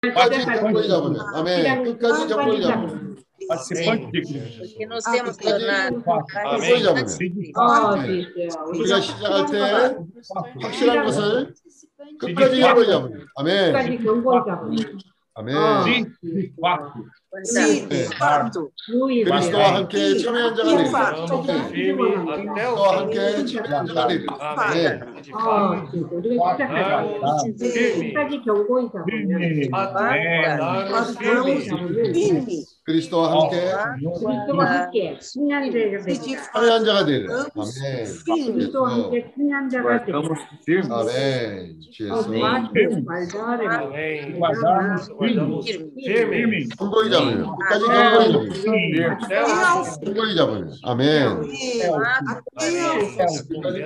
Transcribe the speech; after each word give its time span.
끝까지 0.00 0.44
경고를 0.44 0.88
잡으면 0.88 1.20
아멘 1.34 1.84
끝까지 1.84 2.28
경고를 2.28 2.62
잡으면 2.62 3.08
Participante 3.48 4.10
de 4.12 4.20
Cristo. 4.20 4.58
Porque 4.58 4.86
nos 4.86 5.04
temos 5.04 5.36
tornado 5.38 6.02
경고를 6.02 6.82
잡으면 6.82 7.06
아, 7.54 7.96
네. 7.96 8.22
주십시오. 8.22 8.60
우리가 8.68 9.00
시작할 9.00 9.46
때 9.46 9.96
확실한 10.62 11.04
것을 11.06 11.54
끝까지 12.18 12.60
경고를 12.60 12.86
잡으면 12.88 13.26
아멘 13.36 13.72
끝까지 13.72 13.98
경고를 13.98 14.40
잡으면 14.46 14.98
아멘 15.34 15.54
네. 15.54 15.60
Sim, 15.84 16.14
de 16.22 16.52
fato. 16.58 17.04
sim, 17.44 17.88
infarto. 17.92 18.70
그리스도와 19.24 19.74
함께 19.74 20.16
참여한 20.16 20.54
자가 20.56 20.76
되리라. 20.76 21.14
그리스도와 22.34 22.98
함께 22.98 23.44
참여한 23.44 23.86
자가 23.86 24.08
되리라. 24.08 24.72
네. 24.74 25.00
아, 25.32 25.90
우리가 26.10 26.52
시작하자. 26.54 27.04
지금까지 27.58 28.42
경고이잖아요. 28.44 29.06
아, 29.72 30.12
네. 30.12 30.46
아, 30.48 31.04
네. 31.20 31.34
네. 32.02 32.32
네. 32.32 32.64
그리스도와 32.88 33.30
함께 33.30 33.60
그리스도와 34.00 34.64
네. 34.64 34.70
함께 34.78 35.18
승리한자가 35.20 35.74
되리라. 35.74 36.00
승리한자가 36.54 37.04
되리라. 37.04 37.34
아멘. 37.54 38.54
그리스도와 38.54 38.92
함께 38.94 39.30
승리한자가 39.36 40.06
되리라. 40.06 40.22
아멘. 40.90 41.80
주 41.92 42.08
예수. 42.08 42.22
손거리 46.78 47.10
잡으려. 47.10 47.56
끝까지 47.58 47.84
손거리 47.84 48.06
잡으려. 48.16 49.04
손거리 49.84 50.34
잡으려. 50.34 50.64
아멘. 50.84 51.04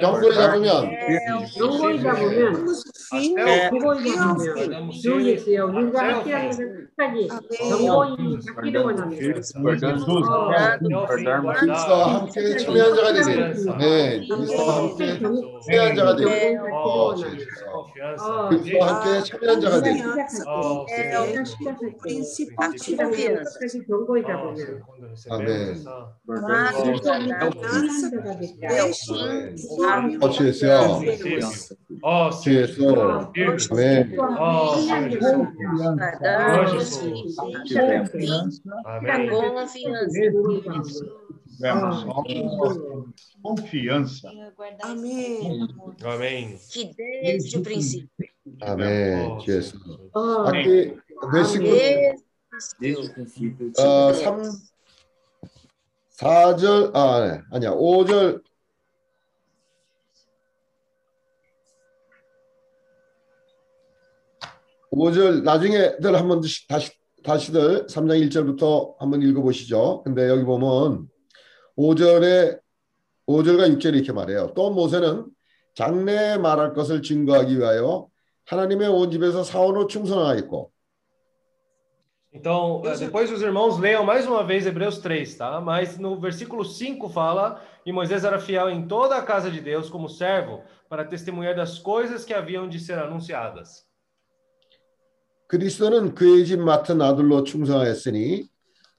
경골이 0.00 0.32
잡으면. 0.32 0.92
경골이 1.60 2.02
잡으면 2.02 3.70
경골이 3.70 4.14
잡으면 4.14 4.90
주 4.90 5.20
예수여 5.22 5.66
우리가 5.66 6.02
함께하는 6.02 6.56
끝까지 6.96 7.28
아, 7.30 7.40
네. 7.40 7.58
경골이 7.58 8.40
잡기로 8.40 8.91
그리스도와 11.52 12.14
함께 12.14 12.56
참여한 12.56 12.94
자가 12.94 13.12
되세요. 13.12 13.46
네, 13.78 14.26
그리스도와 14.28 14.76
함께 14.76 15.18
참여한 15.60 15.94
자가 15.96 16.16
되고 16.16 16.30
그리스도와 18.48 18.88
함께 18.88 19.22
참여한 19.22 19.60
자가 19.60 19.82
되세요. 19.82 20.04
아멘. 25.28 25.92
어, 30.20 30.30
주여. 30.30 30.98
주여. 32.42 32.66
아멘. 33.70 34.14
어, 34.36 34.76
주여. 36.66 36.90
Amém. 38.84 39.28
confiança. 42.04 42.90
Confiança. 43.42 44.30
Amém. 44.82 45.68
Amém. 46.04 46.58
Que 46.70 46.92
desde 46.94 47.58
o 47.58 47.62
princípio. 47.62 48.10
예수 49.46 49.78
어, 50.14 50.48
aqui 50.48 50.96
versículo 51.30 51.70
Desde 52.80 53.10
o 53.10 53.14
princípio. 53.14 53.72
어, 53.78 54.12
3 54.12 54.72
4절 56.18 56.94
아 56.94 57.26
네. 57.26 57.42
아니야 57.50 57.70
5절 57.72 58.42
오절 64.90 65.42
나중에들 65.42 66.14
한번 66.16 66.42
다시 66.68 66.92
다시들 67.22 67.86
3장 67.86 68.20
1절부터 68.28 68.96
한번 68.98 69.22
읽어 69.22 69.42
보시죠. 69.42 70.02
근데 70.04 70.28
여기 70.28 70.44
보면 70.44 71.08
5절에 71.76 72.58
5절과 73.26 73.76
6절에 73.76 73.94
이렇게 73.94 74.12
말해요. 74.12 74.52
또 74.54 74.70
모세는 74.70 75.26
장래에 75.74 76.38
말할 76.38 76.74
것을 76.74 77.02
증거하기 77.02 77.58
위하여 77.58 78.08
하나님의 78.46 78.88
온 78.88 79.10
집에서 79.10 79.42
사원으로 79.42 79.86
충성하였고 79.86 80.72
Então, 82.34 82.80
eh, 82.86 82.96
depois 82.96 83.30
os 83.30 83.42
irmãos 83.42 83.78
leiam 83.78 84.04
mais 84.04 84.26
uma 84.26 84.42
vez 84.42 84.64
Hebreus 84.64 84.98
3, 84.98 85.36
tá? 85.36 85.60
Mas 85.60 85.98
no 85.98 86.18
versículo 86.18 86.64
5 86.64 87.10
fala: 87.10 87.60
E 87.84 87.92
Moisés 87.92 88.24
era 88.24 88.40
fiel 88.40 88.70
em 88.70 88.88
toda 88.88 89.16
a 89.16 89.22
casa 89.22 89.50
de 89.50 89.60
Deus 89.60 89.90
como 89.90 90.08
servo, 90.08 90.62
para 90.88 91.04
testemunhar 91.04 91.54
das 91.54 91.78
coisas 91.78 92.24
que 92.24 92.32
haviam 92.32 92.66
de 92.66 92.80
ser 92.80 92.98
anunciadas. 92.98 93.86
그리스도는 95.52 96.14
그의 96.14 96.46
집 96.46 96.60
맡은 96.60 97.02
아들로 97.02 97.44
충성하였으니 97.44 98.48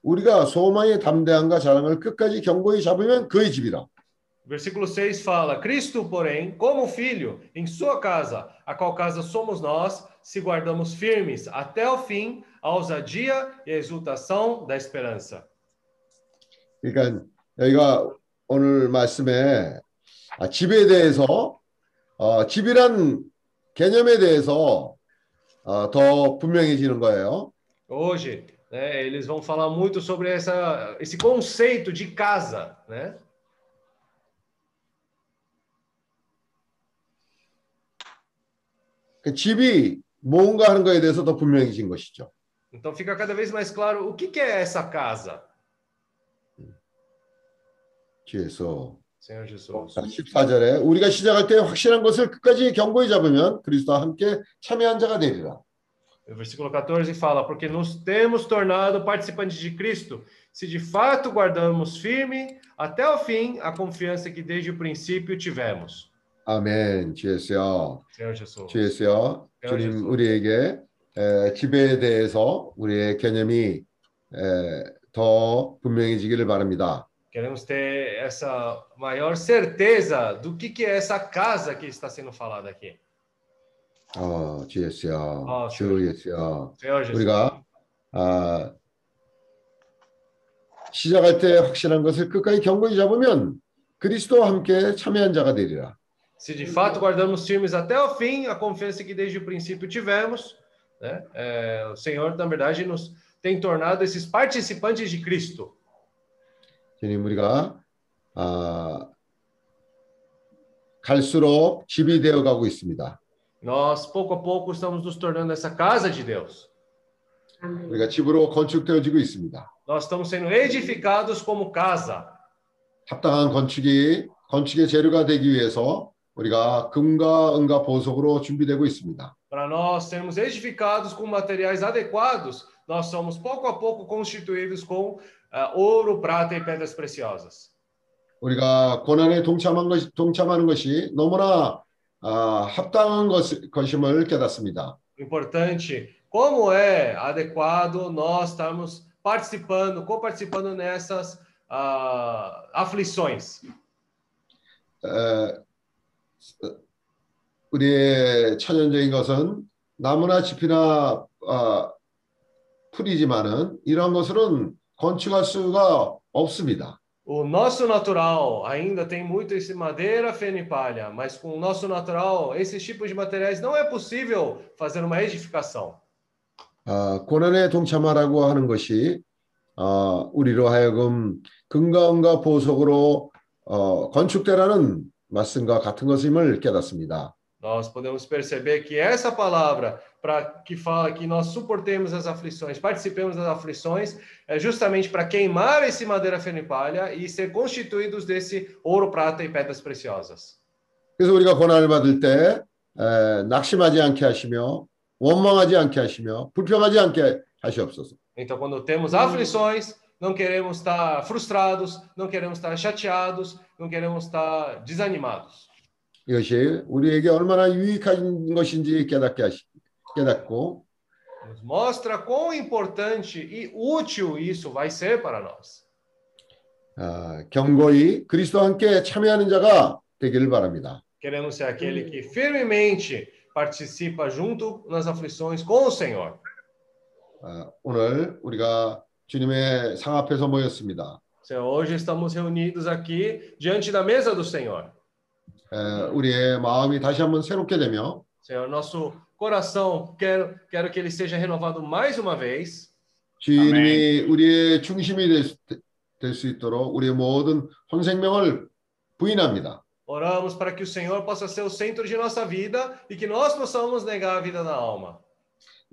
우리가 0.04 0.46
소망의 0.46 1.00
담대함과 1.00 1.58
자랑을 1.58 2.00
끝까지 2.00 2.42
경고히 2.42 2.84
잡으면 2.84 3.28
그의 3.28 3.52
집이라. 3.52 3.88
Versículo 4.46 4.86
6 4.86 5.24
fala: 5.24 5.60
Cristo, 5.60 6.08
porém, 6.08 6.56
como 6.56 6.86
filho, 6.86 7.40
em 7.56 7.66
sua 7.66 8.00
casa, 8.00 8.48
a 8.68 8.76
qual 8.76 8.94
casa 8.94 9.24
somos 9.24 9.62
nós, 9.62 10.06
se 10.22 10.42
guardamos 10.42 10.94
firmes 10.94 11.48
até 11.48 11.90
o 11.90 11.98
fim 11.98 12.44
a 12.62 12.70
ousadia 12.70 13.50
e 13.66 13.72
a 13.72 13.78
exultação 13.78 14.68
da 14.68 14.76
esperança. 14.76 15.44
그러니까 16.82 17.26
여기가 17.58 18.14
오늘 18.48 18.90
말씀에 18.90 19.80
아, 20.38 20.50
집에 20.50 20.86
대해서 20.86 21.58
어, 22.18 22.46
집이란 22.46 23.24
개념에 23.74 24.20
대해서 24.20 24.94
어, 25.65 25.91
더 25.91 26.39
분명해지는 26.39 26.99
거예요. 26.99 27.53
Hoje, 27.89 28.47
né, 28.71 29.05
eles 29.07 29.27
vão 29.27 29.43
falar 29.43 29.71
muito 29.71 30.01
sobre 30.01 30.31
essa, 30.31 30.97
esse 31.01 31.17
conceito 31.17 31.93
de 31.93 32.13
casa, 32.15 32.77
né? 32.89 33.17
그 39.23 39.35
집이 39.35 40.01
뭔가 40.21 40.71
하는 40.71 40.85
거에 40.85 41.01
대해서 41.01 41.25
더 41.25 41.37
분명해진 41.37 41.89
것이죠. 41.89 42.31
Então 42.73 42.95
fica 42.95 43.17
cada 43.17 43.35
vez 43.35 43.51
mais 43.51 43.71
claro 43.71 44.09
o 44.09 44.15
que, 44.15 44.29
que 44.29 44.41
é 44.41 44.61
essa 44.61 44.83
casa, 44.89 45.43
주에서 48.29 48.99
Senhor 49.23 49.47
Jesus. 49.47 49.95
14절에 49.95 50.81
우리가 50.85 51.11
시작할 51.11 51.47
때 51.47 51.57
확실한 51.59 52.03
것을 52.03 52.31
끝까지 52.31 52.73
경고히 52.73 53.09
잡으면 53.09 53.63
그리스도와 53.63 54.01
함께 54.01 54.41
참여한 54.61 54.99
자가 54.99 55.19
되리라. 55.19 55.61
O 56.31 56.35
versículo 56.35 56.71
14 56.71 57.15
fala: 57.15 57.47
Porque 57.47 57.69
nos 57.69 58.05
temos 58.05 58.47
tornado 58.47 59.03
participantes 59.05 59.59
de 59.59 59.71
Cristo, 59.75 60.23
se 60.53 60.67
de 60.67 60.79
fato 60.79 61.33
guardamos 61.33 61.97
firme 61.97 62.61
até 62.77 63.09
o 63.09 63.17
fim 63.19 63.59
a 63.61 63.73
confiança 63.73 64.31
que 64.31 64.43
desde 64.43 64.71
o 64.71 64.77
princípio 64.77 65.39
tivemos. 65.39 66.11
아멘. 66.45 67.15
주에서요. 67.15 68.05
Senhor 68.15 68.35
Jesus. 68.35 68.67
주에서요. 68.71 69.49
주님 69.67 70.07
우리에게 70.09 70.79
에, 71.17 71.55
집에 71.55 71.99
대해서 71.99 72.73
우리의 72.77 73.17
개념이 73.17 73.83
에, 74.35 74.85
더 75.13 75.79
분명해지기를 75.83 76.47
바랍니다. 76.47 77.09
Queremos 77.33 77.65
ter 77.65 78.17
essa 78.17 78.83
maior 78.97 79.37
certeza 79.37 80.33
do 80.33 80.57
que, 80.57 80.71
que 80.71 80.85
é 80.85 80.97
essa 80.97 81.19
casa 81.19 81.75
que 81.75 81.87
está 81.87 82.09
sendo 82.09 82.33
falada 82.33 82.71
aqui. 82.71 82.97
어, 84.17 84.67
주예수요. 84.67 85.47
아, 85.47 85.69
주예수요. 85.69 86.75
Senhor 86.79 87.05
Jesus. 87.05 87.15
우리가 87.15 87.63
아, 88.13 88.73
시작할 90.93 91.39
때 91.39 91.59
확실한 91.59 92.03
것을 92.03 92.31
끝까지 92.31 92.61
경고히 92.61 92.97
잡으면 92.97 93.61
그리스도와 93.99 94.49
함께 94.49 94.95
참여한 94.95 95.33
자가 95.35 95.55
되리라. 95.55 95.99
Se 96.39 96.55
de 96.55 96.67
fato 96.67 97.01
guardamos 97.01 97.47
firmes 97.47 97.75
até 97.75 98.01
o 98.01 98.15
fim 98.15 98.47
a 98.47 98.55
confiança 98.55 99.03
que 99.05 99.13
desde 99.13 99.39
o 99.39 99.45
princípio 99.45 99.89
tivemos, 99.89 100.57
né? 101.01 101.25
É, 101.35 101.89
o 101.93 101.97
Senhor, 101.97 102.37
na 102.37 102.47
verdade, 102.47 102.87
nos 102.87 103.13
tem 103.43 103.61
tornado 103.61 104.05
esses 104.05 104.25
participantes 104.25 105.11
de 105.11 105.21
Cristo. 105.21 105.77
주님 107.03 107.25
우리가 107.25 107.81
아, 108.35 109.09
갈수록 111.03 111.87
집이 111.89 112.21
되어 112.21 112.43
가고 112.43 112.67
있습니다. 112.67 113.21
Nós, 113.63 114.07
pouco 114.13 114.35
a 114.35 114.43
pouco, 114.43 114.71
estamos 114.71 115.03
nos 115.03 115.17
tornando 115.17 115.53
essa 115.53 115.75
casa 115.75 116.11
de 116.11 116.23
Deus. 116.25 116.69
아멘. 117.61 117.91
우리가 117.91 118.09
집으로 118.09 118.51
건축되어지고 118.51 119.19
있습니다. 119.19 119.73
Nós 119.89 120.05
estamos 120.05 120.29
sendo 120.29 120.49
edificados 120.53 121.43
como 121.43 121.73
casa. 121.73 122.25
합당한 123.11 123.53
건축이 123.53 124.29
건축의 124.51 124.87
재료가 124.87 125.27
되기 125.27 125.51
위해서 125.51 126.13
우리가 126.35 126.91
금과 126.91 127.57
은과 127.57 127.83
보석으로 127.83 128.41
준비되고 128.43 128.85
있습니다. 128.87 129.35
Para 129.51 129.67
nós 129.67 130.05
sermos 130.05 130.37
edificados 130.37 131.13
com 131.13 131.27
materiais 131.27 131.83
adequados, 131.83 132.65
nós 132.87 133.07
somos 133.07 133.39
pouco 133.39 133.67
a 133.67 133.79
pouco 133.79 134.07
constituídos 134.07 134.85
com 134.85 135.19
ah, 135.42 135.42
ouro, 135.76 136.20
prata 136.20 136.56
e 136.56 136.64
pedras 136.64 136.94
preciosas. 136.94 137.72
우리가 138.42 139.04
고난에 139.04 139.42
동참한 139.42 139.88
것이, 139.88 140.12
동참하는 140.16 140.66
것이 140.66 141.12
너무나 141.16 141.82
아, 142.22 142.68
합당한 142.70 143.28
것, 143.28 143.70
것임을 143.72 144.26
깨닫습니다. 144.26 144.98
Importante, 145.18 146.10
como 146.30 146.74
é 146.74 147.16
adequado 147.16 148.10
nós 148.10 148.52
estarmos 148.52 149.08
participando, 149.22 150.06
coparticipando 150.06 150.76
nessas 150.76 151.40
ah, 151.70 152.68
aflições. 152.74 153.62
에, 155.06 155.64
우리의 157.72 158.58
천연적인 158.58 159.12
것은 159.12 159.64
나무나 159.98 160.42
짚이나 160.42 161.26
아, 161.48 161.92
풀이지만은 162.92 163.80
이런 163.86 164.14
것으로는 164.14 164.74
건축할 165.04 165.44
수가 165.44 166.18
없습니다. 166.32 166.98
O 167.26 167.44
nosso 167.44 167.88
natural 167.88 168.66
ainda 168.66 169.06
tem 169.06 169.24
muito 169.24 169.54
esse 169.54 169.74
madeira, 169.74 170.34
feno 170.34 170.58
e 170.58 170.66
palha, 170.66 171.10
mas 171.10 171.38
com 171.38 171.56
o 171.56 171.60
nosso 171.60 171.88
natural, 171.88 172.56
esses 172.56 172.84
tipos 172.84 173.10
de 173.10 173.14
materiais 173.14 173.62
não 173.62 173.76
é 173.76 173.84
possível 173.84 174.62
fazer 174.78 175.04
uma 175.04 175.22
edificação. 175.22 175.96
아, 176.86 177.20
고난에 177.26 177.70
동참하라고 177.70 178.46
하는 178.46 178.68
것이 178.68 179.22
아, 179.76 180.30
우리로 180.34 180.68
하여금 180.70 181.42
건강과 181.70 182.42
보석으로 182.42 183.32
어, 183.66 184.10
건축되라는 184.10 185.04
말씀과 185.30 185.80
같은 185.80 186.08
것임을 186.08 186.60
깨닫습니다. 186.60 187.36
Nós 187.63 187.89
podemos 187.89 188.25
perceber 188.25 188.85
que 188.85 188.97
essa 188.97 189.33
palavra 189.33 190.01
para 190.23 190.45
que 190.65 190.77
fala 190.77 191.13
que 191.13 191.27
nós 191.27 191.49
suportemos 191.49 192.13
as 192.13 192.27
aflições, 192.27 192.79
participemos 192.79 193.35
das 193.35 193.47
aflições, 193.47 194.17
é 194.47 194.59
justamente 194.59 195.09
para 195.09 195.25
queimar 195.25 195.83
esse 195.83 196.07
madeira, 196.07 196.39
feno 196.39 196.59
e 196.59 196.63
palha 196.63 197.13
e 197.13 197.29
ser 197.29 197.51
constituídos 197.51 198.25
desse 198.25 198.77
ouro, 198.85 199.11
prata 199.11 199.43
e 199.43 199.49
pedras 199.49 199.81
preciosas. 199.81 200.59
그래서 201.17 201.35
우리가 201.35 201.57
고난을 201.57 201.89
받을 201.89 202.21
때 202.21 202.63
에, 202.97 203.43
낙심하지 203.49 204.01
않게 204.01 204.25
하시며 204.25 204.87
원망하지 205.19 205.77
않게 205.77 205.99
하시며 205.99 206.51
불평하지 206.55 206.99
않게 206.99 207.41
하시옵소서. 207.63 208.15
Então, 208.37 208.57
quando 208.57 208.85
temos 208.85 209.15
aflições, 209.15 209.97
não 210.21 210.33
queremos 210.33 210.79
estar 210.79 211.23
frustrados, 211.27 212.01
não 212.17 212.29
queremos 212.29 212.59
estar 212.59 212.77
chateados, 212.77 213.59
não 213.79 213.89
queremos 213.89 214.27
estar 214.27 214.85
desanimados. 214.85 215.69
이것이 216.27 216.83
우리에게 216.87 217.29
얼마나 217.31 217.73
유익한 217.73 218.55
것인지 218.55 219.07
깨닫게 219.07 219.43
하시, 219.43 219.65
깨닫고 220.15 220.85
Nos 221.49 221.63
mostra 221.63 222.19
quão 222.19 222.53
importante 222.53 223.39
e 223.41 223.73
útil 223.75 224.39
isso 224.39 224.71
vai 224.71 224.91
ser 224.91 225.23
para 225.23 225.41
nós. 225.41 225.87
아, 226.97 227.45
경고히 227.51 228.27
그리스도와 228.27 228.65
함께 228.67 229.03
참여하는 229.03 229.49
자가 229.49 230.01
되기를 230.19 230.51
바랍니다. 230.51 231.03
Queremos 231.21 231.55
ser 231.55 231.65
aquele 231.65 232.11
que 232.11 232.23
firmemente 232.23 233.27
participa 233.55 234.29
junto 234.29 234.85
nas 234.89 235.07
aflições 235.07 235.63
com 235.63 235.87
o 235.87 235.91
Senhor. 235.91 236.39
아, 237.43 237.71
오늘 237.83 238.39
우리가 238.43 239.03
주님의 239.29 239.97
상 239.97 240.17
앞에서 240.17 240.49
모였습니다. 240.49 241.21
Senhor, 241.43 241.65
hoje 241.65 241.95
estamos 241.95 242.35
reunidos 242.35 242.87
aqui 242.87 243.57
diante 243.59 243.91
da 243.91 244.03
mesa 244.03 244.35
do 244.35 244.45
Senhor. 244.45 244.93
에, 245.74 246.04
우리의 246.12 246.60
마음이 246.62 247.00
다시 247.00 247.22
한번 247.22 247.42
새롭게 247.42 247.78
되며 247.78 248.24
Senhor, 248.42 248.70
nosso 248.70 249.14
coração, 249.40 250.16
quero, 250.20 250.54
quero 250.70 250.92
que 250.92 251.00
ele 251.00 251.10
seja 251.10 251.38
renovado 251.38 251.82
mais 251.82 252.18
uma 252.20 252.36
vez. 252.36 252.94
주님이 253.40 254.22
우리의 254.30 254.82
중심이 254.84 255.28
될 256.20 256.34
수 256.34 256.48
있도록 256.48 256.96
우리의 256.96 257.14
모든 257.14 257.68
혼생명을 257.92 258.70
부인합니다. 259.18 259.84
Oramos 260.06 260.56
para 260.58 260.74
que 260.76 260.84
o 260.84 260.88
Senhor 260.88 261.24
possa 261.26 261.48
ser 261.48 261.64
o 261.64 261.70
centro 261.70 262.08
de 262.08 262.16
nossa 262.16 262.46
vida 262.46 263.00
e 263.10 263.16
que 263.16 263.28
nós 263.28 263.56
possamos 263.56 264.06
negar 264.06 264.38
a 264.38 264.42
vida 264.42 264.64
da 264.64 264.74
alma. 264.74 265.20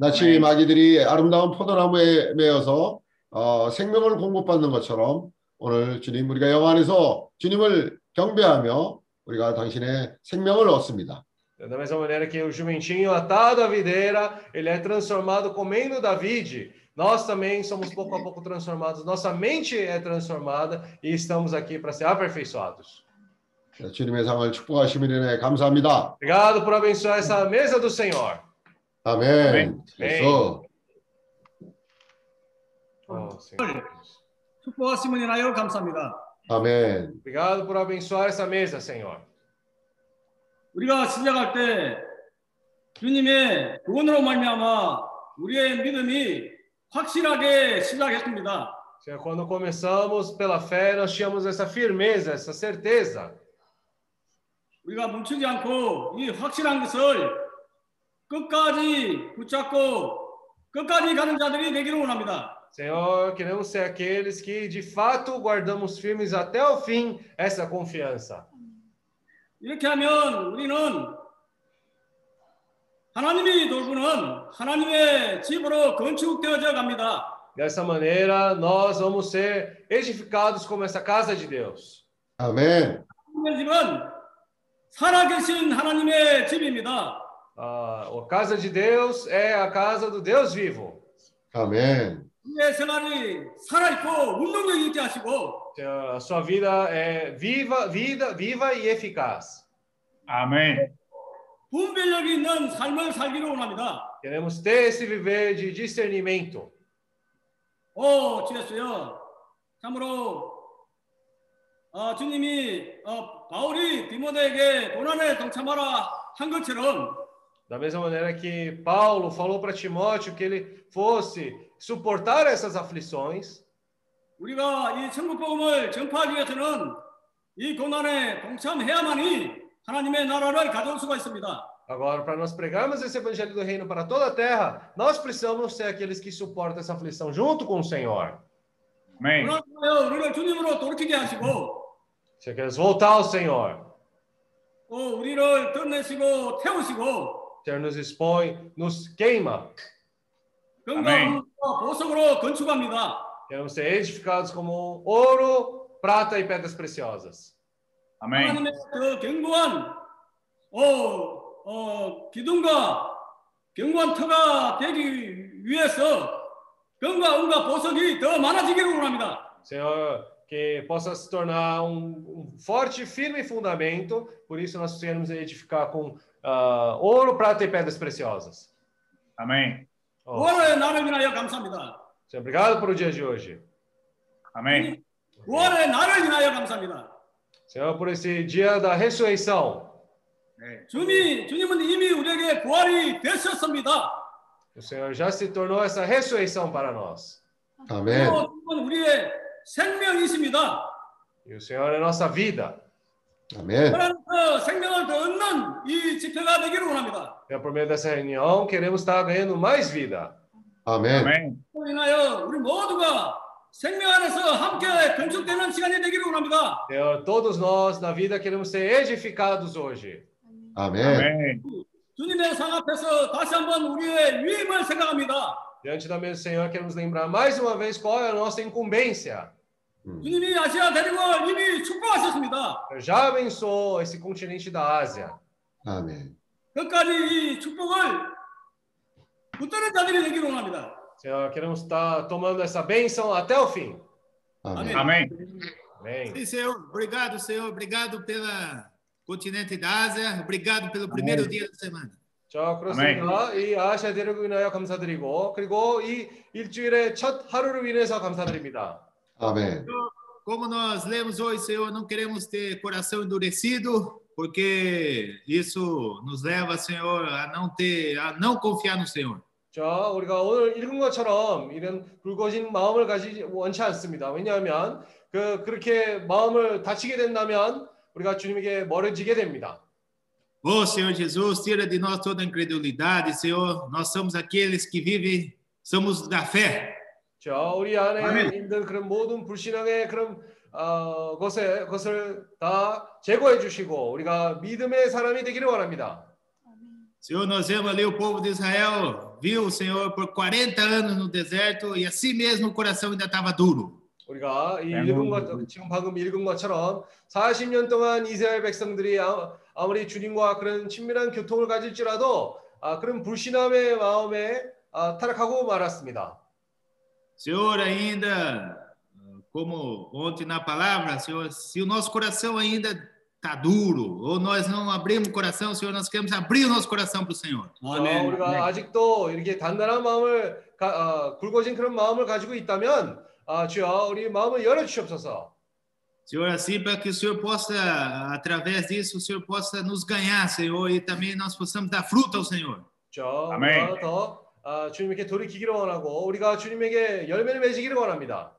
아멘. 0.00 0.40
마귀들이 0.40 1.04
아름다운 1.04 1.50
포도나무에 1.50 2.34
매어서 2.34 3.00
어, 3.30 3.70
생명을 3.70 4.16
공급받는 4.18 4.70
것처럼 4.70 5.30
오늘 5.58 6.00
주님 6.00 6.30
우리가 6.30 6.50
영 6.50 6.66
안에서 6.66 7.28
주님을 7.38 7.98
경배하며 8.14 8.99
우리가 9.29 9.53
당신의 9.53 10.15
생명을 10.23 10.67
얻습니다. 10.69 11.23
Da 11.57 11.77
mesma 11.77 11.97
maneira 11.97 12.27
que 12.27 12.43
o 12.43 12.51
jumentinho 12.51 13.13
atado 13.13 13.63
à 13.63 13.67
videira, 13.67 14.41
ele 14.53 14.67
é 14.67 14.77
transformado 14.77 15.53
comendo 15.53 16.01
da 16.01 16.13
vide. 16.13 16.73
Nós 16.95 17.25
também 17.25 17.63
somos 17.63 17.93
pouco 17.93 18.15
a 18.15 18.21
pouco 18.23 18.41
transformados. 18.41 19.05
Nossa 19.05 19.33
mente 19.33 19.77
é 19.77 19.99
transformada 19.99 20.83
e 21.01 21.13
estamos 21.13 21.53
aqui 21.53 21.79
para 21.79 21.91
ser 21.93 22.05
aperfeiçoados. 22.05 23.03
주님의 23.93 24.23
상을 24.25 24.51
축복하시면 24.51 25.11
은혜 25.11 25.37
감사합니다. 25.39 26.15
Obrigado 26.15 26.63
por 26.63 26.73
abençoar 26.73 27.19
essa 27.19 27.43
mesa 27.49 27.79
do 27.79 27.89
Senhor. 27.89 28.39
아멘. 29.03 29.47
아멘. 29.47 29.83
그래서 29.97 30.61
Oh, 33.07 33.37
Senhor. 33.39 33.83
축복하심을 34.63 35.21
인하여 35.21 35.53
감사합니다. 35.53 36.28
아멘. 36.50 37.20
Obrigado 37.20 37.64
por 37.64 37.76
abençoar 37.76 38.28
essa 38.28 38.44
mesa, 38.44 38.80
Senhor. 38.80 39.20
우리가 40.74 41.06
시작할 41.06 41.52
때 41.52 41.96
주님의 42.94 43.82
구원으로 43.84 44.20
말미암아 44.20 44.98
우리의 45.38 45.78
믿음이 45.78 46.50
확실하게 46.90 47.82
시작했습니다. 47.82 48.76
Senhor, 48.98 49.22
quando 49.22 49.46
começamos 49.46 50.36
pela 50.36 50.58
fé, 50.60 50.96
nós 50.96 51.14
tínhamos 51.14 51.46
essa 51.46 51.66
firmeza, 51.66 52.32
essa 52.32 52.52
certeza. 52.52 53.32
우리가 54.84 55.06
멈추지 55.06 55.46
않고 55.46 56.16
이 56.18 56.30
확실한 56.30 56.80
것을 56.80 57.30
끝까지 58.26 59.34
붙잡고 59.36 60.18
끝까지 60.72 61.14
가는 61.14 61.38
자들이 61.38 61.72
되기를 61.72 62.00
원합니다. 62.00 62.59
Senhor, 62.71 63.33
queremos 63.35 63.67
ser 63.67 63.85
aqueles 63.85 64.41
que 64.41 64.67
de 64.67 64.81
fato 64.81 65.39
guardamos 65.39 65.97
firmes 65.97 66.33
até 66.33 66.61
o 66.61 66.81
fim 66.81 67.19
essa 67.37 67.65
confiança. 67.67 68.45
이렇게 69.61 69.87
하면 69.87 70.53
우리는 70.53 70.75
하나님이 73.13 73.69
돌보는 73.69 74.51
하나님의 74.51 75.41
집으로 75.41 75.95
건축되어져 75.95 76.73
갑니다. 76.73 77.31
Dessa 77.55 77.85
maneira, 77.85 78.53
nós 78.53 78.99
vamos 78.99 79.31
ser 79.31 79.85
edificados 79.89 80.65
como 80.65 80.83
essa 80.83 81.01
casa 81.01 81.33
de 81.33 81.47
Deus. 81.47 82.05
아멘. 82.37 83.05
하나님의 83.33 83.57
집은 83.57 84.15
살아계신 84.89 85.71
하나님의 85.71 86.47
집입니다. 86.49 87.21
Ah, 87.57 88.09
a 88.09 88.27
casa 88.27 88.57
de 88.57 88.69
Deus 88.69 89.27
é 89.27 89.53
a 89.53 89.71
casa 89.71 90.11
do 90.11 90.21
Deus 90.21 90.53
vivo. 90.53 91.01
아 91.53 91.65
멘. 92.39 92.39
우리의 92.45 92.73
생활이 92.73 93.45
살아있고 93.67 94.09
운동력 94.43 94.79
있게 94.87 94.99
하시고 94.99 95.73
Senhor, 95.77 96.13
A 96.13 96.19
sua 96.19 96.41
vida 96.41 96.87
é 96.89 97.31
viva, 97.37 97.87
vida, 97.91 98.33
viva 98.33 98.73
e 98.73 98.87
eficaz. 98.89 99.65
Amen. 100.29 100.95
분별력이 101.71 102.35
있는 102.35 102.71
삶을 102.71 103.11
살기를 103.11 103.49
원합니다. 103.49 104.19
Queremos 104.23 104.61
ter 104.63 104.87
esse 104.87 105.05
viver 105.05 105.55
de 105.55 105.73
discernimento. 105.73 106.71
오, 107.93 108.45
주였어요. 108.45 109.19
참으로 109.81 110.53
어, 111.91 112.15
주님이 112.15 112.93
어, 113.05 113.47
바울이 113.47 114.09
디모데에게 114.09 114.95
고난에 114.95 115.37
동참하라 115.37 116.09
한 116.37 116.49
것처럼 116.49 117.25
Da 117.67 117.79
mesma 117.79 117.99
maneira 118.01 118.31
que 118.33 118.73
Paulo 118.83 119.31
falou 119.31 119.59
para 119.59 119.73
Timóteo 119.73 120.35
que 120.35 120.43
ele 120.43 120.85
fosse 120.93 121.51
suportar 121.79 122.47
essas 122.47 122.75
aflições, 122.75 123.63
우리가 124.39 124.91
이 124.99 125.11
천국 125.11 125.39
복음을 125.39 125.91
전파하기 125.91 126.33
위해서는 126.33 126.93
이 127.57 127.75
고난에 127.75 128.41
동참해야만이 128.41 129.51
하나님의 129.87 130.25
나라를 130.25 130.71
가져올 130.71 130.99
수가 130.99 131.15
있습니다. 131.17 131.71
agora, 131.87 132.23
para 132.23 132.35
nós 132.35 132.51
pregarmos 132.51 133.03
esse 133.03 133.17
evangelho 133.17 133.53
do 133.53 133.61
reino 133.61 133.87
para 133.87 134.03
toda 134.05 134.25
a 134.25 134.31
terra, 134.31 134.91
nós 134.97 135.19
precisamos 135.19 135.77
ser 135.77 135.83
aqueles 135.83 136.19
que 136.19 136.31
suportam 136.31 136.79
essa 136.79 136.93
aflição 136.93 137.31
junto 137.31 137.65
com 137.65 137.79
o 137.79 137.83
Senhor. 137.83 138.39
Amen. 139.19 139.45
그러나요 139.47 140.07
우리를 140.07 140.33
주님으로 140.33 140.79
돌이키게 140.79 141.15
하시고 141.15 141.83
Se 142.39 142.53
queres 142.53 142.75
voltar 142.75 143.13
ao 143.13 143.23
Senhor, 143.23 143.85
또 144.89 145.19
우리를 145.19 145.73
떠내시고 145.73 146.57
태우시고 146.57 147.03
o 147.03 147.63
Senhor 147.63 147.79
nos 147.79 147.95
expõe, 147.95 148.71
nos 148.75 149.07
queima. 149.15 149.71
건강과 150.85 151.41
보석으로 151.61 152.39
건축합니다. 152.39 153.25
Queremos 153.47 153.73
ser 153.73 153.93
edificados 153.93 154.51
como 154.51 155.03
ouro, 155.05 155.99
prata 156.01 156.39
e 156.39 156.43
pedras 156.47 156.73
preciosas. 156.73 157.55
Amen. 158.21 158.47
하나님의 158.47 158.73
그 158.91 159.19
견고한 159.19 159.93
어, 160.71 160.81
어, 161.65 162.31
기둥과 162.31 163.15
견고한 163.75 164.13
터가 164.13 164.77
되기 164.79 165.63
위해서 165.63 166.43
금과 166.99 167.39
은과 167.39 167.67
보석이 167.67 168.19
더 168.19 168.39
많아지기를 168.39 168.95
원합니다. 168.95 169.45
Senhor, 169.63 170.23
que 170.47 170.83
possa 170.87 171.15
se 171.15 171.29
tornar 171.29 171.83
um, 171.83 172.53
um 172.53 172.57
forte 172.59 173.01
e 173.01 173.05
firme 173.05 173.43
fundamento, 173.43 174.29
por 174.47 174.59
isso 174.59 174.77
nós 174.77 174.99
queremos 174.99 175.29
edificar 175.29 175.91
com 175.91 176.17
ah, 176.43 176.97
ouro, 176.99 177.35
prata 177.35 177.63
e 177.63 177.67
pedras 177.67 177.97
preciosas. 177.97 178.73
Amen. 179.37 179.87
Oh, 180.25 180.41
9월의 180.45 180.79
날을 180.79 181.07
인하여 181.07 181.33
감사합니다. 181.33 182.01
Senhor, 182.27 182.41
obrigado 182.41 182.79
por 182.79 182.89
o 182.89 182.95
dia 182.95 183.11
de 183.11 183.23
hoje. 183.23 183.61
Amém. 184.53 185.03
9월의 185.47 185.87
날을 185.91 186.25
인하여 186.25 186.51
감사합니다. 186.51 187.11
Senhor, 187.67 187.97
por 187.97 188.09
esse 188.09 188.45
dia 188.45 188.79
da 188.79 188.95
ressurreição. 188.95 189.93
주님, 190.89 191.47
주님은 191.47 191.81
이미 191.81 192.11
우리에게 192.11 192.63
부활이 192.63 193.21
되셨습니다. 193.21 194.11
O 194.75 194.81
Senhor 194.81 195.13
já 195.13 195.29
se 195.29 195.53
tornou 195.53 195.83
essa 195.83 196.03
ressurreição 196.05 196.71
para 196.71 196.91
nós. 196.91 197.41
아멘. 197.89 198.29
그리고 198.29 198.49
주님은 198.49 198.85
우리의 198.85 199.31
생명이십니다. 199.65 200.89
E 201.47 201.53
o 201.53 201.61
Senhor 201.61 201.93
é 201.93 201.99
nossa 201.99 202.27
vida. 202.27 202.81
Amém. 203.58 203.90
É 207.48 207.58
por 207.58 207.72
meio 207.72 207.88
dessa 207.88 208.14
reunião, 208.14 208.66
queremos 208.66 209.00
estar 209.00 209.22
ganhando 209.22 209.56
mais 209.56 209.90
vida. 209.90 210.36
Amém. 210.86 211.16
Amém. 211.16 211.58
Senhor, 216.88 217.24
todos 217.24 217.56
nós 217.58 218.00
na 218.00 218.12
vida 218.12 218.38
queremos 218.38 218.68
ser 218.70 219.00
edificados 219.00 219.76
hoje. 219.76 220.24
Amém. 220.76 221.02
Amém. 221.02 221.62
Diante 225.82 226.06
da 226.06 226.18
mesa 226.18 226.40
do 226.40 226.42
Senhor, 226.42 226.68
queremos 226.68 226.94
lembrar 226.94 227.26
mais 227.26 227.58
uma 227.58 227.76
vez 227.76 227.96
qual 227.96 228.20
é 228.20 228.30
a 228.30 228.34
nossa 228.34 228.60
incumbência. 228.60 229.50
음. 230.06 230.22
주님이 230.22 230.58
아시아 230.58 230.92
대륙을 230.92 231.48
이미 231.48 231.84
축복하셨습니다. 231.84 232.88
Eu 232.90 233.00
já 233.00 233.28
abençoou 233.28 234.00
esse 234.00 234.18
continente 234.20 234.70
da 234.70 234.98
Ásia. 234.98 235.30
아멘. 235.86 236.36
끝까지 236.74 237.10
이 237.10 237.60
축복을 237.60 238.30
붙드는 239.52 239.92
자들이 239.92 240.22
되기를 240.24 240.44
원합니다. 240.48 240.96
Senhor, 241.18 241.50
queremos 241.50 241.82
estar 241.82 242.26
tomando 242.28 242.62
essa 242.62 242.82
bênção 242.82 243.32
até 243.34 243.58
o 243.58 243.68
fim. 243.68 244.00
아멘. 244.62 244.96
Amém. 244.96 245.28
Amém. 246.00 246.34
Sim, 246.34 246.46
Senhor. 246.46 246.76
Obrigado, 246.88 247.38
Senhor. 247.38 247.68
Obrigado 247.68 248.24
pela 248.24 248.90
continente 249.26 249.76
da 249.76 250.06
Ásia. 250.06 250.40
Obrigado 250.42 250.90
pelo 250.90 251.08
primeiro 251.08 251.46
dia 251.46 251.68
da 251.68 251.74
semana. 251.74 252.10
자, 252.48 252.78
그렇습니다. 252.80 253.54
이 253.54 253.76
아시아 253.76 254.12
대륙을 254.14 254.50
위하여 254.50 254.72
감사드리고, 254.72 255.52
그리고 255.52 256.00
이 256.00 256.28
일주일의 256.52 257.14
첫 257.14 257.46
하루를 257.52 257.84
위해서 257.84 258.20
감사드립니다. 258.20 259.06
아멘. 259.39 259.85
Como 260.45 260.67
nós 260.67 261.05
lemos 261.05 261.39
hoje, 261.39 261.63
Senhor, 261.63 261.91
não 261.91 262.05
queremos 262.05 262.45
ter 262.45 262.79
coração 262.79 263.23
endurecido, 263.23 264.21
porque 264.35 265.41
isso 265.47 266.21
nos 266.23 266.43
leva, 266.43 266.77
Senhor, 266.77 267.25
a 267.25 267.47
não 267.47 267.69
ter, 267.69 268.19
a 268.19 268.37
não 268.39 268.57
confiar 268.57 268.97
no 268.97 269.07
Senhor. 269.07 269.41
자, 269.71 270.07
우리가 270.07 270.41
오늘 270.41 270.77
읽은 270.77 270.99
것처럼 270.99 271.71
이런 271.73 272.05
붉어진 272.23 272.71
마음을 272.71 273.07
가지지 273.07 273.43
원치 273.43 273.81
않습니다. 273.81 274.31
왜냐하면 274.31 275.03
그 275.31 275.63
그렇게 275.65 276.19
마음을 276.19 276.81
다치게 276.81 277.17
된다면 277.17 277.89
우리가 278.13 278.37
주님에게 278.37 278.85
멀어지게 278.85 279.33
됩니다. 279.33 279.81
Ô 280.63 280.85
Senhor 280.85 281.13
Jesus, 281.13 281.61
tira 281.61 281.85
de 281.85 281.99
nós 281.99 282.21
toda 282.21 282.43
incredulidade, 282.43 283.33
Senhor. 283.33 283.89
Nós 283.91 284.11
somos 284.11 284.33
aqueles 284.33 284.85
que 284.85 285.01
vivem, 285.01 285.53
somos 285.83 286.27
da 286.27 286.45
fé. 286.45 286.95
자, 287.42 287.56
우리 287.72 287.96
안에 287.96 288.22
아멘. 288.22 288.52
있는 288.52 288.84
그런 288.84 289.08
모든 289.08 289.46
불신앙의 289.46 290.08
그런 290.08 290.38
어, 290.72 291.38
것에 291.38 291.86
것을 291.86 292.44
다 292.60 293.08
제거해 293.22 293.58
주시고 293.58 294.12
우리가 294.12 294.56
믿음의 294.60 295.10
사람이 295.10 295.42
되기를 295.44 295.66
원합니다. 295.66 296.26
Senhor, 297.22 297.46
nós 297.46 297.68
vemos 297.68 297.90
ali 297.90 298.02
o 298.04 298.16
povo 298.16 298.40
de 298.40 298.48
Israel, 298.50 299.38
viu 299.42 299.66
o 299.66 299.70
Senhor 299.70 300.14
por 300.14 300.32
40 300.32 300.80
anos 300.80 301.16
no 301.18 301.28
deserto 301.30 301.94
e 301.94 302.06
assim 302.06 302.32
mesmo 302.34 302.68
o 302.68 302.74
coração 302.74 303.10
ainda 303.12 303.24
estava 303.26 303.52
duro. 303.52 304.00
우리가 304.28 304.80
이 304.82 304.94
아멘. 304.94 305.08
읽은 305.08 305.30
것 305.30 305.66
지금 305.68 305.88
방금 305.88 306.16
읽은 306.18 306.44
것처럼 306.44 307.02
40년 307.28 307.88
동안 307.88 308.26
이스라엘 308.26 308.62
백성들이 308.62 309.18
아- 309.18 309.50
아무리 309.74 310.06
주님과 310.06 310.58
그런 310.58 310.88
친밀한 310.90 311.30
교통을 311.30 311.66
가질지라도 311.68 312.58
아, 312.82 312.98
그런 313.00 313.22
불신함의 313.22 313.96
마음에 313.96 314.62
아, 314.92 315.16
타락하고 315.18 315.66
말았습니다. 315.66 316.39
Senhor, 317.39 317.79
ainda, 317.79 318.77
como 319.51 320.09
ontem 320.13 320.45
na 320.45 320.59
palavra, 320.59 321.19
Senhor, 321.19 321.51
se 321.51 321.81
o 321.81 321.85
nosso 321.85 322.11
coração 322.11 322.57
ainda 322.57 322.89
está 323.35 323.55
duro, 323.55 324.19
ou 324.21 324.39
nós 324.39 324.67
não 324.67 324.89
abrimos 324.89 325.27
o 325.27 325.31
coração, 325.31 325.75
Senhor, 325.75 325.91
nós 325.91 326.09
queremos 326.09 326.31
abrir 326.31 326.65
o 326.65 326.69
nosso 326.69 326.87
coração 326.87 327.23
para 327.23 327.33
o 327.33 327.35
Senhor. 327.35 327.69
어, 327.81 327.95
아멘. 327.95 328.25
우리가 328.25 328.65
아직도 328.65 329.29
이렇게 329.29 329.57
단단한 329.57 330.01
마음을 330.01 330.63
가, 330.77 330.87
아, 330.87 331.37
굵어진 331.37 331.75
그런 331.75 331.93
마음을 331.93 332.25
가지고 332.25 332.55
있다면 332.55 333.23
아, 333.45 333.67
주여 333.67 334.07
우리 334.09 334.29
마음을 334.29 334.63
열어 334.63 334.85
주시옵소서. 334.85 335.53
Senhor, 336.25 336.49
assim 336.49 336.81
para 336.81 336.97
que 336.97 337.09
o 337.09 337.13
Senhor 337.13 337.37
possa, 337.39 337.75
através 338.33 338.87
disso, 338.87 339.17
o 339.17 339.21
Senhor 339.21 339.45
possa 339.45 339.83
nos 339.83 340.03
ganhar, 340.03 340.47
Senhor, 340.49 340.89
e 340.89 340.99
também 340.99 341.35
nós 341.35 341.55
possamos 341.55 341.91
dar 341.91 342.01
fruto 342.01 342.37
ao 342.37 342.43
Senhor. 342.43 342.83
저 343.11 343.51
아멘. 343.53 343.89
우리가 343.89 343.99
더 344.01 344.38
아, 344.38 344.38
주님께 344.92 345.26
돌이키기를 345.26 345.72
원하고 345.72 346.26
우리가 346.26 346.56
주님에게 346.58 347.28
열매를 347.28 347.60
맺기를 347.60 347.96
원합니다. 347.96 348.56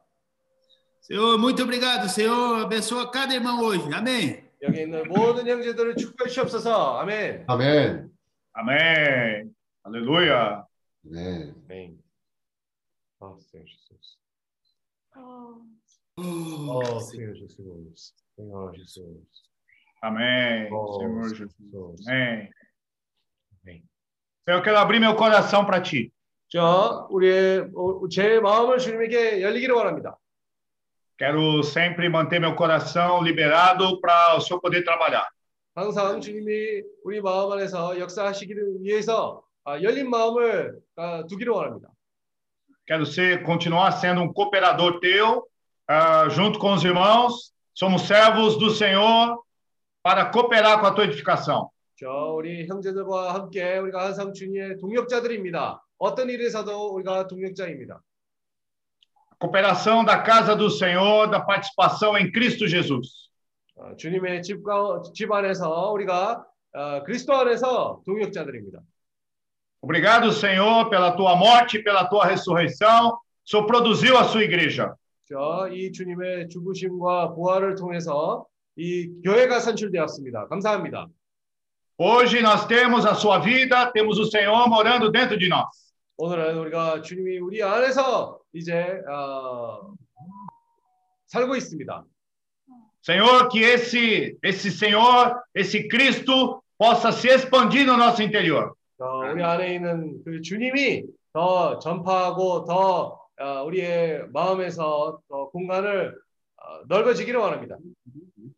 Senhor, 1.03 1.38
muito 1.39 1.63
obrigado, 1.63 2.08
Senhor. 2.08 2.62
Abençoa 2.63 3.10
cada 3.12 3.34
irmão 3.34 3.60
hoje. 3.60 3.84
Amém. 3.93 4.43
여기 4.62 4.81
있는 4.84 5.03
모든 5.10 5.48
형제들을 5.48 5.96
축복해 5.96 6.29
주시옵소서. 6.29 7.00
아멘. 7.00 7.46
아멘. 7.48 8.12
Amém. 8.53 9.51
Aleluia. 9.84 10.63
네. 11.03 11.51
아멘. 11.67 11.98
아, 13.20 13.36
Senhor 13.39 13.65
Jesus. 13.65 14.17
Oh, 15.15 15.65
Oh, 16.17 17.00
Senhor 17.00 17.34
Jesus. 17.34 18.13
Senhor 18.38 18.72
Jesus. 18.75 19.25
Amém. 20.03 20.70
Oh, 20.72 21.00
Senhor 21.00 21.24
Jesus. 21.29 21.50
Jesus. 21.58 22.08
Amém. 22.08 22.22
Amém. 22.46 22.50
Senhor, 24.45 24.59
eu 24.59 24.62
quero 24.62 24.78
abrir 24.78 25.00
meu 25.00 25.14
coração 25.14 25.64
para 25.64 25.81
ti. 25.81 26.12
자, 26.49 27.07
우리의 27.11 27.71
어, 27.75 28.09
제 28.09 28.38
마음을 28.38 28.78
주님에게 28.78 29.43
열리기를 29.43 29.75
원합니다. 29.75 30.16
Quero 31.19 31.62
sempre 31.62 32.09
manter 32.09 32.38
meu 32.38 32.55
coração 32.55 33.23
liberado 33.23 34.00
para 34.00 34.37
o 34.37 34.40
Senhor 34.40 34.61
poder 34.61 34.85
trabalhar. 34.85 35.26
항상 35.75 36.21
주님이 36.21 36.83
우리 37.05 37.21
마음 37.21 37.52
안에서 37.52 37.99
역사하시기를 37.99 38.83
위해서 38.83 39.43
아, 39.64 39.81
열린 39.83 40.09
마음을 40.09 40.78
아, 40.97 41.25
두기를 41.26 41.52
원합니다. 41.52 41.88
Quero 42.87 43.05
ser, 43.05 43.43
continuar 43.43 43.90
sendo 43.93 44.23
um 44.23 44.33
cooperador 44.33 45.00
teu, 45.00 45.49
ah, 45.88 46.28
junto 46.28 46.59
com 46.59 46.73
os 46.73 46.85
irmãos. 46.85 47.52
Somos 47.75 48.02
servos 48.02 48.57
do 48.59 48.71
Senhor 48.71 49.43
para 50.02 50.26
cooperar 50.26 50.81
com 50.81 50.87
a 50.87 50.93
tua 50.93 51.05
edificação. 51.05 51.69
저 52.01 52.34
우리 52.36 52.65
형제들과 52.65 53.36
함께 53.36 53.77
우리가 53.77 54.05
항상 54.05 54.34
주님의 54.34 54.77
동역자들입니다. 54.79 55.86
어떤 56.00 56.31
일에서도 56.31 56.96
우리가 56.96 57.27
동역자입니다. 57.27 58.01
Cooperação 59.39 60.03
da 60.03 60.24
casa 60.24 60.55
do 60.55 60.67
Senhor, 60.70 61.29
da 61.29 61.39
participação 61.46 62.17
em 62.17 62.31
Cristo 62.31 62.67
Jesus. 62.67 63.29
어, 63.75 63.96
주님의 63.98 64.41
집, 64.41 64.63
가- 64.63 65.01
집 65.13 65.31
안에서 65.31 65.91
우리가 65.91 66.43
어, 66.74 67.03
그리스도 67.03 67.36
안에서 67.36 68.01
동역자들입니다. 68.05 68.79
Obrigado, 69.84 70.31
Senhor, 70.31 70.89
pela 70.89 71.15
tua 71.15 71.36
morte 71.36 71.77
e 71.77 71.84
pela 71.84 72.08
tua 72.10 72.25
ressurreição. 72.25 73.20
Senhor 73.46 73.67
produziu 73.67 74.17
a 74.17 74.24
sua 74.24 74.41
igreja. 74.43 74.96
저이 75.29 75.91
주님의 75.91 76.50
죽으심과 76.50 77.34
부활을 77.36 77.75
통해서 77.75 78.48
이 78.75 79.22
교회가 79.24 79.60
산출되었습니다. 79.60 80.48
감사합니다. 80.48 81.08
Hoje 81.99 82.43
nós 82.43 82.66
temos 82.66 83.07
a 83.07 83.14
sua 83.14 83.38
vida, 83.38 83.90
temos 83.90 84.19
o 84.19 84.26
Senhor 84.26 84.69
morando 84.69 85.11
dentro 85.11 85.38
de 85.38 85.49
nós. 85.49 85.66
오늘은 86.19 86.57
우리가 86.59 87.02
주님이 87.02 87.38
우리 87.38 87.62
안에서 87.62 88.38
이제 88.52 89.00
어, 89.09 89.95
살고 91.26 91.57
있습니다. 91.57 92.05
Senhor, 93.02 93.49
que 93.49 93.62
esse 93.62 94.37
esse 94.43 94.71
Senhor, 94.71 95.40
esse 95.55 95.88
Cristo 95.88 96.62
possa 96.78 97.12
se 97.12 97.28
expandir 97.28 97.87
no 97.87 97.97
nosso 97.97 98.23
interior. 98.23 98.73
저 98.99 99.05
우리 99.33 99.43
안에 99.43 99.75
있는 99.75 100.23
그 100.25 100.40
주님이 100.40 101.05
더 101.33 101.78
전파하고 101.78 102.64
더 102.64 103.21
어, 103.38 103.62
우리의 103.64 104.25
마음에서 104.33 105.21
더 105.28 105.49
공간을 105.50 106.14
어, 106.57 106.81
넓어지기를 106.88 107.38
원합니다. 107.38 107.76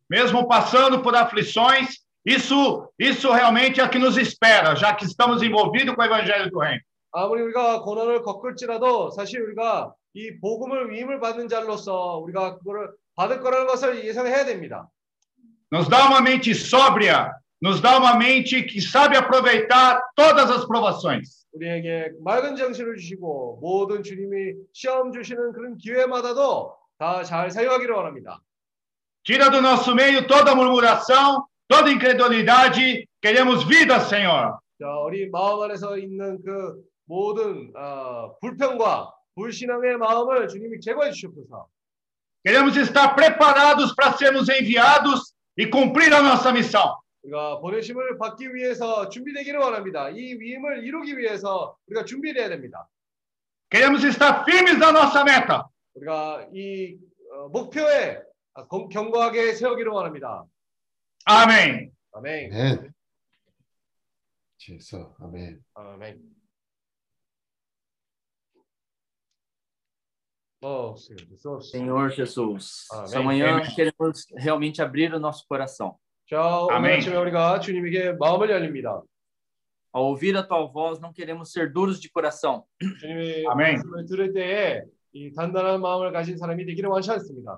Mesmo 0.09 0.47
passando 0.47 1.01
por 1.01 1.13
aflições, 1.15 1.99
isso 2.25 2.89
isso 2.99 3.31
realmente 3.31 3.79
é 3.79 3.83
o 3.83 3.89
que 3.89 3.99
nos 3.99 4.17
espera, 4.17 4.75
já 4.75 4.93
que 4.93 5.05
estamos 5.05 5.41
envolvidos 5.41 5.95
com 5.95 6.01
o 6.01 6.05
evangelho 6.05 6.49
do 6.49 6.59
reino. 6.59 6.81
아무리 7.11 7.41
우리가 7.41 7.81
고난을 7.81 8.21
겪을지라도 8.21 9.09
사실 9.11 9.41
우리가 9.41 9.93
이 10.13 10.39
복음을 10.39 10.91
위임을 10.91 11.19
받는 11.19 11.47
자로서 11.47 12.17
우리가 12.17 12.57
그거를 12.59 12.91
받을 13.15 13.39
거라는 13.41 13.65
것을 13.67 14.05
예상해야 14.05 14.45
됩니다. 14.45 14.87
Nos 15.71 15.87
dá 15.87 16.07
uma 16.07 16.21
mente 16.21 16.53
sóbria, 16.53 17.31
nos 17.61 17.81
dá 17.81 17.97
uma 17.97 18.15
mente 18.15 18.63
que 18.63 18.79
sabe 18.81 19.17
aproveitar 19.17 20.01
todas 20.15 20.49
as 20.51 20.65
provações. 20.67 21.45
우리에게 21.53 22.11
맑은 22.23 22.55
정신을 22.55 22.95
주시고 22.97 23.59
모든 23.61 24.03
주님이 24.03 24.53
시험 24.73 25.11
주시는 25.11 25.51
그런 25.53 25.77
기회마다도 25.77 26.75
다 26.99 27.23
잘 27.23 27.49
사용하기를 27.49 27.95
원합니다. 27.95 28.39
Tira 29.23 29.49
do 29.49 29.59
nosso 29.61 29.93
meio 29.95 30.27
toda 30.27 30.53
murmuração, 30.53 31.45
toda 31.68 31.90
incredulidade. 31.90 33.06
Queremos 33.20 33.64
vida, 33.64 34.00
Senhor. 34.00 34.58
자, 34.80 34.86
우리 35.06 35.28
마음 35.30 35.62
안에서 35.62 35.96
있는 35.98 36.42
그 36.44 36.82
모든 37.06 37.72
어, 37.76 38.36
불평과 38.40 39.12
불신앙의 39.34 39.96
마음을 39.98 40.48
주님이 40.48 40.80
제거해 40.80 41.10
주시옵소서. 41.12 41.66
Queremos 42.44 42.76
estar 42.76 43.14
preparados 43.16 43.94
para 43.94 44.12
sermos 44.16 44.48
enviados 44.50 45.34
e 45.56 45.66
cumprir 45.70 46.12
a 46.12 46.20
nossa 46.20 46.50
missão. 46.52 46.96
우리가 47.22 47.58
보내심을 47.60 48.18
받기 48.18 48.54
위해서 48.54 49.08
준비되기를 49.08 49.58
원합니다. 49.58 50.10
이 50.10 50.34
위임을 50.34 50.84
이루기 50.84 51.16
위해서 51.16 51.74
우리가 51.88 52.04
준비돼야 52.04 52.50
됩니다. 52.50 52.86
Queremos 53.70 54.04
estar 54.04 54.44
firmes 54.44 54.76
na 54.78 54.90
nossa 54.90 55.22
meta. 55.24 55.62
우리가 55.94 56.46
이 56.52 56.98
어, 57.32 57.48
목표에 57.48 58.20
아, 58.54 58.66
경- 58.68 58.88
견고하게 58.90 59.54
세우기를 59.54 59.90
원합니다. 59.90 60.44
Amém. 61.25 61.91
아멘. 62.13 62.51
아멘. 62.53 62.93
주에서 64.57 65.15
아멘. 65.19 65.63
아멘. 65.75 66.19
Oh, 70.61 70.95
Senhor 70.97 71.25
Jesus. 71.29 71.71
Senhor 71.71 72.09
Jesus, 72.11 72.85
Amém. 72.91 73.03
essa 73.05 73.21
manhã 73.21 73.49
Amém. 73.61 73.75
queremos 73.75 74.25
realmente 74.35 74.81
abrir 74.81 75.13
o 75.13 75.19
nosso 75.19 75.45
coração. 75.47 75.97
자, 76.29 76.41
오늘 76.63 76.75
아멘. 76.75 76.97
아침에 76.97 77.15
우리가 77.15 77.59
주님에게 77.61 78.13
마음을 78.19 78.49
열립니다. 78.49 79.01
Ao 79.91 80.03
ouvir 80.05 80.37
a 80.37 80.43
tua 80.43 80.67
voz, 80.67 80.99
não 80.99 81.11
queremos 81.13 81.51
ser 81.51 81.71
duros 81.71 81.99
de 81.99 82.11
coração, 82.11 82.65
주님의 82.99 83.45
아멘. 83.47 83.75
말씀을 83.77 84.05
들을 84.05 84.33
때에 84.33 84.83
이 85.13 85.31
단단한 85.33 85.81
마음을 85.81 86.11
가진 86.11 86.37
사람이 86.37 86.65
되기를 86.65 86.89
원치 86.89 87.09
않습니다. 87.11 87.57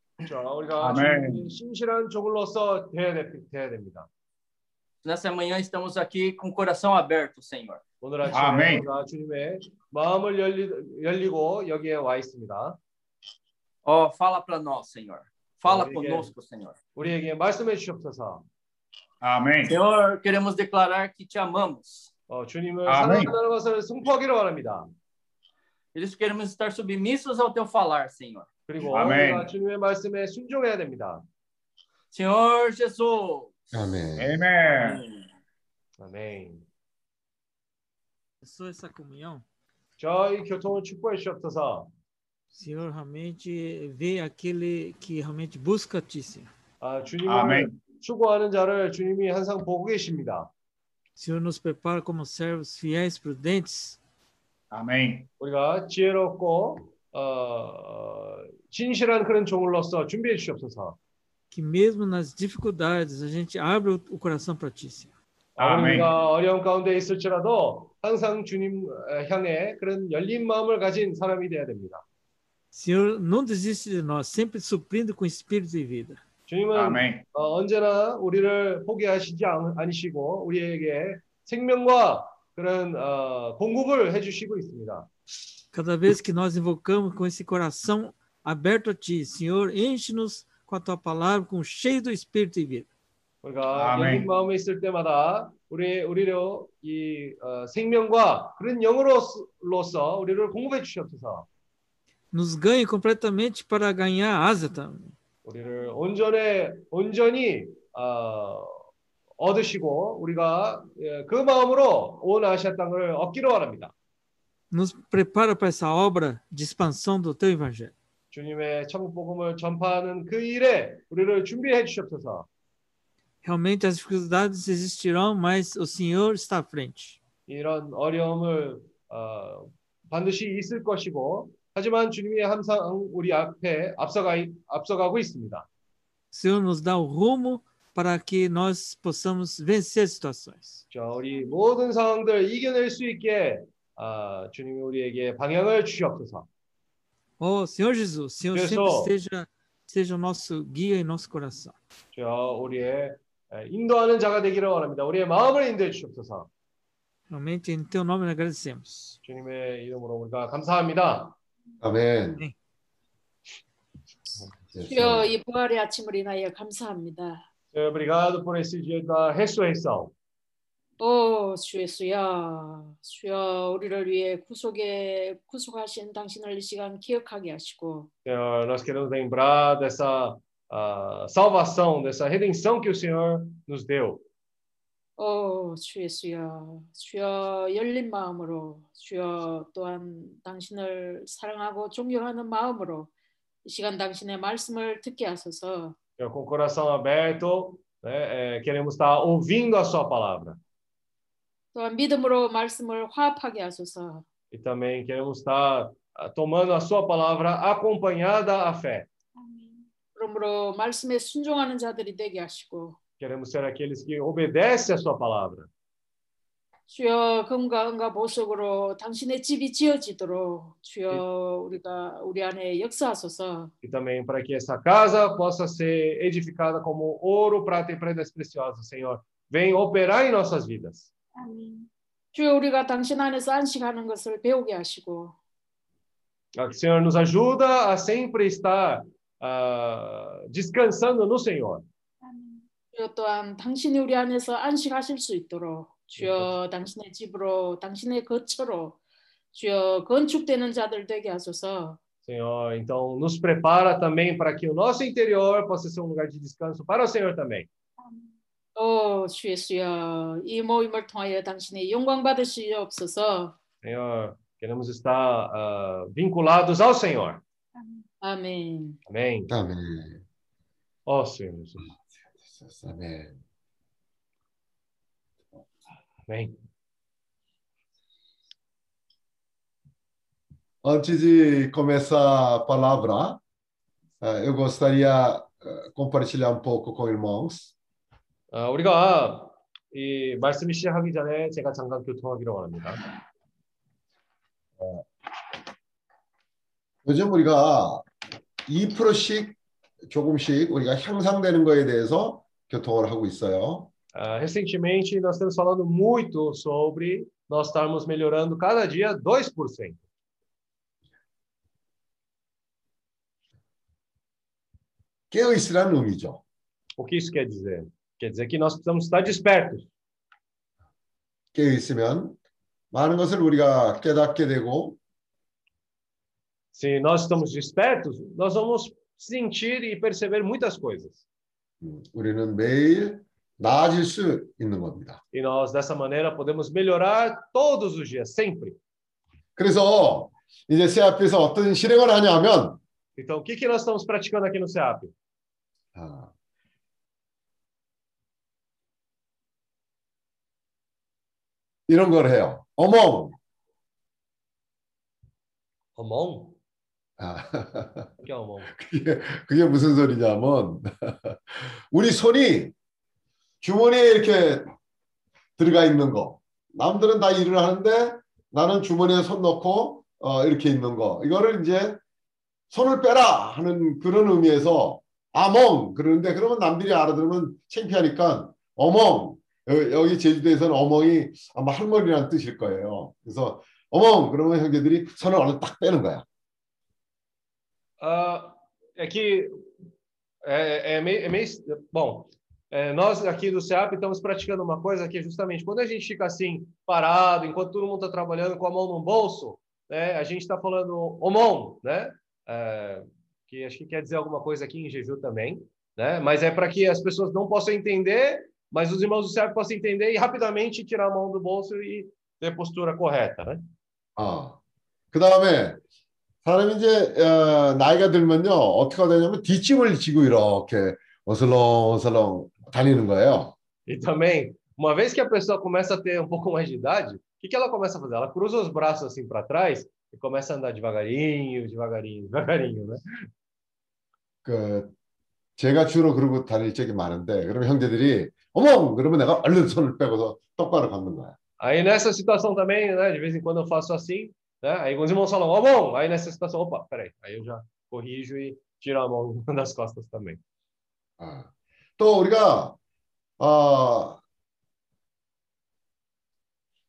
자, 0.28 0.40
우리가 0.40 0.88
아멘. 0.90 1.32
주님의 1.32 1.50
신실한 1.50 2.08
종으로서 2.08 2.90
돼야, 2.90 3.12
돼, 3.14 3.30
돼야 3.50 3.70
됩니다. 3.70 4.08
Nessa 5.04 5.30
manhã 5.30 5.58
estamos 5.58 5.96
aqui 5.96 6.32
com 6.32 6.48
o 6.48 6.52
coração 6.54 6.94
aberto, 6.96 7.40
Senhor. 7.40 7.78
오늘 8.00 8.22
아침에 8.22 8.40
아멘. 8.40 8.78
우리가 8.80 9.04
주님의 9.04 9.60
마음을 9.90 10.38
열리, 10.38 10.70
열리고 11.02 11.68
여기에 11.68 11.94
와 11.96 12.16
있습니다. 12.16 12.76
Oh, 13.84 14.10
fala 14.16 14.40
para 14.44 14.58
nós, 14.58 14.90
Senhor. 14.90 15.20
Fala 15.62 15.84
Obrigado. 15.84 16.08
conosco, 16.10 16.42
Senhor. 16.42 16.74
우리에게 16.96 17.34
말씀해 17.34 17.76
주시옵소서. 17.76 18.42
Amém. 19.20 19.64
Senhor, 19.66 20.20
queremos 20.20 20.56
declarar 20.56 21.14
que 21.14 21.24
te 21.24 21.38
amamos. 21.38 22.12
어, 22.28 22.44
주님을 22.44 22.88
아멘. 22.88 23.22
사랑한다는 23.22 23.48
것을 23.50 23.82
승포하기를 23.82 24.34
원합니다. 24.34 24.86
Por 25.92 26.02
isso 26.02 26.18
queremos 26.18 26.50
estar 26.50 26.72
submissos 26.72 27.38
ao 27.38 27.52
teu 27.52 27.64
falar, 27.64 28.10
Senhor. 28.10 28.44
그리고 28.71 28.97
아멘. 28.97 29.33
우리가 29.33 29.45
주님의 29.47 29.77
말씀에 29.77 30.25
순종해야 30.27 30.77
됩니다. 30.77 31.21
Senhor 32.09 32.71
Jesus. 32.71 33.51
아멘. 33.73 34.19
Amém. 34.19 35.25
아멘. 35.99 36.61
Abençoa 38.41 38.69
essa 38.69 38.89
comunhão. 38.89 39.41
저희 39.97 40.43
교통을 40.43 40.83
축복해 40.83 41.17
주시옵소서. 41.17 41.87
Senhor, 42.49 42.91
realmente 42.91 43.87
vê 43.95 44.19
aquele 44.19 44.93
que 44.99 45.21
realmente 45.21 45.57
busca 45.57 46.01
ti, 46.01 46.21
Senhor. 46.21 46.49
아, 46.79 47.03
주님을 47.03 47.31
아멘. 47.31 47.81
추구하는 48.01 48.51
자를 48.51 48.91
주님이 48.91 49.29
항상 49.29 49.63
보고 49.63 49.85
계십니다. 49.85 50.49
Senhor, 51.15 51.39
nos 51.39 51.59
prepara 51.59 52.01
como 52.01 52.25
servos 52.25 52.77
fiéis, 52.77 53.19
prudentes, 53.19 53.99
Amém. 54.69 55.27
우리가 55.39 55.85
지혜롭고 55.87 56.77
어, 57.13 57.19
어, 57.21 58.37
진실한 58.69 59.23
그런 59.25 59.45
종으로서 59.45 60.07
준비해 60.07 60.35
주시옵소서. 60.37 60.95
que 61.49 61.61
mesmo 61.61 62.05
nas 62.05 62.33
dificuldades 62.33 63.21
a 63.21 63.27
gente 63.27 63.59
abre 63.59 63.91
o, 64.09 64.17
coração 64.17 64.55
para 64.55 64.69
ti, 64.71 64.87
Senhor. 64.89 65.13
아멘. 65.57 65.95
우리가 65.95 66.29
어려운 66.29 66.61
가운데 66.61 66.95
있을지라도 66.95 67.91
항상 68.01 68.45
주님 68.45 68.85
어, 68.89 69.25
향해 69.29 69.75
그런 69.79 70.09
열린 70.11 70.47
마음을 70.47 70.79
가진 70.79 71.13
사람이 71.13 71.49
되어야 71.49 71.65
됩니다. 71.65 71.99
Senhor, 72.71 73.19
não 73.19 73.43
desiste 73.43 73.89
de 73.89 74.01
nós, 74.01 74.27
sempre 74.29 74.61
suprindo 74.61 75.13
com 75.13 75.25
espírito 75.25 75.77
e 75.77 75.83
vida. 75.83 76.15
주님은 76.45 76.77
Amém. 76.79 77.21
어, 77.33 77.57
언제나 77.59 78.15
우리를 78.15 78.85
포기하시지 78.85 79.43
않- 79.45 79.73
않으시고 79.77 80.45
우리에게 80.45 81.15
생명과 81.43 82.25
그런 82.55 82.95
어, 82.95 83.57
공급을 83.57 84.13
해주시고 84.13 84.57
있습니다. 84.57 85.05
Cada 85.72 85.96
vez 85.96 86.20
que 86.20 86.32
nós 86.32 86.56
invocamos 86.56 87.14
com 87.14 87.26
esse 87.26 87.44
coração 87.44 88.12
aberto 88.44 88.90
a 88.90 88.94
ti, 88.94 89.24
Senhor, 89.24 89.74
enche-nos 89.74 90.46
com 90.64 90.76
a 90.76 90.80
tua 90.80 90.96
palavra, 90.96 91.46
com 91.46 91.62
cheio 91.62 92.02
do 92.02 92.10
espírito 92.10 92.58
e 92.60 92.64
vida. 92.64 92.86
우리가 93.42 93.92
아멘. 93.94 94.06
열린 94.06 94.26
마음에 94.26 94.54
있을 94.56 94.80
때마다 94.80 95.52
우리 95.68 96.02
우리로 96.02 96.68
이 96.82 97.32
어, 97.40 97.66
생명과 97.66 98.54
그런 98.58 98.82
영으로서 98.82 100.18
우리를 100.18 100.50
공급해 100.50 100.82
주시옵소서. 100.82 101.46
Nos 102.32 102.56
ganhe 102.58 102.84
completamente 102.84 103.64
para 103.64 103.92
ganhar 103.92 104.42
asa 104.50 104.68
também. 104.72 105.12
우리를 105.44 105.90
온전히 105.94 106.68
온전히 106.90 107.66
어, 107.92 108.66
얻으시고 109.36 110.18
우리가 110.20 110.82
예, 111.00 111.24
그 111.26 111.36
마음으로 111.36 112.18
온 112.22 112.44
아시아 112.44 112.74
땅을 112.74 113.12
얻기를 113.12 113.48
원합니다. 113.48 113.92
Nos 114.70 114.92
prepara 115.10 115.54
para 115.54 115.68
essa 115.68 115.88
obra 115.88 116.42
de 116.50 116.64
expansão 116.64 117.20
do 117.20 117.34
teu 117.34 117.50
evangelho. 117.50 117.94
주님의 118.30 118.86
천국 118.88 119.14
복음을 119.14 119.56
전파하는 119.56 120.26
그 120.26 120.40
일에 120.40 120.94
우리를 121.08 121.44
준비해 121.44 121.84
주시옵소서. 121.84 122.46
Realmente 123.42 123.86
as 123.86 123.96
dificuldades 123.96 124.68
existirão, 124.68 125.34
mas 125.34 125.76
o 125.76 125.86
Senhor 125.86 126.34
está 126.34 126.58
à 126.58 126.62
frente. 126.62 127.20
이런 127.46 127.94
어려움을 127.94 128.80
어, 129.08 129.70
반드시 130.10 130.56
있을 130.58 130.82
것이고 130.82 131.50
하지만 131.74 132.10
주님이 132.10 132.42
항상 132.42 132.78
우리 133.12 133.32
앞에 133.32 133.94
앞서가 133.96 134.34
앞서가고 134.66 135.18
있습니다. 135.18 135.56
O 135.56 136.36
Senhor 136.36 136.60
nos 136.60 136.82
dá 136.82 136.96
o 136.98 137.06
rumo 137.06 137.62
para 137.94 138.18
que 138.18 138.48
nós 138.48 138.94
possamos 139.00 139.58
vencer 139.58 140.02
as 140.02 140.12
situações. 140.12 140.86
자, 140.92 141.02
우리 141.06 141.44
모든 141.44 141.92
상황들 141.92 142.52
이겨낼 142.52 142.90
수 142.90 143.04
있게 143.08 143.60
아, 144.03 144.49
주님이 144.51 144.81
우리에게 144.81 145.35
방향을 145.37 145.85
주시옵소서. 145.85 146.47
Oh, 147.39 147.67
Senhor 147.67 147.93
Jesus, 147.93 148.35
Senhor 148.35 148.57
sempre 148.57 149.45
seja 149.85 150.15
o 150.15 150.17
nosso 150.17 150.63
guia 150.65 150.97
em 150.97 151.03
nosso 151.03 151.29
coração. 151.29 151.71
저 152.15 152.57
우리의 152.59 153.11
에, 153.53 153.67
인도하는 153.69 154.17
자가 154.17 154.41
되기를 154.41 154.67
원합니다. 154.67 155.05
우리의 155.05 155.27
마음을 155.27 155.67
인도해 155.67 155.91
주시옵소서. 155.91 156.49
Realmente, 157.29 157.71
em 157.71 157.85
teu 157.87 158.01
nome 158.01 158.27
agradecemos. 158.27 159.19
주님의 159.21 159.83
이름으로 159.85 160.15
우리가 160.15 160.47
감사합니다. 160.47 161.35
아멘. 161.81 162.37
네. 162.37 162.55
주여 164.89 165.25
이 165.25 165.43
부활의 165.43 165.77
아침을 165.77 166.15
인하여 166.15 166.51
감사합니다. 166.53 167.51
Por 167.71 168.57
esse 168.57 168.81
dia 168.81 169.05
da 169.05 169.31
ressurreição. 169.31 170.09
오주 171.03 171.81
예수야, 171.81 172.83
주여 173.01 173.73
우리를 173.75 174.05
위해 174.07 174.37
구속에 174.37 175.35
구속하신 175.47 176.13
당신을 176.13 176.55
이 176.55 176.61
시간 176.61 176.99
기억하게 176.99 177.53
하시고 177.53 178.07
Senhor, 178.23 178.67
nós 178.67 178.83
queremos 178.83 179.09
lembrar 179.09 179.79
dessa 179.79 180.37
ah, 180.69 181.25
salvação, 181.27 182.03
dessa 182.03 182.27
redenção 182.27 182.79
que 182.79 182.87
o 182.87 182.93
Senhor 182.93 183.43
nos 183.67 183.83
deu. 183.83 184.19
오 185.17 185.73
주 185.73 186.03
예수야, 186.03 186.47
주여 186.93 187.69
열린 187.73 188.11
마음으로 188.11 188.79
주여 188.93 189.71
또한 189.73 190.23
당신을 190.43 191.23
사랑하고 191.25 191.89
존경하는 191.89 192.47
마음으로 192.47 193.07
이 193.65 193.69
시간 193.71 193.97
당신의 193.97 194.37
말씀을 194.39 195.01
듣게 195.01 195.25
하소서. 195.25 195.95
Com 196.19 196.43
o 196.43 196.45
coração 196.45 196.89
aberto, 196.89 197.79
né, 198.03 198.57
eh, 198.57 198.61
queremos 198.61 198.93
estar 198.93 199.17
ouvindo 199.25 199.75
a 199.75 199.83
Sua 199.83 200.07
palavra. 200.07 200.55
또한 201.74 201.96
믿음으로 201.96 202.48
말씀을 202.50 203.08
화합하게 203.10 203.62
하소서. 203.62 204.22
E 204.52 204.58
também 204.58 205.04
queremos 205.04 205.38
estar 205.38 205.90
ah, 206.14 206.28
tomando 206.30 206.72
a 206.72 206.80
sua 206.80 207.06
palavra 207.06 207.54
acompanhada 207.70 208.68
à 208.68 208.72
fé. 208.74 209.06
그러므로 210.14 210.74
말씀에 210.74 211.18
순종하는 211.18 211.76
자들이 211.78 212.16
되게 212.16 212.40
하시고 212.40 212.96
Queremos 213.18 213.50
ser 213.50 213.64
aqueles 213.64 214.04
que 214.04 214.20
obedecem 214.20 214.94
a 214.94 214.98
sua 214.98 215.18
palavra. 215.18 215.66
주여 216.86 217.46
금과 217.48 217.88
은과 217.90 218.12
보석으로 218.12 218.96
당신의 218.96 219.42
집이 219.42 219.72
지어지도록 219.72 220.76
주여 220.82 221.64
우리가 221.66 222.20
우리 222.22 222.42
안에 222.42 222.80
역사하소서. 222.80 223.70
E 223.82 223.88
também 223.88 224.24
para 224.24 224.42
que 224.42 224.54
essa 224.54 224.78
casa 224.78 225.36
possa 225.36 225.66
ser 225.66 226.22
edificada 226.22 226.80
como 226.80 227.18
ouro, 227.20 227.64
prata 227.64 227.92
e 227.92 227.96
pedras 227.98 228.30
preciosas, 228.30 228.88
Senhor. 228.88 229.20
Vem 229.50 229.74
operar 229.74 230.26
em 230.26 230.32
nossas 230.32 230.66
vidas. 230.66 231.12
주여 232.33 232.55
우리가 232.55 232.85
당신 232.87 233.19
안에서 233.19 233.51
안식하는 233.51 234.07
것을 234.07 234.41
배우게 234.41 234.73
하시고 234.73 235.33
Ah, 236.57 236.67
Que 236.67 236.71
o 236.71 236.73
Senhor 236.73 237.01
nos 237.01 237.15
ajuda 237.15 237.91
a 237.91 237.95
sempre 237.97 238.45
estar 238.45 239.01
ah, 239.39 240.41
descansando 240.49 241.25
no 241.25 241.37
Senhor. 241.37 241.81
주여 242.93 243.13
또한 243.15 243.55
당신이 243.55 243.97
우리 243.99 244.13
안에서 244.15 244.55
안식하실 244.55 245.17
수 245.17 245.33
있도록 245.35 245.87
주여 246.07 246.67
당신의 246.69 247.13
집으로 247.13 247.79
당신의 247.79 248.25
거처로 248.25 248.99
주여 249.53 250.03
건축되는 250.05 250.73
자들 250.73 251.07
되게 251.07 251.29
하소서. 251.29 251.97
Senhor, 252.27 252.75
então 252.75 253.17
nos 253.17 253.39
prepara 253.39 253.97
também 253.97 254.37
para 254.37 254.53
que 254.55 254.69
o 254.69 254.73
nosso 254.73 255.03
interior 255.03 255.65
possa 255.67 255.89
ser 255.89 256.01
um 256.01 256.07
lugar 256.07 256.27
de 256.27 256.37
descanso 256.39 256.85
para 256.85 257.03
o 257.03 257.07
Senhor 257.07 257.33
também. 257.33 257.67
오 258.80 259.26
주 259.26 259.48
예수여 259.48 260.42
이 260.44 260.60
모임을 260.62 261.06
통하여 261.06 261.42
당신의 261.42 261.90
영광 261.90 262.22
받으시옵소서. 262.22 263.56
Senhor, 263.82 264.36
queremos 264.58 264.88
estar 264.88 265.50
ah, 265.52 266.06
vinculados 266.14 266.80
ao 266.80 266.92
Senhor. 266.92 267.40
아멘. 268.20 268.98
Amém. 269.08 269.46
아멘. 269.50 270.24
Ó 271.04 271.24
Senhor 271.24 271.64
Jesus. 271.64 272.84
아멘. 272.84 273.38
Amém. 276.28 276.56
Antes 280.84 281.20
de 281.20 281.68
começar 281.70 282.56
a 282.56 282.60
palavra, 282.60 283.40
eh, 284.22 284.46
eu 284.48 284.54
gostaria 284.54 285.42
eh, 285.64 285.90
compartilhar 285.94 286.50
um 286.50 286.60
pouco 286.60 286.94
com 286.94 287.08
irmãos. 287.08 287.76
아, 288.53 288.67
우리가 288.69 289.49
이 289.93 290.35
말씀이 290.35 290.73
시작하기 290.73 291.13
전에 291.13 291.49
제가 291.51 291.71
잠깐 291.71 292.03
교통하기로 292.03 292.53
원합니다. 292.53 292.93
요즘 297.07 297.31
우리가 297.31 298.01
2%씩 298.67 299.55
조금씩 300.09 300.69
우리가 300.69 300.95
향상되는 300.99 301.63
거에 301.63 301.85
대해서 301.85 302.43
교통을 302.69 303.09
하고 303.09 303.25
있어요. 303.25 303.89
Ah, 304.13 304.37
recentemente, 304.39 305.21
nós 305.21 305.37
estamos 305.37 305.55
falando 305.55 305.85
muito 305.85 306.53
sobre 306.53 307.25
nós 307.49 307.67
estarmos 307.67 308.05
melhorando 308.05 308.57
cada 308.57 308.85
dia 308.85 309.13
2%. 309.15 309.95
깨어 315.29 315.53
있으라는 315.53 315.95
의미죠. 315.95 316.43
O 316.97 317.05
que 317.05 317.15
isso 317.15 317.31
quer 317.31 317.47
dizer? 317.47 317.87
Quer 318.20 318.30
dizer 318.30 318.46
que 318.46 318.58
nós 318.58 318.74
precisamos 318.74 319.04
estar 319.04 319.22
despertos. 319.22 319.86
깨어 321.52 321.72
있으면 321.72 322.36
많은 322.90 323.16
것을 323.16 323.40
우리가 323.40 324.00
깨닫게 324.00 324.46
되고 324.46 324.96
Se 326.72 327.00
nós 327.00 327.22
estamos 327.22 327.52
despertos, 327.52 328.20
nós 328.36 328.54
vamos 328.54 328.92
sentir 329.16 329.82
e 329.82 329.98
perceber 329.98 330.42
muitas 330.42 330.76
coisas. 330.76 331.26
음, 331.82 332.02
우리는 332.12 332.54
매일 332.54 333.24
나아질 333.56 334.04
수 334.04 334.46
있는 334.60 334.80
겁니다. 334.80 335.24
E 335.32 335.40
nós, 335.40 335.72
dessa 335.72 335.94
maneira, 335.94 336.34
podemos 336.36 336.70
melhorar 336.70 337.48
todos 337.52 337.98
os 337.98 338.08
dias, 338.08 338.34
sempre. 338.34 338.76
그래서 339.54 340.30
이제 340.68 340.86
새 340.86 341.00
앞에서 341.00 341.42
어떤 341.42 341.72
실행을 341.74 342.10
하냐면 342.10 342.78
Então, 343.18 343.38
o 343.38 343.42
que, 343.42 343.56
que 343.56 343.66
nós 343.66 343.80
estamos 343.80 344.04
praticando 344.04 344.44
aqui 344.44 344.58
no 344.58 344.68
SEAP? 344.68 345.08
아, 345.94 346.30
이런 351.91 352.09
걸 352.09 352.29
해요. 352.29 352.65
어멍. 352.77 353.31
Romão? 355.97 356.53
아, 357.17 357.35
romão? 358.25 358.59
그게, 358.79 359.19
그게 359.45 359.65
무슨 359.65 359.95
소리냐면 359.95 360.81
우리 361.91 362.09
손이 362.11 362.71
주머니에 363.59 364.11
이렇게 364.11 364.63
들어가 365.57 365.83
있는 365.83 366.11
거. 366.11 366.39
남들은 366.75 367.19
다 367.19 367.31
일을 367.31 367.57
하는데 367.57 368.15
나는 368.51 368.81
주머니에 368.83 369.21
손 369.21 369.41
넣고 369.41 370.05
어, 370.19 370.45
이렇게 370.45 370.69
있는 370.69 370.95
거. 370.95 371.21
이거를 371.25 371.61
이제 371.61 371.97
손을 372.69 373.01
빼라 373.01 373.49
하는 373.49 373.99
그런 373.99 374.29
의미에서 374.29 375.01
아멍 375.33 375.93
그러는데 375.93 376.35
그러면 376.35 376.57
남들이 376.59 376.93
알아들으면 376.93 377.53
창피하니까 377.67 378.53
어멍 378.75 379.40
여- 379.68 379.90
여기 379.92 380.18
제주도에서는 380.18 380.74
어멍이 380.74 381.30
아마 381.54 381.72
할머니라는 381.72 382.28
뜻일 382.28 382.56
거예요. 382.56 383.12
그래서 383.22 383.62
어멍 383.90 384.30
그러면 384.30 384.60
형제들이 384.60 385.06
손을 385.16 385.38
얼른 385.38 385.60
딱 385.60 385.78
빼는 385.80 386.02
거야. 386.02 386.24
Ah, 388.00 388.52
é 388.96 389.06
que 389.06 389.48
é, 390.44 390.96
é 390.96 391.00
meio, 391.00 391.20
é 391.24 391.28
meio- 391.28 391.46
bom. 391.92 392.28
é, 392.70 392.92
nós 392.92 393.24
aqui 393.24 393.50
do 393.50 393.60
SEAP 393.60 393.94
estamos 393.94 394.20
praticando 394.20 394.62
uma 394.62 394.80
coisa 394.82 395.08
que 395.08 395.18
é 395.18 395.22
justamente 395.22 395.64
quando 395.64 395.78
a 395.80 395.86
gente 395.86 396.06
fica 396.06 396.26
assim 396.26 396.66
parado, 396.84 397.46
enquanto 397.46 397.72
todo 397.72 397.86
mundo 397.86 398.04
está 398.04 398.10
trabalhando 398.10 398.56
com 398.58 398.66
a 398.66 398.70
mão 398.70 398.86
no 398.88 399.00
bolso, 399.00 399.58
né? 399.88 400.14
A 400.16 400.24
gente 400.24 400.42
está 400.42 400.58
falando 400.58 401.16
omon, 401.20 401.78
né? 401.82 402.10
É, 402.46 403.02
que 403.48 403.64
acho 403.64 403.78
que 403.78 403.86
quer 403.86 404.02
dizer 404.02 404.16
alguma 404.16 404.40
coisa 404.40 404.64
aqui 404.64 404.84
em 404.84 404.90
Jeju 404.90 405.16
também, 405.18 405.62
né? 405.96 406.18
Mas 406.20 406.42
é 406.42 406.50
para 406.50 406.68
que 406.68 406.86
as 406.86 407.00
pessoas 407.00 407.32
não 407.32 407.46
possam 407.46 407.72
entender, 407.72 408.44
mas 408.70 408.92
os 408.92 409.02
irmãos 409.02 409.22
do 409.22 409.28
SEAP 409.28 409.54
possam 409.54 409.76
entender 409.76 410.12
e 410.12 410.16
rapidamente 410.16 410.84
tirar 410.84 411.06
a 411.06 411.14
mão 411.14 411.30
do 411.30 411.40
bolso 411.40 411.74
e 411.76 412.06
ter 412.40 412.48
a 412.48 412.54
postura 412.54 412.96
correta, 412.96 413.44
né? 413.44 413.60
아, 414.16 414.58
그 415.10 415.18
다음에 415.18 415.76
사람이 416.44 416.76
이제 416.76 417.22
어, 417.22 417.74
나이가 417.74 418.10
들면요 418.10 418.50
어떻게 418.50 419.08
되냐면 419.08 419.42
뒷짐을 419.42 419.96
지고 419.96 420.22
이렇게 420.22 420.94
어슬렁어슬렁 421.24 422.48
다니는 422.72 423.06
거예요. 423.06 423.54
E 423.88 423.98
também, 423.98 424.54
uma 424.76 424.94
vez 424.94 425.12
que 425.12 425.20
a 425.20 425.28
pessoa 425.28 425.60
começa 425.60 425.94
a 425.94 426.00
ter 426.00 426.20
um 426.20 426.28
pouco 426.28 426.52
mais 426.52 426.68
de 426.68 426.74
idade, 426.74 427.14
o 427.14 427.20
que, 427.40 427.48
que 427.48 427.56
ela 427.56 427.70
começa 427.70 427.98
a 427.98 428.00
fazer? 428.00 428.14
Ela 428.14 428.32
cruza 428.32 428.58
os 428.58 428.68
braços 428.68 429.06
assim 429.06 429.26
para 429.26 429.42
trás 429.42 429.86
e 430.12 430.16
começa 430.18 430.54
a 430.54 430.56
andar 430.56 430.72
devagarinho, 430.72 431.68
devagarinho, 431.68 432.24
devagarinho, 432.24 432.86
né? 432.86 432.96
그 434.42 434.88
제가 435.61 435.85
주로 435.85 436.15
그러고 436.15 436.43
다닐 436.43 436.73
적이 436.73 436.93
많은데 436.93 437.45
그러면 437.45 437.69
형제들이 437.69 438.31
어머 438.51 438.95
그러면 438.95 439.19
내가 439.19 439.41
얼른 439.45 439.67
손을 439.67 439.95
빼고서 439.99 440.39
똑바로 440.57 440.89
걷는 440.89 441.15
거야. 441.15 441.37
Aí 441.59 441.83
nessa 441.83 442.11
situação 442.11 442.55
também, 442.55 442.95
né? 442.95 443.11
De 443.11 443.19
vez 443.19 443.35
em 443.35 443.41
quando 443.41 443.61
eu 443.61 443.67
faço 443.67 443.93
assim, 443.93 444.31
né? 444.63 444.71
Aí 444.79 444.95
alguns 444.95 445.11
irmãos 445.11 445.29
falam, 445.29 445.47
ó, 445.47 445.61
bom. 445.61 445.95
Aí 445.95 446.09
nessa 446.09 446.31
situação, 446.31 446.61
opa, 446.61 446.87
peraí. 446.89 447.11
Aí 447.23 447.37
eu 447.37 447.45
já 447.45 447.61
corrijo 447.91 448.35
e 448.39 448.57
tiro 448.79 448.99
a 448.99 449.07
mão 449.07 449.43
das 449.55 449.75
costas 449.75 450.03
também. 450.09 450.35
아, 451.19 451.45
또 451.95 452.21
우리가 452.21 452.75
어, 453.37 454.17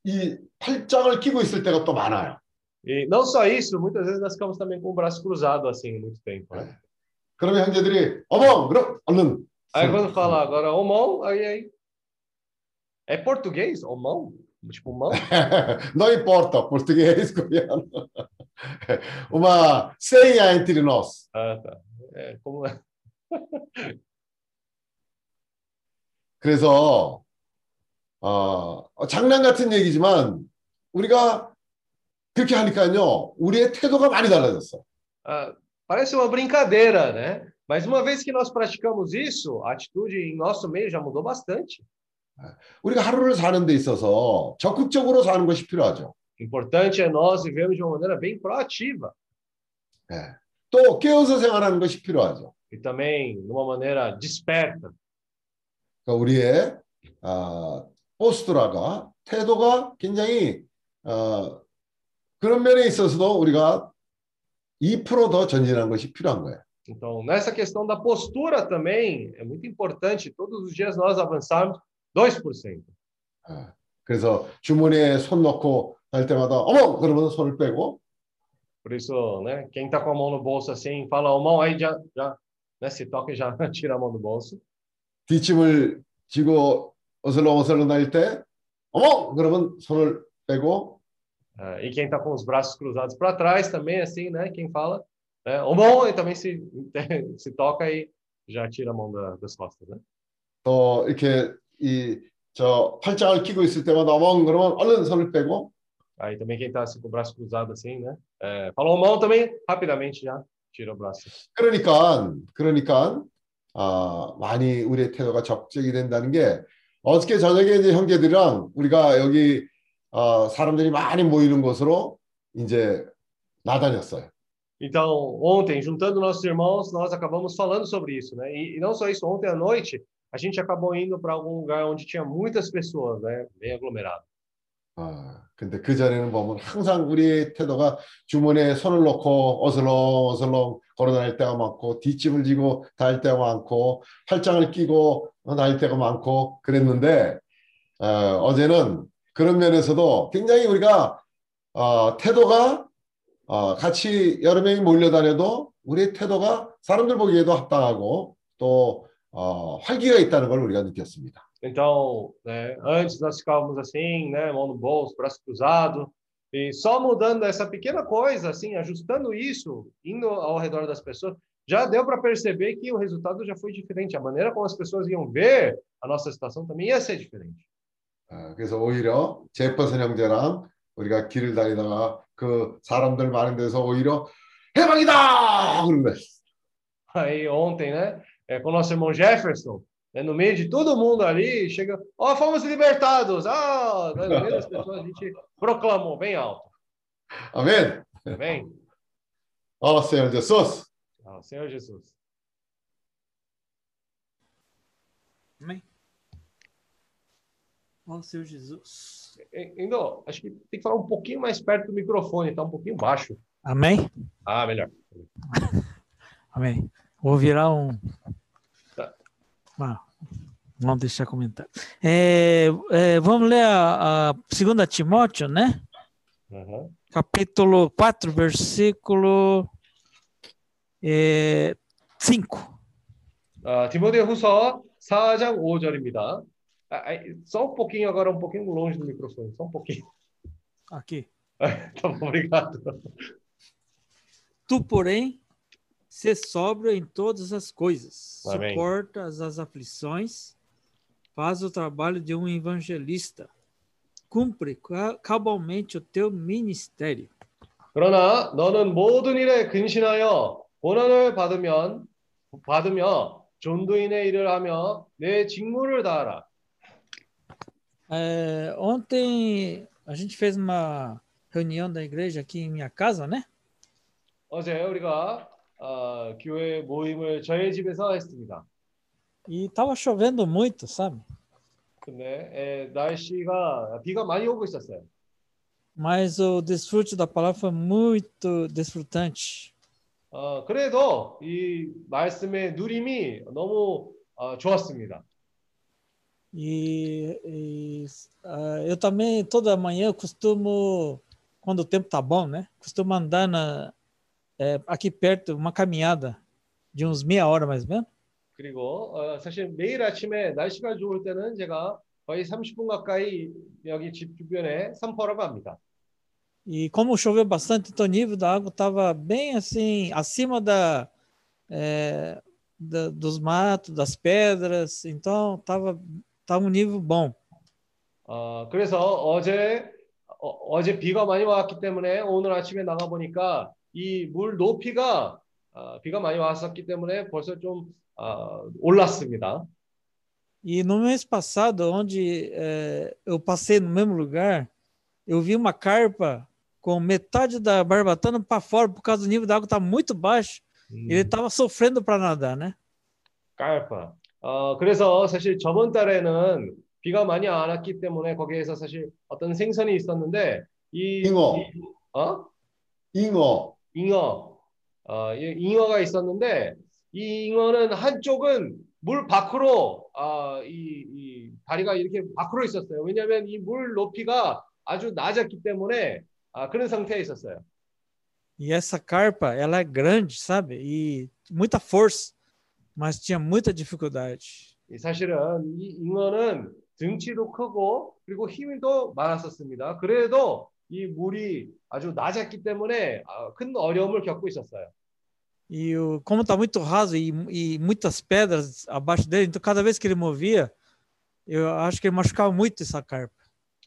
이 0.05 0.39
팔짱을 0.61 1.21
끼고 1.21 1.43
있을 1.43 1.63
때가 1.63 1.85
또 1.85 1.93
많아요. 1.93 2.39
E 2.87 3.07
não 3.07 3.27
só 3.27 3.47
isso, 3.47 3.79
muitas 3.79 4.07
vezes 4.07 4.23
nós 4.23 4.33
ficamos 4.33 4.57
também 4.57 4.81
com 4.81 4.93
o 4.93 4.95
braço 4.95 5.23
cruzado 5.23 5.69
assim 5.69 5.99
muito 5.99 6.19
tempo, 6.25 6.57
né? 6.57 6.75
그러면 7.43 7.67
형제들이 7.67 8.23
어머 8.29 8.69
그럼 8.69 9.01
얼른 9.05 9.45
Aí 9.75 9.91
quando 9.91 10.13
fala 10.13 10.43
agora 10.43 10.71
omão, 10.75 11.25
aí, 11.25 11.45
aí. 11.45 11.71
É 13.09 13.17
português? 13.17 13.83
Omão? 13.83 14.33
Tipo 14.71 14.93
mão? 14.93 15.11
não 15.97 16.13
importa 16.13 16.63
português 16.63 17.33
coreano 17.33 17.89
uma 19.33 19.97
senha 19.99 20.53
entre 20.55 20.81
nós 20.83 21.29
Ah, 21.35 21.59
tá. 21.61 21.81
É, 22.15 22.39
como 22.45 22.65
é? 22.65 22.79
그래서 26.39 27.25
어, 28.21 29.07
장난 29.09 29.43
같은 29.43 29.73
얘기지만 29.73 30.49
우리가 30.93 31.53
그렇게 32.35 32.55
하니까요 32.55 33.35
우리의 33.37 33.73
태도가 33.73 34.11
많이 34.11 34.29
달라졌어. 34.29 34.85
Ah, 35.25 35.55
parece 35.92 36.16
uma 36.16 36.28
brincadeira, 36.28 37.12
né? 37.12 37.48
Mas 37.68 37.86
uma 37.86 38.04
vez 38.04 38.24
que 38.24 38.32
nós 38.32 38.50
praticamos 38.50 39.14
isso, 39.14 39.62
a 39.64 39.74
atitude 39.74 40.16
em 40.16 40.36
nosso 40.36 40.70
meio 40.70 40.90
já 40.90 41.02
mudou 41.02 41.24
bastante. 41.24 41.84
우리가 42.84 43.02
하루를 43.02 43.34
사는 43.36 43.66
데 43.66 43.74
있어서 43.74 44.56
적극적으로 44.60 45.24
사는 45.24 45.46
것이 45.46 45.66
필요하죠. 45.66 46.14
Importante 46.40 47.02
é 47.02 47.10
nós 47.10 47.44
vivermos 47.44 47.76
de 47.76 47.84
uma 47.84 47.98
maneira 47.98 48.16
bem 48.16 48.40
proativa 48.40 49.12
예. 50.12 50.36
또 50.70 51.00
깨어서 51.00 51.40
생활하는 51.40 51.80
것이 51.80 52.02
필요하죠. 52.04 52.54
e 52.72 52.78
também 52.78 53.42
de 53.42 53.52
uma 53.52 53.66
maneira 53.66 54.12
desperta. 54.12 54.92
그러니까 56.06 56.22
우리의 56.22 56.78
아, 57.22 57.86
포스트라가 58.18 59.10
태도가 59.26 59.96
굉장히 59.98 60.64
어, 61.04 61.62
그런 62.40 62.64
면에 62.64 62.86
있어서도 62.86 63.40
우리가 63.40 63.91
2%더 64.82 65.48
전진하는 65.48 65.90
것이 65.90 66.12
필요한 66.14 66.44
거예요. 66.44 66.62
Então, 66.90 67.22
nessa 67.24 67.52
questão 67.52 67.86
da 67.86 67.98
postura 67.98 68.66
também 68.66 69.34
é 69.38 69.44
muito 69.44 69.68
importante 69.68 70.34
todos 70.34 70.62
os 70.64 70.74
dias 70.74 70.96
nós 70.96 71.20
avançarmos 71.20 71.78
2%. 72.16 72.82
아, 73.50 73.74
그래서 74.06 74.48
주머니에 74.62 75.18
손 75.20 75.42
넣고 75.44 75.98
할 76.12 76.26
때마다 76.26 76.60
어머 76.62 76.98
그러면 77.00 77.30
손을 77.30 77.58
빼고 77.58 78.00
Por 78.84 78.94
isso, 78.96 79.42
né, 79.44 79.68
quem 79.74 79.88
está 79.88 80.00
com 80.00 80.12
a 80.12 80.14
mão 80.14 80.32
no 80.32 80.42
bolso 80.42 80.72
assim, 80.72 81.10
fala 81.10 81.30
a 81.30 81.38
mão, 81.44 81.60
aí 81.60 81.78
já, 81.78 82.00
já 82.16 82.38
né, 82.80 82.90
se 82.90 83.06
toca 83.06 83.34
e 83.34 83.36
já 83.36 83.52
tira 83.70 83.96
a 83.96 84.00
mão 84.00 84.10
do 84.14 84.18
bolso. 84.20 84.58
뒷짐을 85.28 86.02
지고 86.30 86.94
어슬렁어슬렁 87.22 87.90
다닐 87.90 88.12
때 88.12 88.42
어머 88.94 89.34
그러면 89.36 89.78
손을 89.82 90.24
빼고 90.48 90.96
Ah, 90.96 91.00
e 91.82 91.90
quem 91.90 92.06
está 92.06 92.20
com 92.20 92.34
os 92.34 92.46
braços 92.46 92.76
cruzados 92.76 93.16
para 93.16 93.34
trás 93.34 93.70
também, 93.70 94.02
assim, 94.02 94.30
né, 94.30 94.50
quem 94.50 94.70
fala, 94.70 95.04
né, 95.46 95.58
a 95.58 95.76
mão 95.76 96.08
e 96.08 96.14
também 96.14 96.36
se, 96.36 96.62
se 97.38 97.52
toca 97.52 97.90
e 97.90 98.10
já 98.48 98.70
tira 98.70 98.92
a 98.92 98.94
mão 98.94 99.12
da, 99.12 99.36
das 99.38 99.56
costas, 99.56 99.88
né? 99.88 99.98
또 100.64 101.06
이렇게 101.08 101.54
이 101.80 102.22
저 102.58 103.00
팔짱을 103.04 103.44
끼고 103.44 103.62
있을 103.62 103.84
때마다 103.84 104.12
어머 104.14 104.44
그러면 104.44 104.74
얼른 104.80 105.06
손을 105.06 105.32
빼고 105.32 105.72
Aí 106.20 106.36
também 106.40 106.58
quem 106.58 106.70
está 106.70 106.82
assim, 106.82 107.00
com 107.00 107.08
o 107.08 107.12
braço 107.12 107.36
cruzado 107.36 107.72
assim, 107.72 108.00
né, 108.00 108.18
é, 108.42 108.72
falou 108.76 108.98
a 108.98 109.00
mão 109.00 109.20
também, 109.20 109.56
rapidamente 109.70 110.22
já 110.26 110.44
tira 110.74 110.92
o 110.92 110.96
braço. 110.96 111.30
그러니까 111.54 112.34
그러니까 112.56 113.24
아, 113.76 114.34
많이 114.40 114.82
우리의 114.82 115.12
태도가 115.12 115.44
적적이 115.44 115.92
된다는 115.92 116.32
게 116.32 116.60
어저께 117.04 117.38
저녁에 117.38 117.76
이제 117.76 117.94
형제들이랑 117.94 118.72
우리가 118.74 119.20
여기 119.20 119.68
어, 120.13 120.49
사람들이 120.49 120.91
많이 120.91 121.25
모이는 121.25 121.63
곳으로 121.63 122.19
이제 122.55 123.05
나다녔어요. 123.65 124.31
Então, 124.81 125.39
ontem, 125.41 125.81
juntando 125.81 126.21
nossos 126.21 126.43
irmãos, 126.43 126.93
nós 126.93 127.13
acabamos 127.13 127.55
falando 127.55 127.87
sobre 127.87 128.17
isso, 128.17 128.35
né? 128.35 128.53
E, 128.53 128.77
e 128.77 128.81
não 128.81 128.93
só 128.93 129.09
isso, 129.09 129.25
ontem 129.25 129.49
à 129.49 129.55
noite, 129.55 130.03
a 130.33 130.37
gente 130.37 130.61
acabou 130.61 130.95
indo 130.95 131.19
para 131.21 131.35
algum 131.35 131.61
lugar 131.61 131.87
onde 131.87 132.05
tinha 132.05 132.25
muitas 132.25 132.69
pessoas, 132.69 133.23
né? 133.23 133.47
Bem 133.61 133.73
aglomerado. 133.75 134.25
아, 134.97 135.47
근데 135.57 135.81
그 135.81 135.97
전에는 135.97 136.33
보면 136.33 136.59
항상 136.61 137.09
우리의 137.09 137.55
태도가 137.55 137.99
주머니에 138.27 138.75
손을 138.75 139.05
넣고 139.05 139.65
어슬렁 139.65 139.89
어슬렁 140.29 140.81
걸어 140.99 141.15
다닐 141.15 141.37
때가 141.39 141.57
많고 141.57 142.01
뒷짐을 142.01 142.45
지고 142.45 142.85
다닐 142.99 143.21
때가 143.23 143.39
많고 143.39 144.03
팔짱을 144.29 144.71
끼고 144.71 145.31
다닐 145.57 145.79
때가 145.79 145.97
많고 145.97 146.61
그랬는데 146.61 147.39
어, 148.01 148.07
어제는 148.43 149.07
그런 149.34 149.58
면에서도 149.58 150.32
굉장히 150.32 150.66
우리가 150.66 151.22
어, 151.74 152.18
태도가 152.18 152.88
어, 153.46 153.76
같이 153.76 154.40
여러 154.42 154.62
명이 154.62 154.82
몰려다녀도 154.82 155.72
우리의 155.86 156.14
태도가 156.14 156.74
사람들 156.82 157.18
보기에도 157.18 157.54
합당하고 157.54 158.36
또 158.58 159.08
어, 159.32 159.78
활기가 159.78 160.18
있다는 160.18 160.50
걸 160.50 160.60
우리가 160.60 160.84
느꼈습니다. 160.84 161.48
Então, 161.64 162.34
né, 162.46 162.78
antes 162.86 163.20
nós 163.20 163.40
ficávamos 163.40 163.78
assim, 163.80 164.30
né, 164.30 164.52
mão 164.52 164.68
no 164.68 164.76
bolso, 164.76 165.16
braço 165.18 165.40
cruzado, 165.44 166.12
e 166.54 166.72
só 166.72 167.00
mudando 167.00 167.44
essa 167.44 167.66
pequena 167.68 168.04
coisa, 168.04 168.50
assim, 168.50 168.76
ajustando 168.76 169.34
isso, 169.34 169.88
indo 170.06 170.28
ao 170.28 170.58
redor 170.58 170.86
das 170.88 171.02
pessoas, 171.02 171.36
já 171.68 171.86
deu 171.86 172.06
para 172.06 172.22
perceber 172.22 172.78
que 172.78 172.92
o 172.94 172.98
resultado 172.98 173.46
já 173.46 173.56
foi 173.56 173.74
diferente. 173.74 174.16
A 174.16 174.22
maneira 174.22 174.54
como 174.54 174.66
as 174.66 174.76
pessoas 174.76 175.08
iam 175.08 175.30
ver 175.30 175.78
a 176.02 176.08
nossa 176.08 176.32
situação 176.32 176.66
também 176.66 176.88
ia 176.88 177.02
ser 177.02 177.18
diferente. 177.18 177.66
아, 178.32 178.54
그래서 178.56 178.78
오히려 178.78 179.42
제퍼슨 179.54 180.00
형제랑 180.02 180.68
우리가 180.96 181.28
길을 181.28 181.56
다니다가 181.56 182.24
그 182.36 182.80
사람들 182.84 183.30
많은 183.30 183.56
데서 183.56 183.84
오히려 183.84 184.28
해방이다 184.78 185.86
그런 185.86 186.04
거예요. 186.04 186.16
Aí 187.14 187.48
ontem, 187.48 187.92
né, 187.92 188.22
é, 188.48 188.60
com 188.60 188.70
o 188.70 188.72
nosso 188.72 188.94
irmão 188.94 189.12
Jefferson, 189.12 189.82
né, 190.14 190.22
no 190.22 190.36
meio 190.36 190.56
de 190.56 190.70
todo 190.70 190.96
mundo 190.96 191.24
ali, 191.24 191.68
chega, 191.70 191.98
ó, 192.16 192.36
fomos 192.36 192.64
libertados, 192.64 193.48
ah, 193.48 194.14
no 194.16 194.28
meio 194.28 194.52
das 194.52 194.68
pessoas 194.68 195.00
a 195.00 195.04
gente 195.04 195.34
proclamou 195.60 196.18
bem 196.18 196.36
alto. 196.36 196.70
아멘. 197.54 198.04
Amém? 198.26 198.72
어, 199.80 200.02
Senhor 200.02 200.30
Jesus. 200.30 200.86
Ah, 201.26 201.42
Senhor 201.42 201.70
Jesus. 201.70 202.14
Amém. 205.60 205.82
Ó 208.08 208.22
Senhor 208.22 208.46
Jesus. 208.46 209.38
Indo, 209.78 210.24
acho 210.26 210.42
que 210.42 210.50
tem 210.50 210.80
que 210.80 210.82
falar 210.82 210.96
um 210.96 211.08
pouquinho 211.08 211.42
mais 211.42 211.60
perto 211.60 211.88
do 211.88 211.94
microfone, 211.94 212.56
tá 212.56 212.64
um 212.64 212.70
pouquinho 212.70 212.96
baixo. 212.96 213.38
Amém? 213.64 214.10
Ah, 214.46 214.66
melhor. 214.66 214.90
Amém. 216.54 216.90
Vou 217.22 217.38
virar 217.38 217.72
um. 217.72 217.92
Tá. 218.96 219.14
Ah, 219.80 220.02
vamos 220.80 221.00
deixar 221.00 221.26
comentar. 221.26 221.68
É, 222.02 222.68
é, 222.92 223.20
vamos 223.20 223.50
ler 223.50 223.64
a, 223.64 224.30
a 224.30 224.34
2 224.34 224.88
Timóteo, 224.88 225.48
né? 225.48 225.82
Uhum. 226.50 226.90
Capítulo 227.12 227.90
4, 227.92 228.32
versículo 228.32 229.70
é, 231.04 231.76
5. 232.20 232.80
아, 233.66 233.90
디모데후서 233.90 234.82
4장 235.02 235.58
5절입니다. 235.58 236.44
Ah, 236.92 237.04
ah, 237.14 237.20
só 237.46 237.72
um 237.72 237.76
pouquinho 237.76 238.08
agora, 238.10 238.32
um 238.32 238.40
pouquinho 238.40 238.72
longe 238.72 238.98
do 238.98 239.06
microfone, 239.06 239.54
só 239.56 239.64
um 239.66 239.72
pouquinho. 239.72 240.08
Aqui. 240.92 241.28
tá 241.60 242.08
bom, 242.10 242.28
obrigado. 242.28 242.82
Tu, 244.68 244.84
porém, 244.84 245.42
se 246.10 246.34
sóbrio 246.36 246.92
em 246.92 247.06
todas 247.06 247.52
as 247.54 247.72
coisas, 247.72 248.44
Amém. 248.48 248.70
suportas 248.70 249.42
as 249.42 249.60
aflições, 249.60 250.56
faz 251.36 251.62
o 251.62 251.70
trabalho 251.70 252.20
de 252.20 252.34
um 252.34 252.48
evangelista, 252.48 253.50
cumpre 254.30 254.76
ca- 254.76 255.18
cabalmente 255.18 255.98
o 255.98 256.02
teu 256.02 256.32
ministério. 256.32 257.30
그러나 257.94 258.54
너는 258.54 258.94
모든 258.94 259.38
일에 259.38 259.68
근신하여 259.70 260.64
고난을 260.82 261.36
받으면 261.36 262.08
받으며 262.66 263.46
전도인의 263.60 264.28
일을 264.28 264.48
하며 264.50 265.08
내 265.18 265.48
직무를 265.48 266.04
다하라. 266.04 266.46
É, 268.12 268.76
ontem 268.78 269.88
a 270.06 270.16
gente 270.16 270.38
fez 270.38 270.56
uma 270.56 271.22
reunião 271.50 271.92
da 271.92 272.04
igreja 272.04 272.42
aqui 272.42 272.60
em 272.60 272.70
minha 272.70 272.90
casa, 272.90 273.28
né? 273.28 273.44
어제 274.50 274.82
우리가 274.84 275.50
어, 275.78 276.38
교회 276.42 276.82
모임을 276.82 277.42
저희 277.42 277.72
집에서 277.74 278.14
했습니다. 278.14 278.66
E 279.50 279.70
tava 279.70 279.96
chovendo 279.96 280.46
muito, 280.46 280.88
sabe? 280.88 281.22
근데 282.02 282.50
에, 282.54 282.88
날씨가 282.94 284.02
비가 284.04 284.24
많이 284.24 284.48
오고 284.48 284.66
있었어요. 284.66 285.04
Mas 285.96 286.40
o 286.40 286.62
desfrute 286.62 287.16
da 287.16 287.26
palavra 287.26 287.60
foi 287.60 287.72
muito 287.72 288.68
desfrutante. 288.68 289.74
어, 290.30 290.64
그래도 290.66 291.40
이 291.42 291.92
말씀의 292.10 292.74
누림이 292.74 293.46
너무 293.54 294.14
어, 294.36 294.58
좋았습니다. 294.58 295.24
E, 296.54 297.40
e, 297.46 298.06
ah, 298.44 298.84
eu 298.86 298.98
também, 298.98 299.44
toda 299.46 299.76
manhã, 299.78 300.08
eu 300.08 300.14
costumo, 300.14 301.22
quando 301.62 301.82
o 301.82 301.86
tempo 301.86 302.10
tá 302.10 302.22
bom, 302.22 302.48
né? 302.48 302.68
Costumo 302.80 303.14
andar 303.14 303.48
na, 303.48 303.94
é, 304.58 304.80
aqui 304.88 305.12
perto, 305.12 305.56
uma 305.56 305.72
caminhada 305.72 306.38
de 306.94 307.06
uns 307.06 307.24
meia 307.24 307.48
hora 307.48 307.68
mais 307.68 307.84
ou 307.84 307.90
menos. 307.90 308.08
그리고 308.56 309.16
어, 309.16 309.38
사실 309.38 309.70
매일 309.78 310.02
아침에 310.02 310.52
날씨가 310.52 310.98
좋을 310.98 311.22
때는 311.24 311.54
제가 311.56 312.00
거의 312.26 312.44
30분 312.44 312.88
가까이 312.88 313.52
여기 313.86 314.12
집 314.12 314.36
주변에 314.36 314.94
산보러 314.96 315.38
갑니다. 315.38 315.78
E 316.66 316.90
como 316.90 317.16
choveu 317.16 317.46
bastante, 317.46 317.92
então 317.92 318.06
o 318.06 318.10
nível 318.10 318.36
da 318.36 318.52
água 318.52 318.70
estava 318.70 319.14
bem 319.14 319.56
assim, 319.56 320.12
acima 320.12 320.60
da, 320.60 321.08
é, 321.70 322.42
da- 322.78 323.10
dos 323.10 323.40
matos, 323.40 323.94
das 323.96 324.16
pedras, 324.18 325.06
então 325.06 325.56
estava 325.56 325.98
tava 326.52 326.66
um 326.66 326.70
nível 326.70 327.00
bom. 327.02 327.34
어, 328.26 328.68
그래서 328.70 329.00
어제 329.00 329.90
어, 330.40 330.82
제 330.84 331.00
비가 331.00 331.26
많이 331.26 331.44
왔기 331.44 331.80
때문에 331.80 332.20
오늘 332.22 332.52
아침에 332.54 332.84
나가 332.84 333.08
보니까 333.08 333.72
이 333.94 334.28
물 334.32 334.58
높이가 334.58 335.40
어, 335.74 336.02
비가 336.02 336.20
많이 336.20 336.38
왔었기 336.38 336.86
때문에 336.86 337.30
벌써 337.30 337.58
좀 337.60 337.88
어, 338.16 338.64
올랐습니다. 338.82 339.66
E 340.64 340.82
no 340.84 341.00
mês 341.00 341.24
passado, 341.24 341.92
onde 341.94 342.52
eh, 342.52 343.16
eu 343.26 343.40
passei 343.40 343.80
no 343.80 343.88
mesmo 343.90 344.14
lugar, 344.16 344.68
eu 345.26 345.40
vi 345.42 345.56
uma 345.56 345.72
carpa 345.72 346.46
com 346.82 347.00
metade 347.00 347.60
da 347.60 347.84
barbatana 347.84 348.40
para 348.44 348.60
fora 348.60 348.90
por 348.90 349.02
causa 349.02 349.24
do 349.24 349.30
nível 349.30 349.48
da 349.48 349.56
água 349.56 349.66
estar 349.66 349.80
muito 349.80 350.14
baixo. 350.14 350.62
Ele 350.92 351.22
estava 351.22 351.50
sofrendo 351.50 352.04
para 352.04 352.18
nadar, 352.18 352.58
né? 352.58 352.74
깔파. 353.56 354.14
어, 354.43 354.77
그래서 354.79 355.27
사실 355.27 355.59
저번 355.59 355.93
달에는 355.93 356.75
비가 357.01 357.25
많이 357.25 357.49
안 357.49 357.69
왔기 357.71 358.01
때문에 358.01 358.35
거기에서 358.37 358.75
사실 358.75 359.11
어떤 359.29 359.55
생선이 359.55 359.95
있었는데 359.95 360.63
이 360.93 361.23
잉어. 361.27 361.57
이- 361.59 361.83
어? 362.13 362.45
잉어. 363.15 363.75
잉어. 363.95 364.59
어, 365.05 365.35
이 365.35 365.55
잉어가 365.59 366.01
있었는데 366.01 366.75
이 367.13 367.47
잉어는 367.47 367.93
한쪽은 367.93 368.77
물 369.01 369.27
밖으로 369.27 370.09
아, 370.15 370.61
이, 370.65 371.05
이 371.09 371.53
다리가 371.67 371.95
이렇게 371.95 372.23
밖으로 372.37 372.65
있었어요. 372.65 373.03
왜냐하면 373.03 373.49
이 373.49 373.59
물 373.59 373.95
높이가 373.95 374.65
아주 374.85 375.13
낮았기 375.13 375.63
때문에 375.63 376.21
아, 376.53 376.69
그런 376.71 376.89
상태에 376.89 377.21
있었어요. 377.21 377.59
E 378.59 378.73
essa 378.73 378.99
carpa, 378.99 379.55
ela 379.57 379.79
é 379.81 379.85
grande, 379.85 380.37
sabe? 380.39 380.77
E 380.77 381.29
muita 381.51 381.79
força, 381.81 382.33
mas 382.97 383.19
tinha 383.21 383.39
muita 383.39 383.73
dificuldade. 383.73 384.77
이 384.91 384.99
사실은 384.99 385.37
이 385.79 385.97
잉어는 386.01 386.71
등치도 386.99 387.53
크고 387.53 388.17
그리고 388.27 388.49
힘도 388.49 389.15
많았었습니다. 389.15 389.99
그래도 389.99 390.69
이 390.89 391.07
물이 391.07 391.71
아주 391.89 392.13
낮았기 392.15 392.63
때문에 392.63 393.23
아, 393.27 393.53
큰 393.55 393.73
어려움을 393.75 394.23
겪고 394.23 394.49
있었어요. 394.49 394.87
E 395.71 395.97
o, 395.97 396.21
como 396.21 396.43
está 396.43 396.55
muito 396.55 396.81
raso 396.81 397.17
e, 397.17 397.33
e 397.49 397.79
muitas 397.79 398.21
pedras 398.21 398.87
abaixo 398.89 399.27
dele, 399.27 399.47
então 399.47 399.61
cada 399.61 399.83
vez 399.83 399.99
que 399.99 400.07
ele 400.07 400.15
movia, 400.15 400.71
eu 401.47 401.67
acho 401.71 401.99
que 401.99 402.09
ele 402.09 402.15
machucava 402.15 402.53
muito 402.53 402.83
essa 402.83 403.03
carpa. 403.03 403.33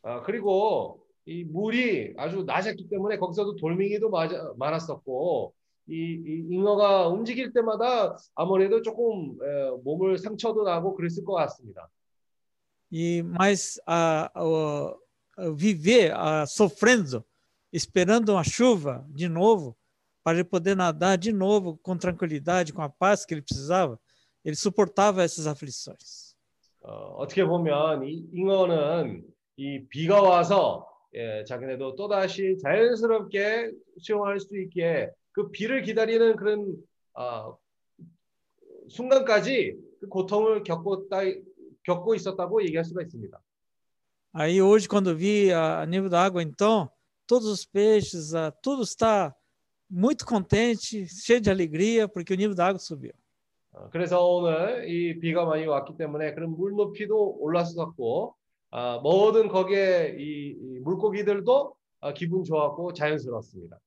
아, 0.02 0.22
그리고 0.22 1.06
이 1.26 1.44
물이 1.44 2.16
아주 2.18 2.44
낮았기 2.44 2.90
때문에 2.90 3.18
거기서도 3.18 3.56
돌멩이도 3.56 4.10
많았었고 4.58 5.54
이, 5.89 5.95
이 5.95 6.55
잉어가 6.55 7.09
움직일 7.09 7.53
때마다 7.53 8.17
아무래도 8.35 8.81
조금 8.83 9.37
에, 9.43 9.71
몸을 9.83 10.19
상처도 10.19 10.63
나고 10.63 10.95
그랬을 10.95 11.25
것 11.25 11.33
같습니다. 11.35 11.89
E 12.93 13.23
mas 13.23 13.81
a, 13.87 14.31
o- 14.37 14.97
a 15.37 15.51
viver 15.55 16.13
a, 16.13 16.45
sofrendo, 16.47 17.25
esperando 17.73 18.31
uma 18.33 18.43
chuva 18.45 19.05
de 19.09 19.29
novo, 19.29 19.77
para 20.23 20.39
ele 20.39 20.45
poder 20.45 20.77
nadar 20.77 21.17
de 21.17 21.33
novo 21.33 21.79
com 21.83 21.97
tranquilidade, 21.97 22.73
com 22.73 22.83
a 22.83 22.89
paz 22.89 23.25
que 23.25 23.33
ele 23.35 23.43
precisava, 23.43 23.99
ele 24.45 24.57
suportava 24.57 25.23
essas 25.23 25.47
aflições. 25.47 26.35
어, 26.83 27.15
어떻게 27.19 27.45
보면 27.45 28.05
이 28.09 28.27
잉어는 28.33 29.23
이 29.57 29.87
비가 29.89 30.23
와서 30.23 30.87
예, 31.15 31.45
자기네도 31.45 31.95
또다시 31.97 32.57
자연스럽게 32.59 33.73
수영할 33.99 34.41
수 34.41 34.57
있게 34.59 35.11
그 35.36 35.52
비를 35.52 35.82
기다리는 35.82 36.38
그런 36.38 36.78
아, 37.14 37.54
순간까지 38.88 39.76
그 40.00 40.08
고통을 40.08 40.64
겪었다, 40.64 41.18
겪고 41.84 42.16
있었다고 42.16 42.64
얘기할 42.64 42.86
수가 42.86 43.02
있습니다. 43.02 43.38
Aí 44.34 44.62
hoje, 44.62 44.88
quando 44.88 45.16
vi 45.16 45.52
a, 45.52 45.82
a 45.82 45.86
nível 45.86 46.10
da 46.10 46.22
água, 46.22 46.44
então, 46.44 46.90
todos 47.26 47.48
os 47.48 47.66
peixes, 47.66 48.34
ah, 48.34 48.52
tudo 48.62 48.84
está 48.84 49.34
muito 49.90 50.26
contente, 50.26 51.08
cheio 51.08 51.40
de 51.40 51.50
alegria, 51.50 52.08
porque 52.08 52.34
o 52.34 52.38
nível 52.38 52.56
da 52.56 52.68
água 52.68 52.80
subiu. 52.80 53.14
어, 53.74 53.90
그래서 53.92 54.26
오늘 54.26 54.90
이 54.90 55.20
비가 55.20 55.44
많이 55.44 55.66
왔기 55.66 55.98
때문에 55.98 56.34
그런 56.34 56.52
물 56.52 56.72
높이도 56.72 57.38
올랐었고 57.40 58.36
아, 58.72 59.00
모든 59.04 59.50
거기에 59.50 60.16
이, 60.18 60.56
이 60.62 60.80
물고기들도 60.80 61.76
아, 62.02 62.14
기분 62.14 62.46
좋았고 62.46 62.94
자연스러웠습니다. 62.94 63.80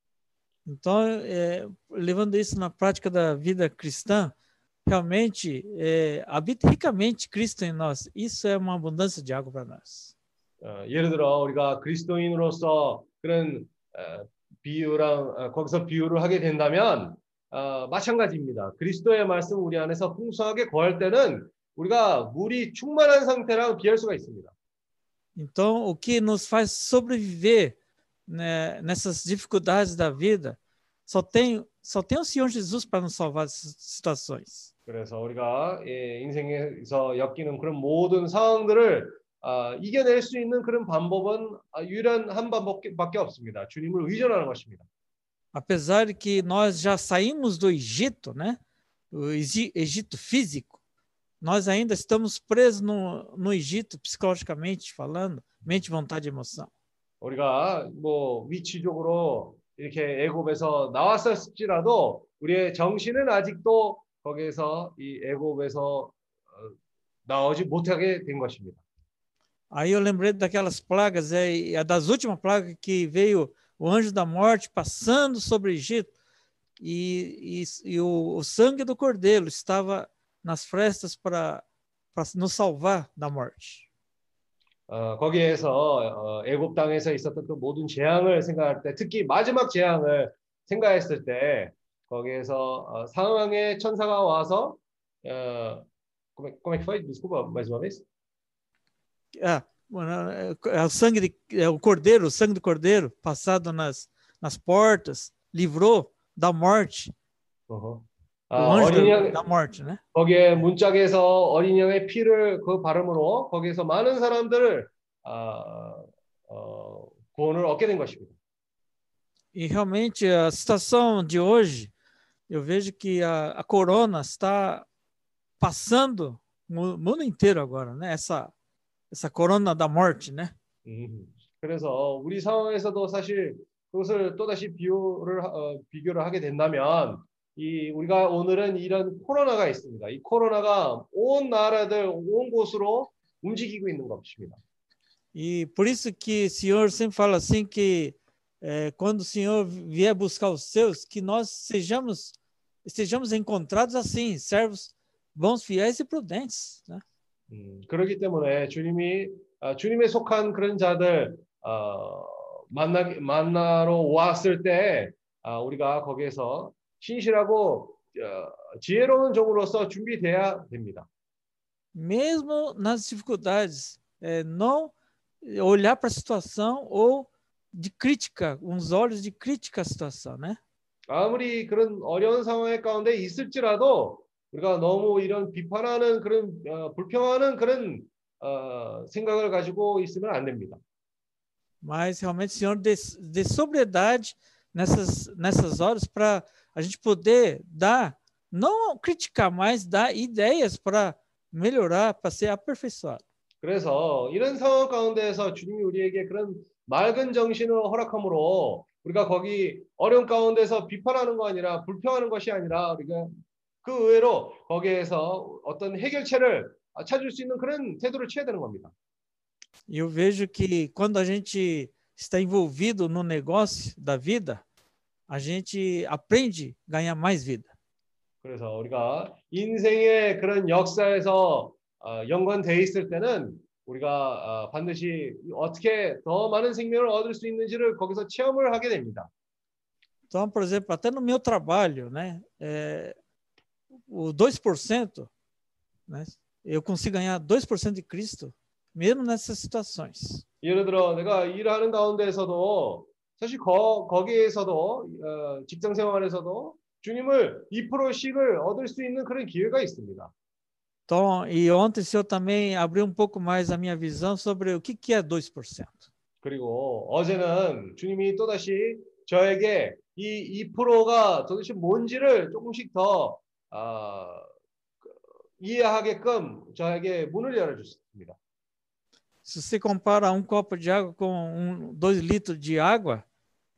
Então, 0.69 1.01
é, 1.01 1.67
levando 1.91 2.37
isso 2.37 2.59
na 2.59 2.69
prática 2.69 3.09
da 3.09 3.35
vida 3.35 3.71
cristã, 3.71 4.31
realmente 4.87 5.65
é, 5.79 6.23
habita 6.27 6.69
ricamente 6.69 7.29
Cristo 7.29 7.65
em 7.65 7.73
nós. 7.73 8.11
Isso 8.15 8.47
é 8.47 8.55
uma 8.57 8.75
abundância 8.75 9.23
de 9.23 9.33
água 9.33 9.51
para 9.51 9.65
nós. 9.65 10.15
어, 10.61 10.85
예를 10.89 11.11
들어 11.11 11.39
우리가 11.39 11.81
그리스도인으로서 11.81 13.05
그런 13.23 13.67
어, 13.97 14.27
비유랑 14.63 15.35
어, 15.39 15.53
거기서 15.53 15.87
비유를 15.87 16.21
하게 16.21 16.41
된다면 16.41 17.15
어, 17.51 17.87
마찬가지입니다. 17.87 18.73
그리스도의 18.79 19.27
말씀 19.27 19.65
우리 19.65 19.79
안에서 19.79 20.15
풍성하게 20.15 20.67
거할 20.67 20.99
때는 20.99 21.49
우리가 21.77 22.25
물이 22.35 22.75
충만한 22.75 23.25
상태랑 23.25 23.79
비할 23.79 23.97
수가 23.97 24.15
있습니다. 24.15 24.51
Então, 25.39 25.85
o 25.85 25.95
que 25.95 26.21
nos 26.21 26.49
faz 26.49 26.73
sobreviver 26.73 27.78
né, 28.28 28.82
nessas 28.82 29.24
dificuldades 29.24 29.96
da 29.96 30.10
vida, 30.10 30.58
só 31.06 31.22
tem, 31.22 31.66
só 31.82 32.02
tem 32.02 32.20
o 32.20 32.24
Senhor 32.24 32.48
Jesus 32.50 32.86
para 32.86 33.02
nos 33.02 33.16
salvar 33.16 33.46
dessas 33.46 33.76
situações. 33.78 34.74
그래서 34.86 35.20
우리가 35.20 35.82
예, 35.86 36.22
인생에서 36.22 37.18
엮이는 37.18 37.58
그런 37.58 37.76
모든 37.76 38.28
상황들을 38.28 39.10
아, 39.42 39.78
이겨낼 39.82 40.22
수 40.22 40.38
있는 40.40 40.62
그런 40.62 40.86
방법은 40.86 41.58
아, 41.74 41.84
유일한 41.84 42.30
한 42.30 42.50
방법밖에 42.50 43.18
없습니다. 43.18 43.68
주님을 43.68 44.10
의존하는 44.10 44.46
것입니다. 44.46 44.84
Apesar 45.54 46.06
de 46.08 46.14
que 46.14 46.42
nós 46.42 46.80
já 46.82 46.98
saímos 46.98 47.58
do 47.60 47.70
Egito, 47.70 48.34
né? 48.34 48.58
O 49.12 49.30
Egi- 49.32 49.72
Egito 49.76 50.18
físico, 50.18 50.82
nós 51.40 51.68
ainda 51.68 51.94
estamos 51.94 52.40
presos 52.40 52.82
no, 52.82 53.36
no 53.38 53.54
Egito, 53.54 54.00
psicologicamente 54.00 54.94
falando, 54.96 55.44
mente, 55.64 55.92
vontade 55.92 56.28
e 56.28 56.32
emoção. 56.32 56.68
우리가 57.20 57.90
뭐 58.02 58.46
위치적으로 58.48 59.56
이렇게 59.78 60.24
애굽에서 60.26 60.92
나왔을지라도 60.94 62.26
우리의 62.42 62.74
정신은 62.74 63.30
아직도 63.30 63.98
거기에서 64.24 64.94
이 65.00 65.22
애굽에서 65.24 65.82
어, 65.82 66.12
나오지 67.24 67.66
못하게 67.66 68.24
된 68.26 68.40
것입니다. 68.40 68.78
Aí 69.76 69.92
eu 69.92 70.00
lembrei 70.00 70.32
daquelas 70.32 70.80
plagas, 70.80 71.32
é, 71.32 71.52
e 71.52 71.76
a 71.76 71.82
das 71.82 72.08
últimas 72.08 72.40
plagas 72.40 72.76
que 72.80 73.08
veio 73.08 73.52
o 73.80 73.90
anjo 73.90 74.12
da 74.12 74.24
morte 74.24 74.70
passando 74.70 75.40
sobre 75.40 75.72
o 75.72 75.74
Egito, 75.74 76.12
e, 76.80 77.64
e, 77.86 77.94
e 77.94 78.00
o, 78.00 78.36
o 78.36 78.44
sangue 78.44 78.84
do 78.84 78.96
cordeiro 78.96 79.48
estava 79.48 80.08
nas 80.44 80.64
frestas 80.64 81.16
para 81.16 81.64
para 82.14 82.24
nos 82.36 82.54
salvar 82.54 83.10
da 83.18 83.30
morte. 83.30 83.87
어, 84.89 85.17
거기에서 85.19 85.71
어, 85.71 86.47
애굽 86.47 86.75
땅에서 86.75 87.13
있었던 87.13 87.47
그 87.47 87.53
모든 87.53 87.87
재앙을 87.87 88.43
생각할 88.43 88.83
때, 88.83 88.95
특히 88.95 89.25
마지막 89.25 89.71
재앙을 89.71 90.33
생각했을 90.67 91.25
때, 91.25 91.71
거기에서 92.09 92.87
어, 92.89 93.07
상황의 93.07 93.79
천사가 93.79 94.23
와서 94.23 94.77
어, 95.25 95.85
como 96.39 96.49
é, 96.49 96.53
como 96.63 96.75
é 96.77 96.79
que 96.79 96.85
foi? 96.85 97.03
Desculpa, 97.03 97.43
mais 97.49 97.69
uma 97.69 97.81
vez. 97.81 98.01
Ah, 99.43 99.65
é, 100.67 100.83
o 100.85 100.89
sangue 100.89 101.21
de, 101.21 101.35
é 101.51 101.69
o 101.69 101.81
cordeiro, 101.81 102.27
o 102.27 102.31
sangue 102.31 102.55
do 102.55 102.61
cordeiro 102.61 103.11
passado 103.23 103.73
nas, 103.73 104.09
nas 104.41 104.57
portas, 104.57 105.33
livrou 105.53 106.15
da 106.37 106.53
morte, 106.53 107.13
어허. 108.51 108.63
o 108.63 108.73
아, 108.73 108.77
anjo 108.79 108.87
어린 108.89 109.05
da, 109.05 109.11
양, 109.11 109.33
da 109.33 109.43
morte, 109.43 109.83
né? 109.85 109.99
거기에 110.15 110.55
문짝에서 110.55 111.45
어린 111.51 111.79
양의 111.79 112.07
피를 112.07 112.61
그 112.63 112.81
발음으로 112.81 113.51
거기에서 113.51 113.85
많은 113.85 114.19
사람들을 114.19 114.89
아, 115.25 115.95
어, 116.49 117.07
구원을 117.33 117.67
얻게 117.67 117.87
된 117.87 117.99
것입니다. 117.99 118.33
E 119.55 119.67
realmente 119.67 120.27
a 120.27 120.51
situação 120.51 121.25
de 121.25 121.41
hoje, 121.41 121.91
eu 122.49 122.63
vejo 122.63 122.93
que 122.93 123.23
a, 123.23 123.51
a 123.53 123.65
corona 123.65 124.21
está 124.21 124.85
passando 125.59 126.39
o 126.71 126.97
mundo 126.97 127.23
inteiro 127.23 127.61
agora, 127.61 127.95
né? 127.95 128.13
Essa, 128.13 128.53
essa 129.11 129.29
corona 129.29 129.75
da 129.75 129.89
morte, 129.89 130.33
né? 130.33 130.55
음, 130.87 131.27
그래서 131.61 132.21
우리 132.23 132.41
상황에서도 132.41 133.09
사실 133.09 133.57
그것을 133.91 134.37
또 134.37 134.47
다시 134.47 134.73
비교를 134.73 135.43
하- 135.43 135.49
어, 135.49 135.81
비교를 135.91 136.23
하게 136.23 136.41
된다면 136.41 137.19
이 137.59 137.91
우리가 137.91 138.29
오늘은 138.29 138.79
이런 138.79 139.21
코로나가 139.25 139.67
있습니다. 139.67 140.09
이 140.11 140.21
코로나가 140.23 141.05
온 141.11 141.51
나라들 141.51 142.07
온 142.07 142.51
곳으로 142.53 143.11
움직이고 143.43 143.89
있는 143.89 144.07
것입니다. 144.07 144.57
E 145.35 145.67
por 145.75 145.89
isso 145.89 146.13
que 146.13 146.47
o 146.47 146.51
Senhor 146.51 146.91
sempre 146.93 147.17
fala 147.17 147.37
assim 147.37 147.67
que 147.67 148.15
eh, 148.63 148.93
quando 148.97 149.21
o 149.21 149.25
Senhor 149.25 149.67
vier 149.67 150.15
buscar 150.15 150.51
os 150.51 150.71
seus, 150.71 151.05
que 151.05 151.21
nós 151.21 151.51
sejamos 151.51 152.33
estejamos 152.87 153.33
encontrados 153.33 153.97
assim, 153.97 154.39
servos 154.39 154.95
bons, 155.35 155.65
fiéis 155.65 155.99
e 155.99 156.05
prudentes, 156.05 156.83
né? 156.89 157.01
음, 157.51 157.81
그렇기 157.89 158.21
때문에 158.21 158.69
주님이 158.69 159.31
아, 159.61 159.75
주님에 159.75 160.07
속한 160.07 160.53
그런 160.53 160.79
자들 160.79 161.37
어, 161.63 162.25
만나 162.69 163.03
만나러 163.21 163.97
왔을 163.97 164.63
때 164.63 165.11
아, 165.43 165.59
우리가 165.59 166.03
거기에서 166.03 166.73
신실하고 167.01 167.95
어, 168.21 168.79
지혜로운 168.81 169.33
종으로서 169.33 169.89
준비돼야 169.89 170.65
됩니다. 170.71 171.09
mesmo 171.95 172.75
nas 172.75 173.07
dificuldades, 173.09 173.99
é, 174.21 174.45
não 174.45 174.93
olhar 175.61 175.97
para 175.97 176.09
a 176.09 176.11
situação 176.11 176.87
ou 176.89 177.29
de 177.73 177.91
crítica, 177.91 178.59
uns 178.63 178.93
olhos 178.93 179.23
de 179.23 179.31
crítica 179.31 179.83
à 179.83 179.85
situação, 179.85 180.37
né? 180.37 180.57
아무리 181.09 181.67
그런 181.67 182.03
어려운 182.03 182.45
상황 182.45 182.81
가운데 182.83 183.17
있을지라도 183.17 184.23
우리가 184.53 184.79
너무 184.79 185.21
이런 185.21 185.53
비판하는 185.53 186.21
그런 186.21 186.53
어, 186.69 186.95
불평하는 186.95 187.57
그런 187.57 188.03
어, 188.41 189.07
생각을 189.07 189.51
가지고 189.51 190.01
있으면 190.01 190.35
안 190.35 190.45
됩니다. 190.45 190.77
Mas 191.81 192.21
realmente, 192.21 192.53
Senhor, 192.53 192.77
dê, 192.77 192.95
dê 193.21 193.45
sobriedade 193.45 194.35
nessas, 194.78 195.28
nessas 195.36 195.80
horas 195.80 196.06
para 196.06 196.44
a 196.76 196.82
gente 196.82 196.98
poder 196.98 197.62
dar, 197.66 198.18
não 198.52 198.98
criticar, 198.98 199.52
mas 199.52 199.86
dar 199.86 200.16
ideias 200.16 200.78
para 200.78 201.16
melhorar, 201.52 202.14
para 202.14 202.32
ser 202.32 202.48
aperfeiçoado. 202.50 203.24
그래서 203.62 204.30
이런 204.34 204.58
상황 204.58 204.90
가운데에서 204.90 205.54
주님이 205.54 205.84
우리에게 205.84 206.26
그런 206.26 206.54
맑은 206.86 207.32
정신을 207.32 207.74
허락함으로 207.74 208.86
우리가 209.06 209.28
거기 209.28 209.82
어려운 209.96 210.26
가운데서 210.26 210.88
비판하는 210.88 211.38
거 211.38 211.48
아니라 211.48 211.86
불평하는 211.86 212.30
것이 212.30 212.52
아니라 212.52 212.94
우리가 212.94 213.28
그 213.84 213.92
의외로 213.92 214.52
거기에서 214.68 215.60
어떤 215.64 215.98
해결책을 215.98 216.72
찾을 217.06 217.32
수 217.32 217.42
있는 217.42 217.58
그런 217.58 217.98
태도를 218.00 218.28
취해야 218.28 218.46
되는 218.46 218.60
겁니다. 218.60 218.92
E 219.88 219.98
eu 219.98 220.08
vejo 220.08 220.48
que 220.48 220.90
quando 220.90 221.18
a 221.18 221.26
gente 221.26 221.90
está 222.16 222.40
envolvido 222.40 223.10
no 223.10 223.24
negócio 223.24 223.94
da 223.98 224.16
vida, 224.18 224.64
a 225.28 225.40
gente 225.40 226.06
aprende 226.08 226.76
a 226.88 226.92
ganhar 226.92 227.16
mais 227.16 227.44
vida. 227.44 227.70
그래서 228.42 228.78
우리가 228.78 229.34
인생의 229.52 230.42
그런 230.42 230.68
역사에서 230.68 231.74
어, 232.06 232.28
연관돼 232.28 232.82
있을 232.82 233.10
때는 233.10 233.58
우리가 233.86 234.66
어, 234.66 234.72
반드시 234.72 235.34
어떻게 235.54 236.18
더 236.24 236.50
많은 236.50 236.74
생명을 236.74 237.08
얻을 237.08 237.34
수 237.34 237.48
있는지를 237.48 237.96
거기서 237.98 238.28
체험을 238.28 238.74
하게 238.74 238.90
됩니다. 238.90 239.30
Então, 240.26 240.50
por 240.50 240.64
exemplo, 240.64 240.94
até 240.94 241.12
no 241.12 241.22
meu 241.22 241.40
trabalho, 241.40 242.10
né, 242.10 242.42
é, 242.60 243.16
o 244.08 244.34
2%, 244.34 245.30
né, 246.08 246.24
eu 246.66 246.82
consigo 246.82 247.14
ganhar 247.14 247.40
2% 247.40 247.94
de 247.94 248.02
Cristo, 248.02 248.52
mesmo 248.96 249.24
nessas 249.24 249.60
situações. 249.60 250.46
예를 250.64 250.86
들어 250.86 251.14
내가 251.14 251.46
일하는 251.46 251.92
가운데에서도 251.92 253.06
사실 253.41 253.59
거, 253.59 254.07
거기에서도 254.09 254.73
어, 254.73 255.67
직장 255.67 255.95
생활에서도 255.95 256.75
주님을 257.03 257.65
2%씩을 257.71 258.59
얻을 258.59 258.89
수 258.89 259.05
있는 259.05 259.25
그런 259.25 259.47
기회가 259.47 259.81
있습니다. 259.81 260.33
Então, 261.05 261.49
e 261.49 261.71
ontem 261.71 262.01
o 262.01 262.05
senhor 262.05 262.23
também 262.23 262.77
abriu 262.77 263.07
um 263.07 263.15
pouco 263.15 263.41
mais 263.41 263.71
a 263.71 263.79
minha 263.79 263.97
visão 263.97 264.37
sobre 264.37 264.75
o 264.75 264.81
que, 264.81 264.95
que 264.95 265.15
é 265.15 265.23
2%. 265.23 265.87
그리고 266.41 267.07
어제는 267.11 267.97
주님이 267.97 268.37
또다시 268.37 268.99
저에게 269.27 269.95
이 270.17 270.71
2%가 270.73 271.47
도대체 271.47 271.73
뭔지를 271.73 272.51
조금씩 272.51 272.93
더 272.93 273.39
아, 273.71 274.27
이해하게끔 275.61 276.75
저에게 276.75 277.27
문을 277.27 277.57
열어주셨습니다. 277.57 278.37
Se 279.43 279.63
você 279.63 279.81
compara 279.81 280.31
um 280.31 280.43
copo 280.43 280.77
de 280.77 280.91
água 280.91 281.15
com 281.15 281.33
um, 281.33 281.95
dois 281.95 282.21
litros 282.21 282.61
de 282.61 282.79
água, 282.79 283.25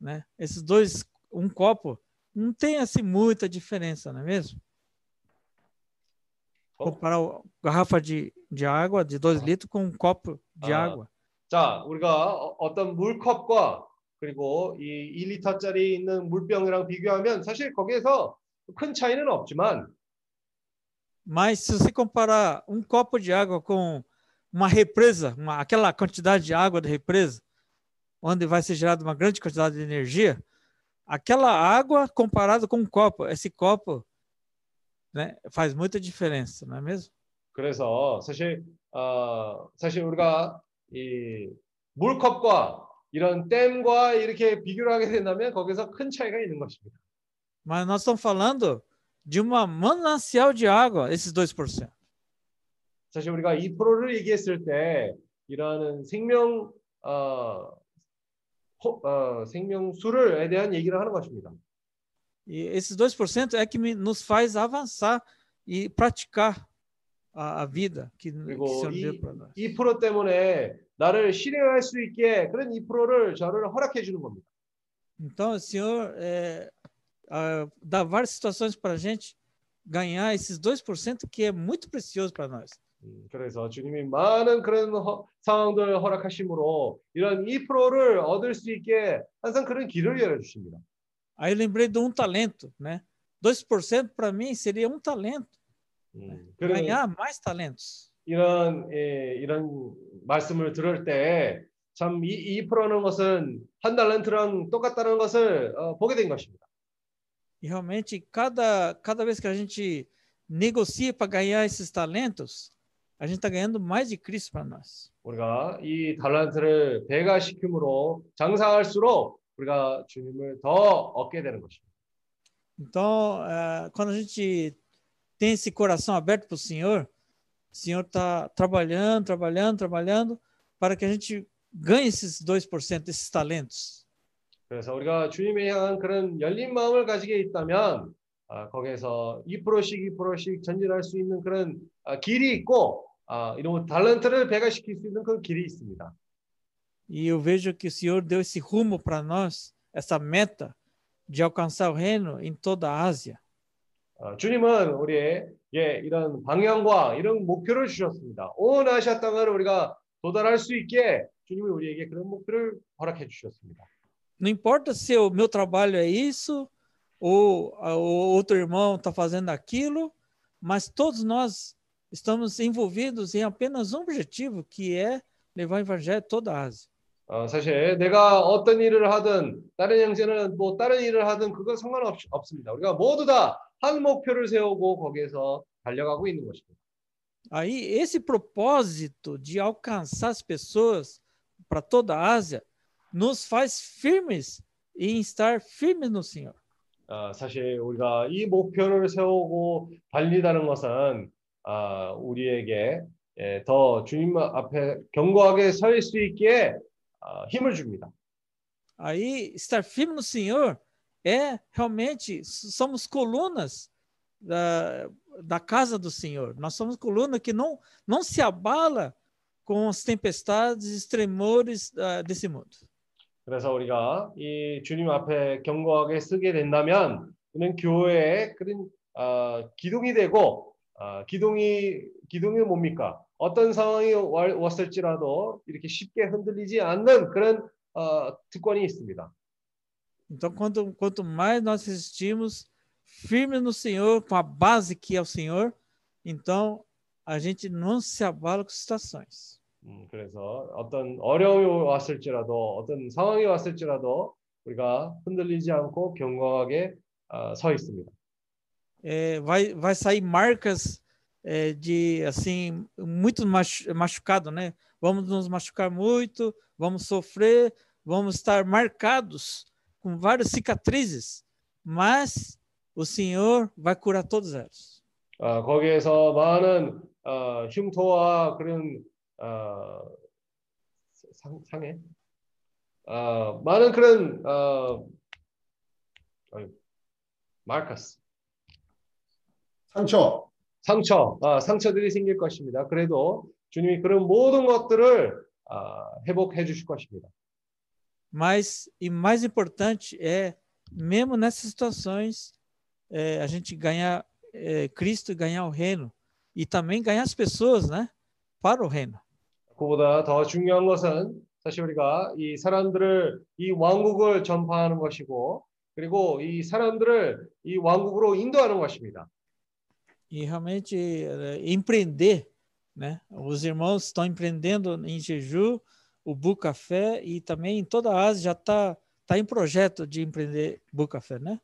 né? 0.00 0.24
Esses 0.38 0.62
dois, 0.62 1.04
um 1.32 1.48
copo, 1.48 1.98
não 2.34 2.52
tem 2.52 2.76
assim 2.76 3.02
muita 3.02 3.48
diferença, 3.48 4.12
não 4.12 4.20
é 4.20 4.24
mesmo? 4.24 4.60
Comparar 6.76 7.18
a 7.18 7.40
garrafa 7.62 8.00
de, 8.00 8.32
de 8.50 8.66
água 8.66 9.04
de 9.04 9.18
dois 9.18 9.40
litros 9.40 9.68
com 9.68 9.84
um 9.84 9.92
copo 9.92 10.38
de 10.54 10.72
아, 10.72 10.84
água. 10.84 11.08
자, 11.48 11.82
우리가 11.84 12.34
어- 12.34 12.56
어떤 12.58 12.96
물컵과 12.96 13.86
그리고 14.20 14.76
이 14.80 15.40
2리터짜리 15.40 15.94
있는 15.94 16.28
물병이랑 16.28 16.86
비교하면 16.86 17.42
사실 17.42 17.72
거기에서 17.72 18.36
큰 18.74 18.92
차이는 18.94 19.28
없지만 19.28 19.94
Mas 21.28 21.60
se 21.60 21.72
você 21.72 21.90
comparar 21.90 22.62
um 22.68 22.80
copo 22.82 23.18
de 23.18 23.32
água 23.32 23.60
com 23.60 24.04
uma 24.52 24.68
represa, 24.68 25.34
uma, 25.36 25.58
aquela 25.58 25.92
quantidade 25.92 26.44
de 26.44 26.54
água 26.54 26.80
da 26.80 26.88
represa, 26.88 27.42
onde 28.22 28.46
vai 28.46 28.62
ser 28.62 28.74
gerada 28.74 29.02
uma 29.04 29.14
grande 29.14 29.40
quantidade 29.40 29.76
de 29.76 29.82
energia, 29.82 30.42
aquela 31.06 31.52
água 31.52 32.08
comparado 32.08 32.66
com 32.66 32.78
um 32.78 32.86
copo, 32.86 33.26
esse 33.28 33.50
copo 33.50 34.04
né, 35.12 35.36
faz 35.50 35.74
muita 35.74 35.98
diferença, 36.00 36.66
não 36.66 36.76
é 36.76 36.80
mesmo? 36.80 37.12
그래서 37.52 38.20
사실 38.20 38.64
어, 38.92 39.68
사실 39.76 40.02
우리가 40.04 40.60
이 40.92 41.50
물컵과 41.94 42.86
이런 43.12 43.48
댐과 43.48 44.14
이렇게 44.14 44.62
비교를 44.62 44.92
하게 44.92 45.08
된다면 45.08 45.52
거기서 45.54 45.90
큰 45.90 46.10
차이가 46.10 46.38
있는 46.38 46.58
것입니다. 46.58 46.98
Mas 47.64 47.86
nós 47.86 48.02
estamos 48.02 48.20
falando 48.20 48.82
de 49.24 49.40
uma 49.40 49.66
manancial 49.66 50.52
de 50.52 50.66
água, 50.68 51.10
esses 51.10 51.32
2%. 51.32 51.90
사실 53.10 53.30
우리가 53.30 53.54
2%를 53.56 54.14
얘기했을 54.16 54.64
때 54.64 55.14
이러한 55.48 56.04
생명 56.04 56.70
어, 57.02 57.70
호- 57.70 57.79
어, 58.84 59.44
생명수를에 59.46 60.48
대한 60.48 60.74
얘기를 60.74 60.98
하는 60.98 61.12
것입니다. 61.12 61.52
E 62.46 62.60
esses 62.68 62.96
2% 62.96 63.54
é 63.54 63.66
que 63.66 63.76
me- 63.78 63.94
nos 63.94 64.22
faz 64.22 64.54
avançar 64.56 65.20
e 65.66 65.88
praticar 65.88 66.64
a, 67.34 67.62
a 67.62 67.66
vida 67.66 68.10
que, 68.16 68.30
que 68.30 68.38
o 68.38 68.44
그리고 68.44 68.66
Senhor 68.68 68.92
이, 68.92 69.00
deu 69.02 69.20
para 69.20 69.32
nós. 69.34 69.52
2% 69.56 70.00
때문에 70.00 70.78
나를 70.96 71.32
실행할 71.32 71.82
수 71.82 72.00
있게 72.00 72.48
그런 72.50 72.70
2%를 72.70 73.34
저를 73.34 73.66
허락해 73.74 74.02
주는 74.02 74.20
겁니다. 74.20 74.46
Então, 75.18 75.52
o 75.52 75.58
Senhor 75.58 76.14
é, 76.18 76.70
ah, 77.30 77.66
dá 77.82 78.04
várias 78.04 78.30
situações 78.30 78.76
para 78.76 78.92
a 78.92 78.96
gente 78.96 79.34
ganhar 79.84 80.34
esses 80.34 80.58
2% 80.58 81.28
que 81.30 81.44
é 81.44 81.52
muito 81.52 81.90
precioso 81.90 82.32
para 82.32 82.46
nós. 82.48 82.70
음, 83.03 83.27
그래서 83.31 83.69
주님이 83.69 84.03
많은 84.03 84.61
그런 84.61 84.91
허- 84.91 85.25
상황들을 85.41 86.01
허락하심으로 86.01 86.99
이런 87.13 87.45
2%를 87.45 88.19
얻을 88.19 88.53
수 88.53 88.71
있게 88.71 89.21
항상 89.41 89.65
그런 89.65 89.87
길을 89.87 90.19
열어 90.19 90.39
주십니다. 90.39 90.77
Aí 91.37 91.53
lembrei 91.55 91.87
de 91.87 91.97
um 91.97 92.11
talento, 92.11 92.71
né? 92.79 93.01
2% 93.43 94.13
para 94.15 94.31
mim 94.31 94.53
seria 94.53 94.87
um 94.87 94.99
talento, 94.99 95.47
음, 96.15 96.53
그런 96.57 96.73
ganhar 96.73 97.07
mais 97.17 97.39
talentos. 97.39 98.11
이런 98.25 98.87
예, 98.93 99.35
이런 99.41 99.95
말씀을 100.27 100.73
들을 100.73 101.03
때 101.03 101.65
참이 101.95 102.27
2%는 102.69 103.01
것은 103.01 103.59
한 103.81 103.95
달란트랑 103.95 104.69
똑같다는 104.69 105.17
것을 105.17 105.73
어, 105.77 105.97
보게 105.97 106.15
된 106.15 106.29
것입니다. 106.29 106.67
E 107.63 107.67
realmente, 107.67 108.19
cada, 108.31 108.95
cada 109.03 109.23
vez 109.23 109.39
que 109.39 109.47
a 109.47 109.53
gente 109.53 110.07
negocia 110.49 111.13
para 111.13 111.27
ganhar 111.27 111.63
esses 111.63 111.91
talentos, 111.91 112.71
a 113.20 113.26
gente 113.26 113.36
está 113.36 113.48
ganhando 113.48 113.80
mais 113.80 114.08
de 114.08 114.16
Cristo 114.16 114.52
para 114.52 114.64
nós. 114.64 115.10
우리가 115.24 115.78
이 115.82 116.16
달란트를 116.18 117.06
배가시킴으로 117.08 118.22
장사할수록 118.36 119.40
우리가 119.56 120.04
주님을 120.08 120.60
더 120.62 120.70
얻게 120.70 121.42
되는 121.42 121.60
것입니다. 121.60 121.86
Então, 122.78 123.42
eh, 123.48 123.90
quando 123.94 124.10
a 124.10 124.20
gente 124.20 124.76
tem 125.38 125.52
esse 125.52 125.70
coração 125.70 126.14
aberto 126.14 126.46
para 126.46 126.54
o 126.54 126.58
Senhor, 126.58 127.08
o 127.72 127.76
Senhor 127.76 128.04
está 128.04 128.50
trabalhando, 128.50 129.24
trabalhando, 129.24 129.78
trabalhando 129.78 130.40
para 130.78 130.94
que 130.94 131.04
a 131.04 131.12
gente 131.12 131.46
ganhe 131.72 132.08
esses 132.08 132.42
2%, 132.42 133.08
esses 133.08 133.30
talentos. 133.30 134.06
그래서 134.68 134.94
우리가 134.94 135.30
주님에 135.30 135.70
향한 135.70 135.98
그런 135.98 136.40
열린 136.40 136.74
마음을 136.74 137.06
가지게 137.06 137.38
있다면 137.38 138.14
아, 138.48 138.68
거기에서 138.70 139.42
2%씩 139.46 140.16
2%씩 140.16 140.62
전진할 140.62 141.02
수 141.02 141.18
있는 141.18 141.42
그런 141.42 141.78
아, 142.04 142.18
길이 142.18 142.52
있고 142.56 143.06
아, 143.26 143.54
이런 143.58 143.86
달란트를 143.86 144.48
배가시킬 144.48 144.96
수 145.00 145.06
있는 145.08 145.22
그 145.22 145.40
길이 145.40 145.64
있습니다. 145.64 146.12
E 147.08 147.26
eu 147.28 147.40
vejo 147.40 147.72
que 147.74 147.86
o 147.86 147.90
Senhor 147.90 148.20
deu 148.22 148.40
esse 148.40 148.58
rumo 148.58 148.98
para 148.98 149.22
nós, 149.22 149.72
essa 149.92 150.18
meta 150.18 150.74
de 151.28 151.42
alcançar 151.42 151.90
o 151.90 151.94
reino 151.94 152.40
em 152.42 152.54
toda 152.54 152.90
a 152.90 153.02
Ásia. 153.04 153.38
어, 154.18 154.36
주님은 154.36 154.94
우리의 154.94 155.46
예, 155.74 156.00
이런 156.04 156.42
방향과 156.42 157.16
이런 157.16 157.44
목표를 157.44 157.86
주셨습니다. 157.86 158.52
온 158.56 158.88
아시아 158.88 159.20
땅을 159.20 159.48
우리가 159.50 159.96
도달할 160.22 160.58
수 160.58 160.74
있게 160.74 161.26
주님이 161.46 161.68
우리에게 161.68 162.08
그런 162.08 162.26
목표를 162.28 162.78
허락해 162.98 163.28
주셨습니다. 163.28 163.84
Não 164.40 164.48
importa 164.50 164.92
se 164.94 165.16
o 165.16 165.30
meu 165.30 165.48
trabalho 165.48 165.96
é 165.96 166.06
isso, 166.06 166.68
ou 167.20 167.74
a- 167.82 167.94
o 167.96 168.00
outro 168.36 168.56
irmão 168.56 168.96
está 168.96 169.12
fazendo 169.12 169.50
aquilo, 169.50 170.12
mas 170.60 170.88
todos 170.88 171.22
nós 171.22 171.76
estamos 172.10 172.58
envolvidos 172.60 173.34
em 173.34 173.42
apenas 173.42 173.92
um 173.92 174.00
objetivo, 174.00 174.64
que 174.64 174.96
é 174.96 175.20
levar 175.54 175.76
o 175.76 175.80
evangelho 175.80 176.18
a 176.18 176.22
toda 176.22 176.52
a 176.52 176.62
Ásia. 176.62 176.88
어, 177.28 177.48
사실 177.48 177.98
내가 177.98 178.40
어떤 178.40 178.80
일을 178.80 179.10
하든 179.10 179.60
다른 179.76 180.00
형제는 180.00 180.56
뭐 180.56 180.76
다른 180.76 181.02
일을 181.02 181.26
하든 181.26 181.52
그거 181.52 181.74
상관없습니다. 181.74 182.72
우리가 182.72 182.92
모두 182.94 183.26
다 183.26 183.58
한 183.80 184.02
목표를 184.02 184.48
세우고 184.48 184.98
거기에서 184.98 185.64
달려가고 185.84 186.26
있는 186.26 186.46
것입니다. 186.46 186.76
Aí, 187.50 187.94
esse 188.00 188.18
propósito 188.18 189.38
de 189.38 189.60
alcançar 189.60 190.30
as 190.30 190.42
pessoas 190.42 191.20
para 191.68 191.80
toda 191.80 192.16
a 192.16 192.34
Ásia 192.34 192.62
nos 193.12 193.46
faz 193.46 193.80
firmes 193.80 194.60
em 194.98 195.20
estar 195.20 195.60
firmes 195.60 196.10
no 196.10 196.22
Senhor. 196.22 196.54
아, 197.08 197.32
사실 197.32 197.78
우리가 197.78 198.26
이 198.30 198.46
목표를 198.46 199.08
세우고 199.08 199.92
달리다는 200.10 200.66
것은 200.66 201.30
아, 201.63 202.11
우리에게 202.13 203.01
예, 203.39 203.63
더 203.65 204.03
주님 204.03 204.37
앞에 204.37 204.97
견고하게 205.13 205.71
설 205.71 206.01
수 206.01 206.19
있게 206.19 206.75
아, 207.19 207.45
힘을 207.49 207.75
줍니다. 207.75 208.11
Aí, 208.97 209.51
estar 209.55 209.83
firme 209.83 210.13
no 210.13 210.21
Senhor 210.21 210.77
é 211.25 211.59
realmente, 211.71 212.43
somos 212.43 213.07
colunas 213.07 213.89
da, 214.39 215.09
da 215.43 215.59
casa 215.59 215.97
do 215.97 216.11
Senhor. 216.11 216.55
Nós 216.59 216.75
somos 216.75 216.95
coluna 216.95 217.39
que 217.39 217.51
não, 217.51 217.79
não 218.07 218.21
se 218.21 218.41
abala 218.41 219.15
com 219.65 219.87
as 219.87 220.03
tempestades 220.03 221.03
e 221.03 221.09
tremores 221.09 221.91
ah, 221.97 222.21
desse 222.21 222.47
mundo. 222.47 222.69
그래서 223.43 223.73
우리가 223.73 224.33
이 224.37 224.81
주님 224.85 225.09
앞에 225.09 225.63
견고하게 225.63 226.19
쓰게 226.19 226.53
된다면 226.53 227.33
이는 227.55 227.75
교회의 227.75 228.55
그런 228.55 228.87
아, 229.15 229.67
기둥이 229.77 230.13
되고 230.13 230.70
아, 231.03 231.25
기둥이 231.25 231.99
기둥이 232.29 232.59
뭡니까? 232.59 233.19
어떤 233.39 233.73
상황이 233.73 234.13
와- 234.13 234.53
왔을지라도 234.55 235.63
이렇게 235.65 235.87
쉽게 235.87 236.25
흔들리지 236.25 236.79
않는 236.79 237.31
그런 237.31 237.67
어, 237.95 238.37
특권이 238.51 238.83
있습니다. 238.85 239.33
Então, 240.29 240.53
quanto, 240.53 240.93
quanto 240.93 241.23
mais 241.23 241.59
nós 241.63 241.83
resistimos 241.87 242.69
firmes 243.03 243.63
no 243.63 243.73
Senhor, 243.73 244.21
com 244.21 244.35
a 244.35 244.43
base 244.43 244.95
que 244.95 245.17
é 245.17 245.21
o 245.21 245.25
Senhor, 245.25 245.73
então 246.23 246.83
a 247.25 247.39
gente 247.39 247.67
não 247.67 247.99
se 247.99 248.23
abala 248.23 248.63
com 248.63 248.69
situações. 248.69 249.59
음, 249.83 250.07
그래서 250.11 250.69
어떤 250.75 251.17
어려움이 251.19 251.65
왔을지라도 251.65 252.77
어떤 252.77 253.09
상황이 253.09 253.43
왔을지라도 253.45 254.35
우리가 254.65 255.17
흔들리지 255.25 255.71
않고 255.71 256.13
견고하게 256.13 256.93
아, 257.29 257.55
서 257.55 257.73
있습니다. 257.73 258.11
É, 259.02 259.40
vai, 259.40 259.74
vai 259.74 259.94
sair 259.94 260.20
marcas 260.20 261.00
é, 261.44 261.72
de 261.72 262.24
assim 262.26 262.88
muito 262.98 263.46
machu- 263.46 263.94
machucado, 263.94 264.50
né? 264.50 264.74
Vamos 265.00 265.28
nos 265.28 265.48
machucar 265.48 265.90
muito, 265.90 266.54
vamos 266.76 267.06
sofrer, 267.06 267.72
vamos 268.04 268.34
estar 268.36 268.64
marcados 268.64 269.66
com 270.00 270.18
várias 270.18 270.48
cicatrizes, 270.48 271.44
mas 271.84 272.58
o 272.94 273.04
Senhor 273.04 273.70
vai 273.76 273.94
curar 273.94 274.24
todas 274.24 274.54
elas. 274.54 275.02
아, 275.38 275.62
거기에서 275.62 276.32
많은 276.32 277.00
어, 277.24 277.66
흉터와 277.70 278.56
그런 278.56 279.04
어, 279.38 280.00
상, 281.12 281.60
상해 281.70 281.98
어, 283.06 283.60
많은 283.62 283.92
그런 283.92 284.42
어, 284.46 285.06
어이, 286.52 286.66
마르카스 287.64 288.18
상처, 289.93 290.49
상처 290.81 291.37
아, 291.41 291.59
상처들이 291.59 292.09
생길 292.11 292.37
것입니다. 292.37 292.87
그래도 292.87 293.45
주님이 293.69 294.01
그런 294.01 294.23
모든 294.23 294.65
것들을 294.65 295.35
아, 295.69 296.09
회복해 296.27 296.65
주실 296.65 296.85
것입니다. 296.85 297.29
Mas, 298.33 298.89
e 299.01 299.09
mais 299.09 299.43
importante 299.43 300.17
é, 300.21 300.55
mesmo 300.89 301.35
nessas 301.35 301.69
situações, 301.69 302.53
é, 303.11 303.41
a 303.41 303.47
gente 303.47 303.75
ganhar 303.75 304.25
é, 304.53 304.87
Cristo, 304.87 305.35
ganhar 305.35 305.65
o 305.65 305.69
reino 305.69 306.11
e 306.55 306.65
também 306.65 307.01
ganhar 307.01 307.23
as 307.23 307.33
pessoas, 307.33 307.89
né? 307.89 308.09
Para 308.61 308.83
o 308.83 308.87
reino. 308.87 309.19
그보다 309.75 310.23
더 310.23 310.45
중요한 310.45 310.85
것은 310.85 311.41
사실 311.63 311.83
우리가 311.83 312.33
이 312.37 312.55
사람들을 312.55 313.41
이 313.57 313.71
왕국을 313.71 314.43
전파하는 314.43 314.97
것이고 314.99 315.65
그리고 315.95 316.39
이 316.41 316.63
사람들을 316.63 317.49
이 317.63 317.77
왕국으로 317.77 318.35
인도하는 318.35 318.79
것입니다. 318.79 319.27
E 320.30 320.44
realmente 320.44 320.96
é, 320.96 321.70
empreender, 321.70 322.50
né? 322.94 323.20
Os 323.30 323.64
irmãos 323.64 324.04
estão 324.06 324.24
empreendendo 324.24 325.06
em 325.06 325.20
Jeju, 325.20 325.80
o 326.24 326.34
Bu 326.34 326.56
Café 326.56 327.22
e 327.24 327.40
também 327.40 327.78
em 327.78 327.84
toda 327.84 328.10
a 328.10 328.26
Ásia 328.26 328.42
já 328.44 328.52
está 328.52 328.96
tá 329.26 329.38
em 329.38 329.44
projeto 329.44 330.06
de 330.06 330.22
empreender 330.22 330.82
Bu 330.92 331.06
Café, 331.06 331.38
né? 331.38 331.60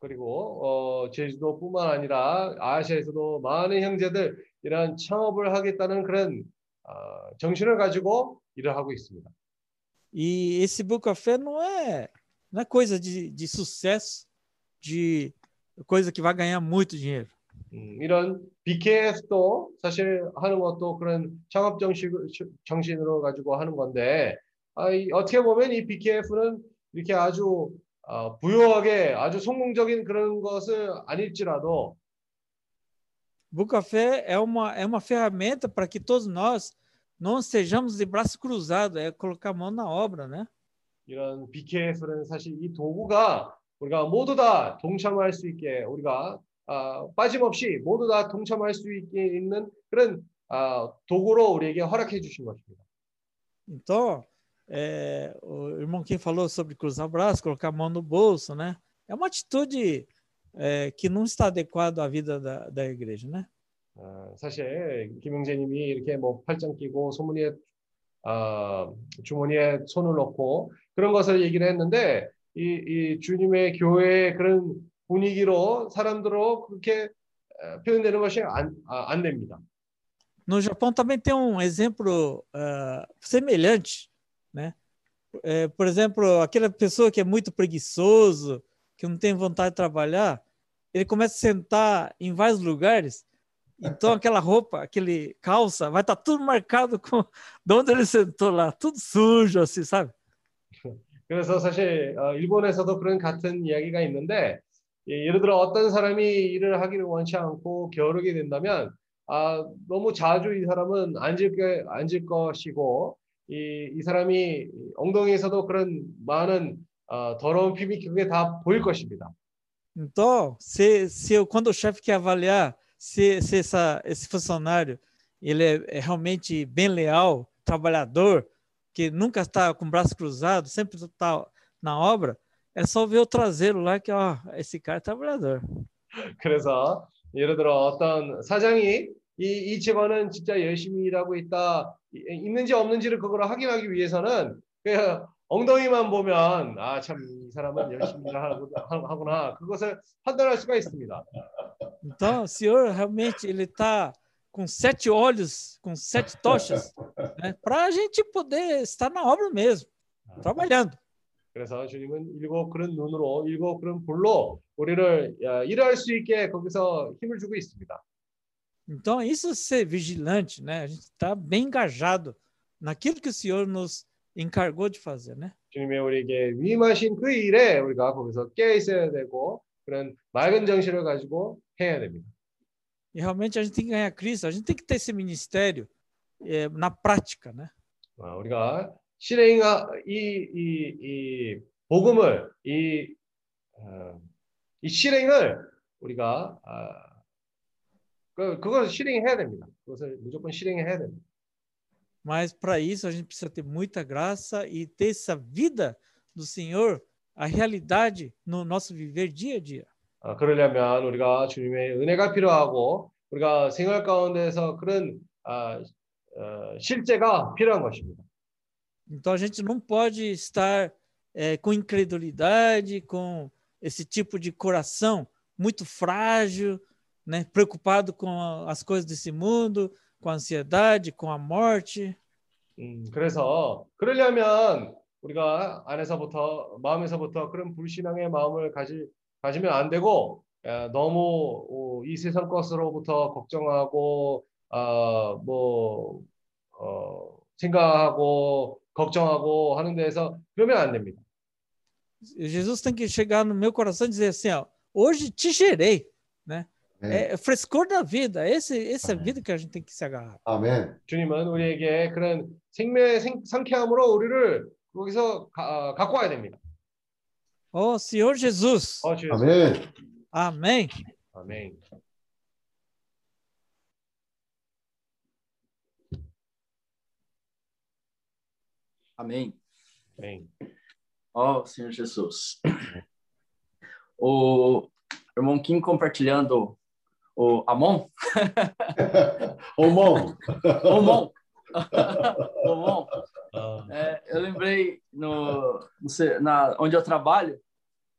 그리고 0.00 0.64
어, 0.64 1.10
제주도뿐만 1.10 1.90
아니라 1.90 2.54
아시아에서도 2.58 3.40
많은 3.40 3.82
형제들 3.82 4.42
이런 4.62 4.96
창업을 4.96 5.54
하겠다는 5.54 6.04
그런 6.04 6.44
어, 6.84 7.36
정신을 7.38 7.76
가지고 7.76 8.40
일을 8.56 8.76
하고 8.76 8.92
있습니다. 8.92 9.28
E 10.12 10.62
esse 10.62 10.82
Bu 10.82 11.00
Café 11.00 11.36
não 11.36 11.60
é, 11.62 12.08
não 12.50 12.62
é 12.62 12.64
coisa 12.64 12.98
de, 12.98 13.30
de 13.30 13.46
sucesso, 13.46 14.26
de 14.80 15.34
coisa 15.86 16.10
que 16.10 16.22
vai 16.22 16.32
ganhar 16.32 16.60
muito 16.60 16.96
dinheiro. 16.96 17.28
음, 17.73 17.97
이런 18.01 18.41
BKF도 18.63 19.71
사실 19.81 20.23
하는 20.35 20.59
것도 20.59 20.97
그런 20.97 21.43
창업 21.49 21.79
정신, 21.79 22.11
정신으로 22.65 23.21
가지고 23.21 23.55
하는 23.55 23.75
건데 23.75 24.37
아, 24.75 24.91
이, 24.91 25.09
어떻게 25.11 25.41
보면 25.41 25.71
이 25.71 25.85
BKF는 25.85 26.59
이렇게 26.93 27.13
아주 27.13 27.71
어, 28.03 28.37
부유하게 28.39 29.13
아주 29.13 29.39
성공적인 29.39 30.03
그런 30.03 30.41
것은 30.41 30.89
아닐지라도 31.07 31.97
Bu 33.55 33.67
Café 33.67 34.23
é 34.25 34.39
uma, 34.39 34.73
é 34.75 34.83
uma 34.83 34.99
ferramenta 34.99 35.69
para 35.69 35.87
que 35.87 35.99
todos 35.99 36.25
nós 36.25 36.75
não 37.19 37.37
estejamos 37.37 37.97
de 37.97 38.03
braço 38.03 38.39
cruzado, 38.39 38.97
é 38.97 39.11
colocar 39.11 39.51
a 39.51 39.53
mão 39.53 39.69
na 39.69 39.87
obra, 39.87 40.27
né? 40.27 40.47
이런 41.05 41.51
BKF는 41.51 42.25
사실 42.25 42.57
이 42.59 42.73
도구가 42.73 43.55
우리가 43.79 44.05
모두 44.05 44.35
다 44.35 44.79
동참할 44.79 45.33
수 45.33 45.47
있게 45.47 45.83
우리가 45.83 46.39
아, 46.67 47.07
빠짐없이 47.15 47.79
모두 47.83 48.07
다 48.07 48.27
동참할 48.27 48.73
수 48.73 48.91
있게 48.93 49.37
있는 49.37 49.69
그런 49.89 50.21
아, 50.49 50.91
도구로 51.07 51.51
우리에게 51.53 51.81
허락해 51.81 52.21
주신 52.21 52.45
것입니다. 52.45 52.83
Então, 53.67 54.25
é, 54.69 55.33
o 55.41 55.69
irmão 55.79 56.03
Kim 56.03 56.17
falou 56.17 56.49
sobre 56.49 56.75
cruzar 56.75 57.05
o 57.05 57.09
braço, 57.09 57.41
colocar 57.41 57.69
a 57.69 57.71
mão 57.71 57.89
no 57.89 58.01
bolso, 58.01 58.53
né? 58.55 58.75
É 59.07 59.15
uma 59.15 59.27
atitude 59.27 60.07
é, 60.55 60.91
que 60.91 61.09
não 61.09 61.23
está 61.23 61.47
adequada 61.47 62.03
à 62.03 62.07
vida 62.07 62.39
da, 62.39 62.69
da 62.69 62.85
igreja, 62.85 63.27
né? 63.27 63.45
어, 63.95 64.33
사실 64.37 65.19
김영재님이 65.21 65.79
이렇게 65.79 66.17
뭐 66.17 66.41
팔짱 66.43 66.75
끼고 66.77 67.11
소문에 67.11 67.51
아, 68.23 68.91
주머니에 69.23 69.81
손을 69.87 70.15
넣고 70.15 70.71
그런 70.95 71.13
것을 71.13 71.41
얘기를 71.41 71.67
했는데 71.67 72.29
이, 72.55 72.81
이 72.87 73.19
주님의 73.19 73.77
교회의 73.77 74.35
그런 74.35 74.75
분위기로 75.06 75.90
사람들로 75.90 76.66
그렇게 76.66 77.10
어, 77.62 77.82
표현되는 77.82 78.20
것이 78.20 78.42
안, 78.42 78.74
아, 78.86 79.12
안 79.12 79.22
됩니다. 79.22 79.58
No 80.46 80.62
Japão 80.62 80.92
também 80.94 81.18
tem 81.18 81.34
um 81.34 81.60
exemplo 81.60 82.42
ah, 82.54 83.06
semelhante, 83.20 84.10
né? 84.52 84.72
É, 85.42 85.68
por 85.68 85.86
exemplo, 85.86 86.40
aquela 86.40 86.70
pessoa 86.70 87.10
que 87.10 87.20
é 87.20 87.24
muito 87.24 87.52
preguiçoso, 87.52 88.62
que 88.96 89.06
não 89.06 89.18
tem 89.18 89.34
vontade 89.34 89.70
de 89.70 89.76
trabalhar, 89.76 90.42
ele 90.92 91.04
começa 91.04 91.34
a 91.34 91.38
sentar 91.38 92.14
em 92.18 92.32
vários 92.32 92.60
lugares, 92.60 93.26
então 93.80 94.14
aquela 94.14 94.40
roupa, 94.40 94.82
aquele 94.82 95.36
calça, 95.42 95.90
vai 95.90 96.00
estar 96.00 96.16
tudo 96.16 96.42
marcado 96.42 96.98
com 96.98 97.22
de 97.64 97.74
onde 97.74 97.92
ele 97.92 98.06
sentou 98.06 98.50
lá, 98.50 98.72
tudo 98.72 98.98
sujo, 98.98 99.60
assim, 99.60 99.84
sabe? 99.84 100.10
그래서 101.28 101.58
사실 101.58 102.16
어, 102.18 102.34
일본에서도 102.34 102.98
그런 102.98 103.18
같은 103.18 103.66
이야기가 103.66 104.00
있는데 104.00 104.60
예, 105.09 105.27
예를 105.27 105.41
들어 105.41 105.57
어떤 105.57 105.91
사람이 105.91 106.23
일을 106.23 106.81
하기를 106.81 107.03
원치 107.05 107.35
않고 107.35 107.89
게으르게 107.89 108.33
된다면 108.33 108.91
아, 109.27 109.65
너무 109.87 110.13
자주 110.13 110.53
이 110.53 110.65
사람은 110.65 111.15
앉을 111.17 111.55
게 111.55 111.83
앉을 111.87 112.25
것이고 112.25 113.17
이, 113.49 113.89
이 113.95 114.01
사람이 114.01 114.69
엉덩이에서도 114.95 115.65
그런 115.65 116.03
많은 116.25 116.77
어, 117.07 117.37
더러운 117.37 117.73
피비 117.73 118.05
그게 118.05 118.27
다 118.27 118.61
보일 118.63 118.81
것입니다. 118.81 119.29
Então, 119.95 120.57
se, 120.59 121.07
se 121.07 121.35
eu, 121.35 121.45
quando 121.45 121.67
o 121.67 121.73
chefe 121.73 122.01
quer 122.01 122.15
avaliar 122.15 122.75
se, 122.97 123.41
se 123.41 123.57
essa, 123.57 124.01
esse 124.03 124.27
funcionário 124.27 124.97
ele 125.41 125.63
é, 125.63 125.97
é 125.97 125.99
realmente 125.99 126.65
bem 126.65 126.87
leal, 126.87 127.51
trabalhador, 127.65 128.47
que 128.93 129.11
nunca 129.11 129.41
está 129.41 129.73
com 129.73 129.85
o 129.85 129.91
braço 129.91 130.15
cruzado, 130.15 130.69
sempre 130.69 130.97
está 130.97 131.45
na 131.81 131.99
obra, 131.99 132.37
é 132.75 132.85
só 132.85 133.05
ver 133.05 133.19
o 133.19 133.25
traseiro 133.25 133.79
lá 133.79 133.99
que 133.99 134.11
ó, 134.11 134.37
esse 134.55 134.79
cara 134.79 134.97
é 134.97 135.01
trabalhador. 135.01 135.61
그래서 136.41 137.07
예를 137.35 137.55
들어 137.55 137.75
어떤 137.87 138.41
사장이 138.43 139.07
이, 139.37 139.45
이 139.73 139.79
집안은 139.79 140.29
진짜 140.31 140.59
열심히 140.61 141.03
일하고 141.05 141.35
있다 141.35 141.97
이- 142.13 142.23
있는지 142.45 142.73
없는지를 142.73 143.17
그걸 143.19 143.43
확인하기 143.43 143.91
위해서는 143.91 144.61
그 144.83 144.91
엉덩이만 145.47 146.09
보면 146.11 146.77
아 146.79 146.99
참 147.01 147.17
이 147.21 147.51
사람은 147.51 147.91
열심히 147.93 148.31
하구나 148.31 149.55
그것을 149.55 149.99
판단할 150.23 150.57
수가 150.57 150.75
있습니다. 150.75 151.23
Então, 152.05 152.43
o 152.43 152.47
senhor 152.47 152.89
realmente 152.91 153.47
ele 153.47 153.63
está 153.63 154.13
com 154.51 154.67
sete 154.67 155.09
olhos, 155.09 155.79
com 155.81 155.95
sete 155.95 156.37
tochas, 156.41 156.93
né? 157.41 157.53
para 157.63 157.85
a 157.85 157.91
gente 157.91 158.23
poder 158.25 158.81
estar 158.81 159.09
na 159.09 159.23
obra 159.23 159.49
mesmo, 159.49 159.89
trabalhando. 160.41 160.95
그래서 161.53 161.85
주님은 161.85 162.39
일곱 162.39 162.71
그런 162.71 162.95
눈으로 162.95 163.47
일곱 163.47 163.79
그런 163.79 164.03
불로 164.05 164.61
우리를 164.75 165.37
어, 165.45 165.63
일할 165.63 165.95
수 165.95 166.13
있게 166.15 166.49
거기서 166.49 167.15
힘을 167.21 167.37
주고 167.37 167.55
있습니다. 167.55 168.03
Então, 168.89 169.21
isso 169.21 169.47
é 169.49 169.55
ser 169.55 169.85
vigilante, 169.85 170.61
né? 170.61 170.81
A 170.81 170.87
gente 170.87 171.03
está 171.03 171.33
bem 171.35 171.67
engajado 171.67 172.35
naquilo 172.81 173.21
que 173.21 173.29
o 173.29 173.33
Senhor 173.33 173.65
nos 173.65 174.05
encargou 174.35 174.89
de 174.89 174.99
fazer, 174.99 175.37
né? 175.37 175.53
주님의 175.69 175.99
우리에게 175.99 176.53
위임하신 176.57 177.15
그 177.15 177.31
일에 177.31 177.79
우리가 177.79 178.13
거기서 178.13 178.49
깨 178.53 178.75
있어야 178.75 179.11
되고 179.11 179.63
그런 179.85 180.15
맑은 180.31 180.65
정신을 180.65 181.03
가지고 181.03 181.61
해야 181.79 181.99
됩니다. 181.99 182.27
E 183.15 183.21
realmente 183.21 183.59
a 183.59 183.63
gente 183.63 183.75
tem 183.75 183.85
que 183.85 183.91
ganhar 183.91 184.11
Cristo, 184.11 184.47
a 184.47 184.51
gente 184.51 184.65
tem 184.65 184.75
que 184.75 184.83
ter 184.83 184.95
esse 184.95 185.13
ministério 185.13 185.87
eh, 186.43 186.67
na 186.69 186.89
prática, 186.89 187.53
né? 187.53 187.69
어, 188.17 188.37
우리가 188.37 188.93
실행 189.23 189.61
이이 190.05 190.49
이 190.53 191.59
복음을 191.87 192.51
이, 192.65 193.15
어, 193.71 194.21
이 194.81 194.89
실행을 194.89 195.59
우리가 196.01 196.59
아, 196.61 197.23
그 198.33 198.59
그걸 198.59 198.89
실행해야 198.89 199.37
됩니다. 199.37 199.65
그것을 199.85 200.17
무조건 200.21 200.51
실행해야 200.51 200.97
됩니다. 200.97 201.25
Mas 202.25 202.51
para 202.51 202.77
isso 202.79 203.07
a 203.07 203.11
gente 203.11 203.27
precisa 203.27 203.49
ter 203.49 203.63
muita 203.63 204.03
graça 204.03 204.67
e 204.67 204.85
ter 204.85 205.11
essa 205.11 205.37
vida 205.37 205.97
do 206.35 206.43
Senhor, 206.43 207.01
a 207.33 207.45
realidade 207.45 208.33
no 208.45 208.65
nosso 208.65 208.93
viver 208.93 209.29
dia 209.29 209.55
a 209.55 209.61
dia. 209.61 209.85
어, 210.19 210.35
그러려면 210.35 211.05
우리가 211.05 211.47
주님의 211.47 211.97
은혜가 211.97 212.33
필요하고 212.33 213.09
우리가 213.31 213.69
생활 213.71 214.03
가운데서 214.03 214.75
그런 214.75 215.17
아, 215.43 215.79
어, 215.79 216.77
실제가 216.77 217.53
필요한 217.55 217.81
것입니다. 217.83 218.21
Então 219.10 219.32
a 219.32 219.36
gente 219.36 219.62
não 219.62 219.80
pode 219.80 220.24
estar 220.30 220.92
eh, 221.34 221.56
com 221.56 221.72
incredulidade, 221.72 223.00
com 223.02 223.50
esse 223.80 224.04
tipo 224.04 224.38
de 224.38 224.50
coração 224.52 225.26
muito 225.56 225.84
frágil, 225.84 226.80
né? 227.26 227.44
preocupado 227.44 228.12
com 228.12 228.28
a- 228.28 228.70
as 228.70 228.82
coisas 228.82 229.04
desse 229.04 229.30
mundo, 229.32 229.92
com 230.20 230.28
a 230.30 230.34
ansiedade, 230.34 231.12
com 231.12 231.30
a 231.30 231.38
morte. 231.38 232.16
음, 232.78 233.04
그래서 233.12 233.86
그러려면 233.96 234.94
우리가 235.22 235.82
안에서부터 235.86 236.78
마음에서부터 236.80 237.50
그런 237.50 237.74
불신앙의 237.74 238.30
마음을 238.30 238.70
가지 238.72 239.04
가지면 239.42 239.72
안 239.72 239.90
되고 239.90 240.44
에, 240.64 240.88
너무 240.88 241.66
어, 241.70 242.04
이 242.04 242.16
세상 242.16 242.48
것으로부터 242.48 243.32
걱정하고 243.32 244.44
아, 244.70 245.38
뭐 245.44 246.20
어, 246.78 247.36
생각하고 247.56 248.80
걱정하고 248.93 249.77
하는 249.77 249.95
데에서 249.95 250.37
그러면 250.55 250.77
안 250.77 250.91
됩니다. 250.91 251.21
Jesus 252.39 252.81
tem 252.81 252.93
que 252.95 253.07
chegar 253.07 253.43
no 253.43 253.53
meu 253.53 253.73
coração 253.73 254.07
e 254.07 254.09
dizer 254.09 254.27
assim, 254.29 254.49
ó, 254.51 254.65
hoje 254.93 255.29
te 255.29 255.51
gerei, 255.51 256.07
né? 256.45 256.65
É, 257.01 257.35
frescor 257.35 257.85
da 257.85 258.01
vida, 258.01 258.47
esse, 258.47 258.77
essa 258.89 259.11
é 259.11 259.15
a 259.15 259.17
vida 259.17 259.41
que 259.41 259.51
a 259.51 259.57
gente 259.57 259.71
tem 259.71 259.83
que 259.83 259.91
se 259.91 260.05
agarrar. 260.05 260.37
아멘. 260.45 260.95
주님은 261.05 261.47
우리에게 261.49 262.11
그런 262.11 262.47
생명의 262.71 263.19
생, 263.19 263.43
상쾌함으로 263.43 264.13
우리를 264.13 264.69
거기서 264.93 265.49
가, 265.49 265.89
아, 265.89 265.93
갖고 265.95 266.15
와야 266.15 266.29
됩니다. 266.29 266.57
Ó 267.73 267.95
Senhor 267.95 268.37
Jesus. 268.37 269.01
어, 269.03 269.17
주 269.17 269.27
예수. 269.27 269.35
아멘. 269.43 269.83
Amém. 270.31 270.87
아멘. 271.33 271.73
Amém. 279.23 279.57
Amém. 280.17 280.51
Ó 281.33 281.61
oh, 281.61 281.65
Senhor 281.65 281.91
Jesus. 281.91 282.59
O 284.17 284.89
irmão 285.37 285.61
Kim 285.61 285.79
compartilhando 285.79 286.77
o 287.33 287.63
Amon. 287.65 288.09
Omon. 289.79 290.35
Omon. 290.83 291.31
Omon. 292.67 293.07
Ah. 293.55 293.87
É, 293.91 294.23
eu 294.27 294.41
lembrei 294.41 295.01
no, 295.13 295.79
no, 296.01 296.39
na, 296.41 296.75
onde 296.77 296.97
eu 296.97 297.01
trabalho, 297.01 297.57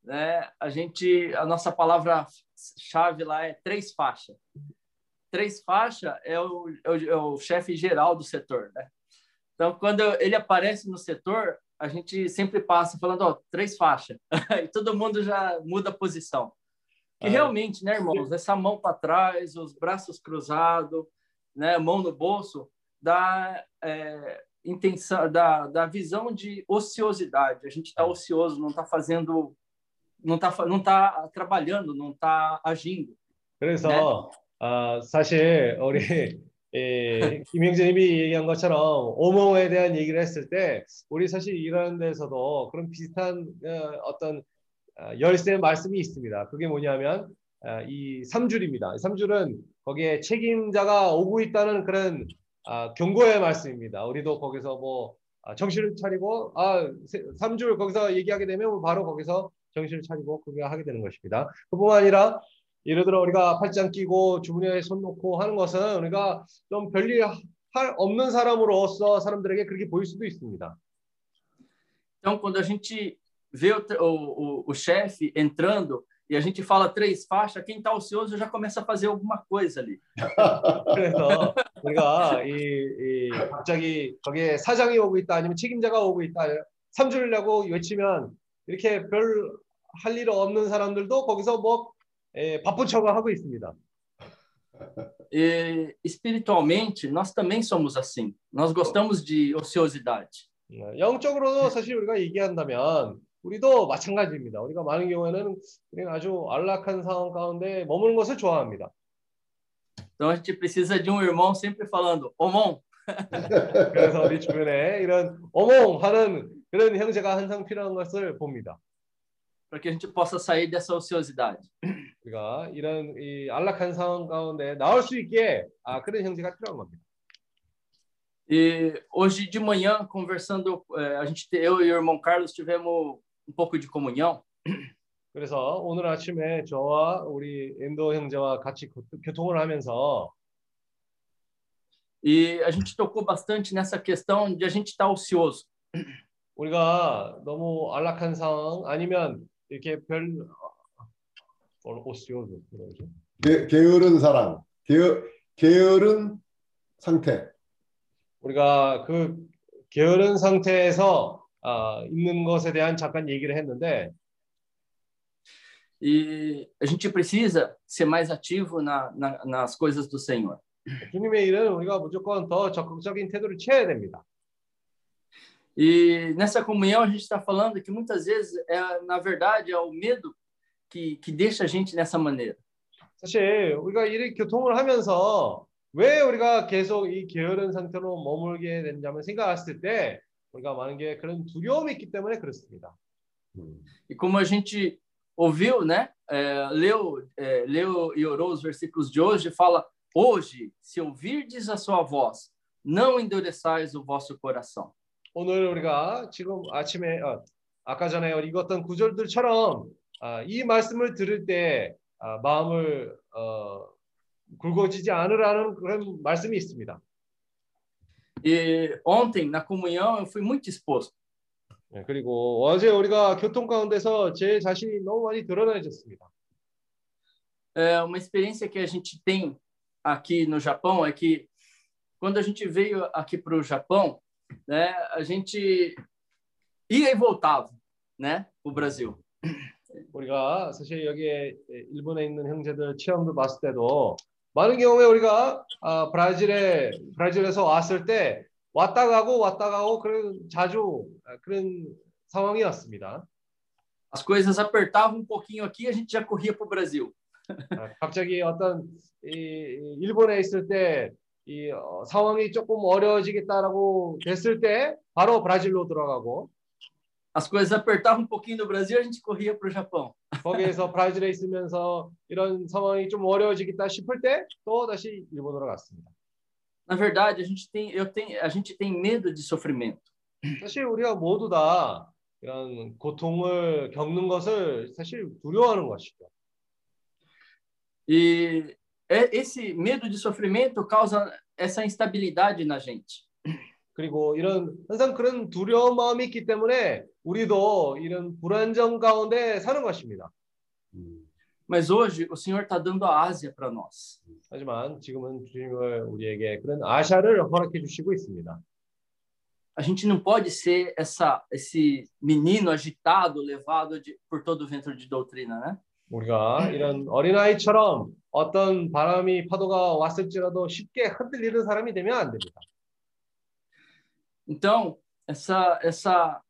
né? 0.03 0.51
A 0.59 0.71
gente, 0.71 1.35
a 1.35 1.45
nossa 1.45 1.71
palavra 1.71 2.27
chave 2.79 3.25
lá 3.25 3.45
é 3.45 3.53
três 3.63 3.93
faixas. 3.93 4.39
Três 5.31 5.63
faixas 5.63 6.19
é 6.25 6.41
o, 6.41 6.71
é 6.83 6.91
o, 6.91 7.11
é 7.11 7.17
o 7.17 7.37
chefe 7.37 7.77
geral 7.77 8.17
do 8.17 8.25
setor, 8.25 8.73
né? 8.75 8.89
Então, 9.56 9.74
quando 9.76 10.02
ele 10.22 10.36
aparece 10.36 10.90
no 10.90 10.98
setor, 10.98 11.58
a 11.78 11.88
gente 11.88 12.30
sempre 12.30 12.62
passa 12.62 12.98
falando, 13.00 13.22
ó, 13.22 13.38
três 13.52 13.76
faixas. 13.78 14.18
e 14.64 14.68
todo 14.68 14.98
mundo 14.98 15.24
já 15.24 15.60
muda 15.64 15.90
a 15.90 15.94
posição. 15.94 16.52
E 17.22 17.28
Ah. 17.28 17.30
realmente, 17.30 17.84
né, 17.84 17.96
irmãos, 17.96 18.32
essa 18.32 18.56
mão 18.56 18.78
para 18.80 18.94
trás, 18.94 19.56
os 19.56 19.74
braços 19.74 20.20
cruzados, 20.20 21.06
né, 21.56 21.78
mão 21.78 22.02
no 22.02 22.12
bolso, 22.14 22.70
dá 23.02 23.66
é, 23.84 24.44
intenção, 24.64 25.30
da, 25.32 25.68
da 25.68 25.86
visão 25.86 26.32
de 26.34 26.64
ociosidade. 26.68 27.66
A 27.66 27.70
gente 27.70 27.88
está 27.88 28.06
ocioso, 28.06 28.60
não 28.60 28.70
está 28.70 28.86
fazendo, 28.86 29.56
não 30.24 30.36
está 30.36 30.66
não 30.66 30.82
tá 30.82 31.30
trabalhando, 31.34 31.94
não 31.94 32.12
está 32.12 32.60
agindo. 32.64 33.14
그래서 33.60 34.32
아, 34.62 35.00
사실 35.02 35.78
우리 35.82 36.42
예, 36.77 37.43
김영재님이 37.53 38.21
얘기한 38.23 38.47
것처럼 38.47 39.15
오모에 39.17 39.69
대한 39.69 39.97
얘기를 39.97 40.21
했을 40.21 40.49
때 40.49 40.85
우리 41.09 41.29
사실 41.29 41.57
이런 41.57 41.99
데서도 41.99 42.71
그런 42.73 42.91
비슷한 42.91 43.47
어, 43.65 43.71
어떤 44.05 44.43
어, 45.01 45.13
열쇠 45.21 45.57
말씀이 45.57 45.99
있습니다. 45.99 46.49
그게 46.49 46.67
뭐냐면 46.67 47.29
어, 47.61 47.81
이 47.89 48.25
삼줄입니다. 48.25 48.95
이 48.97 48.99
삼줄은 48.99 49.57
거기에 49.85 50.21
책임자가 50.21 51.15
오고 51.15 51.41
있다는 51.43 51.85
그런 51.85 52.27
아, 52.67 52.93
경고의 52.95 53.41
말씀입니다. 53.41 54.05
우리도 54.07 54.41
거기서 54.41 54.77
뭐 54.77 55.15
아, 55.43 55.55
정신을 55.55 55.95
차리고 55.97 56.53
아, 56.57 56.91
세- 57.07 57.23
삼줄 57.39 57.77
거기서 57.77 58.17
얘기하게 58.17 58.47
되면 58.47 58.81
바로 58.83 59.05
거기서 59.05 59.51
정신을 59.75 60.03
차리고 60.03 60.41
그게 60.43 60.63
하게 60.63 60.83
되는 60.85 61.03
것입니다. 61.03 61.51
그뿐만 61.71 61.99
아니라 62.03 62.41
예를 62.87 63.05
들어 63.05 63.21
우리가 63.21 63.59
팔짱 63.61 63.91
끼고 63.91 64.43
주머니에 64.43 64.83
손 64.83 65.01
놓고 65.01 65.41
하는 65.41 65.57
것은 65.57 65.97
우리가 65.99 66.45
좀 66.69 66.91
별일 66.91 67.25
할 67.25 67.95
없는 67.97 68.31
사람으로서 68.31 69.21
사람들에게 69.21 69.67
그렇게 69.67 69.89
보일 69.89 70.07
수도 70.07 70.25
있습니다. 70.25 70.77
Então, 72.21 72.39
quando 72.39 72.59
a 72.59 72.63
gente 72.63 73.19
vê 73.53 73.73
o, 73.73 73.85
o, 74.01 74.65
o, 74.67 74.75
chefe 74.75 75.33
entrando 75.37 76.05
e 76.31 76.37
a 76.37 76.41
gente 76.41 76.63
fala 76.63 76.89
três 76.89 77.27
faixas, 77.27 77.63
quem 77.65 77.79
está 77.79 77.93
ocioso 77.93 78.39
já 78.39 78.49
começa 78.49 78.81
a 78.81 78.85
fazer 78.85 79.09
alguma 79.09 79.45
coisa 79.49 79.81
ali. 79.81 80.01
그래서 80.95 81.55
우리가 81.83 82.45
이, 82.45 82.51
이 82.51 83.31
갑자기 83.51 84.17
거기에 84.23 84.57
사장이 84.57 84.99
오고 84.99 85.19
있다 85.19 85.37
아니면 85.37 85.57
책임자가 85.57 86.01
오고 86.01 86.23
있다 86.23 86.47
삼 86.93 87.11
줄이라고 87.11 87.67
외치면 87.67 88.31
이렇게 88.67 89.07
별 89.09 89.65
할 90.03 90.19
일 90.19 90.29
없는 90.31 90.69
사람들도 90.69 91.27
거기서 91.27 91.59
뭐 91.59 91.93
예, 92.37 92.61
바쁜 92.63 92.87
척을 92.87 93.15
하고 93.15 93.31
있습니다. 93.31 93.73
E, 95.33 95.95
espiritualmente, 96.03 97.09
nós 97.09 97.33
também 97.33 97.63
somos 97.63 97.97
assim. 97.97 98.35
Nós 98.53 98.73
gostamos 98.73 99.25
de 99.25 99.55
ociosidade. 99.55 100.49
어, 100.73 100.99
영적으로도 100.99 101.71
사실 101.71 101.95
우리가 101.97 102.19
얘기한다면 102.19 103.21
우리도 103.43 103.87
마찬가지입니다. 103.87 104.61
우리가 104.63 104.83
많은 104.83 105.09
경우에는 105.09 105.57
아주 106.09 106.47
안락한 106.49 107.03
상황 107.05 107.33
가운데 107.33 107.85
머무는 107.85 108.17
것을 108.17 108.37
좋아합니다. 108.37 108.91
Então, 110.15 110.31
a 110.31 110.37
gente 110.37 110.59
precisa 110.59 111.01
de 111.01 111.11
um 111.11 111.21
irmão 111.21 111.55
sempre 111.55 111.87
falando, 111.89 112.33
Omon, 112.39 112.81
그래서 113.93 114.23
우리 114.23 114.41
주변에 114.41 115.01
이런 115.03 115.39
어몽하는 115.53 116.51
그런 116.71 116.97
형제가 116.97 117.37
항상 117.37 117.65
필요한 117.65 117.95
것을 117.95 118.39
봅니다. 118.39 118.79
para 119.75 119.81
que 119.81 119.89
a 119.89 119.93
gente 119.93 120.07
possa 120.07 120.39
sair 120.39 120.71
dessa 120.71 120.95
ociosidade. 120.95 121.59
우리가 122.25 122.71
이런 122.73 123.15
이 123.19 123.51
안락한 123.51 123.93
상황 123.95 124.27
가운데 124.27 124.75
나올 124.77 125.03
수 125.03 125.19
있게 125.19 125.67
아, 125.83 126.01
그런 126.03 126.25
형제가 126.25 126.57
필요한 126.57 126.77
겁니다. 126.79 127.03
E 128.51 128.93
hoje 129.11 129.49
de 129.51 129.59
manhã, 129.59 130.07
conversando, 130.07 130.85
eh, 130.99 131.17
a 131.17 131.25
gente, 131.25 131.49
eu 131.53 131.81
e 131.81 131.91
o 131.91 131.95
irmão 131.97 132.21
Carlos 132.21 132.53
tivemos 132.53 133.19
um 133.49 133.53
pouco 133.57 133.79
de 133.79 133.87
comunhão. 133.89 134.43
그래서 135.33 135.79
오늘 135.83 136.07
아침에 136.07 136.65
저와 136.65 137.23
우리 137.23 137.75
엔도 137.81 138.15
형제와 138.15 138.61
같이 138.61 138.91
교- 138.91 139.03
교통을 139.25 139.59
하면서 139.59 140.31
E 142.27 142.63
a 142.65 142.71
gente 142.71 142.97
tocou 142.97 143.23
bastante 143.25 143.75
nessa 143.75 143.99
questão 143.99 144.55
de 144.55 144.65
a 144.65 144.69
gente 144.69 144.89
estar 144.91 145.09
ocioso. 145.11 145.65
우리가 146.57 147.41
너무 147.45 147.95
안락한 147.95 148.35
상황 148.35 148.87
아니면 148.87 149.47
이렇게 149.69 150.01
별 150.07 150.31
어, 151.84 152.04
오시오도 152.04 152.62
그러죠. 152.70 153.08
게, 153.42 153.68
게으른 153.68 154.20
사람, 154.20 154.60
게으, 154.84 155.24
게으른 155.56 156.38
상태. 157.00 157.48
우리가 158.42 159.06
그 159.06 159.38
게으른 159.90 160.38
상태에서 160.38 161.46
아, 161.62 162.04
있는 162.10 162.44
것에 162.44 162.72
대한 162.72 162.96
잠깐 162.98 163.30
얘기를 163.30 163.58
했는데 163.58 164.12
E 166.02 166.66
a 166.82 166.88
gente 166.88 167.10
precisa 167.10 167.76
ser 167.86 168.06
mais 168.06 168.32
ativo 168.32 168.82
na, 168.82 169.12
na, 169.16 169.46
nas 169.46 169.76
coisas 169.76 170.08
do 170.08 170.18
Senhor. 170.18 170.58
주님의 171.12 171.46
일은 171.48 171.74
우리가 171.74 172.00
무조건 172.00 172.48
더 172.48 172.72
적극적인 172.72 173.30
태도를 173.30 173.58
취해야 173.58 173.86
됩니다. 173.86 174.24
E 175.76 176.34
nessa 176.36 176.64
comunhão 176.64 177.02
a 177.02 177.08
gente 177.08 177.22
está 177.22 177.40
falando 177.42 177.82
que 177.82 177.92
muitas 177.92 178.26
vezes, 178.26 178.58
é, 178.68 179.02
na 179.02 179.20
verdade, 179.20 179.72
é 179.72 179.78
o 179.78 179.92
medo 179.92 180.34
que, 180.94 181.18
que 181.18 181.32
deixa 181.32 181.64
a 181.64 181.68
gente 181.68 181.96
nessa 181.96 182.18
maneira. 182.18 182.56
사실 183.18 183.76
우리가 183.76 184.06
이 184.06 184.34
교통을 184.34 184.78
하면서 184.78 185.68
왜 185.94 186.22
우리가 186.22 186.68
계속 186.68 187.12
이 187.12 187.28
게으른 187.28 187.72
상태로 187.72 188.24
머물게 188.24 188.84
되냐면 188.84 189.22
생각했을 189.22 189.82
때 189.82 190.22
우리가 190.54 190.74
많은 190.74 190.98
게 190.98 191.18
그런 191.18 191.46
두려움이 191.46 191.94
있기 191.94 192.12
때문에 192.12 192.40
그렇습니다. 192.40 192.96
E 194.10 194.16
como 194.16 194.38
a 194.38 194.44
gente 194.44 195.00
ouviu, 195.36 195.84
né? 195.84 196.10
É, 196.30 196.70
leu, 196.72 197.28
é, 197.38 197.66
leu 197.68 198.14
e 198.16 198.26
orou 198.26 198.52
os 198.52 198.62
versículos 198.62 199.12
de 199.12 199.20
hoje, 199.20 199.52
fala: 199.52 199.86
Hoje, 200.14 200.72
se 200.82 201.02
ouvirdes 201.02 201.70
a 201.70 201.78
sua 201.78 202.04
voz, 202.04 202.52
não 202.84 203.20
endureçais 203.20 203.96
o 203.96 204.04
vosso 204.04 204.38
coração. 204.40 204.94
오늘 205.34 205.68
우리가 205.68 206.30
지금 206.32 206.62
아침에 206.72 207.22
어, 207.22 207.44
아까 207.86 208.10
전에 208.10 208.32
읽었던 208.32 208.84
구절들처럼 208.84 209.84
아, 209.84 209.84
이 210.48 210.64
말씀을 210.64 211.16
들을 211.16 211.46
때 211.46 211.96
아, 212.20 212.38
마음을 212.42 213.18
어, 213.36 213.88
굵어지지 214.60 215.12
않으라는 215.12 215.76
그런 215.76 216.22
말씀이 216.22 216.58
있습니다. 216.58 217.02
E 218.44 219.00
ontem, 219.04 219.50
na 219.50 219.62
comunhão, 219.62 220.20
eu 220.20 220.26
fui 220.26 220.42
muito 220.42 220.70
exposto. 220.70 221.14
네, 221.92 222.04
그리고 222.06 222.64
어제 222.66 222.90
우리가 222.90 223.38
교통 223.38 223.68
가운데서 223.68 224.34
제 224.34 224.60
자신이 224.60 225.02
너무 225.04 225.24
많이 225.24 225.46
드러나졌습니다. 225.46 226.30
É, 227.76 228.02
uma 228.02 228.18
experiência 228.18 228.68
que 228.68 228.80
a 228.80 228.86
gente 228.86 229.22
tem 229.24 229.58
aqui 230.04 230.46
no 230.46 230.60
Japão 230.60 231.06
é 231.06 231.12
que 231.12 231.48
quando 232.20 232.38
a 232.38 232.42
gente 232.42 232.68
veio 232.68 233.06
aqui 233.14 233.38
para 233.38 233.56
o 233.56 233.64
Japão, 233.64 234.22
né, 234.68 234.90
a 235.12 235.24
gente 235.24 235.96
ia 236.90 237.12
e 237.12 237.16
voltava, 237.16 237.70
né, 238.18 238.48
o 238.64 238.72
Brasil. 238.72 239.18
우리가 240.13 240.73
사실 240.73 241.07
여기에 241.07 241.57
일본에 241.93 242.25
있는 242.25 242.49
형제들 242.49 242.97
체험도 242.97 243.35
봤을 243.35 243.61
때도 243.61 244.17
많은 244.53 244.79
경우에 244.79 245.05
우리가 245.07 245.65
아, 245.81 246.11
브라질에 246.11 246.91
브라질에서 247.17 247.65
왔을 247.65 248.05
때 248.05 248.45
왔다 248.73 249.09
가고 249.09 249.39
왔다 249.39 249.71
가고 249.71 249.99
그런 250.01 250.49
자주 250.51 251.07
아, 251.25 251.37
그런 251.43 251.87
상황이었습니다. 252.29 253.27
As 254.17 254.25
coisas 254.25 254.61
apertavam 254.61 255.21
um 255.21 255.27
pouquinho 255.27 255.65
aqui, 255.65 255.89
a 255.89 255.93
gente 255.93 256.13
já 256.13 256.25
corria 256.25 256.53
para 256.53 256.65
o 256.65 256.69
Brasil. 256.69 257.13
아, 257.71 257.93
갑자기 258.01 258.41
어떤 258.43 258.89
이, 259.25 259.31
이 259.31 259.97
일본에 260.01 260.39
있을 260.39 260.69
때 260.69 261.11
이 261.47 261.71
어, 261.71 262.05
상황이 262.07 262.53
조금 262.53 262.77
어려워지겠다라고 262.85 264.19
됐을 264.25 264.61
때 264.61 264.97
바로 265.15 265.43
브라질로 265.43 265.87
들어가고 265.87 266.49
As 267.34 267.48
coisas 267.48 267.72
apertavam 267.72 268.24
um 268.24 268.28
pouquinho 268.28 268.58
no 268.58 268.68
Brasil, 268.68 269.00
a 269.00 269.04
gente 269.04 269.22
corria 269.22 269.56
para 269.58 269.68
o 269.68 269.72
Japão. 269.72 270.14
거기에서 270.44 270.92
브라질에 270.92 271.30
있으면서 271.30 272.12
이런 272.30 272.68
상황이 272.68 273.08
좀 273.10 273.26
어려워지겠다 273.26 273.88
싶을 273.88 274.20
때 274.22 274.46
또 274.66 274.88
다시 274.88 275.26
일본으로 275.32 275.66
갔습니다. 275.68 276.10
Na 276.88 276.96
verdade, 276.96 277.42
a 277.42 277.46
gente 277.46 277.70
tem, 277.72 277.92
eu 277.92 278.06
tenho, 278.12 278.42
a 278.42 278.50
gente 278.50 278.76
tem 278.76 278.92
medo 279.00 279.32
de 279.34 279.44
sofrimento. 279.44 280.02
사실 280.60 280.84
우리가 280.86 281.16
모두 281.16 281.50
다 281.50 282.12
이런 282.42 282.98
고통을 282.98 283.92
겪는 283.92 284.28
것을 284.28 284.94
사실 284.96 285.30
두려워하는 285.44 285.88
것이죠. 285.88 286.28
E 288.08 288.76
é- 289.08 289.30
esse 289.38 289.74
medo 289.74 290.10
de 290.10 290.18
sofrimento 290.18 290.86
causa 290.88 291.32
essa 291.58 291.86
instabilidade 291.86 292.66
na 292.66 292.80
gente. 292.80 293.23
그리고 293.95 294.37
이런 294.37 294.77
항상 294.89 295.15
그런 295.15 295.51
두려운 295.51 295.97
마음이 295.97 296.25
있기 296.25 296.47
때문에 296.47 297.05
우리도 297.23 297.99
이런 298.01 298.39
불안정 298.41 298.99
가운데 298.99 299.61
사는 299.61 299.83
것입니다. 299.83 300.31
Mas 301.67 301.91
hoje 301.91 302.27
o 302.31 302.37
Senhor 302.37 302.63
está 302.65 302.79
dando 302.79 303.07
a 303.07 303.25
Ásia 303.27 303.55
para 303.55 303.71
nós. 303.71 304.21
하지만 304.51 305.01
지금은 305.01 305.47
주님을 305.47 306.03
우리에게 306.03 306.61
그런 306.61 306.83
아샤를 306.85 307.43
허락해 307.51 307.81
주시고 307.81 308.13
있습니다. 308.13 308.61
A 309.77 309.83
gente 309.83 310.07
não 310.07 310.21
pode 310.21 310.51
ser 310.51 310.95
essa, 310.97 311.43
esse 311.51 312.09
menino 312.23 312.71
agitado, 312.71 313.43
levado 313.43 314.01
de, 314.01 314.17
por 314.31 314.45
todo 314.45 314.63
o 314.63 314.69
vento 314.69 314.95
de 314.95 315.09
doutrina, 315.09 315.59
né? 315.59 315.77
우리가 316.11 316.71
이런 316.71 317.09
어린아이처럼 317.09 318.13
어떤 318.31 318.93
바람이 318.93 319.49
파도가 319.49 319.95
왔을지라도 319.97 320.69
쉽게 320.69 321.07
흔들리는 321.09 321.65
사람이 321.65 321.93
되면 321.93 322.17
안 322.17 322.31
됩니다. 322.31 322.61
Então, 324.48 324.98
essa, 325.28 325.80
essa 325.84 326.42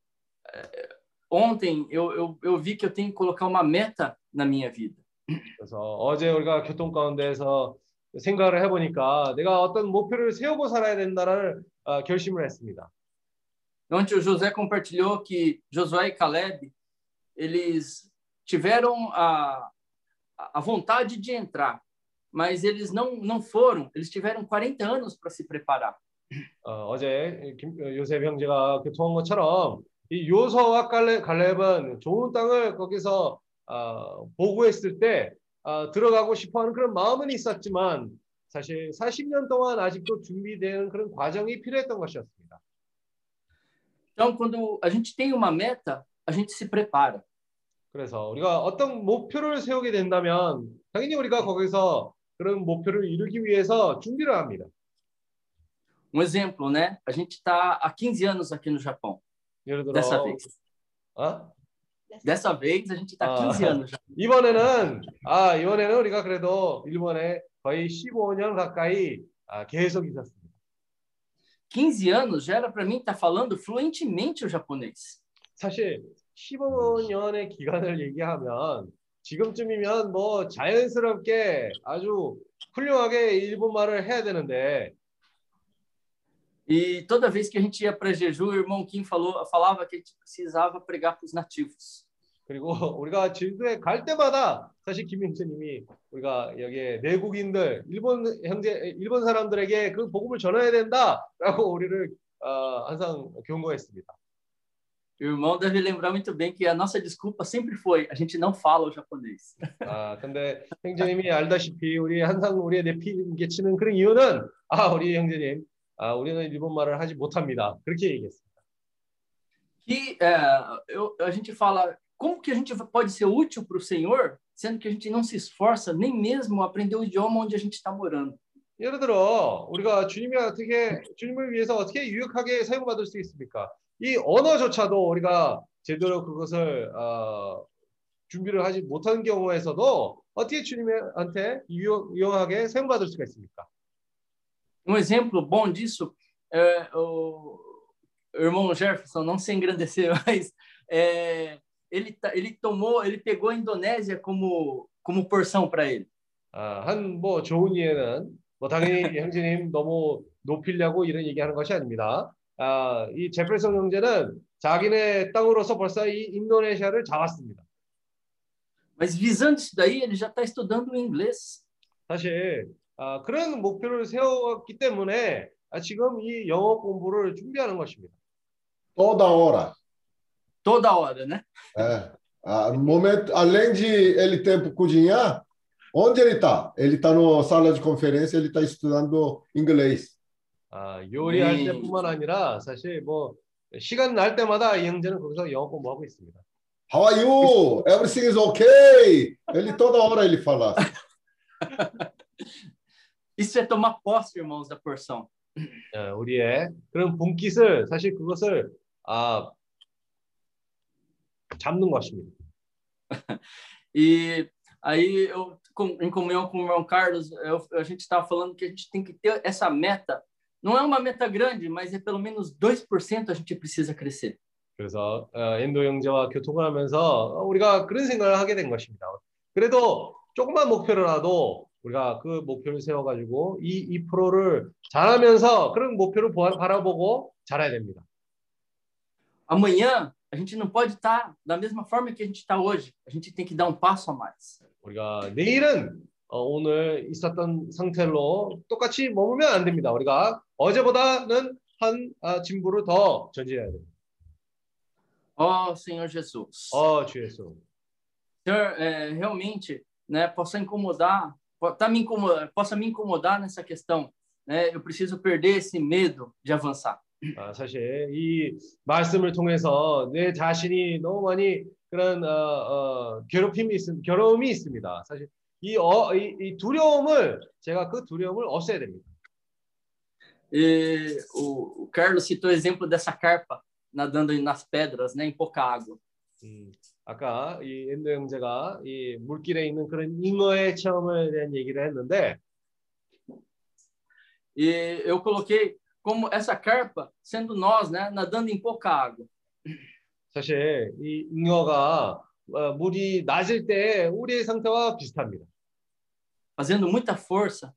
eh, 0.53 0.95
ontem 1.29 1.85
eu, 1.89 2.11
eu, 2.13 2.39
eu 2.41 2.57
vi 2.57 2.75
que 2.75 2.85
eu 2.85 2.93
tenho 2.93 3.09
que 3.09 3.15
colocar 3.15 3.47
uma 3.47 3.63
meta 3.63 4.17
na 4.33 4.45
minha 4.45 4.71
vida. 4.71 4.95
그래서 5.57 5.79
어제 5.79 6.31
우리가 6.31 6.63
교통 6.63 6.91
가운데서 6.91 7.77
생각을 8.17 8.63
해보니까 8.63 9.35
내가 9.35 9.61
어떤 9.61 9.87
목표를 9.87 10.31
세우고 10.31 10.67
살아야 10.67 10.95
된다는 10.95 11.63
어, 11.83 12.03
결심을 12.03 12.45
했습니다. 12.45 12.89
Ontem 13.91 14.15
o 14.15 14.21
José 14.21 14.51
compartilhou 14.51 15.23
que 15.23 15.63
Josué 15.71 16.09
e 16.09 16.11
Caleb, 16.11 16.71
eles 17.35 18.11
tiveram 18.45 19.09
a, 19.11 19.71
a 20.53 20.59
vontade 20.59 21.17
de 21.17 21.31
entrar, 21.31 21.81
mas 22.31 22.63
eles 22.63 22.91
não, 22.91 23.15
não 23.17 23.41
foram, 23.41 23.89
eles 23.95 24.09
tiveram 24.09 24.45
40 24.45 24.85
anos 24.85 25.15
para 25.15 25.31
se 25.31 25.43
preparar. 25.47 25.97
어, 26.62 26.96
김, 26.96 27.70
어, 27.80 27.96
요셉 27.96 28.24
형제가 28.24 28.82
교통한 28.82 29.14
것처럼 29.14 29.82
이 30.10 30.28
요서와 30.28 30.88
갈렙, 30.88 31.24
갈렙은 31.24 32.00
좋은 32.00 32.32
땅을 32.32 32.76
거기서 32.76 33.40
어, 33.66 34.26
보고했을 34.36 34.98
때 34.98 35.30
어, 35.62 35.90
들어가고 35.92 36.34
싶어하는 36.34 36.74
그런 36.74 36.92
마음은 36.92 37.30
있었지만 37.30 38.10
사실 38.48 38.90
40년 38.90 39.48
동안 39.48 39.78
아직도 39.80 40.22
준비되는 40.22 40.90
그런 40.90 41.10
과정이 41.10 41.60
필요했던 41.62 41.98
것이었습니다. 41.98 42.60
Então, 44.16 44.36
quando 44.36 44.78
a 44.80 44.88
gente 44.88 45.16
tem 45.16 45.32
uma 45.32 45.50
meta, 45.50 46.04
a 46.24 46.32
gente 46.32 46.52
se 46.52 46.70
prepara. 46.70 47.20
그래서 47.90 48.28
우리가 48.30 48.60
어떤 48.60 49.04
목표를 49.04 49.58
세우게 49.58 49.90
된다면 49.90 50.68
당연히 50.92 51.14
우리가 51.14 51.44
거기서 51.44 52.12
그런 52.38 52.64
목표를 52.64 53.04
이루기 53.04 53.44
위해서 53.44 54.00
준비를 54.00 54.34
합니다. 54.34 54.66
Um 56.14 56.22
exemplo, 56.22 56.70
né? 56.70 56.96
A 57.04 57.10
gente 57.10 57.32
está 57.32 57.72
há 57.72 57.90
15 57.92 58.24
anos 58.24 58.52
aqui 58.52 58.70
no 58.70 58.78
Japão. 58.78 59.20
Dessa 59.92 60.22
vez. 60.22 60.44
어? 61.16 61.50
Dessa 62.22 62.52
vez 62.52 62.88
a 62.88 62.94
gente 62.94 63.14
está 63.14 63.34
아, 63.34 63.48
15 63.48 63.64
anos 63.64 63.90
já. 63.90 63.98
이번에는 64.16 65.00
아 65.26 65.56
이번에는 65.56 65.98
우리가 65.98 66.22
그래도 66.22 66.84
일본에 66.86 67.42
거의 67.64 67.88
15년 67.88 68.54
가까이 68.54 69.22
아, 69.46 69.66
계속 69.66 70.06
있었습니다. 70.06 70.44
15 71.70 72.12
anos 72.12 72.44
já 72.44 72.58
era 72.58 72.70
para 72.70 72.84
mim 72.84 72.98
estar 72.98 73.16
falando 73.18 73.58
fluentemente 73.58 74.44
o 74.44 74.48
japonês. 74.48 75.20
사실 75.56 76.04
15년의 76.36 77.48
기간을 77.56 77.98
얘기하면 78.00 78.92
지금쯤이면 79.22 80.12
뭐 80.12 80.46
자연스럽게 80.46 81.70
아주 81.84 82.38
훌륭하게 82.74 83.32
일본말을 83.38 84.04
해야 84.04 84.22
되는데 84.22 84.94
E 86.66 87.02
toda 87.02 87.30
vez 87.30 87.48
que 87.48 87.58
a 87.58 87.60
gente 87.60 87.84
ia 87.84 87.92
para 87.92 88.12
Jeju, 88.12 88.46
o 88.46 88.54
irmão 88.54 88.86
Kim 88.86 89.04
falou, 89.04 89.44
falava 89.46 89.84
que 89.86 89.96
a 89.96 89.98
gente 89.98 90.16
precisava 90.18 90.80
pregar 90.80 91.16
para 91.16 91.26
os 91.26 91.32
nativos. 91.32 92.04
그리고 92.46 92.74
우리가 93.00 93.32
제주도에 93.32 93.80
갈 93.80 94.04
때마다 94.04 94.70
사실 94.84 95.06
김영재님이 95.06 95.84
우리가 96.10 96.54
여기에 96.58 97.00
내국인들 97.02 97.84
일본 97.88 98.24
형제 98.44 98.94
일본 98.98 99.24
사람들에게 99.24 99.92
그 99.92 100.10
복음을 100.10 100.38
전해야 100.38 100.70
된다라고 100.70 101.72
우리를 101.72 102.10
어, 102.40 102.84
항상 102.86 103.30
경고했습니다. 103.46 104.14
E 105.20 105.26
o 105.26 105.30
irmão 105.30 105.56
deve 105.56 105.80
lembrar 105.80 106.10
muito 106.10 106.34
bem 106.34 106.52
que 106.52 106.66
a 106.66 106.74
nossa 106.74 107.00
desculpa 107.00 107.44
sempre 107.44 107.76
foi: 107.76 108.08
a 108.10 108.14
gente 108.14 108.36
não 108.36 108.52
fala 108.52 108.88
o 108.88 108.92
japonês. 108.92 109.56
아 109.80 110.18
근데 110.20 110.66
형제님이 110.82 111.30
알다시피 111.30 111.96
우리 111.98 112.20
항상 112.20 112.58
우리의 112.58 112.82
내피계치는 112.82 113.76
그런 113.76 113.94
이유는 113.94 114.42
아 114.68 114.88
우리 114.88 115.16
형제님 115.16 115.64
아 115.96 116.14
우리는 116.14 116.42
일본말을 116.42 117.00
하지 117.00 117.14
못합니다. 117.14 117.76
그렇게 117.84 118.10
얘기했습니다. 118.10 118.54
Que 119.86 120.16
é, 120.18 120.34
eu, 120.88 121.14
a 121.20 121.30
gente 121.30 121.52
fala, 121.52 121.94
como 122.16 122.40
que 122.40 122.50
a 122.50 122.54
gente 122.54 122.74
pode 122.90 123.12
ser 123.12 123.26
útil 123.26 123.66
para 123.66 123.76
o 123.76 123.80
Senhor, 123.80 124.38
sendo 124.54 124.78
que 124.78 124.88
a 124.88 124.90
gente 124.90 125.10
não 125.10 125.22
se 125.22 125.36
esforça 125.36 125.92
nem 125.92 126.18
mesmo 126.18 126.62
aprender 126.62 126.96
o 126.96 127.04
idioma 127.04 127.40
onde 127.40 127.54
a 127.54 127.58
gente 127.58 127.74
está 127.74 127.92
morando? 127.92 128.38
예를 128.80 128.98
들어 128.98 129.68
우리가 129.70 130.08
주님이 130.08 130.36
어떻게 130.36 131.00
주님을 131.16 131.52
위해서 131.52 131.76
어떻게 131.76 132.08
유익하게 132.08 132.64
사용받을 132.64 133.06
수 133.06 133.20
있습니까? 133.20 133.70
이 134.00 134.16
언어조차도 134.16 135.08
우리가 135.08 135.60
제대로 135.82 136.24
그것을 136.24 136.90
어, 136.96 137.64
준비를 138.28 138.64
하지 138.64 138.82
못한 138.82 139.22
경우에서도 139.22 140.22
어떻게 140.34 140.62
주님한테 140.62 141.60
유용, 141.70 142.10
유용하게 142.16 142.66
사용받을 142.68 143.06
수가 143.06 143.24
있습니까? 143.24 143.64
Um 144.85 144.97
exemplo 144.97 145.45
bom 145.45 145.71
disso 145.71 146.13
é 146.51 146.89
o 146.95 147.59
irmão 148.33 148.73
Jefferson, 148.73 149.23
não 149.23 149.37
se 149.37 149.53
engrandecer, 149.53 150.11
mas 150.25 150.51
é, 150.89 151.59
ele, 151.91 152.13
ta- 152.13 152.35
ele 152.35 152.57
tomou, 152.61 153.03
ele 153.03 153.17
pegou 153.17 153.49
a 153.49 153.55
Indonésia 153.55 154.17
como, 154.17 154.89
como 155.03 155.27
porção 155.27 155.69
para 155.69 155.85
ele. 155.91 156.07
아, 156.51 156.81
한 156.87 157.19
뭐 157.21 157.43
좋은 157.43 157.75
이에는 157.75 158.27
뭐 158.59 158.67
당연히 158.67 159.19
형제님 159.19 159.71
너무 159.71 160.23
높이려고 160.41 161.05
이런 161.05 161.23
얘기하는 161.25 161.53
것이 161.53 161.73
아닙니다. 161.73 162.31
아, 162.57 163.07
이 163.15 163.29
제펠슨 163.31 163.75
형제는 163.75 164.39
자기네 164.59 165.31
땅으로서 165.31 165.77
벌써 165.77 166.07
이 166.07 166.23
인도네시아를 166.33 167.03
잡았습니다. 167.05 167.63
Mas 168.97 169.15
visando 169.15 169.59
isso 169.61 169.75
daí, 169.75 170.01
ele 170.01 170.15
já 170.15 170.27
está 170.27 170.41
estudando 170.43 170.93
inglês. 170.95 171.63
사실 172.07 172.67
아, 172.96 173.22
그런 173.22 173.60
목표를 173.60 174.06
세웠기 174.06 174.78
때문에 174.78 175.48
아, 175.70 175.80
지금 175.80 176.20
이 176.20 176.48
영어 176.48 176.80
공부를 176.80 177.34
준비하는 177.34 177.76
것입니다. 177.76 178.14
Toda 178.96 179.26
hora. 179.26 179.74
Toda 180.62 180.96
hora, 180.96 181.26
né? 181.26 181.42
É. 181.76 182.12
Ah, 182.46 182.70
no 182.70 182.78
momento, 182.78 183.34
além 183.34 183.72
de 183.72 183.86
ele 183.86 184.42
ter 184.42 184.62
para 184.62 184.70
cozinhar, 184.70 185.42
onde 185.92 186.20
ele 186.20 186.34
está? 186.34 186.72
Ele 186.76 186.96
está 186.96 187.12
na 187.12 187.42
sala 187.42 187.72
de 187.72 187.80
conferência, 187.80 188.36
ele 188.36 188.48
está 188.48 188.60
estudando 188.60 189.42
inglês. 189.54 190.14
아, 190.70 191.00
요리할 191.12 191.56
네. 191.56 191.64
때뿐만 191.64 192.04
아니라 192.04 192.60
사실 192.60 193.00
뭐 193.02 193.34
시간 193.78 194.14
날 194.14 194.36
때마다 194.36 194.76
이 194.76 194.86
형제는 194.86 195.20
거기서 195.20 195.50
영어 195.50 195.68
공부하고 195.68 196.04
있습니다. 196.04 196.38
How 196.92 197.06
are 197.06 197.20
you? 197.22 197.82
Everything 197.88 198.26
is 198.28 198.36
okay. 198.36 199.36
Ele 199.54 199.72
toda 199.76 199.98
hora 200.02 200.24
ele 200.24 200.38
fala. 200.42 200.74
Isso 203.37 203.57
é 203.59 203.65
tomar 203.65 203.99
posse, 204.03 204.37
irmãos, 204.39 204.67
da 204.67 204.75
porção. 204.75 205.27
예, 205.95 206.09
우리의 206.09 206.69
그런 206.91 207.17
본깃을 207.17 207.87
사실 207.87 208.13
그것을 208.15 208.71
아, 209.05 209.49
잡는 211.57 211.89
것입니다. 211.89 212.31
E 213.95 214.47
aí, 214.81 215.27
eu, 215.29 215.57
com- 215.73 215.97
em 216.01 216.09
comunhão 216.11 216.47
com 216.47 216.59
o 216.59 216.61
irmão 216.61 216.83
Carlos, 216.85 217.31
eu- 217.31 217.67
a 217.73 217.83
gente 217.83 218.01
estava 218.01 218.27
falando 218.27 218.55
que 218.55 218.65
a 218.65 218.67
gente 218.67 218.89
tem 218.91 219.03
que 219.03 219.13
ter 219.13 219.41
essa 219.43 219.69
meta. 219.69 220.21
Não 220.61 220.77
é 220.77 220.81
uma 220.81 220.99
meta 220.99 221.27
grande, 221.27 221.67
mas 221.69 221.93
é 221.93 221.99
pelo 221.99 222.19
menos 222.19 222.53
2% 222.53 223.29
a 223.31 223.33
gente 223.33 223.55
precisa 223.55 223.93
crescer. 223.93 224.37
그래서 224.77 225.29
어, 225.33 225.59
인도 225.59 225.83
형제와 225.83 226.29
교통을 226.29 226.63
하면서 226.63 226.99
어, 226.99 227.43
우리가 227.43 227.85
그런 227.85 228.05
생각을 228.05 228.37
하게 228.37 228.55
된 228.55 228.69
것입니다. 228.69 229.05
그래도 229.53 230.15
조그만 230.35 230.69
목표로라도 230.69 231.67
우리가 231.84 232.18
그 232.20 232.40
목표를 232.46 232.80
세워가지고 232.80 233.60
이 233.62 233.98
2%를 234.08 234.70
잘하면서 234.90 235.72
그런 235.72 235.96
목표를 235.96 236.32
보아- 236.32 236.56
바라보고 236.58 237.32
잘해야 237.44 237.70
됩니다. 237.70 238.02
Amanhã, 239.50 240.12
a 240.32 240.36
gente 240.36 240.56
não 240.56 240.68
pode 240.70 240.94
estar 240.94 241.34
da 241.46 241.56
mesma 241.58 241.84
forma 241.84 242.10
que 242.12 242.22
a 242.22 242.26
gente 242.26 242.38
está 242.38 242.58
hoje. 242.58 242.94
A 243.06 243.10
gente 243.10 243.30
tem 243.32 243.44
que 243.44 243.54
dar 243.54 243.68
um 243.68 243.74
passo 243.74 244.10
a 244.10 244.14
mais. 244.14 244.64
우리가 244.82 245.30
내일은 245.34 246.02
어, 246.28 246.40
오늘 246.42 247.06
있었던 247.10 247.70
상태로 247.70 248.62
똑같이 248.68 249.10
머물면 249.10 249.46
안 249.52 249.64
됩니다. 249.64 249.92
우리가 249.92 250.42
어제보다는 250.56 251.58
한 251.80 252.10
아, 252.22 252.40
진보를 252.42 252.84
더 252.86 253.30
전진해야 253.34 253.66
됩니다. 253.70 253.92
Ó 255.36 255.72
Senhor 255.74 256.08
Jesus. 256.08 256.70
어, 256.72 257.04
주 257.04 257.22
예수. 257.22 257.54
Senhor, 258.46 258.74
é, 258.80 259.10
realmente, 259.12 259.82
né, 260.08 260.28
possa 260.28 260.58
incomodar, 260.58 261.34
tá 261.77 261.89
me 261.89 261.99
incomodar, 261.99 262.51
possa 262.53 262.75
me 262.75 262.87
incomodar 262.87 263.39
nessa 263.39 263.63
questão. 263.63 264.11
Né? 264.45 264.73
Eu 264.73 264.81
preciso 264.81 265.19
perder 265.19 265.57
esse 265.57 265.79
medo 265.79 266.33
de 266.43 266.53
avançar. 266.53 266.99
아, 267.35 267.53
사실 267.53 268.09
이 268.13 268.57
말씀을 268.85 269.33
통해서 269.33 270.09
내 270.13 270.31
자신이 270.31 270.99
너무 270.99 271.23
많이 271.23 271.65
그런 271.89 272.23
어, 272.23 272.27
어, 272.29 273.25
괴롭힘이 273.27 273.75
있, 273.75 274.01
괴로움이 274.03 274.49
있습니다. 274.49 275.03
사실 275.05 275.27
이, 275.61 275.75
어, 275.77 276.15
이, 276.15 276.35
이 276.39 276.57
두려움을 276.57 277.41
제가 277.59 277.89
그 277.89 278.05
두려움을 278.05 278.45
없애야 278.47 278.79
됩니다. 278.79 279.05
E 280.51 281.17
o, 281.35 281.83
o 281.83 281.87
Carlos 281.87 282.23
citou 282.23 282.49
o 282.49 282.53
exemplo 282.53 282.87
dessa 282.87 283.11
carpa 283.11 283.61
nadando 283.93 284.33
nas 284.41 284.63
pedras, 284.63 285.13
né, 285.13 285.25
em 285.25 285.31
pouca 285.31 285.61
água. 285.61 285.97
음, 286.43 286.71
아까 287.04 287.60
이 287.62 287.90
엔도 287.90 288.10
형제가 288.10 288.80
이 288.84 289.16
물길에 289.20 289.66
있는 289.66 289.88
그런 289.88 290.22
잉어의 290.22 290.76
체험에 290.76 291.30
대한 291.30 291.54
얘기를 291.54 291.86
했는데 291.86 292.38
E 294.56 295.02
eu 295.04 295.20
coloquei 295.20 295.76
como 296.00 296.28
essa 296.32 296.54
carpa 296.54 297.10
sendo 297.24 297.56
nós, 297.56 297.90
né, 297.90 298.08
nadando 298.10 298.50
em 298.50 298.60
pouca 298.60 298.90
água. 298.90 299.26
사실 300.32 300.92
이 301.00 301.28
잉어가 301.32 302.22
어, 302.52 302.72
물이 302.74 303.24
낮을 303.24 303.66
때 303.66 304.06
우리의 304.06 304.44
상태와 304.44 304.96
비슷합니다. 304.96 305.44
Fazendo 306.56 306.88
muita 306.88 307.14
força. 307.14 307.72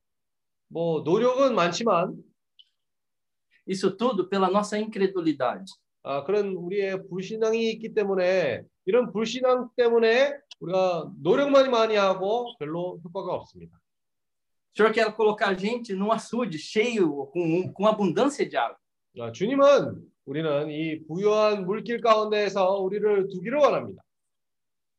뭐 0.68 1.02
노력은 1.02 1.56
많지만 1.56 2.16
Isso 3.68 3.98
tudo 3.98 4.30
pela 4.30 4.50
nossa 4.50 4.78
incredulidade. 4.78 5.66
아, 6.07 6.25
그런 6.25 6.55
우리의 6.55 7.09
불신앙이 7.09 7.71
있기 7.73 7.95
때문에 7.95 8.63
이런 8.87 9.13
불신앙 9.13 9.69
때문에 9.77 10.35
우리가 10.61 11.11
노력만 11.23 11.71
많이 11.71 11.97
하고 11.97 12.55
별로 12.59 13.01
효과가 13.05 13.33
없습니다. 13.35 13.77
O 13.77 14.75
Senhor 14.75 14.93
quer 14.93 15.15
colocar 15.15 15.51
a 15.51 15.55
gente 15.55 15.93
num 15.95 16.11
açude 16.11 16.59
cheio, 16.59 17.27
com, 17.33 17.73
com 17.75 17.87
abundância 17.87 18.49
de 18.49 18.57
água. 18.57 18.77
아, 19.21 19.31
주님은 19.31 20.01
우리는 20.25 20.71
이 20.71 21.05
부유한 21.07 21.67
물길 21.67 22.01
가운데에서 22.01 22.79
우리를 22.79 23.29
두기를 23.29 23.59
원합니다. 23.59 24.03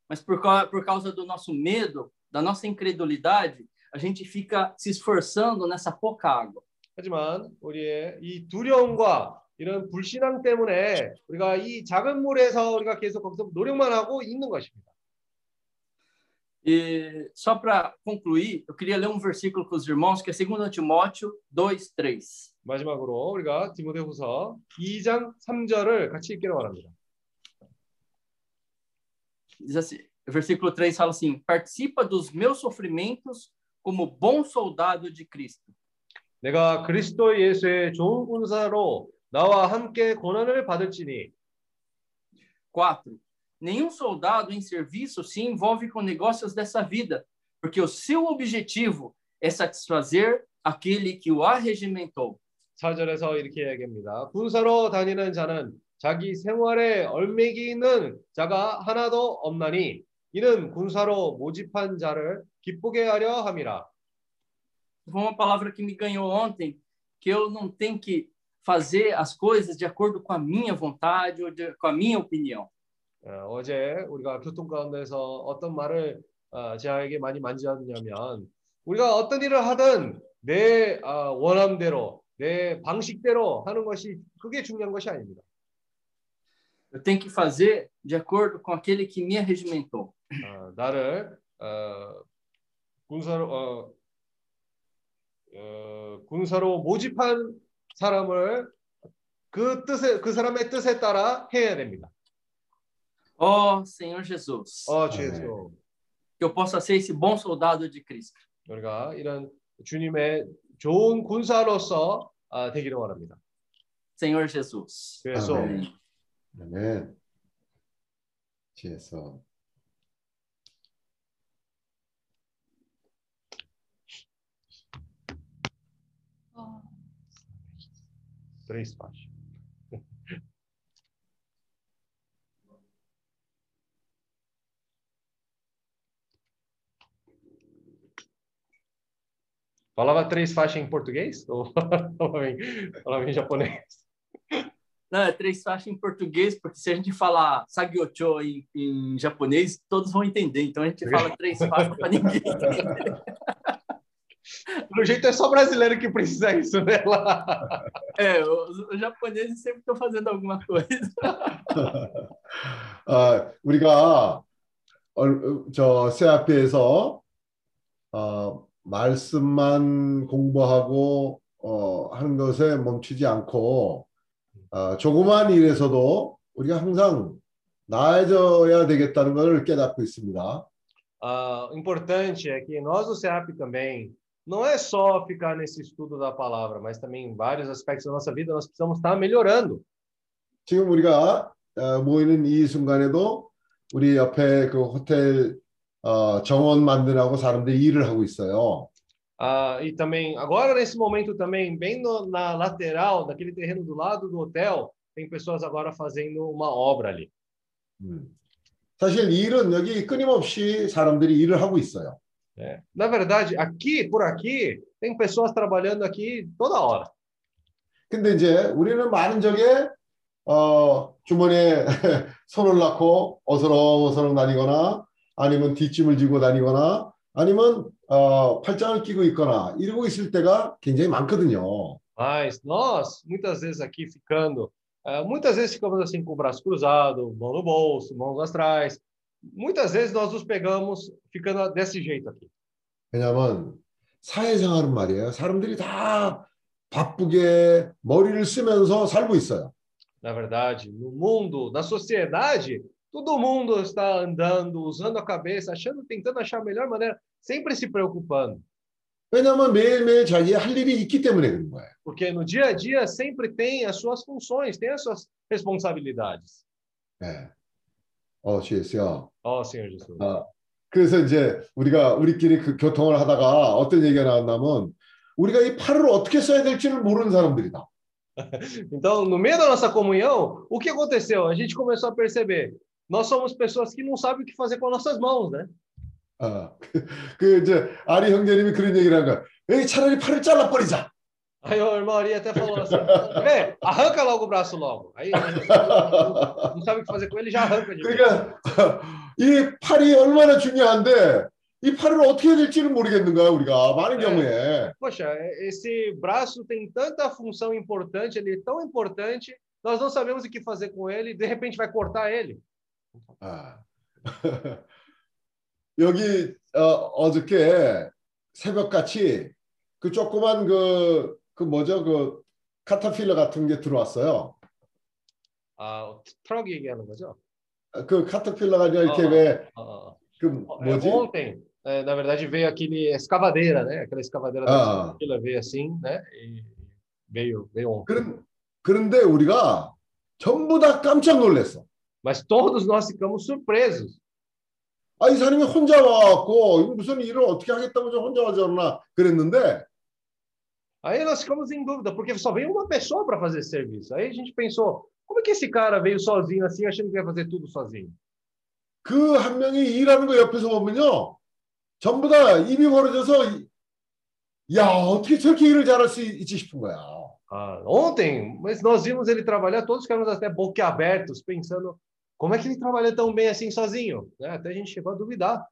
Mas 0.08 0.22
por, 0.24 0.40
cau- 0.40 0.70
por 0.70 0.84
causa 0.84 1.10
do 1.12 1.24
nosso 1.24 1.52
medo, 1.52 2.12
da 2.30 2.40
nossa 2.40 2.66
incredulidade, 2.68 3.66
a 3.92 3.98
gente 3.98 4.24
fica 4.24 4.74
se 4.78 4.90
esforçando 4.90 5.66
nessa 5.66 5.90
pouca 5.90 6.28
água. 6.30 6.62
하지만 6.96 7.50
우리의 7.60 8.18
이 8.22 8.48
두려움과 8.48 9.42
이런 9.58 9.90
불신앙 9.90 10.42
때문에 10.42 11.12
우리가 11.28 11.56
이 11.56 11.84
작은 11.84 12.22
물에서 12.22 12.74
우리가 12.76 12.98
계속 12.98 13.22
거기서 13.22 13.50
노력만 13.54 13.92
하고 13.92 14.22
있는 14.22 14.48
것입니다. 14.48 14.94
E 16.66 17.30
só 17.34 17.56
para 17.56 17.94
concluir, 18.02 18.64
eu 18.66 18.74
queria 18.74 18.96
ler 18.96 19.08
um 19.08 19.20
versículo 19.20 19.68
com 19.68 19.76
os 19.76 19.86
irmãos, 19.86 20.22
que 20.22 20.30
é 20.30 20.32
2 20.32 20.70
Timóteo 20.70 21.30
2, 21.50 21.78
3. 21.78 22.54
마지막으로 22.62 23.32
우리가 23.32 23.74
디모데후서 23.74 24.56
2장 24.80 25.34
3절을 25.46 26.10
같이 26.10 26.32
읽기를 26.32 26.54
원합니다. 26.54 26.88
Diz 29.60 29.76
assim, 29.76 29.98
o 30.26 30.32
versículo 30.32 30.74
3 30.74 30.96
fala 30.96 31.10
assim: 31.10 31.38
Participa 31.46 32.02
dos 32.02 32.32
meus 32.32 32.60
sofrimentos 32.60 33.52
como 33.82 34.06
bom 34.06 34.42
soldado 34.42 35.12
de 35.12 35.26
Cristo. 35.26 35.70
내가 36.40 36.82
그리스도 36.82 37.40
예수의 37.40 37.92
좋은 37.94 38.26
군사로 38.26 39.08
나와 39.30 39.66
함께 39.66 40.14
고난을 40.14 40.66
받을지니 40.66 41.32
4. 42.72 43.02
Nenhum 43.60 43.88
soldado 43.88 44.52
em 44.52 44.60
serviço 44.60 45.22
se 45.24 45.40
envolve 45.40 45.88
com 45.88 46.02
negócios 46.02 46.54
dessa 46.54 46.82
vida, 46.82 47.24
porque 47.60 47.80
o 47.80 47.88
seu 47.88 48.26
objetivo 48.26 49.16
é 49.40 49.48
satisfazer 49.48 50.44
aquele 50.62 51.16
que 51.16 51.32
o 51.32 51.42
arregimentou. 51.42 52.38
4절에서 52.82 53.38
이렇게 53.38 53.62
이야기합니다. 53.62 54.28
군사로 54.30 54.90
다니는 54.90 55.32
자는 55.32 55.72
자기 55.98 56.34
생활에 56.34 57.04
얼매기 57.06 57.70
있는 57.70 58.18
자가 58.32 58.80
하나도 58.80 59.40
없나니 59.42 60.02
이는 60.32 60.72
군사로 60.72 61.36
모집한 61.38 61.98
자를 61.98 62.42
기쁘게 62.62 63.06
하려 63.06 63.42
함이라. 63.42 63.86
Foi 65.06 65.20
uma 65.20 65.36
palavra 65.36 65.70
que 65.70 65.82
me 65.82 65.94
ganhou 65.94 66.30
ontem, 66.30 66.78
que 67.20 67.30
eu 67.30 67.50
não 67.50 67.70
tenho 67.70 68.00
que 68.00 68.27
fazer 68.65 69.13
as 69.13 69.35
coisas 69.35 69.77
de 69.77 69.85
acordo 69.85 70.21
com 70.21 70.33
a 70.33 70.39
minha 70.39 70.73
vontade 70.73 71.43
ou 71.43 71.51
de, 71.51 71.73
com 71.75 71.87
a 71.87 71.93
minha 71.93 72.17
opinião. 72.17 72.69
어, 73.21 73.47
어제 73.49 74.05
우리가 74.07 74.39
교통 74.39 74.67
가운데서 74.67 75.17
어떤 75.17 75.75
말을 75.75 76.21
어, 76.51 76.77
제에게 76.77 77.19
많이 77.19 77.39
만지셨냐면 77.39 78.47
우리가 78.85 79.15
어떤 79.15 79.41
일을 79.41 79.65
하든 79.65 80.21
내 80.39 80.99
어, 81.03 81.33
원함대로 81.33 82.23
내 82.37 82.81
방식대로 82.81 83.63
하는 83.63 83.83
것이 83.83 84.17
그게 84.39 84.63
중요한 84.63 84.91
것이 84.91 85.09
아닙니다. 85.09 85.41
Eu 86.91 87.03
tenho 87.03 87.19
que 87.19 87.29
fazer 87.29 87.87
de 88.03 88.15
acordo 88.15 88.59
com 88.59 88.73
aquele 88.73 89.05
que 89.05 89.23
me 89.23 89.37
arregimentou. 89.37 90.11
어, 90.31 90.71
나를 90.75 91.37
어, 91.59 92.23
군사로 93.07 93.45
어, 93.51 93.79
어, 93.79 93.93
어, 95.55 96.21
군사로 96.27 96.79
모집한 96.79 97.59
사람을 97.99 98.71
그 99.49 99.83
뜻에 99.85 100.21
그 100.21 100.31
사람의 100.31 100.69
뜻에 100.69 100.99
따라 100.99 101.47
해야 101.53 101.75
됩니다. 101.75 102.09
Ó 103.37 103.81
Senhor 103.85 104.23
Jesus, 104.23 104.89
어, 104.89 105.09
주 105.09 105.21
예수. 105.23 105.71
que 106.37 106.45
eu 106.45 106.53
possa 106.53 106.79
ser 106.79 106.95
esse 106.95 107.13
bom 107.13 107.35
soldado 107.35 107.89
de 107.89 108.01
Cristo. 108.01 108.39
우리가 108.69 109.13
이런 109.15 109.51
주님의 109.83 110.45
좋은 110.77 111.23
군사로서 111.23 112.31
아, 112.49 112.71
되기를 112.71 112.97
원합니다. 112.97 113.35
Senhor 114.21 114.47
Jesus. 114.47 115.21
주 115.21 115.31
예수. 115.31 115.55
아멘. 115.55 115.85
아멘. 116.61 117.15
주 118.75 118.93
예수. 118.93 119.43
Três 128.69 128.93
faixas. 128.93 129.27
Falava 139.95 140.29
três 140.29 140.53
faixas 140.53 140.81
em 140.83 140.87
português? 140.87 141.49
Ou 141.49 141.65
falava 141.73 142.47
em, 142.47 142.93
falava 143.03 143.27
em 143.27 143.33
japonês? 143.33 143.83
Não, 145.11 145.21
é 145.21 145.31
três 145.31 145.63
faixas 145.63 145.87
em 145.87 145.97
português, 145.97 146.53
porque 146.57 146.77
se 146.77 146.91
a 146.91 146.95
gente 146.95 147.11
falar 147.11 147.65
sagyocho 147.67 148.39
em, 148.39 148.65
em 148.75 149.17
japonês, 149.17 149.81
todos 149.89 150.11
vão 150.11 150.23
entender. 150.23 150.61
Então 150.61 150.83
a 150.83 150.87
gente 150.87 151.09
fala 151.09 151.35
três 151.35 151.57
faixas 151.57 151.97
para 151.97 152.09
ninguém 152.09 152.37
entender. 152.45 153.19
Pelo 154.89 155.05
jeito 155.05 155.27
é 155.27 155.31
só 155.31 155.49
brasileiro 155.49 155.99
que 155.99 156.09
precisa 156.09 156.51
isso, 156.55 156.83
né? 156.83 157.03
Lá. 157.05 157.45
É, 158.17 158.41
os, 158.41 158.79
os 158.91 158.99
japoneses 158.99 159.61
sempre 159.61 159.79
estão 159.79 159.95
fazendo 159.95 160.27
alguma 160.29 160.59
coisa. 160.65 160.87
아, 163.05 163.51
우리가 163.63 164.41
얼- 165.15 165.71
저 165.73 166.09
세아피에서 166.11 167.21
어, 168.11 168.67
말씀만 168.83 170.27
공부하고 170.27 171.41
어, 171.61 172.07
하는 172.15 172.37
것에 172.37 172.77
멈추지 172.77 173.25
않고 173.25 174.07
어, 174.71 174.97
조그만 174.97 175.51
일에서도 175.51 176.37
우리가 176.55 176.77
항상 176.77 177.35
나아져야 177.87 178.87
되겠다는 178.87 179.33
것을 179.33 179.63
깨닫고 179.63 180.01
있습니다. 180.03 180.65
Ah, 181.21 181.67
importante 181.73 182.49
é 182.49 182.61
que 182.61 182.79
nós 182.79 183.05
do 183.07 183.13
CEAP 183.13 183.57
também 183.57 184.13
não 184.48 184.64
é 184.64 184.76
só 184.76 185.24
ficar 185.26 185.56
nesse 185.56 185.80
estudo 185.80 186.18
da 186.18 186.30
palavra, 186.32 186.80
mas 186.80 186.98
também 186.98 187.26
em 187.30 187.34
vários 187.34 187.68
aspectos 187.68 188.04
da 188.06 188.12
nossa 188.12 188.32
vida 188.34 188.52
nós 188.52 188.66
precisamos 188.66 188.98
estar 188.98 189.16
melhorando. 189.16 189.82
지금 190.66 190.88
우리가 190.90 191.52
어, 191.76 192.02
모이는 192.02 192.46
이 192.46 192.66
순간에도 192.66 193.50
우리 193.92 194.16
옆에 194.16 194.68
그 194.70 194.82
호텔 194.82 195.58
어, 196.02 196.42
정원 196.42 196.84
만드라고 196.84 197.36
사람들이 197.36 197.82
일을 197.84 198.06
하고 198.06 198.22
있어요. 198.24 198.88
Ah, 199.36 199.82
e 199.82 199.92
também, 199.92 200.36
agora 200.38 200.74
nesse 200.74 200.96
momento 200.96 201.34
também, 201.36 201.76
bem 201.76 202.00
no- 202.00 202.24
na 202.26 202.54
lateral, 202.54 203.26
daquele 203.26 203.52
terreno 203.52 203.82
do 203.82 203.94
lado 203.96 204.28
do 204.28 204.38
hotel, 204.38 204.94
tem 205.14 205.28
pessoas 205.28 205.64
agora 205.64 205.92
fazendo 205.92 206.48
uma 206.48 206.68
obra 206.70 207.08
ali. 207.08 207.30
음. 208.00 208.28
사실 208.96 209.30
일은 209.32 209.72
여기 209.72 210.06
끊임없이 210.06 210.88
사람들이 210.88 211.36
일을 211.40 211.60
하고 211.60 211.78
있어요. 211.78 212.16
né? 212.58 212.82
Na 212.94 213.08
verdade, 213.08 213.56
aqui, 213.56 214.08
por 214.08 214.22
aqui, 214.22 214.80
tem 215.00 215.16
pessoas 215.16 215.52
trabalhando 215.52 216.04
aqui 216.04 216.48
toda 216.58 216.80
hora. 216.80 217.10
근데 218.08 218.34
이제 218.34 218.66
우리는 218.76 219.10
많은 219.10 219.40
적에 219.40 219.88
어, 220.46 221.14
주머니에 221.24 221.84
손을 222.46 222.78
넣고 222.78 223.40
어서렁어서렁 223.44 224.34
다니거나 224.34 225.04
아니면 225.36 225.74
뒷짐을 225.74 226.16
지고 226.18 226.38
다니거나 226.38 227.10
아니면 227.32 227.90
어, 228.08 228.60
팔짱을 228.60 229.02
끼고 229.02 229.24
있거나 229.24 229.74
이러고 229.78 230.06
있을 230.06 230.30
때가 230.30 230.76
굉장히 230.80 231.08
많거든요. 231.10 231.98
Mas 232.16 232.62
nós, 232.62 233.24
muitas 233.26 233.62
vezes 233.62 233.80
aqui 233.80 234.06
ficando, 234.06 234.70
eh, 235.04 235.24
muitas 235.24 235.56
vezes 235.56 235.74
ficamos 235.74 236.00
assim 236.00 236.22
com 236.22 236.34
o 236.34 236.36
braço 236.36 236.62
cruzado, 236.62 237.34
mão 237.36 237.52
no 237.52 237.62
bolso, 237.62 238.16
mãos 238.16 238.38
atrás. 238.38 239.00
Muitas 239.52 239.92
vezes 239.92 240.12
nós 240.12 240.32
nos 240.32 240.44
pegamos 240.44 241.10
ficando 241.30 241.72
desse 241.72 242.02
jeito 242.02 242.28
aqui. 242.28 242.48
왜냐하면 243.12 243.78
사회생활은 244.22 244.92
말이에요. 244.94 245.30
사람들이 245.30 245.76
다 245.76 246.48
바쁘게 246.90 247.90
머리를 248.00 248.44
쓰면서 248.44 249.06
살고 249.06 249.34
있어요. 249.36 249.72
Na 250.22 250.32
verdade, 250.32 250.90
no 250.90 251.10
mundo, 251.10 251.70
na 251.70 251.82
sociedade, 251.82 252.82
todo 253.12 253.38
mundo 253.38 253.80
está 253.80 254.20
andando, 254.24 254.82
usando 254.82 255.18
a 255.18 255.24
cabeça, 255.24 255.72
achando, 255.72 256.02
tentando 256.04 256.40
achar 256.40 256.60
a 256.60 256.64
melhor 256.64 256.88
maneira, 256.88 257.20
sempre 257.40 257.76
se 257.76 257.88
preocupando. 257.88 258.60
왜냐하면 259.30 259.72
매일매일 259.72 260.24
자기의 260.26 260.54
할 260.56 260.76
일이 260.76 260.94
있기 261.02 261.20
때문에 261.20 261.50
그런 261.50 261.70
거예요. 261.70 261.90
Porque 262.04 262.30
no 262.30 262.44
dia 262.44 262.66
a 262.66 262.72
dia 262.72 263.06
sempre 263.06 263.52
tem 263.52 263.84
as 263.84 263.96
suas 263.96 264.24
funções, 264.24 264.78
tem 264.78 264.90
as 264.90 265.02
suas 265.02 265.28
responsabilidades. 265.50 266.64
네. 267.20 267.50
어. 268.57 269.29
Ó 269.43 269.61
Senhor 269.63 269.89
Jesus. 269.89 270.17
아, 270.19 270.45
그래서 270.89 271.19
이제 271.19 271.59
우리가 271.75 272.15
우리끼리 272.15 272.59
그 272.59 272.77
교통을 272.77 273.19
하다가 273.19 273.75
어떤 273.75 274.03
얘기가 274.03 274.23
나왔냐면 274.23 274.93
우리가 275.37 275.61
이 275.61 275.77
팔을 275.77 276.09
어떻게 276.09 276.41
써야 276.41 276.63
될지를 276.63 277.01
모르는 277.01 277.31
사람들이다. 277.31 277.85
Então, 278.93 279.25
no 279.25 279.37
meio 279.37 279.57
da 279.57 279.67
nossa 279.67 279.91
comunhão, 279.91 280.65
o 280.69 280.79
que 280.79 280.89
aconteceu? 280.89 281.47
A 281.47 281.53
gente 281.53 281.75
começou 281.75 282.09
a 282.09 282.15
perceber, 282.15 282.73
nós 283.09 283.27
somos 283.27 283.53
pessoas 283.53 283.93
que 283.93 284.03
não 284.03 284.15
sabem 284.15 284.43
o 284.43 284.45
que 284.45 284.55
fazer 284.55 284.77
com 284.77 284.89
nossas 284.89 285.19
mãos, 285.19 285.51
né? 285.51 285.67
아, 286.39 286.71
그, 286.79 287.05
그 287.37 287.57
이제 287.59 287.89
아리 288.05 288.31
형제님이 288.31 288.71
그런 288.71 288.95
얘기를 288.95 289.17
한 289.17 289.25
거야. 289.25 289.43
에이, 289.69 289.85
차라리 289.85 290.17
팔을 290.19 290.41
잘라버리자. 290.41 291.11
Aí 291.62 291.80
o 291.80 291.96
irmão 291.96 292.18
Ari 292.18 292.34
até 292.34 292.52
falou 292.52 292.76
assim, 292.76 292.96
vê, 293.42 293.74
arranca 293.82 294.22
logo 294.22 294.44
o 294.44 294.46
braço 294.46 294.76
logo. 294.76 295.12
Aí 295.16 295.30
não, 295.30 296.74
não 296.76 296.82
sabe 296.82 297.00
o 297.00 297.04
que 297.04 297.12
fazer 297.12 297.28
com 297.28 297.38
ele, 297.38 297.50
já 297.50 297.62
arranca 297.62 297.96
de 297.96 298.02
vez. 298.02 298.16
그러니까 298.16 299.00
이 299.38 299.70
팔이 299.80 300.14
얼마나 300.14 300.58
중요한데 300.58 301.46
이 301.82 301.96
팔을 301.96 302.20
어떻게 302.20 302.48
해야 302.48 302.56
될지를 302.56 302.90
모르겠는 302.90 303.34
거야 303.34 303.48
우리가 303.50 303.94
많은 303.94 304.18
네. 304.18 304.24
경우에. 304.24 304.92
Poxa, 305.00 305.34
esse 305.60 306.12
braço 306.20 306.64
tem 306.66 306.90
tanta 306.90 307.30
função 307.30 307.74
importante, 307.74 308.38
ele 308.38 308.54
é 308.54 308.60
tão 308.64 308.82
importante, 308.82 309.54
nós 309.82 310.00
não 310.00 310.10
sabemos 310.10 310.44
o 310.44 310.50
que 310.50 310.62
fazer 310.62 310.90
com 310.90 311.10
ele, 311.10 311.34
de 311.34 311.46
repente 311.46 311.76
vai 311.76 311.90
cortar 311.90 312.30
ele. 312.30 312.58
아. 313.40 313.78
여기 315.98 316.54
어, 316.74 316.80
어저께 316.80 318.10
새벽같이 318.54 319.52
그 319.98 320.10
조그만 320.10 320.66
그, 320.66 321.36
그 321.59 321.65
뭐죠 321.65 322.05
그 322.05 322.41
카타필러 322.85 323.35
같은 323.35 323.67
게 323.67 323.81
들어왔어요. 323.81 324.55
아, 325.75 326.17
트럭 326.43 326.71
얘기하는 326.71 327.05
거죠? 327.05 327.35
그 328.07 328.25
카타필러가 328.25 328.87
이렇게 328.87 329.23
어, 329.23 329.29
왜그 329.29 330.65
어, 330.67 330.75
어. 330.75 330.81
뭐지? 330.81 331.09
ontem, 331.09 331.61
na 331.83 332.15
verdade, 332.15 332.47
veio 332.47 332.67
aquele 332.69 333.13
escavadeira, 333.13 333.83
né? 333.83 333.99
Aquela 334.03 334.21
escavadeira 334.21 334.65
Ah. 334.69 334.71
da 334.71 335.03
Caterpillar 335.11 335.41
veio 335.41 335.59
assim, 335.59 335.99
né? 336.01 336.23
E 336.33 336.63
veio, 337.27 337.69
veio 337.73 337.91
ontem. 337.91 338.05
그런 338.05 338.45
그런데 338.81 339.19
우리가 339.19 339.93
전부 340.37 340.79
다 340.79 341.01
깜짝 341.01 341.39
놀랐어. 341.39 341.83
Mas 342.23 342.41
todos 342.47 342.87
nós 342.87 343.07
ficamos 343.11 343.45
surpresos. 343.45 344.17
아, 345.19 345.29
이 345.29 345.35
사람이 345.35 345.61
혼자 345.63 346.01
와갖고 346.01 346.95
무슨 346.95 347.19
일을 347.19 347.43
어떻게 347.43 347.73
하겠다고 347.73 348.11
저 348.11 348.19
혼자 348.19 348.43
와서 348.43 348.65
그러나 348.65 349.01
그랬는데 349.15 349.83
Aí 351.02 351.22
nós 351.24 351.42
ficamos 351.42 351.70
em 351.70 351.84
dúvida, 351.84 352.14
porque 352.14 352.36
só 352.38 352.50
veio 352.52 352.70
uma 352.70 352.88
pessoa 352.88 353.26
para 353.26 353.38
fazer 353.38 353.58
esse 353.58 353.70
serviço. 353.70 354.14
Aí 354.14 354.28
a 354.28 354.32
gente 354.32 354.52
pensou, 354.54 355.08
como 355.26 355.40
é 355.40 355.42
que 355.42 355.50
esse 355.50 355.68
cara 355.68 355.98
veio 355.98 356.18
sozinho 356.18 356.64
assim, 356.64 356.86
achando 356.86 357.10
que 357.10 357.16
ia 357.18 357.24
fazer 357.24 357.46
tudo 357.48 357.66
sozinho? 357.68 358.10
그 359.02 359.36
한 359.36 359.58
명이 359.58 359.78
일하는 359.98 360.26
거 360.26 360.34
옆에서 360.36 360.68
보면요. 360.68 361.36
전부 362.00 362.26
다 362.28 362.56
입이 362.58 362.88
벌어져서 362.88 363.44
이- 363.50 363.68
야, 364.76 364.86
어떻게 364.88 365.38
저렇게 365.38 365.66
일을 365.68 365.84
잘할 365.84 366.08
수 366.08 366.22
있지 366.22 366.56
싶은 366.56 366.80
거야. 366.80 366.96
Ah, 367.52 367.82
ontem, 367.86 368.58
mas 368.62 368.80
nós 368.82 369.04
vimos 369.04 369.28
ele 369.28 369.44
trabalhar, 369.44 369.84
todos 369.84 370.04
ficamos 370.06 370.26
até 370.26 370.48
boquiabertos, 370.48 371.42
pensando 371.42 372.00
como 372.38 372.54
é 372.54 372.58
que 372.58 372.66
ele 372.66 372.78
trabalha 372.78 373.14
tão 373.14 373.32
bem 373.34 373.48
assim 373.48 373.70
sozinho? 373.70 374.32
né? 374.40 374.48
Até 374.48 374.70
a 374.70 374.72
gente 374.72 374.90
chegou 374.90 375.12
a 375.12 375.14
duvidar. 375.14 375.62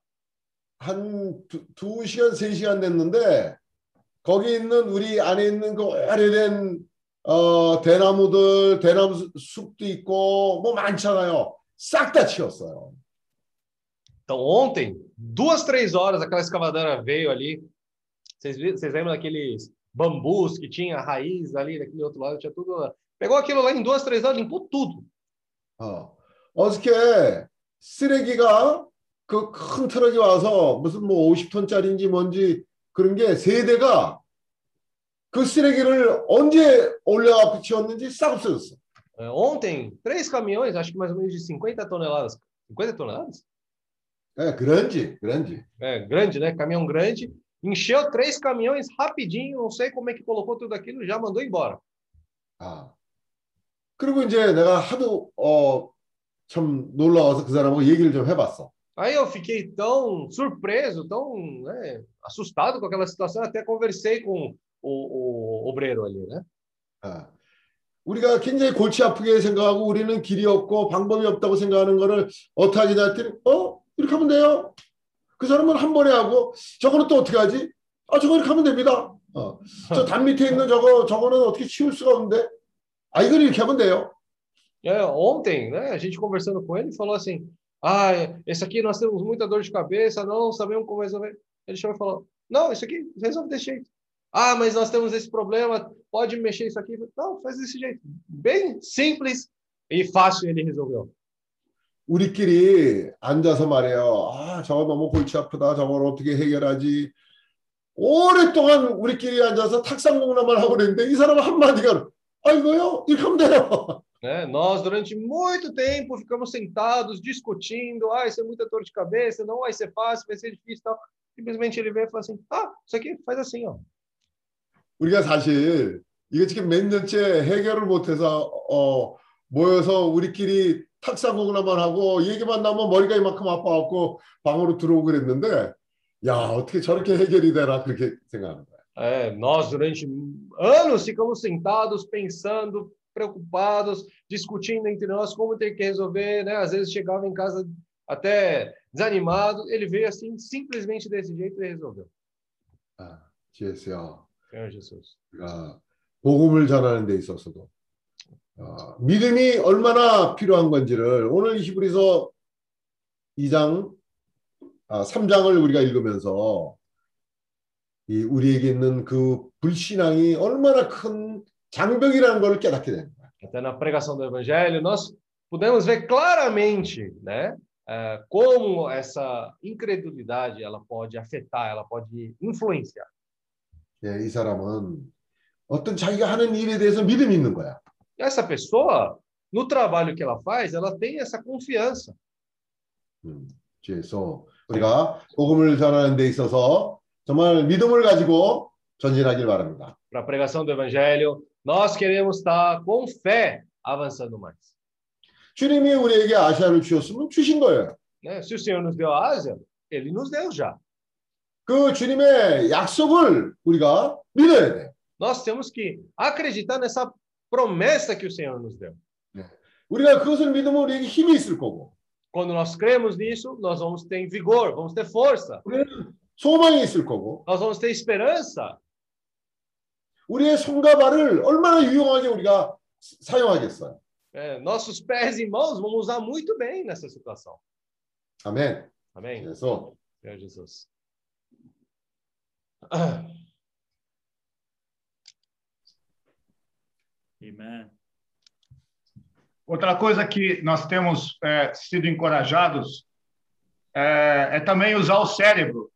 한 0.78 1.40
두, 1.48 1.64
두 1.74 2.04
시간, 2.04 2.34
세 2.34 2.52
시간 2.52 2.80
됐는데 2.80 3.56
거기 4.27 4.55
있는 4.55 4.89
우리 4.89 5.21
안에 5.21 5.45
있는 5.45 5.73
그 5.73 5.85
오래된 5.85 6.79
어, 7.23 7.79
대나무들, 7.81 8.81
대나무 8.81 9.31
숲도 9.37 9.85
있고 9.85 10.59
뭐 10.61 10.73
많잖아요. 10.73 11.55
싹 11.77 12.11
다 12.11 12.25
치웠어요. 12.25 12.91
Então, 14.23 14.37
ontem, 14.37 14.99
duas, 15.15 15.63
três 15.63 15.95
horas, 15.95 16.21
aquela 16.21 16.41
escavadeira 16.41 17.01
veio 17.01 17.31
ali, 17.31 17.63
Vocês, 18.37 18.57
vocês 18.57 18.93
lembram 18.93 19.13
daqueles 19.13 19.71
bambus 19.93 20.57
que 20.57 20.67
tinha 20.67 20.99
raiz 20.99 21.55
ali, 21.55 21.79
daquele 21.79 22.03
outro 22.03 22.19
lado, 22.19 22.37
tinha 22.37 22.51
tudo 22.51 22.73
lá. 22.73 22.93
Pegou 23.17 23.37
aquilo 23.37 23.61
lá 23.61 23.71
em 23.71 23.81
duas, 23.81 24.03
três 24.03 24.25
horas, 24.25 24.37
limpou 24.37 24.67
tudo. 24.69 25.05
어, 25.79 26.11
어저께 26.53 27.47
쓰레기가 27.79 28.85
그 29.25 29.51
큰 29.51 29.87
트럭이 29.87 30.17
와서 30.17 30.79
무슨 30.79 31.03
뭐 31.03 31.31
50톤짜리인지 31.31 32.09
뭔지 32.09 32.66
그런 32.97 33.13
게 33.13 33.35
세 33.35 33.63
대가 33.63 34.19
그 35.29 35.45
쓰레기를 35.45 36.25
언제 36.27 36.91
올려갖고 37.05 37.61
치웠는지 37.61 38.09
싹 38.09 38.33
없어졌어. 38.33 38.75
É, 39.19 39.29
ontem, 39.29 39.95
três 40.03 40.27
caminhões, 40.27 40.75
acho 40.75 40.91
que 40.91 40.97
mais 40.97 41.11
ou 41.11 41.17
menos 41.17 41.31
de 41.31 41.39
50 41.39 41.87
toneladas. 41.87 42.39
50 42.69 42.97
toneladas? 42.97 43.45
예, 44.39 44.55
그런지, 44.55 45.15
그런지. 45.19 45.63
É, 45.79 45.99
grande, 46.07 46.39
né? 46.39 46.55
Caminhão 46.55 46.87
grande. 46.87 47.31
Encheu 47.63 48.09
três 48.09 48.39
caminhões 48.39 48.87
rapidinho, 48.99 49.61
não 49.61 49.69
sei 49.69 49.91
como 49.91 50.09
é 50.09 50.15
que 50.15 50.23
colocou 50.23 50.57
tudo 50.57 50.73
aquilo, 50.73 51.05
já 51.05 51.19
mandou 51.19 51.43
embora. 51.43 51.77
아. 52.59 52.91
그리고 53.97 54.23
이제 54.23 54.53
내가 54.53 54.79
하도 54.79 55.29
어, 55.37 55.91
참 56.47 56.89
놀라워서 56.95 57.45
그 57.45 57.51
사람하고 57.53 57.83
얘기를 57.83 58.11
좀 58.11 58.25
해봤어. 58.25 58.71
Aí 58.97 59.13
eu 59.13 59.27
fiquei 59.27 59.67
tão 59.67 60.29
surpreso, 60.31 61.07
tão 61.07 61.35
né, 61.63 62.01
assustado 62.23 62.79
com 62.79 62.87
aquela 62.87 63.05
situação, 63.05 63.43
até 63.43 63.63
conversei 63.63 64.21
com 64.21 64.55
o, 64.81 65.67
o 65.67 65.69
obreiro 65.69 66.03
ali, 66.03 66.25
né? 66.25 66.41
아. 67.03 67.29
우리가 68.05 68.39
굉장히 68.39 68.73
골치 68.73 69.03
아프게 69.03 69.39
생각하고 69.39 69.85
우리는 69.85 70.21
길이 70.21 70.45
없고 70.45 70.87
방법이 70.87 71.25
없다고 71.27 71.57
생각하는 71.57 71.97
거를 71.97 72.29
어떻게 72.55 72.87
했더니 72.87 73.33
어? 73.45 73.79
이렇게 73.97 74.13
하면 74.13 74.29
돼요. 74.29 74.73
그 75.37 75.45
사람은 75.45 75.75
한 75.75 75.93
번에 75.93 76.09
하고 76.09 76.53
저거는 76.79 77.07
또 77.07 77.17
어떻게 77.17 77.37
하지? 77.37 77.71
아 78.07 78.17
저거 78.17 78.35
이렇게 78.35 78.49
하면 78.49 78.63
됩니다. 78.63 79.13
어. 79.33 79.59
저단 79.93 80.25
밑에 80.25 80.49
있는 80.49 80.67
저거 80.67 81.05
저거는 81.05 81.37
어떻게 81.41 81.65
치울 81.65 81.91
수가 81.93 82.15
없는데 82.15 82.47
아 83.11 83.21
이걸 83.21 83.41
이렇게 83.41 83.61
하면 83.61 83.77
돼요. 83.77 84.11
É, 84.85 85.03
ontem, 85.03 85.69
né, 85.69 85.91
a 85.91 85.97
gente 85.97 86.17
conversando 86.17 86.65
com 86.65 86.77
ele, 86.77 86.95
falou 86.95 87.13
assim: 87.13 87.45
Ah, 87.82 88.12
esse 88.46 88.62
aqui 88.62 88.80
nós 88.82 88.98
temos 88.98 89.22
muita 89.22 89.46
dor 89.46 89.62
de 89.62 89.70
cabeça, 89.70 90.24
não 90.24 90.52
sabemos 90.52 90.86
como 90.86 91.02
resolver. 91.02 91.36
Ele 91.66 91.76
chegou 91.76 91.94
e 91.94 91.98
falou: 91.98 92.26
Não, 92.48 92.72
isso 92.72 92.84
aqui 92.84 93.10
resolve 93.20 93.48
desse 93.48 93.64
jeito. 93.64 93.90
Ah, 94.32 94.54
mas 94.54 94.74
nós 94.74 94.90
temos 94.90 95.12
esse 95.12 95.30
problema, 95.30 95.92
pode 96.10 96.36
mexer 96.36 96.66
isso 96.66 96.78
aqui? 96.78 96.98
Não, 97.16 97.42
faz 97.42 97.58
desse 97.58 97.78
jeito. 97.78 98.00
Bem 98.28 98.80
simples 98.80 99.50
e 99.90 100.04
fácil 100.04 100.48
ele 100.48 100.62
resolveu. 100.64 101.10
우리끼리 102.06 103.10
앉아서 103.20 103.66
말해요. 103.66 104.30
아 104.32 104.62
저거 104.62 104.84
너무 104.84 105.10
골치 105.10 105.38
아프다. 105.38 105.74
저걸 105.74 106.04
어떻게 106.06 106.36
해결하지? 106.36 107.12
오랫동안 107.94 108.88
우리끼리 108.88 109.42
앉아서 109.42 109.82
탁상공론만 109.82 110.58
하고 110.58 110.70
그랬는데 110.76 111.10
이 111.10 111.14
사람 111.14 111.38
한마디가 111.38 112.08
아 112.44 112.52
이거요? 112.52 113.04
이렇게 113.06 113.22
하면 113.22 113.36
돼요. 113.38 114.02
Né? 114.26 114.46
Nós, 114.46 114.82
durante 114.82 115.16
muito 115.16 115.74
tempo, 115.74 116.16
ficamos 116.16 116.50
sentados 116.50 117.20
discutindo: 117.20 118.12
Ah, 118.12 118.26
isso 118.26 118.40
é 118.40 118.44
muita 118.44 118.68
dor 118.68 118.82
de 118.82 118.92
cabeça, 118.92 119.44
não 119.44 119.60
vai 119.60 119.72
ser 119.72 119.92
fácil, 119.92 120.26
vai 120.28 120.36
ser 120.36 120.52
difícil. 120.52 120.82
Tal. 120.84 120.98
Simplesmente 121.34 121.80
ele 121.80 121.92
veio 121.92 122.06
e 122.06 122.10
falou 122.10 122.20
assim: 122.20 122.38
Ah, 122.50 122.72
isso 122.86 122.96
aqui 122.96 123.16
faz 123.24 123.38
assim, 123.38 123.66
ó. 123.66 123.76
우리가 125.00 125.22
사실 125.22 126.02
이거 126.30 126.46
지금 126.46 126.68
몇 126.68 126.86
년째 126.86 127.42
해결을 127.42 127.86
못해서 127.86 128.48
어, 128.70 129.16
모여서 129.48 130.06
우리끼리 130.06 130.84
탁상공론만 131.00 131.78
하고 131.80 132.22
얘기만 132.22 132.62
나오면 132.62 132.88
머리가 132.88 133.16
이만큼 133.16 133.48
아파갖고 133.48 134.20
방으로 134.44 134.78
들어오고 134.78 135.04
그랬는데 135.04 135.72
야 136.26 136.34
어떻게 136.36 136.80
저렇게 136.80 137.16
해결이 137.16 137.52
되나 137.52 137.82
그렇게 137.82 138.14
생각하는 138.28 138.64
거야. 138.64 138.72
É, 138.94 139.30
nós, 139.30 139.70
durante 139.70 140.06
anos, 140.58 141.06
ficamos 141.06 141.40
sentados, 141.40 142.04
pensando, 142.04 142.92
preocupados, 143.17 144.05
discutindo 144.29 144.87
entre 144.87 145.07
nós 145.07 145.33
como 145.33 145.57
ter 145.57 145.71
que 145.71 145.83
resolver, 145.83 146.43
né? 146.43 146.55
Às 146.57 146.71
vezes 146.71 146.93
chegava 146.93 147.27
em 147.27 147.33
casa 147.33 147.67
até 148.07 148.75
desanimado, 148.93 149.67
ele 149.71 149.87
veio 149.87 150.07
assim, 150.07 150.37
simplesmente 150.37 151.09
desse 151.09 151.35
jeito 151.35 151.61
e 151.63 151.67
resolveu. 151.67 152.07
아, 152.99 153.19
GS요. 153.53 154.27
Senhor 154.51 154.71
Jesus. 154.71 155.17
아, 155.41 155.79
복음을 156.21 156.67
전하는 156.67 157.05
데 157.05 157.15
있어서도 157.15 157.69
아, 158.59 158.95
믿음이 158.99 159.57
얼마나 159.57 160.35
필요한 160.35 160.69
건지를 160.69 161.27
오늘 161.27 161.59
히브리서 161.59 162.31
2장 163.37 163.93
아, 164.87 165.03
3장을 165.03 165.63
우리가 165.63 165.81
읽으면서 165.81 166.77
이 168.07 168.23
우리에게 168.23 168.69
있는 168.69 169.03
그 169.03 169.49
불신앙이 169.59 170.35
얼마나 170.35 170.87
큰 170.87 171.43
장벽이라는 171.76 172.40
걸 172.40 172.60
깨닫게 172.60 172.90
됩니다. 172.90 173.32
Até 173.44 173.60
na 173.60 173.72
pregação 173.72 174.16
do 174.16 174.24
Evangelho, 174.24 174.80
nós 174.80 175.12
pudemos 175.50 175.86
ver 175.86 176.06
claramente, 176.06 177.12
né? 177.22 177.56
eh, 177.88 178.22
como 178.28 178.88
essa 178.90 179.52
incredulidade 179.62 180.62
ela 180.62 180.80
pode 180.88 181.18
afetar, 181.18 181.70
ela 181.70 181.84
pode 181.84 182.34
influenciar. 182.40 183.06
예, 184.04 184.24
이 184.24 184.28
사람은 184.28 185.12
어떤 185.68 185.96
자기가 185.96 186.30
하는 186.30 186.56
일에 186.56 186.78
대해서 186.78 187.04
믿음이 187.04 187.34
있는 187.34 187.54
거야. 187.54 187.78
Essa 188.18 188.46
pessoa, 188.46 189.18
no 189.52 189.66
trabalho 189.68 190.14
que 190.14 190.22
ela 190.22 190.40
faz, 190.42 190.74
ela 190.74 190.96
tem 190.98 191.18
essa 191.20 191.42
confiança. 191.42 192.14
음, 193.24 193.46
그래서 193.84 194.44
우리가 194.68 195.20
복음을 195.36 195.76
전하는 195.78 196.16
데 196.16 196.26
있어서 196.28 197.00
정말 197.24 197.64
믿음을 197.66 198.02
가지고 198.02 198.72
전진하길 198.98 199.46
바랍니다. 199.46 199.96
Para 200.10 200.22
a 200.22 200.26
pregação 200.26 200.64
do 200.64 200.72
Evangelho, 200.72 201.42
nós 201.66 201.96
queremos 201.96 202.38
estar 202.38 202.82
com 202.84 203.06
fé 203.06 203.64
avançando 203.84 204.38
mais. 204.38 204.56
주님이 205.54 205.94
우리에게 205.94 206.34
아시아를 206.34 206.80
주셨으면 206.80 207.28
주신 207.30 207.60
거예요. 207.60 207.96
Né? 208.24 208.40
Se 208.42 208.54
o 208.54 208.58
Senhor 208.58 208.82
nos 208.82 208.96
deu 208.96 209.12
a 209.12 209.28
Ásia, 209.28 209.56
Ele 209.90 210.10
nos 210.12 210.30
deu 210.30 210.50
já. 210.50 210.76
그 211.64 211.92
주님의 211.92 212.70
약속을 212.70 213.54
우리가 213.64 214.18
믿어야 214.34 214.74
돼. 214.74 214.92
Nós 215.20 215.44
temos 215.44 215.70
que 215.70 216.00
acreditar 216.16 216.78
nessa 216.78 217.12
promessa 217.50 218.16
que 218.16 218.26
o 218.26 218.30
Senhor 218.30 218.60
nos 218.60 218.76
deu. 218.76 218.94
우리가 219.88 220.20
그것을 220.20 220.50
믿으면 220.52 220.76
우리에게 220.84 221.06
힘이 221.06 221.34
있을 221.34 221.58
거고, 221.58 221.92
Quando 222.32 222.54
nós 222.54 222.74
cremos 222.76 223.18
nisso, 223.18 223.58
nós 223.60 223.80
vamos 223.80 224.04
ter 224.04 224.26
vigor, 224.26 224.74
vamos 224.74 224.94
ter 224.94 225.04
força, 225.04 225.60
우리는 225.66 225.84
소망이 226.36 226.82
있을 226.82 227.04
거고, 227.04 227.44
nós 227.46 227.60
vamos 227.60 227.78
ter 227.78 227.90
esperança. 227.90 228.78
우리의 230.28 230.56
손과 230.56 230.98
발을 230.98 231.44
얼마나 231.44 231.82
유용하게 231.82 232.28
우리가 232.28 232.76
사용하겠어요. 233.00 234.00
É, 234.34 234.58
nossos 234.60 234.98
pés 234.98 235.38
e 235.38 235.46
mãos 235.46 235.78
vamos 235.78 236.00
usar 236.00 236.18
muito 236.18 236.56
bem 236.56 236.84
nessa 236.84 237.06
situação. 237.06 237.58
아멘. 238.44 238.88
Amém? 239.14 239.42
그래서 239.42 239.92
Senhor 240.22 240.38
Jesus. 240.38 240.88
Amen. 247.42 247.90
Outra 249.66 249.96
coisa 249.96 250.26
que 250.26 250.62
nós 250.62 250.86
temos 250.86 251.38
é, 251.42 251.72
sido 251.74 252.06
encorajados 252.06 253.06
é, 253.94 254.56
é 254.56 254.60
também 254.60 254.94
usar 254.94 255.18
o 255.18 255.26
cérebro. 255.26 255.92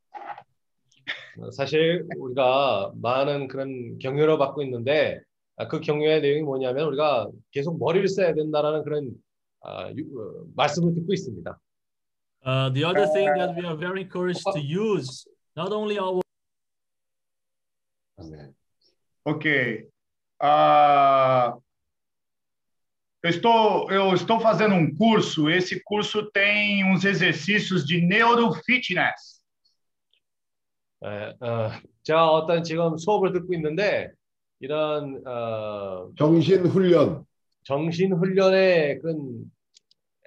사실 1.52 2.06
우리가 2.18 2.92
많은 3.02 3.48
그런 3.48 3.98
격려를 4.00 4.38
받고 4.38 4.62
있는데 4.64 5.20
아, 5.58 5.68
그 5.68 5.80
격려의 5.80 6.22
내용이 6.22 6.44
뭐냐면 6.44 6.88
우리가 6.88 7.30
계속 7.52 7.80
머리를 7.80 8.08
써야 8.08 8.34
된다라는 8.34 8.84
그런 8.84 9.12
아, 9.62 9.92
유- 9.96 10.20
어, 10.20 10.46
말씀을 10.56 10.94
듣고 10.94 11.14
있습니다. 11.14 11.60
Uh, 12.44 12.70
the 12.74 12.84
other 12.84 13.06
thing 13.14 13.32
that 13.38 13.56
we 13.56 13.64
are 13.64 13.78
very 13.78 14.02
encouraged 14.02 14.44
to 14.52 14.60
use, 14.60 15.28
not 15.56 15.72
only 15.72 16.00
our. 16.00 16.22
Ok. 19.24 19.88
Ah, 20.40 21.56
eu, 23.24 23.30
estou, 23.30 23.92
eu 23.92 24.14
estou 24.16 24.40
fazendo 24.40 24.74
um 24.74 24.96
curso. 24.96 25.52
Esse 25.52 25.80
curso 25.84 26.32
tem 26.32 26.84
uns 26.92 27.06
exercícios 27.06 27.86
de 27.86 28.02
neurofitness. 28.02 29.41
예, 31.04 31.34
어, 31.46 31.72
제가 32.04 32.32
어떤 32.32 32.64
지금 32.64 32.98
수업을 32.98 33.34
듣고 33.34 33.54
있는데 33.56 34.12
이런 34.60 35.22
어, 35.26 36.12
정신 36.18 36.66
훈련. 36.68 37.26
정신 37.64 38.14
훈련의 38.14 39.00
그런 39.00 39.52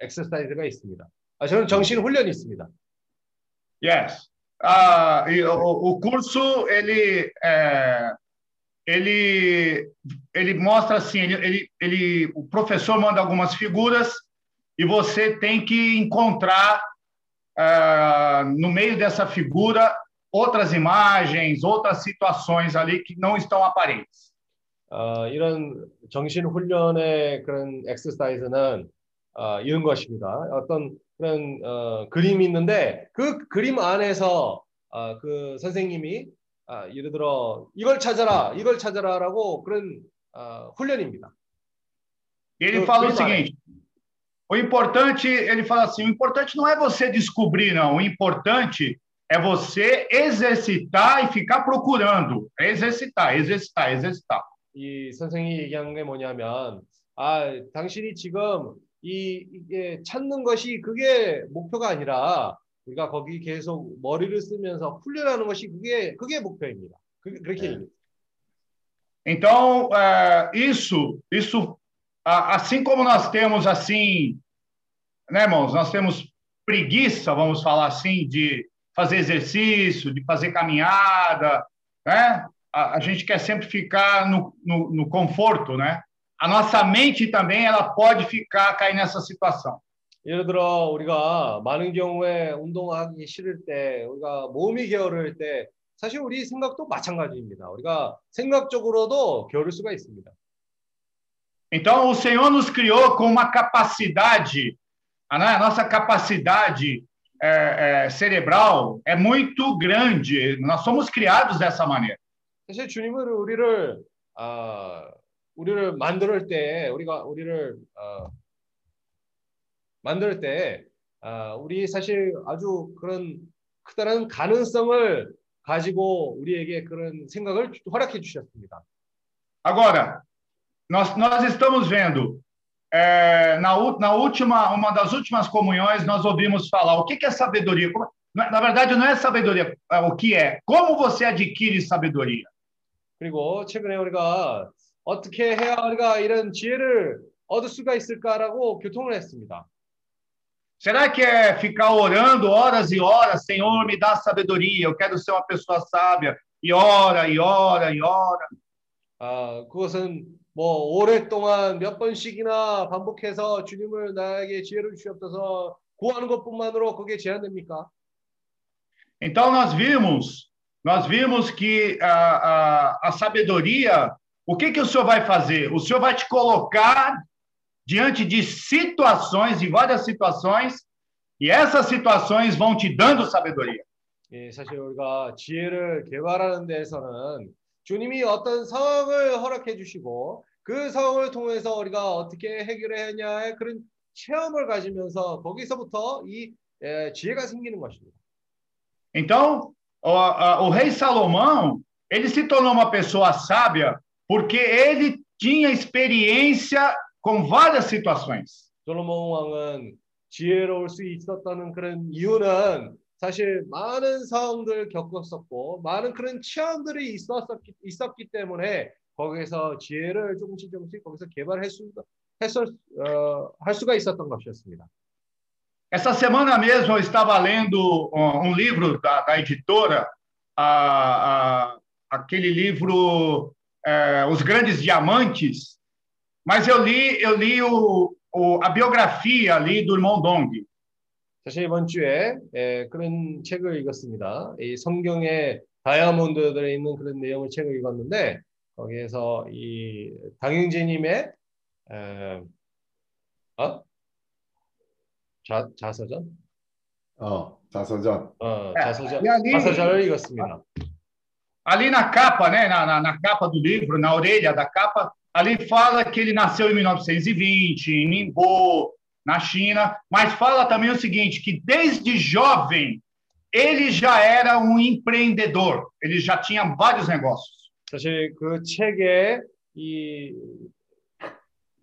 엑서사이즈가 0.01 0.65
있습니다. 0.65 1.05
아, 1.39 1.47
저는 1.47 1.67
정신 1.67 1.99
훈련이 1.99 2.29
있습니다. 2.29 2.67
Yes. 3.83 4.29
Ah, 4.63 5.25
e 5.29 5.43
o, 5.43 5.53
o 5.53 5.99
curso 5.99 6.67
ele 6.69 7.31
é, 7.43 8.13
ele 8.87 9.91
ele 10.33 10.53
mostra 10.53 10.97
assim, 10.97 11.19
ele, 11.19 11.33
ele, 11.33 11.71
ele 11.81 12.31
o 12.35 12.47
professor 12.47 12.99
manda 12.99 13.19
algumas 13.19 13.53
figuras 13.55 14.13
e 14.77 14.85
você 14.85 15.37
tem 15.39 15.65
que 15.65 15.97
encontrar 15.97 16.81
ah, 17.57 18.45
no 18.57 18.71
meio 18.71 18.97
dessa 18.97 19.27
figura 19.27 19.93
outras 20.34 20.72
imagens, 20.72 21.64
outras 21.64 22.02
situações 22.02 22.76
ali 22.76 23.02
que 23.02 23.16
não 23.18 23.36
estão 23.36 23.62
aparentes. 23.64 24.30
어, 24.92 25.26
이런 25.28 25.86
정신 26.10 26.46
훈련의 26.46 27.42
그런 27.44 27.82
엑서사이즈는 27.86 28.88
어, 29.34 29.60
이런 29.60 29.82
것입니다. 29.82 30.26
어떤 30.52 30.96
그런 31.16 31.60
어, 31.64 32.08
그림이 32.10 32.44
있는데 32.46 33.08
그 33.12 33.46
그림 33.48 33.78
안에서 33.78 34.64
어, 34.90 35.18
그 35.18 35.56
선생님이 35.60 36.26
아, 36.66 36.88
예를 36.94 37.10
들어 37.12 37.66
이걸 37.74 37.98
찾아라, 37.98 38.52
이걸 38.56 38.78
찾아라라고 38.78 39.62
그런 39.64 40.00
어, 40.32 40.72
훈련입니다. 40.76 41.32
E 42.60 42.66
ele 42.66 42.78
Eu- 42.78 42.84
fala 42.86 43.06
o 43.06 43.10
eu 43.10 43.16
parei. 43.16 43.46
seguinte: 43.46 43.56
o 44.48 44.56
importante, 44.56 45.26
ele 45.28 45.64
fala 45.64 45.84
assim, 45.84 46.04
o 46.04 46.08
importante 46.08 46.56
não 46.56 46.68
é 46.68 46.76
você 46.76 47.10
descobrir, 47.10 47.72
não. 47.74 47.96
O 47.96 48.00
importante 48.00 49.00
é 49.34 49.40
você 49.40 50.08
exercitar 50.10 51.24
e 51.24 51.32
ficar 51.32 51.62
procurando. 51.62 52.50
É 52.58 52.70
exercitar, 52.70 53.36
exercitar, 53.36 53.92
exercitar. 53.92 54.42
이 54.74 55.12
선생이 55.12 55.58
얘기한 55.62 55.94
게 55.94 56.04
뭐냐면 56.04 56.80
아 57.16 57.52
당신이 57.74 58.14
지금 58.14 58.74
이 59.02 59.44
이게 59.52 60.00
찾는 60.04 60.44
것이 60.44 60.80
그게 60.80 61.42
목표가 61.50 61.88
아니라 61.88 62.56
우리가 62.86 63.10
거기 63.10 63.40
계속 63.40 64.00
머리를 64.00 64.40
쓰면서 64.40 65.00
훈련하는 65.04 65.46
것이 65.46 65.68
그게 65.68 66.14
그게 66.16 66.40
목표입니다. 66.40 66.96
그, 67.20 67.32
그렇게 67.42 67.64
얘기해요. 67.66 67.86
Então, 69.26 69.90
é, 69.94 70.50
isso, 70.54 71.20
isso, 71.30 71.78
a- 72.24 72.54
assim 72.56 72.82
como 72.82 73.04
nós 73.04 73.30
temos 73.30 73.66
assim, 73.66 74.38
né, 75.30 75.42
irmãos? 75.42 75.74
Nós 75.74 75.90
temos 75.90 76.32
preguiça, 76.64 77.34
vamos 77.34 77.62
falar 77.62 77.86
assim, 77.86 78.26
de 78.26 78.66
fazer 78.94 79.16
exercício, 79.16 80.12
de 80.12 80.24
fazer 80.24 80.52
caminhada, 80.52 81.64
né? 82.06 82.46
A, 82.72 82.96
a 82.96 83.00
gente 83.00 83.24
quer 83.24 83.38
sempre 83.38 83.66
ficar 83.66 84.28
no, 84.28 84.54
no, 84.64 84.90
no 84.90 85.08
conforto, 85.08 85.76
né? 85.76 86.02
A 86.38 86.48
nossa 86.48 86.84
mente 86.84 87.26
também 87.28 87.66
ela 87.66 87.90
pode 87.90 88.24
ficar 88.26 88.74
cair 88.74 88.94
nessa 88.94 89.20
situação. 89.20 89.80
예를 90.26 90.46
들어 90.46 90.90
우리가 90.90 91.62
많은 91.64 91.94
경우에 91.94 92.52
운동하기 92.52 93.26
싫을 93.26 93.64
때 93.66 94.04
우리가 94.04 94.48
몸이 94.48 94.86
게으를 94.88 95.38
때 95.38 95.68
사실 95.96 96.20
우리 96.20 96.44
생각도 96.44 96.86
마찬가지입니다. 96.86 97.70
우리가 97.70 98.16
생각적으로도 98.30 99.48
게으를 99.48 99.72
수가 99.72 99.92
있습니다. 99.92 100.30
Então, 101.72 102.10
o 102.10 102.14
Senhor 102.14 102.50
nos 102.50 102.68
criou 102.68 103.16
com 103.16 103.26
uma 103.26 103.50
capacidade, 103.52 104.76
a 105.30 105.38
né, 105.38 105.46
a 105.46 105.58
nossa 105.58 105.84
capacidade 105.84 107.04
é, 107.45 108.05
é, 108.05 108.09
cerebral 108.09 109.01
é 109.05 109.15
muito 109.15 109.77
grande. 109.77 110.57
Nós 110.59 110.83
somos 110.83 111.09
criados 111.09 111.59
dessa 111.59 111.85
maneira. 111.85 112.17
사실 112.67 112.87
주님은 112.87 113.27
우리를 113.27 114.01
아 114.35 115.07
우리를 115.55 115.97
만들 115.97 116.47
때 116.47 116.89
우리가 116.89 117.23
우리를 117.23 117.77
어, 117.95 118.31
만들 120.01 120.39
때 120.41 120.83
아, 121.21 121.55
우리 121.55 121.87
사실 121.87 122.33
아주 122.47 122.93
그런 122.99 123.39
크다란 123.83 124.27
가능성을 124.27 125.33
가지고 125.63 126.39
우리에게 126.39 126.83
그런 126.83 127.27
생각을 127.27 127.71
허락해 127.91 128.21
주셨습니다. 128.21 128.83
Agora, 129.63 130.21
nós, 130.87 131.17
nós 131.17 131.43
estamos 131.45 131.89
vendo, 131.89 132.39
é, 132.94 133.58
na, 133.60 133.76
u- 133.78 133.98
na 133.98 134.14
última, 134.14 134.72
uma 134.74 134.90
das 134.90 135.12
últimas 135.12 135.46
comunhões, 135.48 136.04
nós 136.04 136.24
ouvimos 136.24 136.68
falar 136.68 136.94
o 136.98 137.04
que, 137.04 137.16
que 137.16 137.26
é 137.26 137.30
sabedoria. 137.30 137.92
Como- 137.92 138.10
na 138.34 138.50
na 138.50 138.60
verdade, 138.60 138.94
não 138.94 139.06
é 139.06 139.16
sabedoria, 139.16 139.76
é 139.92 139.98
o 140.00 140.16
que 140.16 140.34
é? 140.34 140.60
Como 140.64 140.96
você 140.96 141.24
adquire 141.24 141.80
sabedoria? 141.80 142.44
그리고 143.18 143.66
최근에 143.66 143.96
우리가 143.96 144.70
어떻게 145.04 145.54
해야 145.56 145.74
우리가 145.84 146.18
이런 146.20 146.52
지혜를 146.52 147.18
얻을 147.48 147.68
수가 147.68 147.94
있을까라고 147.94 148.78
교통을 148.78 149.12
했습니다. 149.14 149.66
Será 150.78 151.10
que 151.12 151.20
é 151.22 151.54
ficar 151.58 151.92
orando 151.92 152.48
horas 152.50 152.90
e 152.90 152.98
horas, 152.98 153.44
Senhor, 153.44 153.84
me 153.84 153.98
dá 153.98 154.16
sabedoria, 154.16 154.86
eu 154.86 154.96
quero 154.96 155.18
ser 155.18 155.32
uma 155.32 155.42
pessoa 155.42 155.78
sábia, 155.80 156.34
e 156.62 156.72
ora, 156.72 157.28
e 157.28 157.38
ora, 157.38 157.92
e 157.94 158.00
ora. 158.00 158.48
아, 159.18 159.66
그것은 159.70 160.24
뭐 160.54 160.96
오랫동안 160.96 161.78
몇 161.78 161.98
번씩이나 161.98 162.88
반복해서 162.88 163.64
주님을 163.64 164.14
나에게 164.14 164.62
지혜를 164.62 164.96
주옵소서 164.96 165.76
구하는 165.96 166.28
것뿐만으로 166.28 166.96
그게 166.96 167.16
제한됩니까? 167.16 167.88
Então 169.22 169.52
nós 169.52 169.74
vimos, 169.74 170.50
nós 170.82 171.06
vimos 171.06 171.50
que 171.50 171.98
a, 172.00 172.08
a, 172.08 173.08
a 173.08 173.12
sabedoria, 173.12 174.14
o 174.46 174.56
que 174.56 174.72
que 174.72 174.80
o 174.80 174.86
Senhor 174.86 175.04
vai 175.04 175.24
fazer? 175.26 175.70
O 175.72 175.78
Senhor 175.78 176.00
vai 176.00 176.14
te 176.14 176.26
colocar 176.28 177.22
diante 177.86 178.24
de 178.24 178.42
situações, 178.42 179.60
de 179.60 179.68
várias 179.68 180.04
situações, 180.04 180.82
e 181.38 181.50
essas 181.50 181.86
situações 181.86 182.56
vão 182.56 182.76
te 182.76 182.94
dando 182.94 183.30
sabedoria. 183.30 183.84
예, 184.32 184.52
사실 184.52 184.78
우리가 184.78 185.34
지혜를 185.36 186.04
개발하는 186.04 186.68
데에서는 186.68 187.52
주님이 187.85 188.23
어떤 188.23 188.65
상황을 188.65 189.37
허락해 189.41 189.77
주시고 189.77 190.43
그 190.63 190.89
상황을 190.89 191.31
통해서 191.31 191.75
우리가 191.77 192.13
어떻게 192.15 192.63
해결해야 192.65 193.07
하냐의 193.07 193.55
그런 193.55 193.79
체험을 194.13 194.67
가지면서 194.67 195.41
거기서부터 195.41 196.23
이 196.27 196.51
예, 196.83 197.11
지혜가 197.13 197.47
생기는 197.47 197.79
것입니다. 197.79 198.11
Então, 199.13 199.71
o, 200.03 200.09
a- 200.09 200.59
o 200.61 200.69
rei 200.69 200.91
Salomão, 200.91 201.79
ele 202.11 202.27
se 202.27 202.47
tornou 202.47 202.73
uma 202.73 202.91
pessoa 202.91 203.31
sábia 203.33 203.97
porque 204.27 204.57
ele 204.57 205.23
tinha 205.39 205.69
experiência 205.71 206.93
com 207.21 207.47
várias 207.47 207.85
situações. 207.85 208.65
솔로몬 208.85 209.31
왕은 209.31 209.95
지혜로울 210.29 210.89
수 210.89 211.03
있었다는 211.03 211.71
그런 211.73 212.07
이유는 212.11 212.95
사실 213.24 213.64
많은 213.70 214.24
상황들 214.26 214.88
겪었었고 214.88 215.82
많은 215.82 216.14
그런 216.14 216.40
체험들이 216.42 217.14
있었기, 217.14 217.74
있었기 217.84 218.28
때문에 218.32 218.90
거기에서 219.16 219.76
지혜를 219.78 220.38
조금씩 220.38 220.70
조금씩 220.72 221.04
거기서 221.04 221.26
개발할 221.34 221.68
수, 221.70 221.90
했을, 222.42 222.66
어, 222.98 223.50
할 223.60 223.74
수가 223.74 223.94
있었던 223.94 224.28
것이었습니다. 224.28 224.86
Essa 225.92 226.14
semana 226.14 226.56
mesmo 226.56 226.94
eu 226.94 227.00
estava 227.00 227.36
lendo 227.38 228.08
um, 228.14 228.46
um 228.50 228.54
livro 228.54 229.00
da, 229.00 229.22
da 229.22 229.40
editora, 229.40 230.08
a, 230.56 230.64
a- 231.74 231.78
aquele 232.10 232.48
livro 232.52 233.52
é, 233.84 234.24
Os 234.26 234.40
Grandes 234.42 234.80
Diamantes, 234.80 235.78
mas 236.46 236.68
eu 236.68 236.82
li, 236.84 237.20
eu 237.20 237.36
li 237.36 237.60
o, 237.60 238.14
o- 238.32 238.60
a 238.62 238.68
biografia 238.70 239.56
ali 239.56 239.84
do 239.84 239.94
irmão 239.96 240.22
Dong. 240.22 240.64
사실 241.45 241.61
이번 241.61 241.85
주에 241.85 242.37
예, 242.55 242.87
그런 242.89 243.43
책을 243.43 243.77
읽었습니다. 243.81 244.55
이 244.59 244.75
성경에 244.77 245.59
다이아몬드들에 245.83 246.73
있는 246.73 246.95
그런 246.95 247.21
내용의 247.21 247.51
책을 247.51 247.77
읽었는데 247.77 248.39
거기에서 248.75 249.45
이 249.51 250.11
당영재님의 250.41 251.31
에, 251.91 252.41
어? 253.57 253.83
자, 255.47 255.69
자서전? 255.79 256.25
어, 257.17 257.59
자서전. 257.71 258.33
어, 258.39 258.73
자서전, 258.73 259.23
e 259.23 259.51
자서전을 259.51 260.01
읽었습니다. 260.01 260.63
ali 261.67 261.89
na 261.89 262.11
capa, 262.11 262.49
né, 262.49 262.67
na, 262.67 262.85
na, 262.85 263.01
na 263.01 263.19
capa 263.19 263.47
do 263.47 263.59
livro, 263.59 263.97
na 263.97 264.13
orelha 264.13 264.53
da 264.53 264.65
capa, 264.65 265.11
ali 265.33 265.67
fala 265.67 266.05
que 266.05 266.19
ele 266.19 266.33
nasceu 266.33 266.69
em 266.69 266.75
1920, 266.75 267.91
em 267.91 268.07
Ningbo, 268.07 268.95
na 269.25 269.39
China, 269.39 269.97
mas 270.09 270.33
fala 270.33 270.65
também 270.65 270.89
o 270.91 270.99
seguinte, 270.99 271.41
que 271.41 271.61
desde 271.63 272.17
jovem 272.17 273.01
ele 273.51 273.89
já 273.89 274.21
era 274.21 274.59
um 274.59 274.77
empreendedor, 274.77 275.89
ele 276.01 276.19
já 276.19 276.37
tinha 276.37 276.75
vários 276.75 277.07
negócios. 277.07 277.55
사실 277.89 278.33
그 278.35 278.61
책에 278.63 279.39
이 279.75 280.33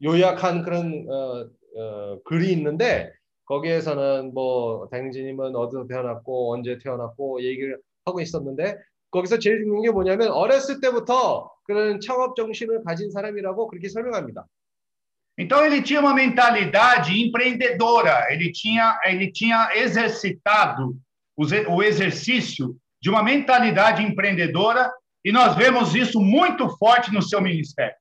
요약한 0.02 0.62
그런 0.62 1.06
어, 1.08 1.48
어, 1.76 2.18
글이 2.24 2.52
있는데 2.52 3.12
거기에서는 3.44 4.34
뭐 4.34 4.88
당진님은 4.90 5.54
어디서 5.54 5.86
태어났고 5.86 6.52
언제 6.52 6.78
태어났고 6.78 7.42
얘기를 7.42 7.78
하고 8.04 8.20
있었는데 8.20 8.76
거기서 9.10 9.38
제일 9.38 9.60
중요한 9.60 9.82
게 9.82 9.90
뭐냐면 9.90 10.30
어렸을 10.30 10.80
때부터 10.80 11.50
그런 11.64 12.00
창업 12.00 12.34
정신을 12.34 12.82
가진 12.84 13.10
사람이라고 13.10 13.68
그렇게 13.68 13.88
설명합니다. 13.88 14.46
Então 15.41 15.63
ele 15.65 15.81
tinha 15.83 15.99
uma 15.99 16.13
mentalidade 16.15 17.13
empreendedora, 17.21 18.25
ele 18.31 18.51
tinha, 18.51 18.99
ele 19.05 19.31
tinha 19.31 19.69
exercitado 19.75 20.95
o 21.35 21.45
ze- 21.45 21.67
o 21.67 21.83
exercício 21.83 22.75
de 22.99 23.09
uma 23.09 23.21
mentalidade 23.21 24.01
empreendedora 24.01 24.91
e 25.23 25.31
nós 25.31 25.55
vemos 25.55 25.93
isso 25.93 26.19
muito 26.19 26.67
forte 26.77 27.13
no 27.13 27.21
seu 27.21 27.39
ministério, 27.39 27.95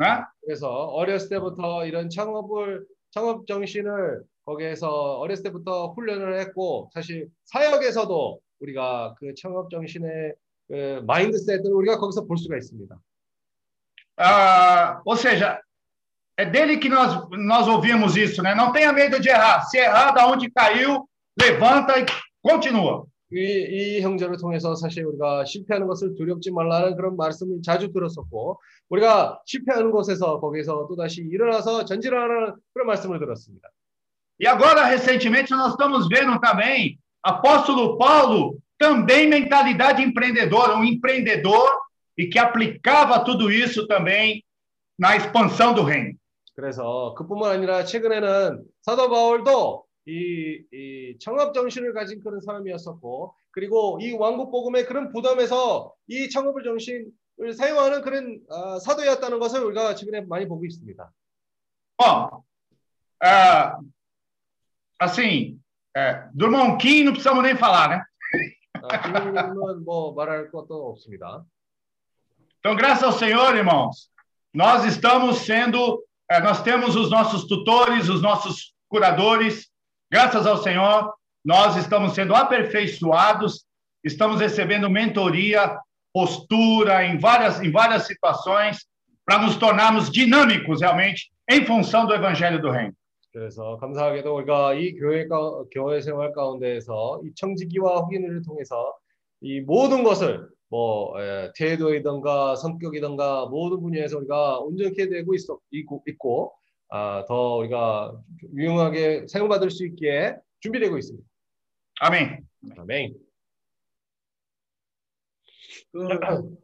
né? 0.00 0.24
그래서 0.42 0.68
어렸을 0.68 1.28
때부터 1.28 1.86
이런 1.86 2.10
창업을 2.10 2.84
창업 3.12 3.46
정신을 3.46 4.22
거기에서 4.44 5.18
어렸을 5.18 5.44
때부터 5.44 5.92
훈련을 5.92 6.40
했고 6.40 6.90
사실 6.92 7.28
사역에서도 7.44 8.40
우리가 8.60 9.14
그 9.18 9.32
창업 9.34 9.70
정신의 9.70 10.34
그 10.66 11.02
마인드셋을 11.06 11.70
우리가 11.72 11.98
거기서 11.98 12.26
볼 12.26 12.36
수가 12.36 12.56
있습니다. 12.56 12.98
Ah, 14.16 15.00
ou 15.04 15.16
seja, 15.16 15.60
é 16.36 16.44
dele 16.44 16.78
que 16.78 16.88
nós, 16.88 17.28
nós 17.32 17.68
ouvimos 17.68 18.16
isso, 18.16 18.42
né? 18.42 18.54
Não 18.54 18.72
tenha 18.72 18.92
medo 18.92 19.20
de 19.20 19.28
errar. 19.28 19.62
Se 19.62 19.78
errar, 19.78 20.12
da 20.12 20.26
onde 20.26 20.50
caiu, 20.50 21.08
levanta 21.38 21.98
e 21.98 22.06
continua. 22.42 23.06
이, 23.32 23.38
이 23.38 24.00
형제를 24.00 24.38
통해서 24.38 24.74
사실 24.74 25.04
우리가 25.04 25.44
실패하는 25.44 25.86
것을 25.86 26.16
두렵지 26.16 26.50
말라는 26.50 26.96
그런 26.96 27.16
말씀을 27.16 27.62
자주 27.62 27.92
들었었고 27.92 28.60
우리가 28.88 29.40
실패하는 29.46 29.92
곳에서 29.92 30.40
거기서 30.40 30.88
또다시 30.88 31.22
일어나서 31.22 31.84
전진하라는 31.84 32.54
그런 32.72 32.86
말씀을 32.88 33.18
들었습니다. 33.20 33.68
E 34.42 34.46
agora, 34.46 34.86
recentemente, 34.86 35.52
nós 35.52 35.72
estamos 35.72 36.08
vendo 36.08 36.40
também 36.40 36.98
apóstolo 37.22 37.98
Paulo, 37.98 38.56
também 38.78 39.28
mentalidade 39.28 40.02
empreendedora, 40.02 40.76
um 40.76 40.82
empreendedor 40.82 41.68
e 42.16 42.26
que 42.26 42.38
aplicava 42.38 43.22
tudo 43.22 43.52
isso 43.52 43.86
também 43.86 44.42
na 44.98 45.14
expansão 45.14 45.74
do 45.74 45.82
reino. 45.82 46.18
그래서 46.55 47.13
그뿐만 47.17 47.51
아니라 47.51 47.83
최근에는 47.83 48.63
사도 48.81 49.09
바울도 49.09 49.85
이, 50.07 50.63
이 50.71 51.17
청업 51.19 51.53
정신을 51.53 51.93
가진 51.93 52.23
그런 52.23 52.39
사람이었었고 52.41 53.35
그리고 53.51 53.99
이 54.01 54.11
왕국 54.13 54.51
복음의 54.51 54.85
그런 54.85 55.11
부담에서 55.11 55.93
이 56.07 56.29
청업을 56.29 56.63
정신을 56.63 57.53
사용하는 57.57 58.01
그런 58.01 58.39
아, 58.49 58.79
사도였다는 58.79 59.39
것을 59.39 59.63
우리가 59.63 59.95
최근에 59.95 60.21
많이 60.21 60.47
보고 60.47 60.65
있습니다. 60.65 61.11
Bom, 61.97 62.43
ah, 63.23 63.79
assim, 64.99 65.57
é, 65.95 66.27
do 66.33 66.45
irmão 66.47 66.77
Kim 66.77 67.05
não 67.05 67.13
precisamos 67.13 67.41
nem 67.41 67.55
falar, 67.55 67.89
né? 67.89 68.03
Então, 72.59 72.75
graças 72.75 73.03
ao 73.03 73.13
Senhor, 73.13 73.55
irmãos, 73.55 74.11
nós 74.53 74.83
estamos 74.83 75.39
sendo, 75.39 76.03
eh, 76.30 76.40
nós 76.40 76.62
temos 76.62 76.96
os 76.96 77.10
nossos 77.10 77.44
tutores, 77.46 78.08
os 78.08 78.22
nossos 78.22 78.72
curadores. 78.88 79.68
Graças 80.10 80.46
ao 80.46 80.58
Senhor, 80.58 81.12
nós 81.44 81.76
estamos 81.76 82.14
sendo 82.14 82.34
aperfeiçoados, 82.34 83.64
estamos 84.04 84.40
recebendo 84.40 84.90
mentoria, 84.90 85.78
postura 86.12 87.04
em 87.04 87.18
várias, 87.18 87.60
em 87.60 87.70
várias 87.70 88.06
situações, 88.06 88.86
para 89.24 89.38
nos 89.38 89.56
tornarmos 89.56 90.10
dinâmicos 90.10 90.80
realmente 90.80 91.30
em 91.48 91.64
função 91.64 92.06
do 92.06 92.14
Evangelho 92.14 92.60
do 92.60 92.70
Reino. 92.70 92.94
그래서 93.32 93.76
감사하게도 93.76 94.34
우리가 94.34 94.74
이 94.74 94.92
교회 94.94 95.28
가, 95.28 95.36
교회 95.70 96.00
생활 96.00 96.32
가운데에서 96.32 97.20
이 97.24 97.32
청지기와 97.34 98.02
확인을 98.02 98.42
통해서 98.42 98.96
이 99.40 99.60
모든 99.60 100.02
것을 100.02 100.48
뭐 100.69 101.19
에, 101.21 101.51
태도이든가 101.55 102.55
성격이든가 102.55 103.47
모든 103.47 103.81
분야에서 103.81 104.17
우리가 104.17 104.59
온전케 104.59 105.09
되고 105.09 105.33
있어, 105.33 105.59
있고, 105.71 106.03
있고 106.07 106.53
아, 106.89 107.25
더 107.27 107.57
우리가 107.57 108.19
유용하게 108.53 109.27
사용받을 109.27 109.69
수 109.69 109.85
있게 109.85 110.35
준비되고 110.59 110.97
있습니다. 110.97 111.27
아멘. 112.01 112.45
아멘. 112.77 113.15
그 115.91 116.57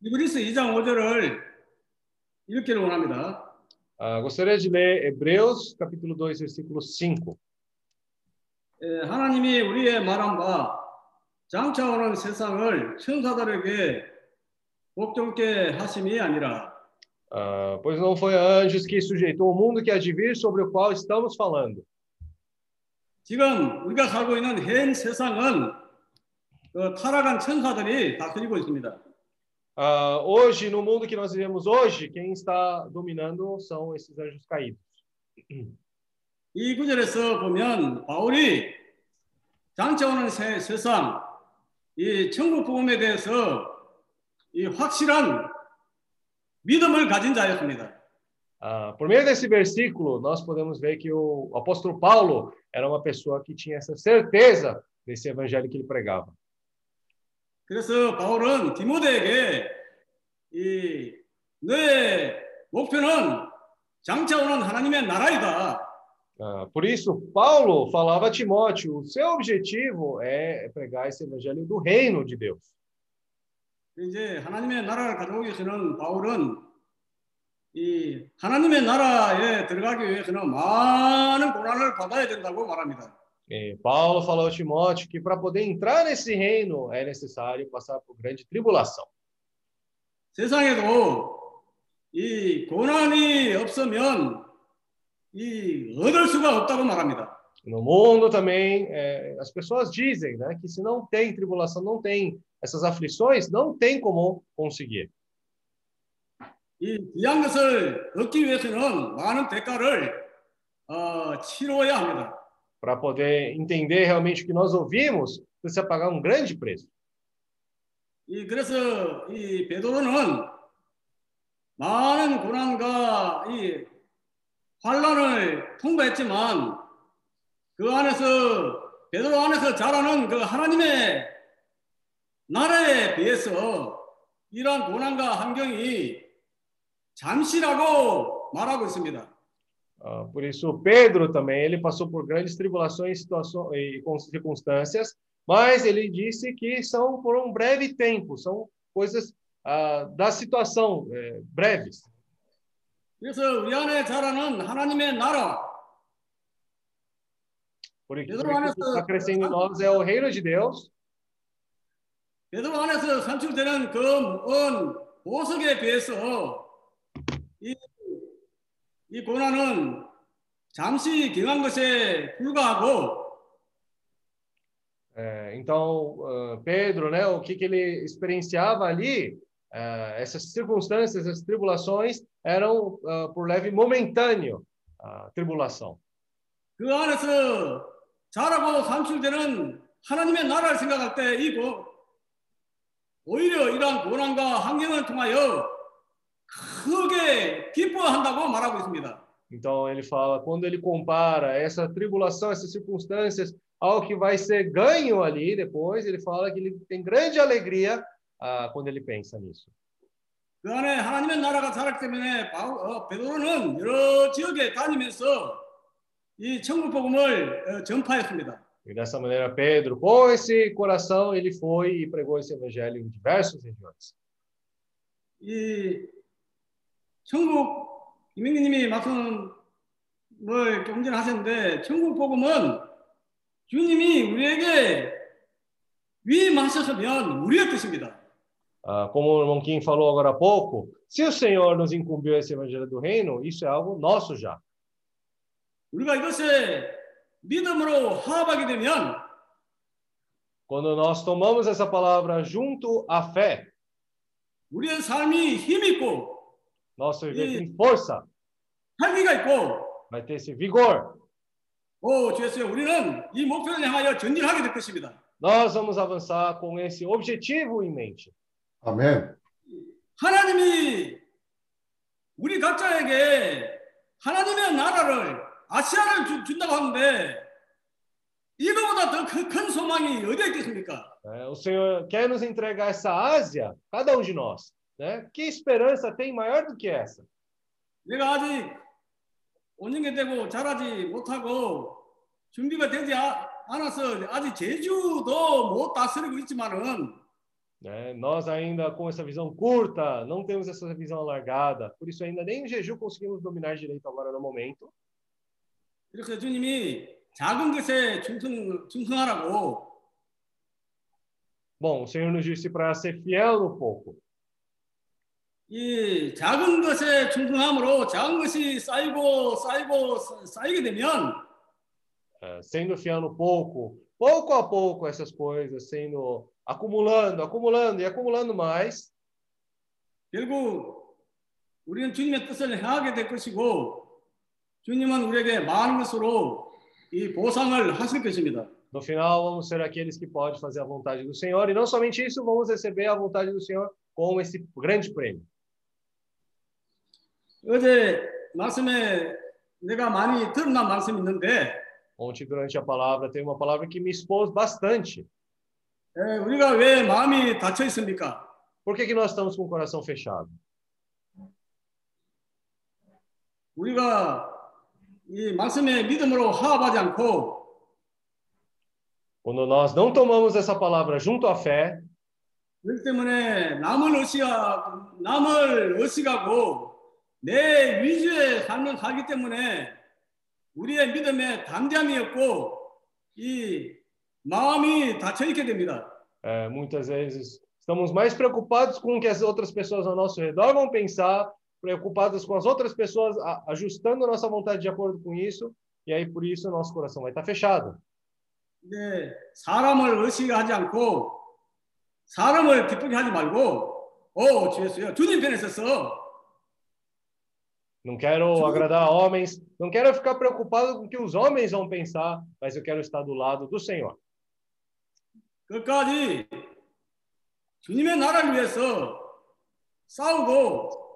이브리스 0.00 0.40
2장 0.40 0.74
5절을 0.74 1.40
읽기를 2.48 2.82
원합니다. 2.82 3.48
Ah, 3.98 4.20
gostaria 4.20 4.58
de 4.58 4.68
ler 4.68 5.04
Hebreus 5.04 5.76
capítulo 5.78 6.16
2 6.16 6.34
versículo 6.34 6.80
5. 6.80 7.38
예, 8.82 9.06
하나님이 9.06 9.60
우리의 9.60 10.04
말한 10.04 10.36
바 10.36 10.81
장차 11.52 11.86
오는 11.86 12.16
세상을 12.16 12.96
천사들에게 12.96 14.06
복종케 14.94 15.72
하심이 15.72 16.18
아니라 16.18 16.72
Ah, 17.34 17.78
pois 17.82 17.98
não 17.98 18.14
foi 18.14 18.34
a 18.34 18.60
anjos 18.60 18.86
que 18.86 19.00
sujeitou 19.00 19.50
o 19.50 19.54
mundo 19.54 19.82
que 19.82 19.90
há 19.90 19.98
de 19.98 20.12
vir 20.12 20.36
sobre 20.36 20.62
o 20.62 20.70
qual 20.70 20.92
estamos 20.92 21.34
falando. 21.36 21.82
지금 23.22 23.86
우리가 23.86 24.06
살고 24.08 24.36
있는 24.36 24.62
현 24.62 24.94
세상은 24.94 25.72
그 26.72 26.94
타락한 26.94 27.38
천사들이 27.40 28.16
다스리고 28.18 28.56
있습니다. 28.58 29.02
Ah, 29.76 30.20
hoje, 30.24 30.68
no 30.68 30.82
mundo 30.82 31.06
que 31.06 31.16
nós 31.16 31.32
vivemos 31.32 31.66
hoje, 31.66 32.08
quem 32.08 32.32
está 32.32 32.86
dominando 32.88 33.58
são 33.60 33.94
esses 33.94 34.18
anjos 34.18 34.46
caídos. 34.46 34.80
이 36.54 36.76
구절에서 36.76 37.40
보면 37.40 38.06
바울이 38.06 38.74
장차 39.74 40.08
오는 40.08 40.28
세, 40.28 40.60
세상 40.60 41.31
이 41.96 42.30
천국 42.30 42.64
복음에 42.64 42.98
대해서 42.98 43.66
이 44.52 44.66
확실한 44.66 45.50
믿음을 46.62 47.08
가진 47.08 47.34
자였습니다. 47.34 48.00
Ah, 48.64 48.94
por 48.96 49.08
meio 49.08 49.24
desse 49.24 49.48
versículo, 49.48 50.20
nós 50.20 50.40
podemos 50.46 50.78
ver 50.78 50.96
que 50.96 51.12
o 51.12 51.50
apóstolo 51.56 51.98
Paulo 51.98 52.54
era 52.72 52.88
uma 52.88 53.02
pessoa 53.02 53.42
que 53.42 53.56
tinha 53.56 53.78
essa 53.78 53.96
certeza 53.96 54.80
desse 55.04 55.28
evangelho 55.28 55.68
que 55.68 55.78
ele 55.78 55.86
pregava. 55.86 56.32
그래서 57.64 58.16
바울은 58.16 58.74
디모데에게 58.74 59.68
이 60.52 61.14
너의 61.60 62.36
목표는 62.70 63.48
장차 64.02 64.38
오는 64.38 64.62
하나님의 64.62 65.06
나라이다. 65.06 65.91
Ah, 66.39 66.67
por 66.71 66.85
isso, 66.85 67.19
Paulo 67.33 67.89
falava 67.89 68.27
a 68.27 68.31
Timóteo: 68.31 68.97
o 68.97 69.05
seu 69.05 69.27
objetivo 69.29 70.21
é 70.21 70.69
pregar 70.69 71.07
esse 71.07 71.23
evangelho 71.23 71.65
do 71.65 71.77
reino 71.77 72.23
de 72.23 72.35
Deus. 72.37 72.61
이제 73.99 74.37
하나님의 74.37 74.83
나라를 74.83 75.17
가져오기 75.17 75.47
위해서는 75.47 75.97
바울은 75.97 76.55
이 77.73 78.29
하나님의 78.39 78.83
나라에 78.83 79.65
들어가기 79.65 80.07
위해서는 80.07 80.51
많은 80.51 81.53
고난을 81.53 81.95
받아야 81.95 82.27
된다고 82.27 82.67
말합니다. 82.67 83.17
E 83.49 83.77
Paulo 83.81 84.21
falou 84.21 84.47
a 84.47 84.51
Timóteo 84.51 85.07
que 85.09 85.19
para 85.19 85.37
poder 85.37 85.61
entrar 85.61 86.03
nesse 86.03 86.35
reino 86.35 86.91
é 86.93 87.05
necessário 87.05 87.67
passar 87.71 87.99
por 88.01 88.15
grande 88.17 88.45
tribulação. 88.45 89.05
세상에도 90.33 91.39
이 92.11 92.67
고난이 92.67 93.55
없으면 93.55 94.40
이 95.33 95.95
얻을 95.99 96.27
수가 96.27 96.57
없다고 96.57 96.83
말합니다. 96.83 97.33
No 97.65 97.81
mundo 97.81 98.29
também, 98.29 98.87
é, 98.89 99.35
as 99.41 99.51
pessoas 99.51 99.91
dizem 99.91 100.37
né, 100.37 100.57
que 100.61 100.69
se 100.69 100.81
não 100.81 101.05
tem 101.05 101.35
tribulação, 101.35 101.83
não 101.83 102.01
tem 102.01 102.39
essas 102.63 102.83
aflições, 102.83 103.51
não 103.51 103.77
tem 103.77 103.99
como 103.99 104.43
conseguir. 104.55 105.11
이 106.79 106.97
귀한 107.15 107.41
것을 107.41 108.11
얻기 108.15 108.45
위해서는 108.45 109.15
많은 109.15 109.49
대가를 109.49 110.13
어, 110.87 111.37
치러야 111.41 111.97
합니다. 111.97 112.33
Para 112.79 112.95
poder 112.95 113.55
entender 113.55 114.05
realmente 114.05 114.43
o 114.43 114.45
que 114.45 114.53
nós 114.53 114.75
ouvimos, 114.75 115.41
precisa 115.61 115.83
pagar 115.83 116.09
um 116.09 116.21
grande 116.21 116.55
preço. 116.55 116.87
이 118.27 118.45
그래서 118.45 119.27
이 119.29 119.67
베드로는 119.67 120.45
많은 121.77 122.41
고난과 122.41 123.45
이 123.49 123.85
환란을 124.82 125.78
통과했지만 125.78 126.78
그 127.76 127.90
안에서 127.90 128.90
베드로 129.10 129.38
안에서 129.38 129.74
자라는 129.74 130.28
그 130.28 130.38
하나님의 130.38 131.28
나라에 132.48 133.16
비해서 133.16 133.98
이러한 134.50 134.92
고난과 134.92 135.32
환경이 135.32 136.20
잠시라고 137.14 138.50
말하고 138.54 138.86
있습니다. 138.86 139.32
Ah, 140.04 140.24
por 140.32 140.42
isso, 140.42 140.80
Pedro 140.82 141.30
também, 141.30 141.64
ele 141.64 141.78
passou 141.78 142.10
por 142.10 142.26
grandes 142.26 142.56
tribulações 142.56 143.20
situações, 143.20 143.72
e 143.72 144.02
circunstâncias, 144.18 145.14
mas 145.46 145.84
ele 145.84 146.08
disse 146.08 146.52
que 146.54 146.82
são 146.82 147.22
por 147.22 147.36
um 147.36 147.52
breve 147.52 147.94
tempo, 147.94 148.36
são 148.36 148.68
coisas 148.92 149.32
ah, 149.64 150.04
da 150.16 150.32
situação, 150.32 151.06
eh, 151.12 151.40
breves. 151.44 152.02
그래서 153.22 153.60
우리 153.60 153.72
안에 153.72 154.04
자라는 154.04 154.60
하나님의 154.66 155.12
나라, 155.16 155.70
Por 158.08 158.18
isso, 158.18 158.26
Pedro, 158.36 158.50
por 158.50 158.50
isso 158.50 158.56
olha 158.58 158.70
o 158.70 158.74
que 158.74 158.80
essa- 158.82 158.90
está 158.90 159.06
crescendo 159.06 159.46
em 159.46 159.48
nós 159.48 159.80
é 159.80 159.88
o 159.88 160.02
reino 160.02 160.28
de 160.30 160.40
Deus, 160.42 160.90
베드로 162.50 162.76
안에서 162.80 163.20
산출되는 163.22 163.92
그 163.92 163.98
은, 164.50 164.94
보석에 165.22 165.78
비해서 165.80 166.68
이, 167.60 167.76
이 169.10 169.24
고난은 169.24 170.04
잠시 170.72 171.32
경한 171.32 171.62
것에 171.62 172.36
불과하고 172.38 173.22
É, 175.14 175.54
então, 175.56 176.16
ah, 176.24 176.60
Pedro, 176.64 177.10
né, 177.10 177.26
o 177.26 177.40
que, 177.42 177.54
que 177.54 177.66
ele 177.66 178.02
experienciava 178.02 178.86
ali, 178.86 179.38
ah, 179.73 180.13
essas 180.17 180.51
circunstâncias, 180.51 181.25
essas 181.27 181.43
tribulações, 181.43 182.21
eram 182.43 182.99
ah, 183.05 183.29
por 183.33 183.47
leve 183.47 183.71
momentâneo 183.71 184.63
a 184.99 185.29
tribulação. 185.35 185.97
그 186.77 186.93
안에서 186.93 187.87
자라고 188.31 188.83
산출되는 188.83 189.81
하나님의 190.07 190.47
나라를 190.47 190.77
생각할 190.77 191.15
때 191.15 191.37
이 191.39 191.57
오히려 193.29 193.69
이러한 193.69 194.09
고난과 194.09 194.41
환경을 194.59 195.05
통하여 195.05 195.67
크게 196.47 197.71
기뻐한다고 197.73 198.47
말하고 198.47 198.77
있습니다. 198.79 199.27
Então 199.51 199.89
ele 199.89 200.03
fala, 200.03 200.39
quando 200.39 200.65
ele 200.65 200.77
compara 200.77 201.53
essa 201.53 201.87
tribulação, 201.87 202.51
essas 202.51 202.71
circunstâncias 202.71 203.53
ao 203.79 204.01
que 204.01 204.15
vai 204.15 204.37
ser 204.37 204.71
ganho 204.71 205.23
ali 205.23 205.55
depois, 205.55 206.05
ele 206.05 206.19
fala 206.21 206.51
que 206.51 206.59
ele 206.59 206.79
tem 206.87 207.03
grande 207.03 207.39
alegria 207.39 208.03
ah, 208.42 208.70
quando 208.72 208.88
ele 208.88 209.00
pensa 209.00 209.38
nisso. 209.38 209.70
그 210.62 210.72
안에 210.72 210.94
하나님의 210.94 211.38
나라가 211.38 211.72
살았기 211.72 212.00
때문에 212.00 212.50
바울, 212.52 212.78
어, 212.78 213.08
베드로는 213.08 213.80
여러 213.80 214.30
지역에 214.30 214.72
다니면서 214.72 215.60
이 216.38 216.62
천국 216.62 216.90
복음을 216.92 217.64
어, 217.68 217.84
전파했습니다. 217.84 218.62
E 218.84 218.94
dessa 218.94 219.20
maneira, 219.20 219.48
Pedro, 219.54 219.96
com 219.96 220.28
esse 220.30 220.74
coração, 220.74 221.34
ele 221.34 221.52
foi 221.52 222.02
e 222.02 222.10
pregou 222.10 222.38
esse 222.38 222.52
evangelho 222.52 222.98
em 222.98 223.08
diversas 223.08 223.62
regiões. 223.62 224.14
이 225.40 226.06
천국 227.24 227.90
이민기님이 228.36 228.88
말씀을 228.88 229.50
조금 230.84 231.02
전에 231.02 231.16
하셨는데 231.16 231.82
천국 231.82 232.16
복음은 232.16 232.80
주님이 233.66 234.30
우리에게 234.32 235.12
위임하셨으면 236.24 237.42
우리의 237.42 237.68
뜻입니다. 237.68 238.21
Ah, 238.85 239.09
como 239.11 239.29
o 239.31 239.41
irmão 239.41 239.61
Kim 239.61 239.81
falou 239.81 240.09
agora 240.09 240.29
há 240.29 240.33
pouco, 240.33 240.89
se 241.09 241.21
o 241.23 241.31
Senhor 241.31 241.77
nos 241.77 241.91
incumbiu 241.91 242.37
esse 242.37 242.53
evangelho 242.53 242.87
do 242.87 242.99
reino, 242.99 243.45
isso 243.45 243.65
é 243.65 243.67
algo 243.67 243.97
nosso 243.97 244.35
já. 244.35 244.57
우리가 245.91 246.15
이것에 246.15 246.89
믿음으로 247.41 248.15
화합하게 248.15 248.65
되면 248.65 249.27
Quando 250.67 250.97
nós 250.97 251.23
tomamos 251.23 251.65
essa 251.65 251.85
palavra 251.89 252.43
junto 252.43 253.05
à 253.09 253.31
fé, 253.31 253.65
우리의 254.71 255.01
삶이 255.01 255.55
힘 255.55 255.83
있고 255.83 256.37
nosso 256.97 257.25
viver 257.27 257.59
tem 257.59 257.73
força, 257.75 258.23
활기가 258.99 259.33
있고 259.33 260.07
vai 260.11 260.25
ter 260.25 260.35
esse 260.35 260.53
vigor. 260.53 261.15
오 262.01 262.33
주였어요. 262.33 262.69
우리는 262.71 263.23
이 263.33 263.45
목표를 263.45 263.81
향하여 263.81 264.17
전진하게 264.17 264.63
될 264.63 264.73
것입니다. 264.73 265.21
Nós 265.41 265.73
vamos 265.73 265.97
avançar 265.97 266.59
com 266.59 266.79
esse 266.79 267.05
objetivo 267.05 267.83
em 267.83 267.93
mente. 267.93 268.31
아멘. 268.82 269.36
하나님이 270.20 271.18
우리 272.36 272.58
각자에게 272.60 273.78
하나님의 274.20 274.74
나라를 274.74 275.42
아시아를 275.68 276.26
주, 276.26 276.44
준다고 276.44 276.72
하는데 276.74 277.42
이거보다 278.58 279.10
더큰 279.26 279.70
소망이 279.70 280.24
어디에 280.24 280.46
있겠습니까? 280.48 281.08
né? 281.24 281.46
O 281.46 281.54
Senhor 281.54 282.08
quer 282.08 282.28
nos 282.28 282.42
entregar 282.42 282.88
essa 282.90 283.12
Ásia, 283.12 283.74
cada 283.90 284.16
um 284.16 284.22
de 284.22 284.32
nós. 284.34 284.72
Né? 284.98 285.28
Que 285.32 285.44
esperança 285.48 286.12
tem 286.16 286.32
maior 286.32 286.66
do 286.66 286.76
que 286.76 286.88
essa? 286.88 287.22
내가 288.04 288.34
아직 288.34 288.68
5년이 289.80 290.14
되고 290.16 290.48
자라지 290.48 291.06
못하고 291.06 291.96
준비가 292.50 292.90
되지 292.90 293.14
아- 293.14 293.48
않아서 293.68 294.02
아직 294.28 294.54
제주도 294.56 295.70
못 295.74 295.92
다스리고 295.92 296.36
있지만은 296.40 297.14
Né? 297.81 298.13
Nós 298.13 298.47
ainda 298.47 298.89
com 298.91 299.07
essa 299.07 299.23
visão 299.23 299.53
curta, 299.55 300.25
não 300.25 300.43
temos 300.43 300.67
essa 300.67 300.93
visão 300.95 301.19
alargada. 301.19 301.89
Por 301.99 302.09
isso 302.09 302.23
ainda 302.23 302.43
nem 302.43 302.63
o 302.63 302.67
Jeju 302.67 302.97
conseguimos 302.97 303.41
dominar 303.41 303.75
direito 303.75 304.07
agora 304.07 304.31
no 304.31 304.39
momento. 304.39 304.91
이렇게 306.13 306.39
주님이 306.39 307.07
작은 307.35 307.71
것에 307.73 308.21
충성, 308.21 308.87
충성하라고 308.89 309.85
Bom, 311.79 312.03
o 312.03 312.07
Senhor 312.07 312.31
nos 312.31 312.43
disse 312.43 312.69
para 312.71 312.91
ser 312.95 313.21
fiel 313.21 313.59
no 313.59 313.77
pouco. 313.77 314.15
이 315.69 316.33
작은 316.33 316.81
것에 316.81 317.29
충성함으로 317.29 318.07
작은 318.07 318.39
것이 318.39 318.79
쌓이고 318.79 319.55
쌓이고 319.57 320.17
쌓- 320.17 320.45
쌓이게 320.45 320.81
되면 320.81 321.45
Eh, 322.41 322.61
sendo 322.61 322.95
fiel 322.95 323.19
no 323.19 323.35
pouco, 323.35 323.97
pouco 324.17 324.53
a 324.53 324.67
pouco 324.69 325.07
essas 325.07 325.31
coisas 325.31 325.89
sendo 325.89 326.50
acumulando, 326.65 327.41
acumulando 327.43 328.01
e 328.01 328.05
acumulando 328.05 328.53
mais, 328.53 329.13
결국 330.31 331.17
우리는 331.85 332.13
주님의 332.13 332.47
뜻을 332.47 332.77
행하게 332.77 333.13
될 333.13 333.29
것이고 333.29 334.05
주님은 334.81 335.23
우리에게 335.23 335.61
많은 335.61 335.97
것으로 335.99 336.73
이 337.11 337.33
보상을 337.33 337.93
하실 337.99 338.23
것입니다. 338.23 338.67
no 338.91 339.01
final 339.01 339.43
vamos 339.43 339.67
ser 339.67 339.81
aqueles 339.81 340.17
que 340.17 340.27
podem 340.27 340.59
fazer 340.59 340.81
a 340.81 340.85
vontade 340.85 341.23
do 341.23 341.33
Senhor 341.33 341.69
e 341.69 341.73
não 341.73 341.85
somente 341.85 342.25
isso, 342.25 342.43
vamos 342.43 342.69
receber 342.69 343.07
a 343.07 343.15
vontade 343.15 343.51
do 343.51 343.61
Senhor 343.61 343.89
com 344.15 344.39
esse 344.41 344.65
grande 344.75 345.13
prêmio. 345.13 345.41
어제 347.69 348.21
말씀에 348.55 349.35
내가 349.79 350.09
많이 350.09 350.53
드러난 350.53 350.87
말씀이 350.87 351.17
있는데 351.19 351.87
Ontem 352.17 352.47
durante 352.47 352.75
a 352.77 352.81
palavra 352.81 353.29
tem 353.29 353.43
uma 353.43 353.57
palavra 353.57 353.87
que 353.87 353.99
me 353.99 354.09
expôs 354.09 354.51
bastante. 354.51 355.27
Por 358.84 358.96
que, 358.96 359.06
que 359.06 359.14
nós 359.14 359.30
estamos 359.30 359.56
com 359.56 359.64
o 359.64 359.68
coração 359.68 360.02
fechado? 360.02 360.50
우리가 363.74 364.52
이 365.30 365.52
말씀에 365.54 366.02
믿음으로 366.02 366.50
화합하지 366.52 366.98
않고 366.98 367.62
Quando 369.42 369.66
nós 369.66 369.92
não 369.94 370.12
tomamos 370.12 370.54
essa 370.54 370.78
palavra 370.78 371.18
junto 371.18 371.48
à 371.48 371.56
fé, 371.56 372.00
그렇기 372.82 373.02
때문에 373.04 373.78
남을 373.80 374.16
의시하 374.16 375.10
남을 375.20 376.00
의식하고 376.00 376.92
내 377.40 378.02
위주의 378.02 378.62
삶을 378.64 378.98
살기 378.98 379.26
때문에 379.26 379.92
우리의 380.74 381.12
믿음에 381.12 381.64
담대함이 381.64 382.18
없고 382.18 382.78
이 383.36 384.01
마음이 384.43 385.19
닫혀 385.19 385.45
있게 385.45 385.65
됩니다. 385.65 386.09
eh, 386.43 386.69
muitas 386.69 387.07
vezes 387.09 387.59
estamos 387.79 388.11
mais 388.13 388.33
preocupados 388.33 388.99
com 388.99 389.17
o 389.17 389.19
que 389.19 389.27
as 389.27 389.41
outras 389.41 389.71
pessoas 389.71 390.05
ao 390.07 390.15
nosso 390.15 390.39
redor 390.41 390.73
vão 390.73 390.89
pensar, 390.89 391.51
preocupados 391.81 392.45
com 392.45 392.55
as 392.55 392.65
outras 392.65 392.93
pessoas 392.93 393.37
a- 393.39 393.63
ajustando 393.69 394.23
a 394.23 394.27
nossa 394.27 394.47
vontade 394.47 394.81
de 394.81 394.89
acordo 394.89 395.19
com 395.23 395.33
isso, 395.33 395.73
e 396.05 396.13
aí 396.13 396.25
por 396.25 396.45
isso 396.45 396.67
o 396.67 396.71
nosso 396.71 396.93
coração 396.93 397.21
vai 397.23 397.31
estar 397.31 397.43
fechado. 397.43 397.97
이제 398.83 399.33
사람을 399.55 400.23
의식하지 400.23 400.71
않고 400.71 401.31
사람을 402.27 402.87
기쁘게 402.87 403.15
하지 403.15 403.31
말고 403.31 403.93
오 404.35 404.69
주였어요 404.69 405.13
주님 405.15 405.41
편에 405.41 405.57
서서 405.57 406.25
Não 408.05 408.15
quero 408.17 408.65
agradar 408.65 409.09
homens, 409.11 409.59
não 409.79 409.89
quero 409.89 410.13
ficar 410.13 410.35
preocupado 410.35 410.99
com 410.99 411.05
o 411.05 411.09
que 411.09 411.17
os 411.17 411.35
homens 411.35 411.71
vão 411.71 411.89
pensar, 411.89 412.41
mas 412.61 412.75
eu 412.77 412.83
quero 412.83 413.01
estar 413.01 413.21
do 413.23 413.33
lado 413.33 413.67
do 413.67 413.79
Senhor. 413.79 414.17
끝까지 415.71 416.47
주님의 417.81 418.17
나라를 418.17 418.53
위해서 418.53 419.19
싸우고 420.07 421.07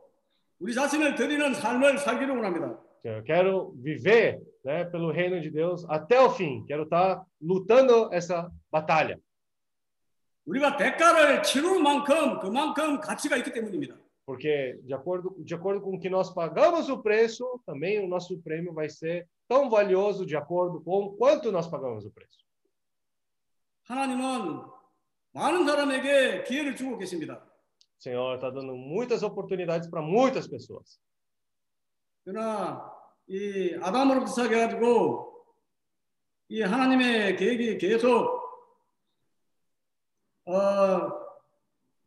우리 0.59 0.73
자신을 0.73 1.15
드리는 1.15 1.53
삶을 1.53 1.97
살기를 1.97 2.35
원합니다. 2.35 2.79
Eu 3.03 3.23
quero 3.23 3.73
viver 3.81 4.39
né, 4.63 4.85
pelo 4.85 5.11
reino 5.11 5.41
de 5.41 5.49
Deus 5.49 5.83
até 5.89 6.21
o 6.21 6.29
fim. 6.29 6.63
Quero 6.67 6.83
estar 6.83 7.25
lutando 7.41 8.13
essa 8.13 8.51
batalha. 8.71 9.17
우리가 10.45 10.77
대가를 10.77 11.43
치를 11.43 11.81
만큼 11.81 12.39
그만큼 12.39 12.99
가치가 12.99 13.37
있기 13.37 13.51
때문입니다. 13.53 13.95
Porque, 14.25 14.79
de 14.85 14.93
acordo, 14.93 15.35
de 15.43 15.53
acordo 15.53 15.81
com 15.81 15.99
que 15.99 16.09
nós 16.09 16.33
pagamos 16.33 16.89
o 16.89 17.01
preço, 17.01 17.43
também 17.65 17.99
o 17.99 18.07
nosso 18.07 18.39
prêmio 18.41 18.73
vai 18.73 18.87
ser 18.87 19.27
tão 19.47 19.69
valioso 19.69 20.25
de 20.25 20.37
acordo 20.37 20.81
com 20.81 21.09
quanto 21.17 21.51
nós 21.51 21.67
pagamos 21.67 22.05
o 22.05 22.11
preço. 22.11 22.39
하나님은 23.86 24.62
많은 25.32 25.66
사람에게 25.66 26.44
기회를 26.44 26.76
주고 26.76 26.98
계십니다. 26.98 27.42
Senhor 27.98 28.36
está 28.36 28.52
dando 28.52 28.74
muitas 28.74 29.22
oportunidades 29.22 29.90
para 29.90 30.02
muitas 30.02 30.48
pessoas. 30.48 30.98
그러나 32.24 32.92
이 33.28 33.76
아담으로부터 33.80 34.30
시작해 34.30 34.58
가지고 34.58 35.32
이 36.48 36.62
하나님의 36.62 37.36
계획이 37.36 37.78
계속 37.78 38.42
어, 40.46 41.26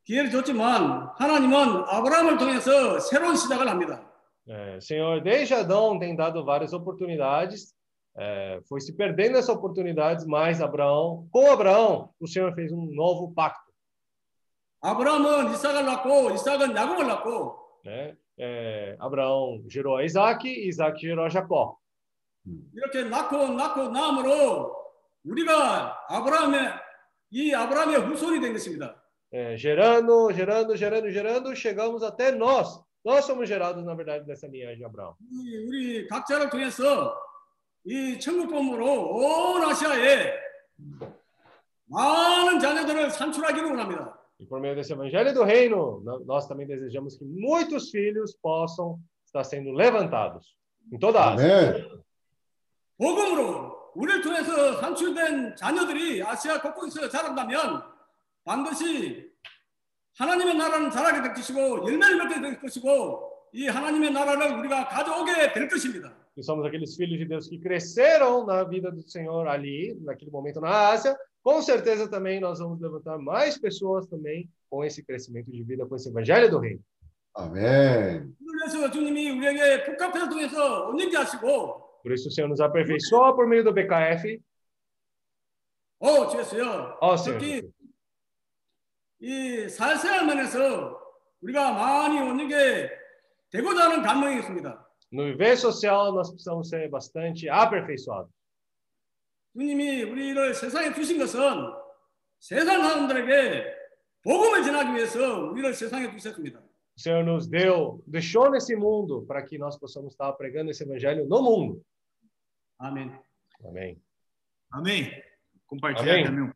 기회를 0.03 0.31
줬지만 0.31 1.10
하나님은 1.18 1.84
아브라함을 1.88 2.38
통해서 2.38 2.99
새로운 2.99 3.35
시작을 3.35 3.68
합니다. 3.68 4.06
É, 4.47 4.80
Senhor, 4.81 5.22
desde 5.22 5.53
Adão, 5.53 5.99
tem 5.99 6.15
dado 6.15 6.43
várias 6.43 6.73
oportunidades, 6.73 7.76
é, 8.16 8.60
foi 8.68 8.80
se 8.80 8.92
perdendo 8.94 9.36
essas 9.38 9.55
oportunidades, 9.55 10.24
mas 10.26 10.60
Abraão, 10.60 11.26
com 11.30 11.51
Abraão, 11.51 12.10
o 12.20 12.28
Senhor 12.28 12.55
fez 12.55 12.72
um 12.72 12.86
novo 12.94 13.32
pacto. 13.34 13.64
아브라함은 14.80 15.51
이삭을 15.55 15.86
낳고 15.86 16.30
이삭은 16.32 16.76
야곱을 16.76 17.06
낳고 17.06 17.56
Né? 17.86 18.16
É, 18.38 18.96
Abraão 18.98 19.62
gerou 19.68 19.96
a 19.96 20.05
Isaac 20.05 20.46
e 20.46 20.68
Isaac 20.68 21.01
gerou 21.01 21.24
a 21.24 21.28
Jacó. 21.28 21.78
이렇게 22.74 23.05
낳고 23.05 23.48
낳고 23.48 23.88
낳음으로 23.88 24.76
우리가 25.24 26.06
아브라함의 26.09 26.72
이 27.30 27.55
아브라함의 27.55 27.96
후손이 28.09 28.40
된 28.40 28.52
것입니다. 28.52 29.02
É, 29.32 29.56
gerando, 29.56 30.30
gerando, 30.32 30.76
gerando, 30.76 31.10
gerando, 31.10 31.56
chegamos 31.56 32.02
até 32.02 32.30
nós. 32.30 32.80
Nós 33.05 33.24
somos 33.24 33.48
gerados, 33.48 33.84
na 33.84 33.94
verdade, 33.94 34.24
dessa 34.26 34.46
linhagem 34.46 34.78
de 34.78 34.84
Abraão. 34.84 35.16
이 35.30 35.56
우리 35.66 36.06
각자를 36.09 36.51
통해서 36.51 37.14
이 37.85 38.19
천국범으로 38.19 38.85
온 39.15 39.64
아시아에 39.64 40.34
많은 41.85 42.60
자녀들을 42.60 43.10
산출하기를 43.11 43.69
원합니다. 43.69 44.15
E 44.41 44.45
por 44.47 44.61
meio 44.61 44.73
desse 44.73 44.93
evangelho 44.93 45.34
do 45.34 45.43
reino, 45.43 46.01
no- 46.06 46.23
nós 46.26 46.47
também 46.47 46.65
desejamos 46.65 47.18
que 47.18 47.26
muitos 47.26 47.91
filhos 47.91 48.34
possam 48.41 48.97
estar 49.26 49.43
sendo 49.43 49.72
levantados 49.73 50.56
em 50.93 50.97
toda 50.97 51.19
a 51.19 51.34
Ásia. 51.34 51.73
아멘. 51.76 52.01
복음으로 52.97 53.91
우리를 53.95 54.22
통해서 54.22 54.80
산출된 54.80 55.56
자녀들이 55.57 56.23
아시아 56.23 56.61
곳곳에서 56.61 57.10
자란다면 57.10 57.84
반드시 58.45 59.30
하나님의 60.18 60.56
나라는 60.56 60.89
자라게 60.91 61.22
될 61.22 61.34
것이고 61.34 61.88
열매를 61.89 62.18
맺게 62.18 62.41
될 62.41 62.61
것이고 62.61 63.30
이 63.53 63.68
하나님의 63.68 64.11
나라를 64.11 64.57
우리가 64.60 64.88
가져오게 64.88 65.51
될 65.53 65.68
것입니다. 65.68 66.14
Que 66.38 66.42
somos 66.42 66.66
aqueles 66.66 66.96
filhos 66.96 67.18
de 67.18 67.24
Deus 67.24 67.48
que 67.48 67.59
cresceram 67.59 68.44
na 68.44 68.64
vida 68.64 68.90
do 68.90 69.02
Senhor 69.02 69.46
ali, 69.46 69.96
naquele 70.01 70.30
momento 70.30 70.60
na 70.60 70.88
Ásia. 70.88 71.16
Com 71.42 71.62
certeza 71.62 72.09
também 72.09 72.40
nós 72.40 72.59
vamos 72.59 72.80
levantar 72.80 73.18
mais 73.18 73.59
pessoas 73.59 74.06
também 74.06 74.51
com 74.68 74.84
esse 74.84 75.05
crescimento 75.05 75.51
de 75.51 75.62
vida, 75.62 75.86
com 75.86 75.94
esse 75.94 76.09
evangelho 76.09 76.51
do 76.51 76.59
reino. 76.59 76.80
아멘. 77.36 78.36
그래서 78.46 78.90
주님이 78.90 79.30
우리에게 79.30 79.84
복합회를 79.84 80.28
통해서 80.28 80.88
온전케 80.88 81.16
하시고 81.16 81.82
Por 82.02 82.12
isso 82.12 82.28
o 82.28 82.30
Senhor 82.30 82.48
nos 82.48 82.60
aperfeiçoa 82.60 83.34
por 83.34 83.46
meio 83.46 83.64
do 83.64 83.72
BKF. 83.72 84.38
어 85.98 86.28
주였어요. 86.28 86.96
Ó 87.01 87.16
Senhor. 87.16 87.38
특히 87.38 87.62
이 89.20 89.68
사회생활만에서 89.68 91.01
우리가 91.40 91.72
많이 91.72 92.20
온전게 92.20 92.90
되고자 93.51 93.84
하는 93.84 94.02
감동이 94.02 94.38
있습니다. 94.38 94.88
No 95.12 95.24
viver 95.24 95.56
social, 95.56 96.12
nós 96.12 96.30
precisamos 96.30 96.68
ser 96.68 96.88
bastante 96.90 97.48
aperfeiçoados. 97.48 98.30
주님이 99.56 100.02
우리를 100.02 100.55
세상에 100.55 100.92
주신 100.92 101.18
것은 101.18 101.38
세상 102.40 102.82
사람들에게 102.82 103.64
복음을 104.24 104.64
전하기 104.64 104.94
위해서 104.96 105.44
우리를 105.51 105.72
세상에 105.74 106.10
주셨습니다. 106.10 106.59
O 106.96 107.01
Senhor 107.01 107.24
nos 107.24 107.46
deu, 107.48 108.02
deixou 108.06 108.51
nesse 108.51 108.74
mundo 108.76 109.24
para 109.26 109.42
que 109.44 109.59
nós 109.59 109.76
possamos 109.78 110.12
estar 110.14 110.32
pregando 110.34 110.70
esse 110.70 110.82
evangelho 110.84 111.26
no 111.26 111.42
mundo. 111.42 111.82
아멘. 112.78 113.10
Amém. 113.64 114.01
Amém. 114.70 115.10
Compartilhar 115.66 116.14
Amém. 116.14 116.24
também. 116.24 116.52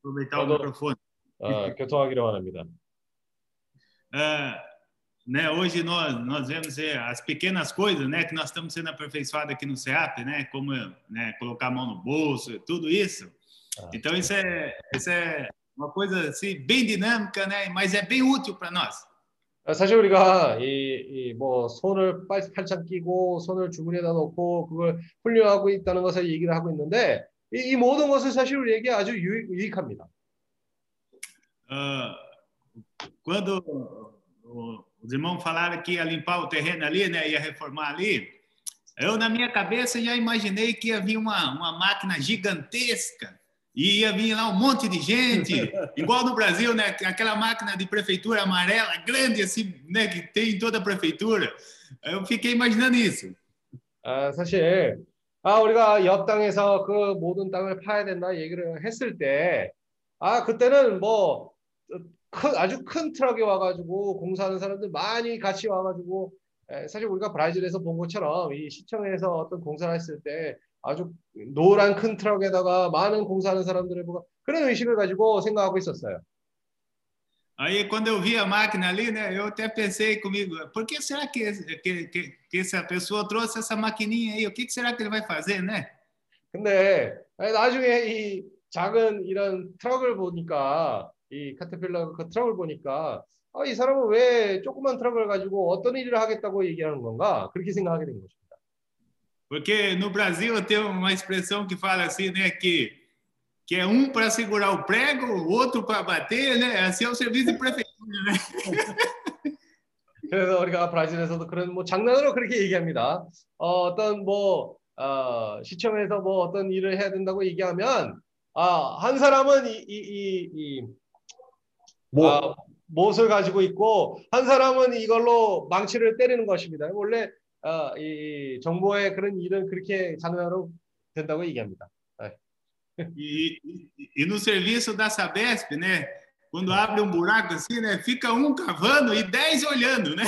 Aproveitar 0.00 0.40
o 0.40 0.46
Quando- 0.46 0.58
microfone. 0.58 0.96
아, 1.40 1.74
교통하기로 1.74 2.22
원합니다. 2.24 2.64
Ah, 4.12 4.56
né, 5.26 5.50
hoje 5.50 5.82
nós 5.82 6.14
nós 6.24 6.46
vemos 6.48 6.78
eh, 6.78 6.96
as 6.98 7.20
pequenas 7.20 7.72
coisas, 7.72 8.08
né, 8.08 8.24
que 8.24 8.34
nós 8.34 8.46
estamos 8.50 8.72
sendo 8.72 8.88
aperfeiçoados 8.90 9.52
aqui 9.54 9.66
no 9.66 9.76
CEAP, 9.76 10.24
né, 10.24 10.44
como 10.52 10.72
né, 11.10 11.32
colocar 11.38 11.66
a 11.66 11.70
mão 11.70 11.86
no 11.86 12.02
bolso, 12.02 12.58
tudo 12.60 12.88
isso. 12.88 13.30
Então 13.92 14.14
isso 14.14 14.32
é 14.32 14.76
isso 14.94 15.10
é 15.10 15.48
uma 15.76 15.90
coisa 15.90 16.28
assim 16.30 16.64
bem 16.64 16.86
dinâmica, 16.86 17.46
né, 17.46 17.68
mas 17.70 17.92
é 17.92 18.02
bem 18.02 18.22
útil 18.22 18.54
para 18.56 18.70
nós. 18.70 18.94
아, 19.68 19.74
사실 19.74 19.96
우리가 19.96 20.58
이 20.60 21.34
뭐 21.36 21.66
손을 21.68 22.28
팔- 22.28 22.52
팔짱 22.54 22.84
끼고 22.86 23.40
손을 23.40 23.70
주머니에다 23.72 24.12
넣고 24.12 24.68
그걸 24.68 25.00
훈련하고 25.24 25.70
있다는 25.70 26.02
것을 26.02 26.30
얘기를 26.30 26.54
하고 26.54 26.70
있는데 26.70 27.26
이, 27.52 27.72
이 27.72 27.76
모든 27.76 28.08
것은 28.08 28.30
사실 28.30 28.56
우리에게 28.58 28.90
아주 28.92 29.10
유익, 29.10 29.50
유익합니다. 29.50 30.06
Ah, 31.68 32.14
quando 33.24 33.58
o- 34.44 34.84
os 35.02 35.12
irmãos 35.12 35.42
falaram 35.42 35.82
que 35.82 35.92
ia 35.92 36.04
limpar 36.04 36.40
o 36.40 36.48
terreno 36.48 36.84
ali, 36.84 37.08
né, 37.08 37.28
ia 37.28 37.40
reformar 37.40 37.90
ali, 37.90 38.28
eu 38.98 39.16
na 39.16 39.28
minha 39.28 39.50
cabeça 39.50 40.00
já 40.00 40.16
imaginei 40.16 40.72
que 40.72 40.88
ia 40.88 41.00
vir 41.00 41.16
uma, 41.16 41.52
uma 41.52 41.78
máquina 41.78 42.18
gigantesca 42.20 43.38
e 43.74 44.00
ia 44.00 44.12
vir 44.12 44.34
lá 44.34 44.48
um 44.48 44.54
monte 44.54 44.88
de 44.88 44.98
gente, 45.00 45.70
igual 45.96 46.24
no 46.24 46.34
Brasil, 46.34 46.74
né, 46.74 46.96
aquela 47.04 47.36
máquina 47.36 47.76
de 47.76 47.86
prefeitura 47.86 48.42
amarela 48.42 48.96
grande 49.06 49.42
assim, 49.42 49.74
né, 49.88 50.08
que 50.08 50.22
tem 50.32 50.50
em 50.50 50.58
toda 50.58 50.78
a 50.78 50.82
prefeitura. 50.82 51.54
Eu 52.02 52.24
fiquei 52.24 52.52
imaginando 52.52 52.96
isso. 52.96 53.34
아, 54.02 54.32
사실 54.32 55.04
아 55.42 55.58
우리가 55.60 56.04
옆 56.06 56.26
땅에서 56.26 56.84
그 56.84 57.14
모든 57.18 57.50
땅을 57.50 57.80
파야 57.80 58.04
된다 58.04 58.34
얘기를 58.36 58.84
했을 58.84 59.18
때 59.18 59.72
아 60.18 60.44
그때는 60.44 61.00
뭐 61.00 61.52
큰, 62.31 62.55
아주 62.55 62.83
큰 62.83 63.11
트럭이 63.11 63.41
와가지고 63.41 64.17
공사하는 64.17 64.57
사람들 64.57 64.89
많이 64.89 65.37
같이 65.37 65.67
와가지고 65.67 66.31
에, 66.69 66.87
사실 66.87 67.07
우리가 67.07 67.31
브라질에서 67.31 67.79
본 67.79 67.97
것처럼 67.97 68.53
이 68.53 68.69
시청에서 68.69 69.31
어떤 69.35 69.61
공사를 69.61 69.93
했을 69.93 70.19
때 70.23 70.55
아주 70.81 71.11
노란 71.53 71.95
큰 71.95 72.17
트럭에다가 72.17 72.89
많은 72.89 73.25
공사하는 73.25 73.63
사람들을 73.63 74.05
보고 74.05 74.25
그런 74.43 74.67
의식을 74.69 74.95
가지고 74.95 75.41
생각하고 75.41 75.77
있었어요. 75.77 76.19
Aí, 77.57 77.87
quando 77.87 78.07
eu 78.07 78.19
vi 78.19 78.39
a 78.39 78.45
máquina 78.45 78.87
ali, 78.87 79.11
né, 79.11 79.37
eu 79.37 79.45
até 79.45 79.69
pensei 79.69 80.19
comigo, 80.19 80.55
por 80.73 80.83
que 80.83 80.99
será 80.99 81.27
que, 81.27 81.51
que, 81.83 82.07
que, 82.07 82.37
que 82.49 82.57
essa 82.57 82.81
pessoa 82.81 83.27
trouxe 83.27 83.59
essa 83.59 83.75
maquininha 83.75 84.33
aí? 84.33 84.47
O 84.47 84.51
que, 84.51 84.65
que 84.65 84.71
será 84.73 84.95
que 84.95 85.03
ele 85.03 85.11
vai 85.11 85.21
fazer, 85.21 85.61
né? 85.61 85.85
근데 86.51 87.13
나중에 87.37 88.05
이 88.07 88.43
작은 88.71 89.25
이런 89.25 89.69
트럭을 89.77 90.15
보니까 90.15 91.11
이 91.31 91.55
카테필러 91.55 92.13
그 92.13 92.29
트럭을 92.29 92.55
보니까 92.55 93.23
아, 93.53 93.65
이 93.65 93.73
사람은 93.75 94.09
왜 94.09 94.61
조그만 94.61 94.97
트럭을 94.97 95.27
가지고 95.27 95.71
어떤 95.71 95.97
일을 95.97 96.19
하겠다고 96.19 96.65
얘기하는 96.65 97.01
건가 97.01 97.49
그렇게 97.53 97.71
생각하게 97.71 98.05
된 98.05 98.15
것입니다. 98.15 98.41
Porque 99.49 99.97
no 99.97 100.09
Brasil 100.09 100.65
tem 100.65 100.77
uma 100.77 101.11
expressão 101.11 101.67
que 101.67 101.75
fala 101.75 102.03
assim, 102.05 102.31
né, 102.31 102.49
que, 102.51 102.89
que 103.67 103.75
é 103.75 103.85
um 103.85 104.09
para 104.09 104.29
segurar 104.29 104.71
o 104.71 104.85
prego, 104.85 105.25
o 105.25 105.51
outro 105.51 105.85
para 105.85 106.03
bater, 106.03 106.57
né? 106.57 106.79
Assim 106.79 107.03
é 107.03 107.09
o 107.09 107.15
serviço 107.15 107.51
de 107.51 107.57
prefeitura, 107.57 108.23
né? 108.27 109.53
그래서 110.29 110.61
우리가 110.61 110.89
브라질에서도 110.89 111.45
그런 111.47 111.73
뭐 111.73 111.83
장난으로 111.83 112.33
그렇게 112.33 112.61
얘기합니다. 112.61 113.25
어, 113.57 113.81
어떤 113.81 114.23
뭐 114.23 114.77
어, 114.95 115.61
시청에서 115.63 116.21
뭐 116.21 116.45
어떤 116.45 116.71
일을 116.71 116.97
해야 116.97 117.11
된다고 117.11 117.45
얘기하면 117.45 118.21
아, 118.53 118.97
한 119.01 119.17
사람은 119.17 119.67
이, 119.67 119.71
이, 119.79 119.97
이, 119.97 120.49
이 120.53 120.87
뭐 122.11 122.29
아, 122.29 122.55
못을 122.87 123.27
가지고 123.27 123.61
있고 123.61 124.19
한 124.31 124.45
사람은 124.45 124.93
이걸로 124.99 125.67
망치를 125.69 126.17
때리는 126.17 126.45
것입니다. 126.45 126.89
원래 126.91 127.29
어, 127.63 127.97
이 127.97 128.59
정보의 128.61 129.15
그런 129.15 129.39
일은 129.39 129.67
그렇게 129.67 130.17
장난으로 130.17 130.69
된다고 131.13 131.45
얘기합니다. 131.45 131.87
네. 132.19 132.35
E, 133.15 133.59
e, 133.63 133.89
e 134.17 134.25
no 134.25 134.37
serviço 134.37 134.95
da 134.95 135.09
Sabesp, 135.09 135.75
né? 135.75 136.07
Quando 136.51 136.73
abre 136.73 137.01
um 137.01 137.09
buraco 137.09 137.53
assim, 137.53 137.79
né? 137.79 137.97
Fica 137.99 138.33
um 138.33 138.53
cavando 138.53 139.13
e 139.13 139.23
dez 139.23 139.63
olhando, 139.63 140.15
né? 140.15 140.23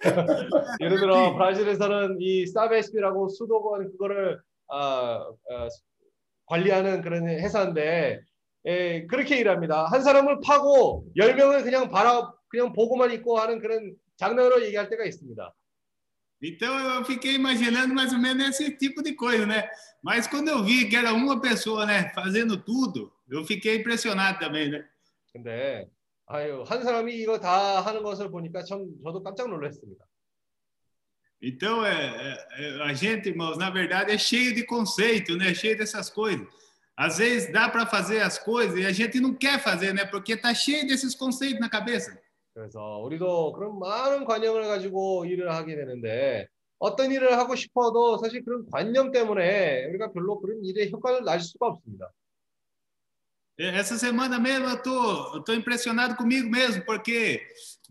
예를 0.80 1.00
들어 1.00 1.32
브라질에서는 1.34 2.20
이 2.20 2.46
사베스피라고 2.46 3.28
수도권 3.30 3.92
그거를 3.92 4.40
어, 4.66 4.76
어, 4.76 5.68
관리하는 6.46 7.00
그런 7.00 7.26
회사인데 7.28 8.20
예, 8.66 9.06
그렇게 9.06 9.36
일합니다. 9.36 9.84
한 9.86 10.02
사람을 10.02 10.40
파고 10.40 11.06
열 11.16 11.34
명을 11.34 11.62
그냥 11.64 11.90
바라 11.90 12.32
그냥 12.48 12.72
보고만 12.72 13.12
있고 13.12 13.38
하는 13.38 13.60
그런 13.60 13.94
장난으로 14.16 14.64
얘기할 14.64 14.88
때가 14.88 15.04
있습니다. 15.04 15.54
Então 16.42 16.96
eu 16.96 17.04
fiquei 17.04 17.34
imaginando 17.34 17.94
mais 17.94 18.12
ou 18.12 18.18
menos 18.18 18.48
esse 18.48 18.76
tipo 18.76 19.02
de 19.02 19.14
coisa, 19.14 19.46
né? 19.46 19.68
Mas 20.02 20.26
quando 20.26 20.48
eu 20.48 20.62
vi 20.62 20.88
que 20.88 20.96
era 20.96 21.12
uma 21.12 21.40
pessoa, 21.40 21.86
né, 21.86 22.12
fazendo 22.14 22.62
tudo, 22.62 23.10
eu 23.30 23.44
fiquei 23.44 23.76
impressionado 23.76 24.38
também, 24.38 24.68
né? 24.70 24.84
근데 25.32 25.88
아유 26.26 26.62
한 26.66 26.82
사람이 26.82 27.14
이거 27.14 27.38
다 27.38 27.80
하는 27.80 28.02
것을 28.02 28.30
보니까 28.30 28.62
참 28.64 28.86
저도 29.02 29.22
깜짝 29.22 29.48
놀랐습니다. 29.48 30.04
Então, 31.46 31.84
é, 31.84 32.38
é, 32.56 32.82
a 32.84 32.94
gente, 32.94 33.28
irmãos, 33.28 33.58
na 33.58 33.68
verdade 33.68 34.12
é 34.12 34.16
cheio 34.16 34.54
de 34.54 34.64
conceito, 34.64 35.36
né? 35.36 35.54
Cheio 35.54 35.76
dessas 35.76 36.08
coisas. 36.08 36.46
Às 36.95 37.17
vezes 37.17 37.51
dá 37.51 37.69
para 37.69 37.85
fazer 37.85 38.19
as 38.21 38.37
coisas 38.37 38.77
e 38.77 38.85
a 38.85 38.91
gente 38.91 39.19
não 39.21 39.33
quer 39.33 39.57
fazer, 39.59 39.93
né? 39.93 40.03
Porque 40.05 40.35
tá 40.35 40.53
cheio 40.53 40.85
desses 40.85 41.15
conceitos 41.15 41.59
na 41.59 41.69
cabeça. 41.69 42.17
그래서 42.53 42.97
우리도 42.99 43.53
그런 43.53 43.79
많은 43.79 44.25
관념을 44.25 44.67
가지고 44.67 45.25
일을 45.25 45.49
하게 45.49 45.77
되는데 45.77 46.47
어떤 46.77 47.09
일을 47.11 47.37
하고 47.37 47.55
싶어도 47.55 48.17
사실 48.17 48.43
그런 48.43 48.65
관념 48.69 49.11
때문에 49.11 49.85
우리가 49.85 50.11
별로 50.11 50.41
그런 50.41 50.63
일에 50.65 50.89
효과를 50.89 51.23
날 51.23 51.39
수가 51.39 51.67
없습니다. 51.67 52.11
É, 53.57 53.77
Essa 53.77 53.97
semana 53.97 54.39
mesmo 54.39 54.69
eu 54.69 54.81
tô, 54.81 55.35
eu 55.35 55.43
tô 55.43 55.53
impressionado 55.53 56.15
comigo 56.15 56.49
mesmo, 56.49 56.83
porque 56.85 57.41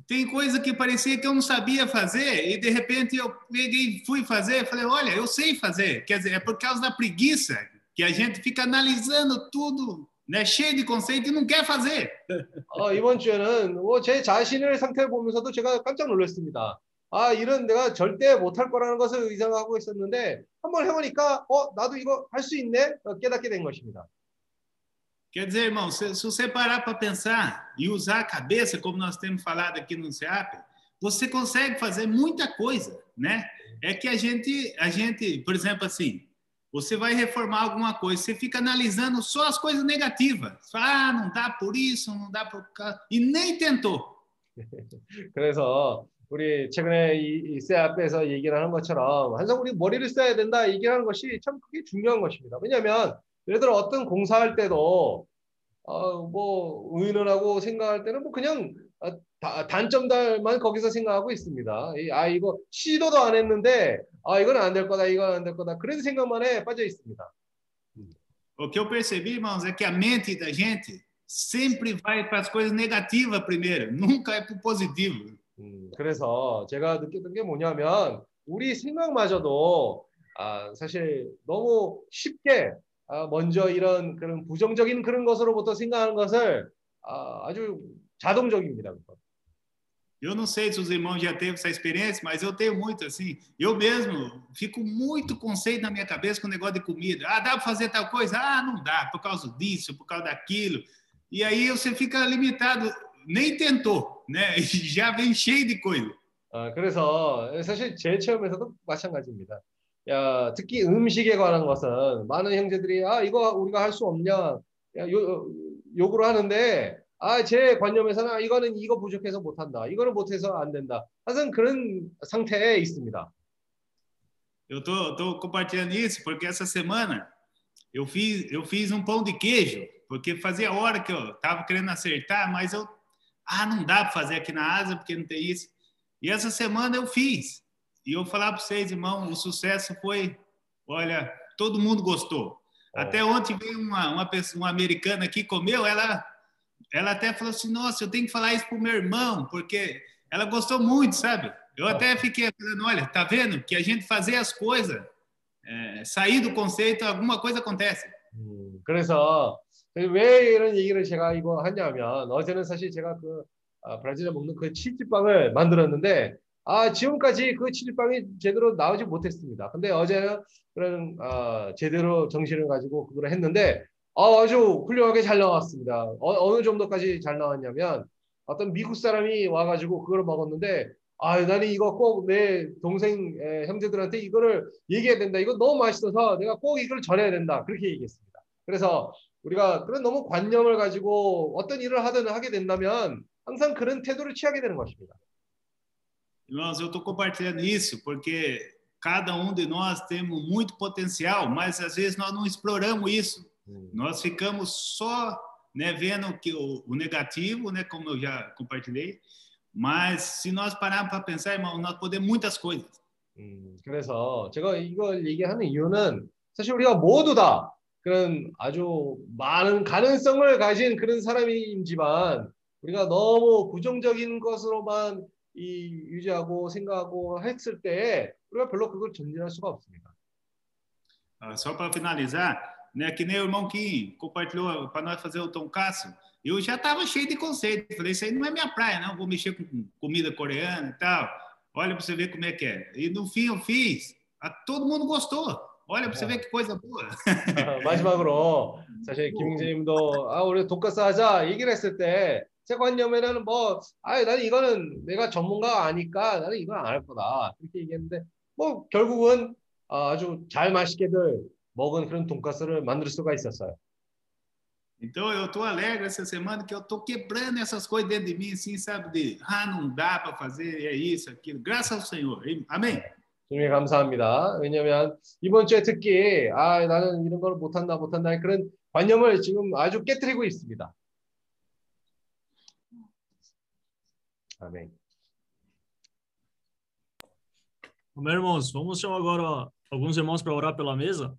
tem 0.06 0.26
coisa 0.26 0.58
que 0.60 0.72
parecia 0.72 1.18
que 1.18 1.26
eu 1.26 1.34
não 1.34 1.42
sabia 1.42 1.86
fazer 1.86 2.48
e 2.48 2.58
de 2.58 2.70
repente 2.70 3.16
eu 3.16 3.30
peguei, 3.52 4.02
fui 4.06 4.24
fazer, 4.24 4.66
falei, 4.66 4.86
olha, 4.86 5.10
eu 5.10 5.26
sei 5.26 5.54
fazer. 5.54 6.06
Quer 6.06 6.18
dizer, 6.18 6.32
é 6.32 6.40
por 6.40 6.58
causa 6.58 6.80
da 6.80 6.90
preguiça 6.90 7.54
que 7.94 8.02
a 8.02 8.10
gente 8.10 8.40
fica 8.40 8.62
analisando 8.62 9.50
tudo, 9.50 10.08
né, 10.28 10.44
cheio 10.44 10.76
de 10.76 10.84
conceito 10.84 11.28
e 11.28 11.32
não 11.32 11.46
quer 11.46 11.64
fazer. 11.64 12.10
어, 12.76 12.92
이번 12.92 13.18
주에는 13.18 13.74
뭐 13.74 14.00
제 14.00 14.22
자신의 14.22 14.78
상태를 14.78 15.10
보면서도 15.10 15.50
제가 15.52 15.82
깜짝 15.82 16.08
놀랐습니다. 16.08 16.78
아, 17.10 17.32
이런 17.32 17.66
내가 17.66 17.94
절대 17.94 18.36
못할 18.36 18.70
거라는 18.70 18.98
것을 18.98 19.22
의상하고 19.30 19.78
있었는데 19.78 20.42
한번 20.62 20.86
해보니까 20.86 21.46
어, 21.48 21.72
나도 21.74 21.96
이거 21.96 22.28
할 22.30 22.42
수 22.42 22.56
있네 22.58 22.96
어, 23.04 23.18
깨닫게 23.18 23.48
된 23.48 23.62
것입니다. 23.64 24.06
Quer 25.30 25.46
dizer, 25.46 25.64
irmão, 25.66 25.90
se, 25.90 26.14
se 26.14 26.24
você 26.24 26.48
parar 26.48 26.80
para 26.80 26.94
pensar 26.94 27.72
e 27.78 27.88
usar 27.88 28.20
a 28.20 28.24
cabeça, 28.24 28.78
como 28.78 28.96
nós 28.96 29.16
temos 29.18 29.42
falado 29.42 29.78
aqui 29.78 29.94
no 29.94 30.10
CEAP, 30.10 30.56
você 31.00 31.28
consegue 31.28 31.78
fazer 31.78 32.06
muita 32.06 32.48
coisa, 32.56 32.98
né? 33.16 33.46
É 33.82 33.92
que 33.94 34.08
a 34.08 34.16
gente, 34.16 34.74
a 34.78 34.88
gente, 34.88 35.38
por 35.44 35.54
exemplo, 35.54 35.84
assim, 35.86 36.26
você 36.73 36.97
vai 36.97 37.13
reformar 37.13 37.61
alguma 37.61 37.93
coisa, 37.93 38.23
você 38.23 38.33
fica 38.33 38.57
analisando 38.57 39.21
só 39.21 39.47
as 39.47 39.59
coisas 39.59 39.83
negativas. 39.83 40.53
Ah, 40.73 41.13
não 41.13 41.31
dá 41.31 41.51
por 41.59 41.77
isso, 41.77 42.09
não 42.09 42.31
dá 42.31 42.45
por 42.45 42.65
e 43.11 43.19
nem 43.19 43.57
tentou. 43.59 44.11
그래서 45.33 46.07
우리 46.29 46.69
최근에 46.71 47.15
이, 47.15 47.55
이세 47.57 47.75
앞에서 47.75 48.27
얘기를 48.27 48.57
하는 48.57 48.71
것처럼 48.71 49.35
항상 49.35 49.61
우리 49.61 49.71
머리를 49.73 50.09
써야 50.09 50.35
된다 50.35 50.67
얘기를 50.67 50.91
하는 50.91 51.05
것이 51.05 51.39
참 51.43 51.59
그게 51.59 51.83
중요한 51.83 52.21
것입니다. 52.21 52.57
왜냐하면 52.59 53.17
예를 53.47 53.59
들어 53.59 53.73
어떤 53.73 54.05
공사할 54.05 54.55
때도 54.55 55.27
어, 55.83 56.21
뭐 56.27 56.89
의논하고 56.99 57.59
생각할 57.59 58.03
때는 58.03 58.23
뭐 58.23 58.31
그냥 58.31 58.73
아, 58.99 59.15
다, 59.39 59.67
단점들만 59.67 60.59
거기서 60.59 60.89
생각하고 60.89 61.31
있습니다. 61.31 61.93
이, 61.97 62.11
아 62.11 62.27
이거 62.27 62.57
시도도 62.71 63.17
안 63.17 63.35
했는데 63.35 63.99
아 64.25 64.39
이건 64.39 64.57
안 64.57 64.73
될 64.73 64.87
거다 64.87 65.05
이건 65.07 65.33
안 65.33 65.43
될 65.43 65.55
거다 65.55 65.77
그런 65.77 66.01
생각만에 66.01 66.63
빠져 66.63 66.83
있습니다. 66.83 67.33
O 68.57 68.69
que 68.69 68.77
eu 68.79 68.87
percebi, 68.87 69.31
irmãos, 69.31 69.65
é 69.65 69.71
que 69.73 69.83
a 69.83 69.91
mente 69.91 70.37
da 70.37 70.51
gente 70.51 71.03
sempre 71.27 71.93
vai 71.93 72.29
para 72.29 72.39
as 72.39 72.49
coisas 72.49 72.71
negativas 72.71 73.43
primeiro, 73.45 73.91
nunca 73.91 74.35
é 74.35 74.41
para 74.41 74.55
o 74.55 74.61
positivo. 74.61 75.35
음, 75.59 75.89
그래서 75.97 76.65
제가 76.69 76.99
느꼈던 76.99 77.33
게 77.33 77.41
뭐냐면 77.41 78.21
우리 78.45 78.75
생각마저도 78.75 80.05
아, 80.37 80.73
사실 80.75 81.31
너무 81.47 82.01
쉽게 82.11 82.73
아, 83.07 83.27
먼저 83.27 83.69
이런 83.69 84.15
그런 84.15 84.45
부정적인 84.47 85.01
그런 85.01 85.25
것으로부터 85.25 85.73
생각하는 85.73 86.13
것을 86.13 86.69
아, 87.01 87.47
아주 87.47 87.79
자동적입니다. 88.19 88.93
Eu 90.22 90.34
não 90.34 90.46
sei 90.46 90.72
se 90.72 90.80
os 90.80 90.90
irmãos 90.90 91.22
já 91.22 91.32
teve 91.32 91.52
essa 91.52 91.68
experiência, 91.68 92.22
mas 92.24 92.42
eu 92.42 92.52
tenho 92.52 92.74
muito 92.76 93.04
assim. 93.04 93.38
Eu 93.58 93.76
mesmo 93.76 94.42
fico 94.52 94.80
muito 94.80 95.36
conceito 95.36 95.82
na 95.82 95.90
minha 95.92 96.04
cabeça 96.04 96.40
com 96.40 96.48
o 96.48 96.50
negócio 96.50 96.74
de 96.74 96.80
comida. 96.80 97.24
Ah, 97.28 97.38
dá 97.38 97.50
para 97.52 97.60
fazer 97.60 97.88
tal 97.88 98.08
coisa? 98.10 98.36
Ah, 98.36 98.62
não 98.62 98.82
dá, 98.82 99.08
por 99.12 99.20
causa 99.20 99.48
disso, 99.56 99.96
por 99.96 100.06
causa 100.06 100.24
daquilo. 100.24 100.82
E 101.30 101.44
aí 101.44 101.70
você 101.70 101.94
fica 101.94 102.26
limitado, 102.26 102.92
nem 103.26 103.56
tentou, 103.56 104.24
né? 104.28 104.56
Já 104.58 105.12
vem 105.12 105.32
cheio 105.32 105.66
de 105.66 105.80
coisa. 105.80 106.10
아, 106.52 106.72
그래서 106.72 107.52
사실 107.62 107.94
제 107.94 108.18
체험에서도 108.18 108.74
마찬가지입니다. 108.86 109.60
야, 110.08 110.54
특히 110.56 110.82
음식에 110.82 111.36
관한 111.36 111.66
것은 111.66 112.26
많은 112.26 112.54
형제들이 112.56 113.04
아 113.04 113.22
이거 113.22 113.52
우리가 113.52 113.82
할 113.82 113.92
수 113.92 114.06
없냐 114.06 114.58
야, 114.96 115.10
요, 115.10 115.46
요구를 115.96 116.24
하는데 116.24 116.98
아 117.22 117.42
제 117.44 117.78
관념에서는 117.78 118.30
아, 118.30 118.40
이거는 118.40 118.78
이거 118.78 118.98
부족해서 119.00 119.40
못한다 119.40 119.86
이거는 119.88 120.14
못해서 120.14 120.56
안 120.58 120.70
된다 120.70 121.04
항상 121.24 121.50
그런 121.50 122.10
상태에 122.22 122.76
있습니다. 122.78 123.32
Eu 124.70 124.84
tô, 124.84 125.16
tô 125.16 125.40
compartilhando 125.40 125.94
isso 125.94 126.22
porque 126.22 126.46
essa 126.46 126.66
semana 126.66 127.26
eu 127.92 128.06
fiz, 128.06 128.52
eu 128.52 128.64
fiz 128.66 128.92
um 128.92 129.02
pão 129.02 129.24
de 129.24 129.32
queijo, 129.32 129.82
porque 130.08 130.36
fazia 130.36 130.70
hora 130.70 131.00
que 131.00 131.10
eu 131.10 131.34
tava 131.36 131.64
querendo 131.64 131.88
acertar, 131.88 132.52
mas 132.52 132.74
eu 132.74 132.86
ah, 133.46 133.64
não 133.64 133.82
dá 133.82 134.04
para 134.04 134.12
fazer 134.12 134.36
aqui 134.36 134.52
na 134.52 134.76
Ásia 134.76 134.96
porque 134.96 135.16
não 135.16 135.26
tem 135.26 135.42
isso. 135.42 135.68
E 136.20 136.30
essa 136.30 136.50
semana 136.50 136.96
eu 136.96 137.06
fiz. 137.06 137.62
E 138.06 138.12
eu 138.12 138.26
falar 138.26 138.52
para 138.52 138.60
vocês, 138.60 138.90
irmão, 138.90 139.30
o 139.30 139.34
sucesso 139.34 139.94
foi, 140.02 140.38
olha, 140.86 141.32
todo 141.56 141.80
mundo 141.80 142.02
gostou. 142.02 142.58
Até 142.94 143.24
ontem 143.24 143.56
veio 143.56 143.78
uma, 143.80 144.10
uma 144.12 144.26
pessoa, 144.26 144.64
uma 144.64 144.70
americana 144.70 145.24
aqui 145.24 145.42
comeu, 145.42 145.86
ela 145.86 146.24
ela 146.93 147.11
até 147.11 147.33
falou 147.33 147.51
assim: 147.51 147.71
"Nossa, 147.71 148.03
eu 148.03 148.09
tenho 148.09 148.25
que 148.25 148.31
falar 148.31 148.53
isso 148.53 148.67
pro 148.67 148.79
meu 148.81 148.93
irmão, 148.93 149.45
porque 149.45 150.01
ela 150.31 150.45
gostou 150.45 150.79
muito, 150.79 151.15
sabe?" 151.15 151.51
Eu 151.75 151.87
até 151.87 152.15
fiquei 152.15 152.49
falando, 152.51 152.85
olha, 152.85 153.07
tá 153.07 153.23
vendo 153.23 153.63
que 153.63 153.75
a 153.75 153.81
gente 153.81 154.05
fazer 154.05 154.35
as 154.35 154.53
coisas, 154.53 155.01
é, 155.65 156.03
sair 156.05 156.39
do 156.39 156.53
conceito, 156.53 157.03
alguma 157.03 157.39
coisa 157.41 157.59
acontece. 157.59 158.07
음, 158.35 158.79
그래서 158.83 159.59
왜 159.95 160.53
이런 160.53 160.75
얘기를 160.75 161.03
제가 161.03 161.33
이거 161.33 161.61
하냐면 161.61 162.31
어제는 162.31 162.63
사실 162.63 162.91
제가 162.91 163.17
그 163.19 163.43
아, 163.83 164.01
브라질에 164.01 164.31
먹는 164.31 164.55
그 164.55 164.71
치즈빵을 164.73 165.53
만들었는데 165.53 166.35
아 166.65 166.93
지금까지 166.93 167.55
그 167.55 167.71
치즈빵이 167.71 168.39
제대로 168.39 168.75
나오지 168.75 169.05
못했습니다. 169.05 169.71
근데 169.71 169.91
어제는 169.91 170.41
그런 170.73 171.17
아, 171.19 171.73
제대로 171.77 172.27
정신을 172.27 172.67
가지고 172.67 173.07
그걸 173.07 173.29
했는데 173.31 173.85
아, 174.15 174.41
아주 174.41 174.85
훌륭하게 174.87 175.21
잘 175.21 175.39
나왔습니다. 175.39 176.03
어, 176.19 176.55
느 176.57 176.63
정도까지 176.63 177.21
잘 177.21 177.37
나왔냐면 177.37 178.05
어떤 178.45 178.73
미국 178.73 178.95
사람이 178.95 179.47
와가지고 179.47 180.03
그걸 180.03 180.23
먹었는데 180.23 180.91
아 181.19 181.39
나는 181.41 181.67
이거 181.69 181.95
꼭 181.95 182.25
내 182.27 182.67
동생 182.81 183.35
에, 183.41 183.65
형제들한테 183.67 184.19
이거를 184.19 184.69
얘기해야 184.89 185.17
된다. 185.19 185.39
이거 185.39 185.57
너무 185.57 185.77
맛있어서 185.79 186.37
내가 186.37 186.55
꼭 186.55 186.79
이걸 186.79 187.01
전해야 187.01 187.31
된다. 187.31 187.63
그렇게 187.65 187.87
얘기했습니다. 187.89 188.39
그래서 188.65 189.11
우리가 189.43 189.85
그런 189.85 190.03
너무 190.03 190.27
관념을 190.27 190.77
가지고 190.77 191.57
어떤 191.57 191.81
일을 191.81 192.03
하든 192.05 192.27
하게 192.29 192.49
된다면 192.51 193.23
항상 193.45 193.73
그런 193.73 194.01
태도를 194.01 194.33
취하게 194.35 194.61
되는 194.61 194.75
것입니다. 194.75 195.15
Irmãos, 196.49 196.79
eu 196.81 196.87
estou 196.87 197.03
compartilhando 197.03 197.63
isso 197.63 198.03
porque 198.03 198.59
cada 199.01 199.33
um 199.35 199.53
de 199.53 199.65
nós 199.65 200.05
temos 200.07 200.47
muito 200.47 200.77
potencial, 200.77 201.49
mas 201.49 201.79
às 201.79 201.95
vezes 201.95 202.17
nós 202.17 202.33
não 202.33 202.45
exploramos 202.45 203.09
isso. 203.11 203.45
Nós 203.65 204.21
ficamos 204.21 204.97
só 204.97 205.39
né, 205.73 205.93
vendo 205.93 206.37
que 206.39 206.53
o, 206.53 206.83
o, 206.87 206.95
negativo, 206.95 207.71
né, 207.71 207.83
como 207.83 208.09
eu 208.09 208.19
já 208.19 208.43
compartilhei, 208.57 209.19
mas 209.73 210.21
se 210.21 210.51
nós 210.51 210.73
pararmos 210.75 211.09
para 211.09 211.23
pensar, 211.23 211.53
irmão, 211.53 211.77
nós 211.79 211.97
podemos 211.99 212.27
muitas 212.27 212.57
coisas. 212.57 213.03
음, 213.39 213.77
그래서 213.83 214.51
제가 214.51 214.77
이걸 214.77 215.25
얘기하는 215.25 215.65
이유는 215.65 216.29
사실 216.53 216.73
우리가 216.73 216.95
모두 216.95 217.33
다 217.33 217.73
그런 218.01 218.51
아주 218.59 219.17
많은 219.35 219.83
가능성을 219.83 220.59
가진 220.59 220.95
그런 220.97 221.19
사람이지만 221.21 222.51
우리가 222.81 223.07
너무 223.07 223.71
부정적인 223.71 224.39
것으로만 224.39 225.25
이 225.55 225.89
유지하고 226.11 226.69
생각하고 226.69 227.43
했을 227.43 227.81
때 227.81 228.33
우리가 228.51 228.69
별로 228.69 228.91
그걸 228.91 229.13
전진할 229.13 229.49
수가 229.49 229.69
없습니다. 229.69 230.13
Uh, 231.41 231.57
só 231.57 231.75
para 231.75 231.91
finalizar, 231.91 232.57
né, 232.93 233.11
que 233.11 233.25
nem 233.25 233.39
o 233.39 233.43
irmão 233.43 233.67
Kim 233.67 234.15
compartilhou 234.17 234.89
para 234.89 235.01
nós 235.01 235.21
fazer 235.21 235.39
o 235.39 235.47
tonkatsu, 235.47 236.07
eu 236.43 236.59
já 236.61 236.75
estava 236.75 237.05
cheio 237.05 237.27
de 237.27 237.35
conceito. 237.37 237.95
Falei, 237.95 238.11
isso 238.11 238.25
aí 238.25 238.31
não 238.31 238.45
é 238.45 238.51
minha 238.51 238.67
praia, 238.67 238.99
não. 238.99 239.15
Vou 239.15 239.25
mexer 239.25 239.53
com 239.53 239.85
comida 240.01 240.31
coreana 240.31 240.89
e 240.89 240.99
tal. 240.99 241.29
Olha 241.75 241.95
para 241.95 242.03
você 242.03 242.15
ver 242.15 242.29
como 242.29 242.43
é 242.45 242.51
que 242.51 242.65
é. 242.65 242.91
E 242.95 243.09
no 243.09 243.25
fim 243.27 243.47
eu 243.47 243.57
fiz. 243.59 244.13
Todo 244.65 244.85
mundo 244.85 245.05
gostou. 245.07 245.57
Olha 245.87 246.09
para 246.09 246.17
você 246.17 246.25
ver 246.25 246.39
que 246.39 246.49
coisa 246.49 246.75
boa. 246.75 247.07
마지막으로 247.83 248.79
사실 249.05 249.33
김님도 249.33 250.31
아 250.31 250.43
우리 250.43 250.67
돈가스 250.67 250.99
하자 250.99 251.49
얘기를 251.49 251.71
했을 251.71 251.97
때제 251.97 252.77
관념에는 252.77 253.43
뭐, 253.43 253.79
아, 254.01 254.21
나는 254.21 254.43
이거는 254.43 255.05
내가 255.05 255.29
전문가가 255.29 255.85
아니까 255.85 256.39
나는 256.39 256.57
이건 256.57 256.77
안 256.77 256.85
할 256.85 257.05
거다. 257.05 257.53
그렇게 257.59 257.79
얘기했는데, 257.79 258.23
뭐, 258.55 258.87
결국은 258.89 259.55
아주 259.87 260.45
잘 260.49 260.71
맛있게들 260.71 261.41
먹은 261.73 262.07
그런 262.07 262.27
돈가스를 262.27 262.83
만들 262.83 263.09
수가 263.09 263.33
있었어요. 263.33 263.75
Então 265.01 265.33
eu 265.33 265.45
estou 265.47 265.63
alegre 265.63 266.05
essa 266.05 266.23
semana 266.23 266.63
que 266.63 266.73
eu 266.73 266.79
estou 266.79 267.03
quebrando 267.03 267.59
essas 267.59 267.85
coisas 267.85 268.09
dentro 268.09 268.27
de 268.27 268.37
mim, 268.37 268.53
assim, 268.53 268.77
sabe? 268.77 269.11
De, 269.11 269.37
ah, 269.41 269.67
não 269.67 269.93
dá 269.93 270.17
para 270.19 270.37
fazer, 270.37 270.85
é 270.85 270.93
isso, 270.93 271.29
aquilo. 271.29 271.59
Graças 271.59 271.91
ao 271.91 272.05
Senhor. 272.05 272.41
Amém. 272.69 273.03
주님에 273.49 273.69
감사합니다. 273.69 274.57
왜냐하면 274.61 275.17
이번 275.41 275.67
주에 275.67 275.83
특히 275.83 276.49
아 276.51 276.85
나는 276.87 277.25
이런 277.25 277.39
걸 277.39 277.55
못한다 277.55 277.97
못한다 277.97 278.39
그런 278.39 278.71
관념을 278.93 279.41
지금 279.41 279.75
아주 279.75 280.03
깨뜨리고 280.03 280.43
있습니다. 280.43 280.93
Amém. 284.61 284.89
Meus 288.15 288.35
irmãos, 288.35 288.71
vamos 288.71 288.99
chamar 288.99 289.17
agora 289.17 289.71
alguns 289.91 290.17
irmãos 290.17 290.41
para 290.41 290.53
orar 290.53 290.75
pela 290.75 290.95
mesa. 290.95 291.35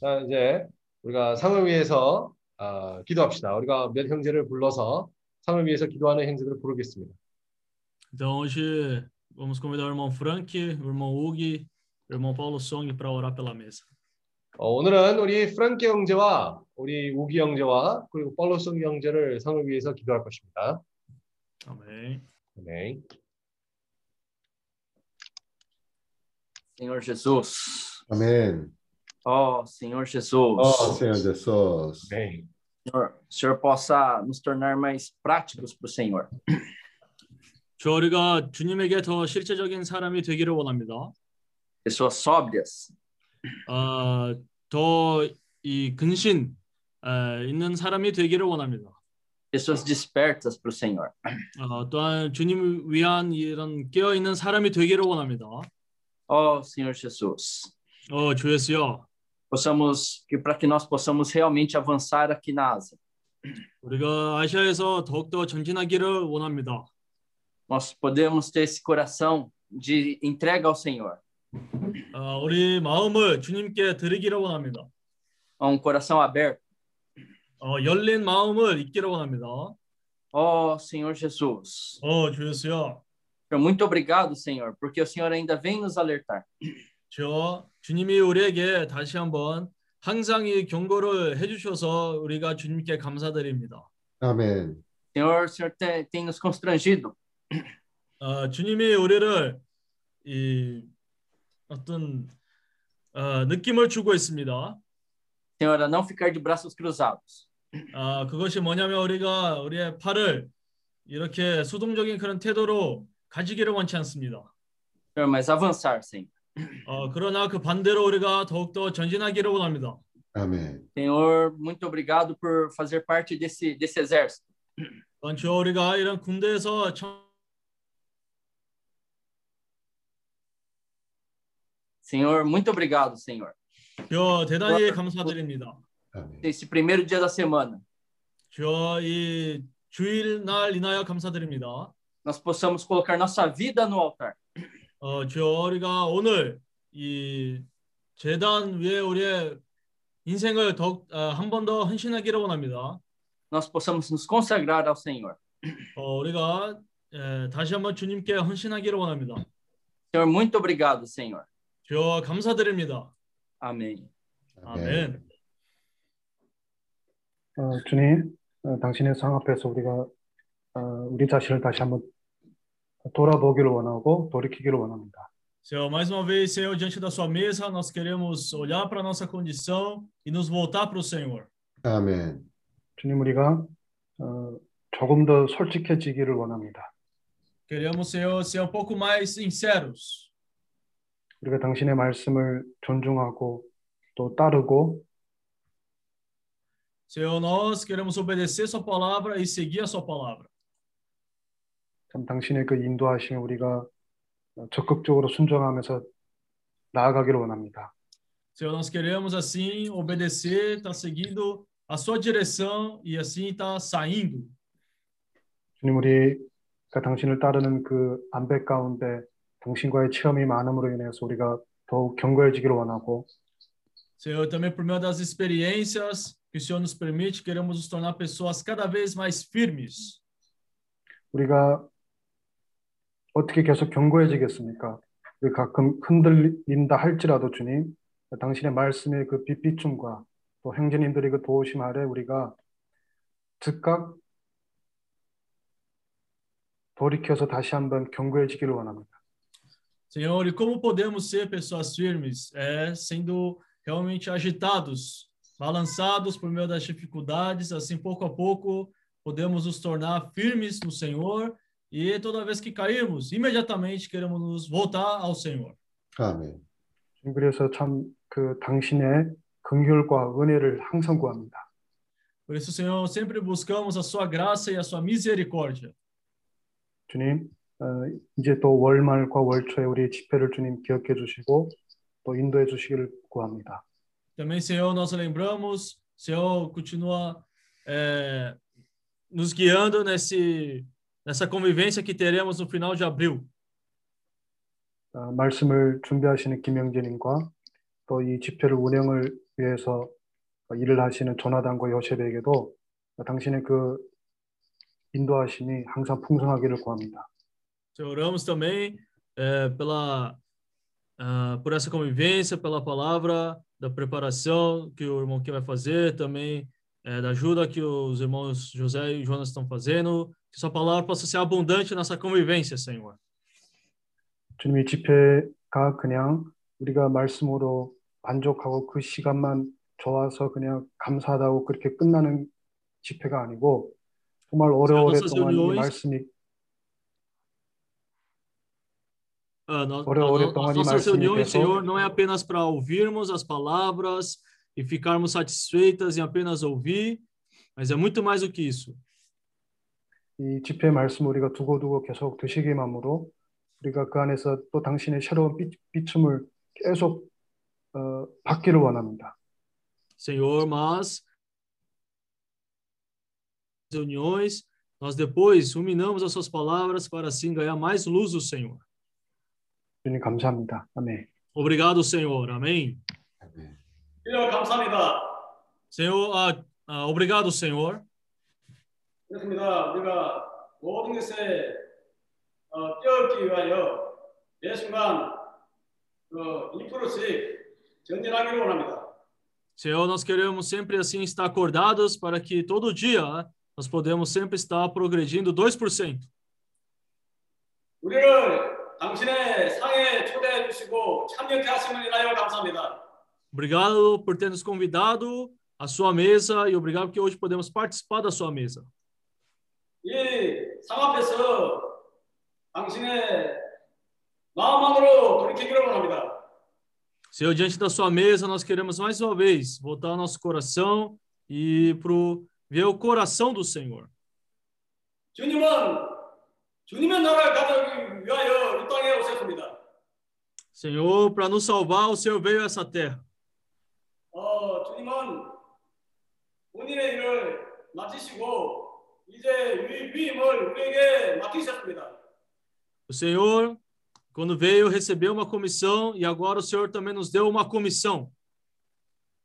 자, 0.00 0.20
이제 0.20 0.66
우리가 1.02 1.36
상을 1.36 1.66
위해서 1.66 2.34
어, 2.56 3.02
기도합시다. 3.02 3.54
우리가 3.56 3.92
몇 3.92 4.08
형제를 4.08 4.48
불러서 4.48 5.10
상을 5.42 5.64
위해서 5.66 5.86
기도하는 5.86 6.26
형제들을 6.26 6.60
부르겠습니다. 6.60 7.14
Então 8.12 8.38
hoje 8.38 9.04
vamos 9.36 9.60
convidar 9.60 9.84
o 9.84 9.90
irmão 9.90 10.10
Frank, 10.10 10.58
o 10.58 10.88
irmão 10.88 11.14
Hugo, 11.14 11.64
o 12.08 12.14
irmão 12.14 12.34
Paulo 12.34 12.58
Song 12.58 12.92
para 12.96 13.10
orar 13.10 13.34
pela 13.34 13.54
mesa. 13.54 13.84
어, 14.58 14.68
오늘은 14.72 15.18
우리 15.18 15.54
프랑키 15.54 15.86
형제와 15.86 16.60
우리 16.76 17.10
우기 17.10 17.38
형제와 17.38 18.06
그리고 18.10 18.34
팔로 18.36 18.58
송 18.58 18.80
형제를 18.80 19.40
상을 19.40 19.66
위해서 19.66 19.94
기도할 19.94 20.24
것입니다. 20.24 20.82
아멘. 21.66 22.26
네. 22.54 23.00
Senhor 26.78 27.00
Jesus. 27.00 28.02
Amém. 28.10 28.79
Ó 29.24 29.64
Senhor 29.66 30.06
Jesus. 30.06 30.32
Ó 30.32 30.92
Senhor 30.94 31.14
Jesus. 31.14 32.08
Amém. 32.12 32.48
Senhor, 32.86 33.14
o 33.28 33.32
Senhor 33.32 33.58
possa 33.58 34.22
nos 34.22 34.40
tornar 34.40 34.76
mais 34.76 35.12
práticos 35.22 35.74
para 35.74 35.86
o 35.86 35.88
Senhor. 35.88 36.28
주 37.76 37.90
우리가 37.92 38.50
주님에게 38.52 39.00
더 39.02 39.26
실제적인 39.26 39.84
사람이 39.84 40.22
되기를 40.22 40.52
원합니다. 40.52 41.12
Pessoas 41.84 42.16
sóbrias. 42.16 42.92
어, 43.68 44.34
더이 44.68 45.96
근신 45.96 46.56
어, 47.02 47.42
있는 47.42 47.74
사람이 47.76 48.12
되기를 48.12 48.44
원합니다. 48.44 48.90
Pessoas 49.50 49.82
despertas 49.84 50.60
para 50.60 50.68
o 50.68 50.72
Senhor. 50.72 51.10
어, 51.58 51.88
또한 51.90 52.32
주님을 52.32 52.84
위한 52.92 53.32
이런 53.32 53.90
깨어 53.90 54.14
있는 54.14 54.34
사람이 54.34 54.70
되기를 54.70 55.04
원합니다. 55.04 55.46
Ó 56.28 56.60
Senhor 56.62 56.94
Jesus. 56.94 57.62
어, 58.10 58.34
주 58.34 58.52
예수여. 58.52 59.09
Possamos 59.49 60.25
que 60.27 60.37
para 60.37 60.55
que 60.55 60.67
nós 60.67 60.85
possamos 60.85 61.31
realmente 61.31 61.77
avançar 61.77 62.31
aqui 62.31 62.51
na 62.51 62.73
Ásia. 62.73 62.97
우리가 63.81 64.39
아시아에서 64.39 65.03
더욱더 65.03 65.45
전진하기를 65.45 66.23
원합니다. 66.23 66.85
Nós 67.69 67.93
podemos 67.93 68.51
ter 68.51 68.61
esse 68.61 68.81
coração 68.81 69.51
de 69.69 70.19
entrega 70.21 70.67
ao 70.67 70.75
Senhor. 70.75 71.19
어, 72.13 72.39
우리 72.43 72.79
마음을 72.81 73.41
주님께 73.41 73.97
드리기를 73.97 74.37
원합니다. 74.37 74.87
Um 75.61 75.77
coração 75.79 76.21
aberto. 76.21 76.59
어, 77.59 77.77
열린 77.83 78.23
마음을 78.23 78.79
있기를 78.79 79.07
원합니다. 79.07 79.47
Ó 80.31 80.77
Senhor 80.77 81.15
Jesus. 81.15 81.99
어, 82.01 82.31
주 82.31 82.47
예수여. 82.47 83.01
Senhor, 83.47 83.61
muito 83.61 83.85
obrigado, 83.85 84.35
Senhor, 84.35 84.75
porque 84.79 85.01
o 85.01 85.05
Senhor 85.05 85.31
ainda 85.31 85.55
vem 85.55 85.79
nos 85.79 85.97
alertar. 85.97 86.43
주 87.10 87.62
주님이 87.82 88.20
우리에게 88.20 88.86
다시 88.86 89.18
한번 89.18 89.68
항상 90.00 90.46
이 90.46 90.64
경고를 90.66 91.38
해주셔서 91.38 92.20
우리가 92.20 92.56
주님께 92.56 92.98
감사드립니다. 92.98 93.88
Amém. 94.22 94.82
Senhor, 95.14 95.48
Senhor 95.48 95.74
tem, 95.76 96.06
tem 96.08 96.24
nos 96.24 96.40
constrangido. 96.40 97.12
어, 98.20 98.48
주님이 98.48 98.94
우리를 98.94 99.60
이 100.24 100.84
어떤 101.68 102.30
어, 103.12 103.44
느낌을 103.44 103.88
주고 103.88 104.14
있습니다. 104.14 104.78
Senhor, 105.60 105.88
não 105.88 106.06
ficar 106.06 106.32
de 106.32 106.38
braços 106.38 106.76
cruzados. 106.76 107.48
아, 107.92 108.26
그것이 108.26 108.60
뭐냐면 108.60 109.00
우리가 109.00 109.60
우리의 109.60 109.98
팔을 109.98 110.48
이렇게 111.06 111.64
수동적인 111.64 112.18
그런 112.18 112.38
태도로 112.38 113.06
가지기를 113.28 113.72
원치 113.72 113.96
않습니다. 113.96 114.54
Senhor, 115.16 115.28
mas 115.28 115.50
avançar, 115.50 116.00
Senhor. 116.04 116.39
어, 116.87 117.11
그러나 117.11 117.47
그 117.47 117.59
반대로 117.59 118.05
우리가 118.05 118.45
더욱더 118.45 118.91
전진하기를 118.91 119.49
원합니다. 119.49 119.97
Amém. 120.33 120.81
Senhor, 120.97 121.53
muito 121.57 121.85
obrigado 121.87 122.35
por 122.37 122.69
fazer 122.75 123.05
parte 123.05 123.37
desse, 123.37 123.75
desse 123.75 123.99
exército. 123.99 124.45
또한 125.21 125.35
주 125.35 125.51
우리가 125.51 125.97
이런 125.97 126.19
군대에서 126.21 126.93
청... 126.93 127.23
Senhor, 132.01 132.45
muito 132.45 132.69
obrigado, 132.69 133.15
Senhor. 133.17 133.53
주 134.09 134.45
대단히 134.47 134.91
감사드립니다. 134.91 135.77
Esse 136.43 136.67
primeiro 136.67 137.05
dia 137.05 137.19
da 137.19 137.27
semana, 137.27 137.79
주이 138.49 139.63
주일 139.89 140.45
날 140.45 140.75
인하여 140.75 141.03
감사드립니다. 141.03 141.91
nós 142.23 142.39
possamos 142.39 142.83
colocar 142.83 143.17
nossa 143.17 143.47
vida 143.47 143.85
no 143.85 143.99
altar. 143.99 144.35
어, 145.00 145.26
주 145.26 145.42
우리가 145.42 146.04
오늘 146.06 146.60
이 146.92 147.58
재단 148.16 148.80
위에 148.80 148.98
우리의 148.98 149.58
인생을 150.26 150.74
더욱 150.74 151.08
어, 151.10 151.30
한번 151.30 151.64
더 151.64 151.84
헌신하기를 151.84 152.38
원합니다. 152.38 153.00
Nós 153.50 153.72
possamos 153.72 154.12
nos 154.12 154.26
consagrar 154.28 154.86
ao 154.86 154.94
Senhor. 154.94 155.34
어, 155.96 156.18
우리가 156.18 156.78
에, 157.14 157.48
다시 157.48 157.72
한번 157.72 157.94
주님께 157.94 158.34
헌신하기를 158.34 158.98
원합니다. 158.98 159.34
Senhor, 160.12 160.30
muito 160.30 160.58
obrigado, 160.58 161.04
Senhor. 161.04 161.44
주 161.82 161.98
감사드립니다. 162.22 163.10
Amém. 163.58 164.06
아멘. 164.62 165.24
어, 167.56 167.70
주님, 167.88 168.36
어, 168.64 168.78
당신의 168.78 169.14
상 169.14 169.34
앞에서 169.34 169.66
우리가 169.66 170.06
어, 170.74 170.80
우리 171.08 171.26
자신을 171.26 171.62
다시 171.62 171.80
한번 171.80 172.02
돌아보기를 173.13 173.69
원하고 173.69 174.29
돌이키기를 174.31 174.77
원합니다. 174.77 175.29
Senhor, 175.63 175.89
mais 175.89 176.11
uma 176.11 176.23
vez, 176.23 176.53
Senhor, 176.53 176.75
diante 176.75 176.99
da 176.99 177.09
sua 177.09 177.27
mesa, 177.27 177.69
nós 177.69 177.89
queremos 177.89 178.53
olhar 178.53 178.87
para 178.87 178.99
a 178.99 179.03
nossa 179.03 179.25
condição 179.25 180.07
e 180.23 180.29
nos 180.29 180.47
voltar 180.47 180.85
para 180.87 180.99
o 180.99 181.03
Senhor. 181.03 181.47
Amém. 181.83 182.39
주님, 182.97 183.19
우리가 183.19 183.65
어, 184.19 184.57
조금 184.91 185.25
더 185.25 185.47
솔직해지기를 185.47 186.33
원합니다. 186.33 186.93
Queremos, 187.67 188.11
Senhor, 188.11 188.43
ser 188.43 188.61
um 188.61 188.71
pouco 188.71 188.95
mais 188.95 189.33
sinceros. 189.33 190.29
우리가 191.41 191.59
당신의 191.59 191.95
말씀을 191.95 192.63
존중하고 192.81 193.63
또 194.15 194.35
따르고 194.35 195.03
Senhor, 197.07 197.39
nós 197.39 197.85
queremos 197.85 198.17
obedecer 198.17 198.67
sua 198.67 198.83
palavra 198.83 199.39
e 199.39 199.45
seguir 199.45 199.81
a 199.81 199.87
sua 199.87 200.05
palavra. 200.05 200.48
참 202.11 202.25
당신의 202.25 202.65
그 202.65 202.75
인도하심에 202.75 203.37
우리가 203.37 203.85
어, 204.57 204.67
적극적으로 204.71 205.27
순종하면서 205.27 206.01
나아가기를 206.91 207.39
원합니다. 207.39 207.93
Senhor, 208.53 208.73
nós 208.73 208.89
queremos 208.89 209.33
assim 209.33 209.89
obedecer, 209.89 210.77
estar 210.77 210.93
seguindo 210.93 211.67
a 211.89 211.97
sua 211.97 212.17
direção 212.17 213.01
e 213.03 213.17
assim 213.17 213.49
estar 213.49 213.79
saindo. 213.79 214.47
주님, 215.81 215.97
우리가 215.97 217.01
당신을 217.03 217.39
따르는 217.39 217.83
그 217.83 218.17
안배 218.31 218.63
가운데 218.63 219.21
당신과의 219.59 220.11
체험이 220.11 220.45
많음으로 220.45 220.93
인해서 220.93 221.25
우리가 221.25 221.59
더욱 221.87 222.15
견고해지기를 222.15 222.73
원하고 222.73 223.27
Senhor, 224.17 224.47
também 224.47 224.71
por 224.71 224.85
meio 224.85 224.99
das 224.99 225.19
experiências 225.19 226.39
que 226.49 226.57
o 226.57 226.61
Senhor 226.61 226.79
nos 226.79 226.93
permite, 226.93 227.43
queremos 227.43 227.77
nos 227.77 227.89
tornar 227.89 228.13
pessoas 228.13 228.63
cada 228.63 228.87
vez 228.87 229.13
mais 229.13 229.43
firmes. 229.43 230.21
우리가 231.33 231.85
어떻게 233.40 233.62
계속 233.62 233.90
견고해지겠습니까? 233.90 235.00
가끔 235.54 235.98
흔들린다 236.02 236.96
할지라도 236.96 237.50
주님, 237.50 237.94
당신의 238.38 238.72
말씀의 238.72 239.26
그 239.26 239.44
빛비춤과 239.44 240.24
또 240.62 240.74
형제님들의 240.74 241.30
그 241.30 241.42
도우심 241.42 241.80
아래 241.80 242.04
우리가 242.04 242.54
즉각 243.60 244.14
돌이켜서 246.94 247.46
다시 247.46 247.74
한번 247.74 248.10
견고해지기를 248.10 248.72
원합니다. 248.72 249.08
Senhor, 250.10 250.44
e 250.48 250.52
como 250.52 250.80
podemos 250.80 251.30
ser 251.30 251.48
pessoas 251.48 251.94
firmes? 251.94 252.52
É 252.52 252.94
sendo 252.96 253.60
realmente 253.86 254.28
agitados, 254.28 255.30
balançados 255.56 256.36
por 256.36 256.50
meio 256.50 256.66
das 256.66 256.82
dificuldades, 256.82 257.70
assim 257.70 257.96
pouco 257.96 258.24
a 258.24 258.34
pouco 258.34 258.92
podemos 259.22 259.66
nos 259.66 259.78
tornar 259.80 260.32
firmes 260.34 260.80
no 260.82 260.90
Senhor 260.90 261.54
e 261.91 262.19
toda 262.19 262.45
vez 262.45 262.59
que 262.59 262.71
cairmos, 262.71 263.31
imediatamente 263.31 264.09
queremos 264.09 264.39
nos 264.39 264.67
voltar 264.69 265.19
ao 265.21 265.33
Senhor. 265.33 265.75
Amém. 266.17 266.61
그래서 267.33 267.69
참 267.71 268.15
그 268.35 268.59
당신의 268.59 269.33
긍휼과 269.61 270.41
은혜를 270.41 270.81
항상 270.91 271.17
구합니다. 271.17 271.57
Por 272.45 272.57
isso, 272.57 272.71
Senhor, 272.71 273.07
sempre 273.07 273.39
buscamos 273.39 273.97
a 273.97 274.03
sua 274.03 274.27
graça 274.27 274.71
e 274.71 274.75
a 274.75 274.83
sua 274.83 275.01
misericórdia. 275.01 275.91
주님, 277.07 277.49
어, 277.79 277.85
이제 278.37 278.59
또 278.59 278.77
월말과 278.77 279.39
월초에 279.39 279.85
우리의 279.85 280.11
집회를 280.11 280.51
주님 280.51 280.83
기억해 280.83 281.15
주시고 281.15 281.69
또 282.25 282.35
인도해 282.35 282.65
주시기를 282.65 283.09
구합니다. 283.29 283.83
Também, 284.35 284.59
Senhor, 284.59 284.93
nós 284.93 285.13
lembramos, 285.13 285.97
Senhor, 286.17 286.71
continua 286.73 287.41
é, 287.87 288.53
nos 289.31 289.53
guiando 289.53 290.03
nesse, 290.03 290.85
nessa 291.25 291.47
convivência 291.47 292.03
que 292.03 292.13
teremos 292.13 292.59
no 292.59 292.67
final 292.67 292.95
de 292.95 293.03
abril. 293.03 293.41
어, 295.13 295.31
말씀을 295.31 296.01
준비하시는 296.03 296.61
김영진님과 296.61 297.49
또 298.07 298.21
이 298.21 298.39
집회를 298.39 298.75
운영을 298.75 299.33
위해서 299.57 300.07
일을 300.73 300.99
하시는 300.99 301.37
조나단과 301.37 301.89
요셉에게도 301.91 302.73
당신의 303.25 303.63
그 303.63 303.97
인도하심이 305.13 305.85
항상 305.87 306.21
풍성하기를 306.21 306.81
구합니다. 306.81 307.27
Senhor, 307.95 308.11
oramos 308.11 308.43
também 308.43 308.97
é, 309.37 309.69
pela, 309.69 310.37
ah, 311.17 311.59
por 311.63 311.71
essa 311.71 311.89
convivência, 311.89 312.57
pela 312.57 312.83
palavra 312.83 313.57
da 313.79 313.89
preparação 313.89 314.91
que 314.97 315.05
o 315.05 315.21
irmão 315.21 315.41
que 315.41 315.51
vai 315.51 315.61
fazer, 315.61 316.15
também 316.17 316.67
é, 317.05 317.21
da 317.21 317.29
ajuda 317.29 317.67
que 317.67 317.81
os 317.81 318.19
irmãos 318.19 318.71
José 318.71 319.13
e 319.13 319.23
Jonas 319.23 319.47
estão 319.47 319.65
fazendo. 319.65 320.29
Que 320.51 320.59
sua 320.59 320.71
palavra 320.71 321.05
possa 321.05 321.25
ser 321.27 321.37
abundante 321.37 321.93
nessa 321.95 322.17
convivência, 322.17 322.77
Senhor. 322.77 323.15
주님 324.57 324.77
이 324.79 324.85
집회가 324.85 325.97
그냥 325.99 326.45
우리가 326.79 327.09
말씀으로 327.09 327.93
만족하고 328.21 328.87
그 328.87 329.01
시간만 329.01 329.67
좋아서 329.97 330.51
그냥 330.51 330.85
감사하다고 330.99 331.65
그렇게 331.65 331.95
끝나는 331.95 332.47
집회가 333.01 333.43
아니고 333.43 333.91
정말 334.49 334.71
오래오래 334.71 335.17
nossas 335.19 335.33
동안 335.33 335.53
이 335.53 335.57
reuniões- 335.57 335.75
말씀이 335.75 336.25
Ah, 339.67 339.83
no- 339.85 340.03
Ora, 340.07 340.25
ora, 340.25 340.43
as 340.45 340.49
então, 340.51 340.63
as 340.63 340.69
ali, 340.69 340.77
nossas 340.77 340.93
Marcinho, 340.93 341.15
reuniões, 341.15 341.47
pessoal. 341.47 341.63
Senhor, 341.63 341.83
não 341.83 341.97
é 341.97 342.03
apenas 342.03 342.43
para 342.43 342.63
ouvirmos 342.65 343.31
as 343.31 343.43
palavras 343.43 344.37
e 344.77 344.83
ficarmos 344.83 345.31
satisfeitas 345.31 346.17
em 346.17 346.21
apenas 346.21 346.61
ouvir, 346.61 347.19
mas 347.75 347.89
é 347.89 347.95
muito 347.95 348.21
mais 348.21 348.41
do 348.41 348.51
que 348.51 348.61
isso. 348.61 348.95
이 350.40 350.62
집회 350.62 350.90
말씀 350.90 351.26
우리가 351.26 351.52
두고두고 351.52 352.02
계속 352.02 352.38
드시기만으로 352.38 353.30
우리가 353.82 354.08
그 354.08 354.20
안에서 354.20 354.58
또 354.72 354.80
당신의 354.80 355.20
새로운 355.20 355.58
빛, 355.58 355.78
비춤을 355.92 356.46
계속 356.74 357.28
어, 357.92 358.26
받기를 358.44 358.78
원합니다. 358.80 359.36
Senhor, 360.16 360.66
mas 360.66 361.22
reuniões, 363.92 364.64
nós 365.00 365.14
depois 365.14 365.74
ruminamos 365.74 366.22
as 366.22 366.32
suas 366.32 366.48
palavras 366.48 367.06
para 367.06 367.28
assim 367.28 367.52
ganhar 367.52 367.76
mais 367.76 368.06
luz 368.06 368.32
do 368.32 368.40
Senhor. 368.40 368.78
주님 370.02 370.20
감사합니다. 370.20 370.88
아멘. 370.94 371.26
Obrigado, 371.52 372.02
Senhor. 372.02 372.50
Amém. 372.50 372.98
주여 374.24 374.50
감사합니다. 374.50 375.20
Senhor, 375.90 376.32
ah, 376.32 376.64
ah, 376.86 377.06
obrigado, 377.06 377.50
Senhor. 377.50 378.00
그렇습니다. 379.29 379.91
우리가 379.93 380.45
모든 380.81 381.13
것에 381.13 381.75
어, 382.69 382.99
뛰어넘기 383.01 383.45
위하여 383.45 384.15
매 384.61 384.75
순간 384.75 385.33
어, 386.33 386.71
2%씩 386.71 387.55
전진하기를 388.03 388.59
원합니다. 388.59 389.05
Senhor, 389.77 390.07
nós 390.07 390.23
queremos 390.23 390.69
sempre 390.69 390.97
assim 390.97 391.21
estar 391.21 391.45
acordados 391.45 392.15
para 392.15 392.39
que 392.39 392.63
todo 392.63 392.93
dia 392.93 393.21
ah, 393.21 393.45
nós 393.75 393.89
podemos 393.89 394.29
sempre 394.29 394.55
estar 394.55 394.87
progredindo 394.93 395.53
2%. 395.53 396.19
우리를 398.01 398.97
당신의 398.99 399.71
상에 399.71 400.25
초대해 400.25 400.69
주시고 400.69 401.27
참여케 401.35 401.67
하심을 401.67 402.05
인하여 402.05 402.35
감사합니다. 402.35 403.03
Obrigado 403.51 404.23
por 404.23 404.37
ter 404.37 404.49
nos 404.49 404.63
convidado 404.63 405.49
à 405.79 405.87
sua 405.87 406.13
mesa 406.13 406.69
e 406.69 406.75
obrigado 406.75 407.07
porque 407.07 407.19
hoje 407.19 407.37
podemos 407.37 407.69
participar 407.69 408.21
da 408.21 408.31
sua 408.31 408.51
mesa. 408.51 408.85
이 410.03 410.81
상 410.87 411.01
앞에서 411.01 411.81
당신의 412.73 413.55
마음만으로 414.53 415.39
돌이키기를 415.39 415.81
원합니다. 415.81 416.35
Senhor, 417.31 417.53
diante 417.55 417.77
da 417.77 417.89
sua 417.89 418.09
mesa, 418.09 418.47
nós 418.47 418.63
queremos 418.63 418.97
mais 418.99 419.19
uma 419.19 419.35
vez 419.35 419.77
voltar 419.79 420.09
ao 420.09 420.17
nosso 420.17 420.39
coração 420.39 421.17
e 421.49 421.93
pro 422.01 422.45
ver 422.69 422.85
o 422.85 422.97
coração 422.97 423.51
do 423.53 423.63
Senhor. 423.63 424.07
주님은 425.33 425.65
주님의 426.85 427.19
나라를 427.21 427.53
가져기 427.53 428.25
위하여 428.25 428.83
이 428.85 428.87
땅에 428.87 429.11
오셨습니다. 429.19 429.75
Senhor, 430.71 431.33
para 431.33 431.49
nos 431.49 431.65
salvar, 431.65 432.09
o 432.09 432.15
Senhor 432.15 432.39
veio 432.41 432.61
a 432.61 432.65
essa 432.65 432.85
terra. 432.89 433.19
어, 434.31 434.83
주님은 434.83 435.51
본인의 436.73 437.13
일을 437.15 437.65
마치시고 437.95 438.88
이제 439.29 439.73
위, 439.87 440.13
위임을 440.13 440.71
우리에게 440.71 441.35
맡기셨습니다. 441.37 442.15
O 443.07 443.13
Senhor, 443.13 443.77
quando 444.33 444.57
veio, 444.57 444.89
recebeu 444.89 445.31
uma 445.31 445.45
comissão 445.45 446.15
e 446.15 446.25
agora 446.25 446.59
o 446.59 446.61
Senhor 446.61 446.89
também 446.91 447.13
nos 447.13 447.29
deu 447.31 447.47
uma 447.47 447.67
comissão. 447.69 448.31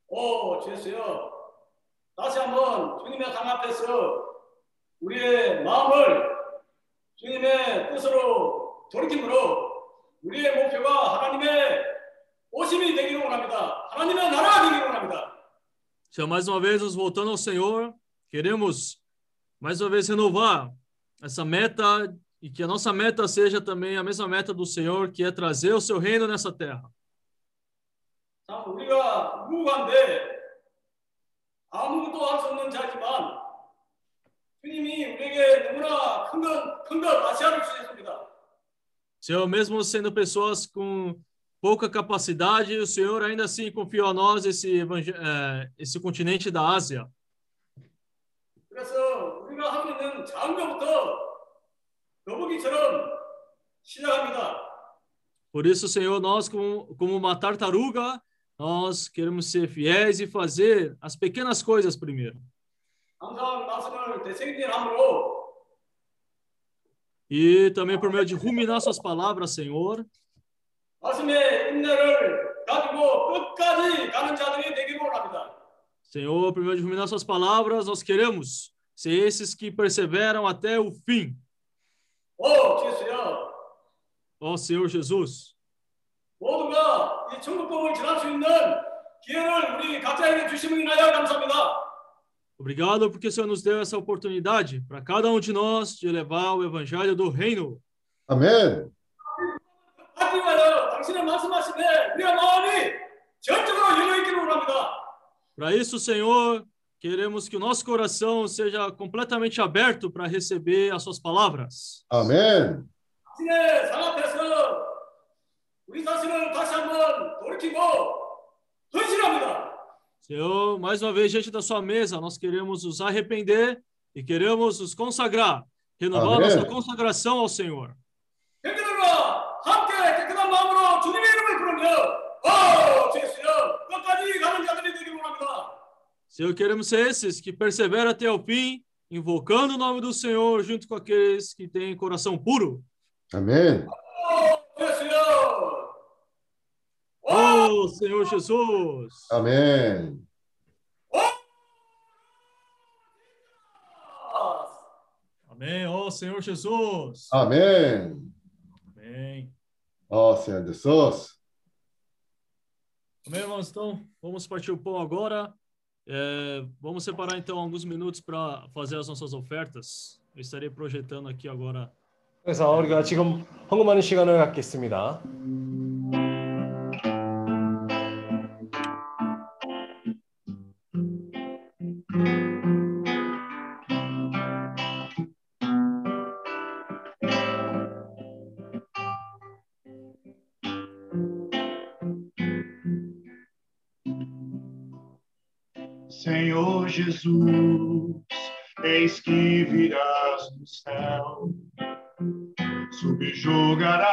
오, 0.07 0.59
주여, 0.59 1.31
다시 2.15 2.39
한번 2.39 2.99
주님의 2.99 3.31
상 3.31 3.47
앞에서 3.47 4.25
우리의 4.99 5.63
마음을 5.63 6.29
주님의 7.15 7.91
뜻으로 7.91 8.87
돌이킴으로 8.91 9.71
우리의 10.23 10.55
목표가 10.55 11.15
하나님의 11.15 11.83
오심이 12.51 12.95
되기를 12.95 13.23
원합니다. 13.23 13.87
하나님의 13.91 14.31
나라가 14.31 14.61
되기를 14.63 14.85
원합니다. 14.87 15.31
Senhor, 16.11 16.27
mais 16.27 16.47
uma 16.49 16.59
vez, 16.59 16.81
nos 16.81 16.93
voltando 16.93 17.31
ao 17.31 17.37
Senhor, 17.37 17.93
queremos 18.29 19.01
mais 19.59 19.79
uma 19.81 19.89
vez 19.89 20.07
renovar 20.07 20.71
essa 21.21 21.43
meta 21.45 22.15
e 22.41 22.49
que 22.49 22.63
a 22.63 22.67
nossa 22.67 22.91
meta 22.91 23.27
seja 23.27 23.61
também 23.61 23.97
a 23.97 24.03
mesma 24.03 24.27
meta 24.27 24.53
do 24.53 24.65
Senhor, 24.65 25.11
que 25.11 25.23
é 25.23 25.31
trazer 25.31 25.73
o 25.73 25.81
seu 25.81 25.99
reino 25.99 26.27
nessa 26.27 26.51
terra. 26.51 26.89
참 28.47 28.67
우리가 28.73 29.47
무관데 29.49 30.39
아무것도 31.69 32.25
할 32.25 32.39
수 32.41 32.47
없는 32.47 32.69
자지만 32.71 33.39
주님이 34.63 35.05
우리에게 35.13 35.71
너무나 35.71 36.25
큰것큰것 36.31 37.25
아시아를 37.27 37.63
주셨습니다. 37.63 38.27
Senhor, 39.21 39.47
mesmo 39.47 39.81
sendo 39.83 40.11
pessoas 40.11 40.65
com 40.65 41.15
pouca 41.61 41.87
capacidade, 41.87 42.75
o 42.77 42.87
Senhor 42.87 43.23
ainda 43.23 43.45
assim 43.45 43.71
confiou 43.71 44.07
a 44.07 44.13
nós 44.13 44.45
esse, 44.45 44.79
evangel- 44.79 45.15
eh, 45.15 45.69
esse 45.77 45.99
continente 45.99 46.49
da 46.51 46.67
Ásia. 46.75 47.07
그래서 48.67 49.34
우리가 49.55 49.71
하고 49.73 49.89
있는 49.89 50.25
작은 50.25 50.55
것부터 50.55 51.19
거북이처럼 52.25 53.19
시작합니다. 53.81 54.69
Por 55.51 55.65
isso, 55.67 55.87
Senhor, 55.87 56.21
nós, 56.21 56.47
como, 56.47 56.95
como 56.95 57.15
uma 57.15 57.37
tartaruga, 57.37 58.21
nós 58.57 59.09
queremos 59.09 59.51
ser 59.51 59.67
fiéis 59.67 60.21
e 60.21 60.27
fazer 60.27 60.97
as 61.01 61.15
pequenas 61.15 61.61
coisas 61.61 61.97
primeiro. 61.97 62.39
항상 63.19 63.65
말씀을 63.67 64.23
되새김질함으로 64.23 65.41
E 67.29 67.71
também 67.71 67.97
por 67.97 68.11
meio 68.11 68.25
de 68.25 68.35
ruminar 68.35 68.81
suas 68.81 68.99
palavras, 68.99 69.51
Senhor, 69.51 70.05
말씀의 71.01 71.71
인내를 71.71 72.65
가지고 72.67 73.31
끝까지 73.33 74.11
가는 74.11 74.35
자들이 74.35 74.75
되기를 74.75 74.99
원합니다. 75.01 75.57
Senhor, 76.03 76.53
por 76.53 76.61
meio 76.63 76.75
de 76.75 76.81
ruminar 76.81 77.07
suas 77.07 77.23
palavras, 77.23 77.87
nós 77.87 78.03
queremos 78.03 78.73
ser 78.95 79.25
esses 79.25 79.55
que 79.55 79.71
perseveram 79.71 80.45
até 80.47 80.79
o 80.79 80.91
fim. 80.91 81.35
오 82.37 82.47
주여 82.97 83.51
Ó 84.39 84.57
Senhor 84.57 84.87
Jesus, 84.89 85.55
모두가 86.39 87.27
이 87.33 87.41
천국복을 87.41 87.93
지날 87.93 88.19
수 88.19 88.27
있는 88.29 88.47
기회를 89.23 89.75
우리 89.75 90.01
각자에게 90.01 90.47
주심을 90.49 90.81
인하여 90.81 91.11
감사합니다. 91.11 91.91
obrigado 92.57 93.09
porque 93.11 93.27
o 93.27 93.31
Senhor 93.31 93.47
nos 93.47 93.61
deu 93.63 93.79
essa 93.81 93.97
oportunidade 93.97 94.81
para 94.87 95.01
cada 95.01 95.27
um 95.29 95.39
de 95.39 95.51
nós 95.53 95.95
de 95.97 96.09
levar 96.11 96.53
o 96.53 96.63
evangelho 96.63 97.15
do 97.15 97.29
reino. 97.29 97.79
아멘. 98.27 98.91
받기 100.15 100.37
위하여 100.37 100.89
당신의 100.91 101.23
말씀하심에 101.23 102.13
우리의 102.15 102.35
마음이 102.35 102.93
전적으로 103.41 103.99
열려 103.99 104.17
있기를 104.17 104.39
원합니다. 104.39 104.91
Para 105.55 105.75
isso, 105.75 105.97
Senhor, 105.99 106.63
queremos 107.05 107.49
que 107.49 107.55
o 107.57 107.59
nosso 107.59 107.83
coração 107.83 108.47
seja 108.47 108.91
completamente 108.91 109.59
aberto 109.61 110.09
para 110.11 110.27
receber 110.27 110.93
as 110.93 111.03
suas 111.03 111.19
palavras. 111.19 112.05
아멘. 112.09 112.87
당신의 113.37 113.87
상 113.87 114.03
앞에서 114.03 114.85
우리 115.87 116.03
자신을 116.05 116.51
다시 116.53 116.73
한번 116.73 117.39
돌이키고 117.39 117.77
헌신합니다. 118.93 119.71
Senhor, 120.21 120.79
mais 120.79 121.01
uma 121.01 121.11
vez, 121.11 121.31
diante 121.31 121.51
da 121.51 121.61
sua 121.61 121.81
mesa, 121.81 122.21
nós 122.21 122.37
queremos 122.37 122.83
nos 122.85 123.01
arrepender 123.01 123.81
e 124.15 124.23
queremos 124.23 124.79
nos 124.79 124.93
consagrar, 124.93 125.63
renovar 125.99 126.37
Amém. 126.37 126.47
nossa 126.55 126.65
consagração 126.65 127.39
ao 127.39 127.49
Senhor. 127.49 127.93
형제들과 128.63 129.59
함께 129.65 129.93
깨끗한 130.21 130.49
마음으로 130.49 131.01
주님의 131.01 131.29
이름을 131.31 131.57
부르며 131.57 131.89
오 132.45 133.11
주여 133.11 133.87
끝까지 133.89 134.39
가는 134.39 134.65
자들이 134.65 134.93
되기를 134.93 135.15
원합니다. 135.17 135.74
Senhor, 136.36 136.54
queremos 136.54 136.88
ser 136.88 137.06
esses 137.06 137.40
que 137.40 137.50
perseveram 137.50 138.10
até 138.10 138.30
o 138.30 138.38
fim, 138.38 138.84
invocando 139.10 139.72
o 139.72 139.78
nome 139.78 140.02
do 140.02 140.12
Senhor, 140.12 140.62
junto 140.62 140.86
com 140.86 140.94
aqueles 140.94 141.54
que 141.54 141.66
têm 141.66 141.96
coração 141.96 142.36
puro. 142.36 142.84
Amém. 143.32 143.86
Oh, 147.22 147.88
Senhor 147.88 148.26
Jesus. 148.26 149.14
Amém. 149.30 150.22
Amém. 155.48 155.86
Ó 155.86 156.06
oh, 156.06 156.10
Senhor 156.10 156.42
Jesus. 156.42 157.28
Amém. 157.32 158.30
Amém. 158.94 159.54
Ó 160.10 160.34
oh, 160.34 160.36
Senhor 160.36 160.66
Jesus. 160.66 161.38
Amém, 163.26 163.40
irmãos. 163.40 163.70
Então, 163.70 164.06
vamos 164.20 164.46
partir 164.46 164.70
o 164.70 164.76
pão 164.76 165.00
agora. 165.00 165.50
É, 166.07 166.65
vamos 166.81 167.03
separar 167.03 167.37
então 167.37 167.57
alguns 167.57 167.85
minutos 167.85 168.19
para 168.19 168.67
fazer 168.73 168.97
as 168.97 169.07
nossas 169.07 169.33
ofertas. 169.33 170.19
Eu 170.35 170.41
estarei 170.41 170.69
projetando 170.69 171.27
aqui 171.27 171.47
agora. 171.47 171.91
그래서 172.43 172.71
우리가 172.75 173.03
지금 173.03 173.45
헌금하는 173.69 174.01
시간을 174.01 174.37
갖겠습니다. 174.37 175.21
Jesus, 196.88 198.22
eis 198.84 199.20
que 199.20 199.64
virás 199.64 200.50
do 200.58 200.66
céu, 200.66 201.50
subjugarás 203.00 204.05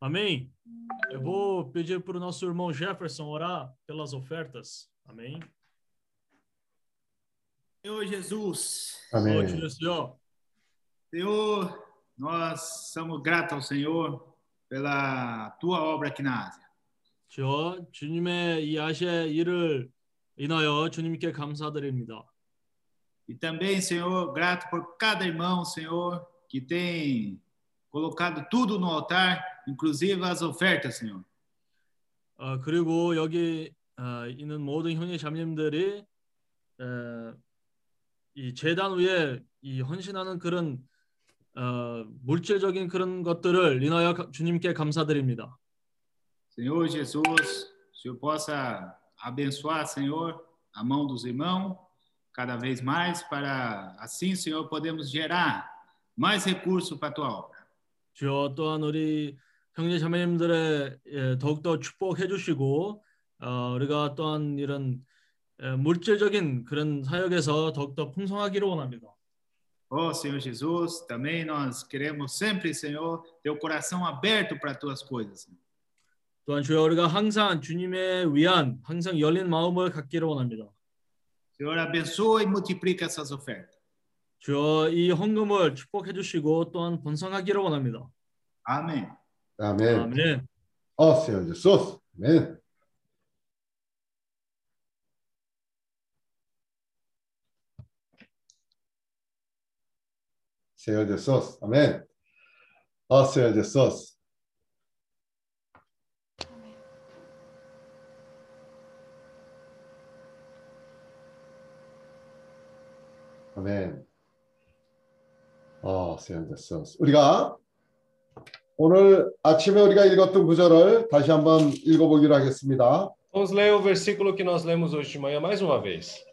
Amém? 0.00 0.52
Eu 1.10 1.20
vou 1.20 1.70
pedir 1.70 2.00
para 2.02 2.16
o 2.16 2.20
nosso 2.20 2.44
irmão 2.44 2.72
Jefferson 2.72 3.26
orar 3.26 3.72
pelas 3.86 4.12
ofertas. 4.12 4.90
Amém? 5.04 5.40
Senhor 7.84 8.06
Jesus. 8.06 8.98
Amém. 9.12 9.38
Ô, 9.38 9.46
tio 9.46 9.70
Senhor. 9.70 10.16
Senhor, 11.10 11.94
nós 12.16 12.90
somos 12.92 13.22
gratos 13.22 13.54
ao 13.54 13.62
Senhor 13.62 14.36
pela 14.68 15.50
tua 15.60 15.82
obra 15.82 16.08
aqui 16.08 16.22
na 16.22 16.46
Ásia. 16.48 16.62
저 17.34 17.86
주님의 17.92 18.68
이 18.68 18.78
아시아 18.78 19.22
일을 19.22 19.90
인하여 20.36 20.90
주님께 20.90 21.32
감사드립니다. 21.32 22.24
E 23.26 23.34
também, 23.34 23.80
Senhor, 23.80 24.32
grato 24.34 24.68
por 24.68 24.98
cada 24.98 25.24
irmão, 25.24 25.64
Senhor, 25.64 26.26
que 26.48 26.60
tem 26.60 27.40
colocado 27.90 28.46
tudo 28.50 28.78
no 28.78 28.86
altar, 28.86 29.42
inclusive 29.66 30.22
as 30.24 30.42
ofertas, 30.42 30.98
Senhor. 30.98 31.22
어, 32.36 32.60
그리고 32.60 33.14
여기 33.16 33.72
어, 33.98 34.26
있는 34.28 34.60
모든 34.60 34.94
형제 34.94 35.16
자매님들이 35.16 36.04
어, 36.80 37.34
이 38.34 38.54
재단 38.54 38.96
위에 38.98 39.42
이 39.60 39.80
헌신하는 39.80 40.38
그런 40.38 40.82
어, 41.54 42.04
물질적인 42.22 42.88
그런 42.88 43.22
것들을 43.22 43.82
인하여 43.82 44.14
가- 44.14 44.30
주님께 44.30 44.72
감사드립니다. 44.72 45.56
Senhor 46.48 46.88
Jesus, 46.88 47.16
o 47.16 47.94
Senhor 47.94 48.18
possa 48.18 48.98
abençoar, 49.22 49.86
Senhor, 49.86 50.42
a 50.74 50.82
mão 50.82 51.06
dos 51.06 51.24
irmãos 51.24 51.76
cada 52.32 52.56
vez 52.56 52.80
mais, 52.80 53.22
para 53.28 53.94
assim, 54.00 54.34
Senhor, 54.34 54.66
podemos 54.68 55.10
gerar 55.10 55.70
mais 56.16 56.44
recursos 56.46 56.98
para 56.98 57.08
a 57.10 57.12
tua 57.12 57.28
obra. 57.28 57.62
주여 58.14 58.54
또한 58.54 58.82
우리 58.82 59.36
형제 59.77 59.99
자매님들의 59.99 60.97
예, 61.11 61.37
더욱더 61.37 61.77
축복해 61.77 62.27
주시고 62.27 63.03
어, 63.41 63.73
우리가 63.75 64.15
또한 64.15 64.57
이런 64.57 65.05
예, 65.61 65.75
물질적인 65.75 66.65
그런 66.65 67.03
사역에서 67.03 67.73
더욱더 67.73 68.09
풍성하기를 68.09 68.67
원합니다. 68.67 69.07
Oh, 69.89 70.09
Senhor 70.09 70.41
Jesus, 70.41 71.05
também 71.07 71.45
nós 71.45 71.83
queremos 71.87 72.37
sempre, 72.37 72.73
Senhor, 72.73 73.23
ter 73.41 73.51
o 73.51 73.57
coração 73.57 74.03
aberto 74.03 74.59
para 74.59 74.71
as 74.71 74.79
tuas 74.79 75.03
coisas. 75.03 75.47
또한 76.43 76.63
주여 76.63 76.81
우리가 76.81 77.05
항상 77.05 77.61
주님의 77.61 78.33
위한 78.33 78.79
항상 78.83 79.19
열린 79.19 79.47
마음을 79.47 79.91
갖기를 79.91 80.27
원합니다. 80.27 80.67
Senhor, 81.55 81.77
abençoa 81.77 82.41
e 82.41 82.47
multiplica 82.47 83.05
essas 83.05 83.31
ofertas. 83.31 83.77
주여 84.39 84.89
이 84.89 85.11
헌금을 85.11 85.75
축복해 85.75 86.13
주시고 86.13 86.71
또한 86.71 86.99
번성하기를 86.99 87.61
원합니다. 87.61 88.09
Amém. 88.67 89.07
아멘. 89.59 89.99
아멘. 89.99 90.47
Ó 90.97 91.13
Senhor 91.23 91.45
Jesus. 91.45 91.99
Amém. 92.17 92.57
Senhor 100.75 101.05
Jesus. 101.07 101.57
Amém. 101.61 102.03
Ó 103.09 103.25
Senhor 103.25 103.53
Jesus. 103.53 104.17
아멘. 113.57 114.05
어, 115.81 116.15
Senhor 116.19 116.47
Jesus. 116.47 116.95
우리가 116.99 117.57
오늘 118.79 119.33
아침에 119.41 119.81
우리가 119.81 120.05
읽었던 120.05 120.45
구절을 120.45 121.07
다시 121.09 121.31
한번 121.31 121.71
읽어보기로 121.83 122.35
하겠습니다. 122.35 123.09
Vamos 123.33 123.51
ler 123.51 123.73
o 123.73 123.81
versículo 123.81 124.35
que 124.35 124.43
nós 124.43 124.65
lemos 124.65 124.93
hoje 124.93 125.13
de 125.13 125.19
manhã 125.19 125.39
mais 125.39 125.63
uma 125.63 125.81
vez. 125.81 126.23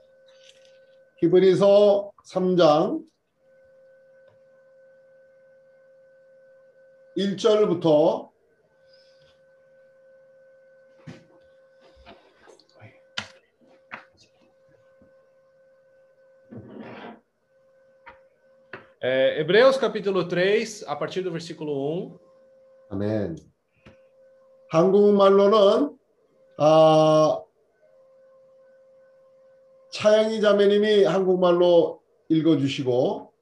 히브리서 1.22 2.10
3장 2.26 3.02
1절부터 7.16 8.28
É, 19.06 19.38
Hebreus 19.38 19.76
capítulo 19.76 20.26
3, 20.26 20.84
a 20.86 20.96
partir 20.96 21.20
do 21.20 21.30
versículo 21.30 21.72
1. 22.06 22.24
아멘. 22.94 23.36
한국말로는 24.70 25.98
아, 26.58 27.42
차영희 29.90 30.40
자매님이 30.40 31.04
한국말로 31.04 32.00
읽어주시고 32.28 33.32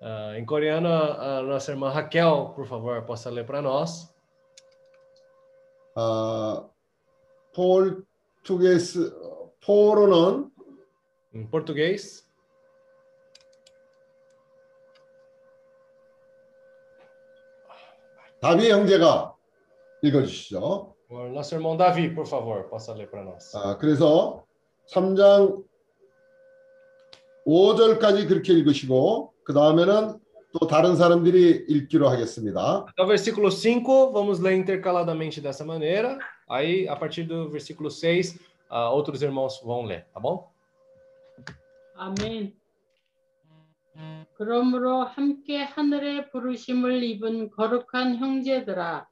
Ah, 0.00 0.32
em 0.36 0.46
coreano, 0.46 0.88
a 0.88 1.42
nossa 1.42 1.72
irmã 1.72 1.90
Raquel, 1.90 2.52
por 2.54 2.66
favor, 2.66 3.04
possa 3.04 3.30
ler 3.30 3.44
para 3.44 3.60
nós. 3.60 4.14
아, 5.96 6.68
포르투게스 7.52 9.12
포로는 9.60 10.52
Em 11.34 11.46
português. 11.50 12.27
다비 18.41 18.69
형제가 18.69 19.33
읽어주시죠. 20.01 20.93
O 21.09 21.29
nosso 21.29 21.53
irmão 21.53 21.77
Davi, 21.77 22.09
por 22.13 22.25
favor, 22.25 22.67
possa 22.69 22.93
ler 22.93 23.07
para 23.09 23.23
nós. 23.23 23.53
아, 23.55 23.77
그래서 23.77 24.43
3장 24.91 25.63
5절까지 27.45 28.27
그렇게 28.27 28.53
읽으시고 28.53 29.33
그 29.43 29.53
다음에는 29.53 30.19
또 30.59 30.67
다른 30.67 30.95
사람들이 30.95 31.65
읽기로 31.67 32.09
하겠습니다. 32.09 32.85
Até 32.87 33.03
o 33.03 33.07
versículo 33.07 33.49
5, 33.49 34.11
vamos 34.11 34.39
ler 34.39 34.53
intercaladamente 34.55 35.41
dessa 35.41 35.65
maneira. 35.65 36.17
Aí, 36.49 36.87
a 36.87 36.95
partir 36.95 37.23
do 37.23 37.49
versículo 37.49 37.89
6, 37.89 38.39
ah, 38.69 38.89
outros 38.91 39.21
irmãos 39.21 39.61
vão 39.63 39.83
ler, 39.83 40.05
tá 40.13 40.19
bom? 40.19 40.51
아멘. 41.95 42.53
그러므로 44.38 45.02
함께 45.02 45.58
하늘의 45.64 46.30
부르심을 46.30 47.02
입은 47.02 47.50
거룩한 47.50 48.18
형제들아, 48.18 49.08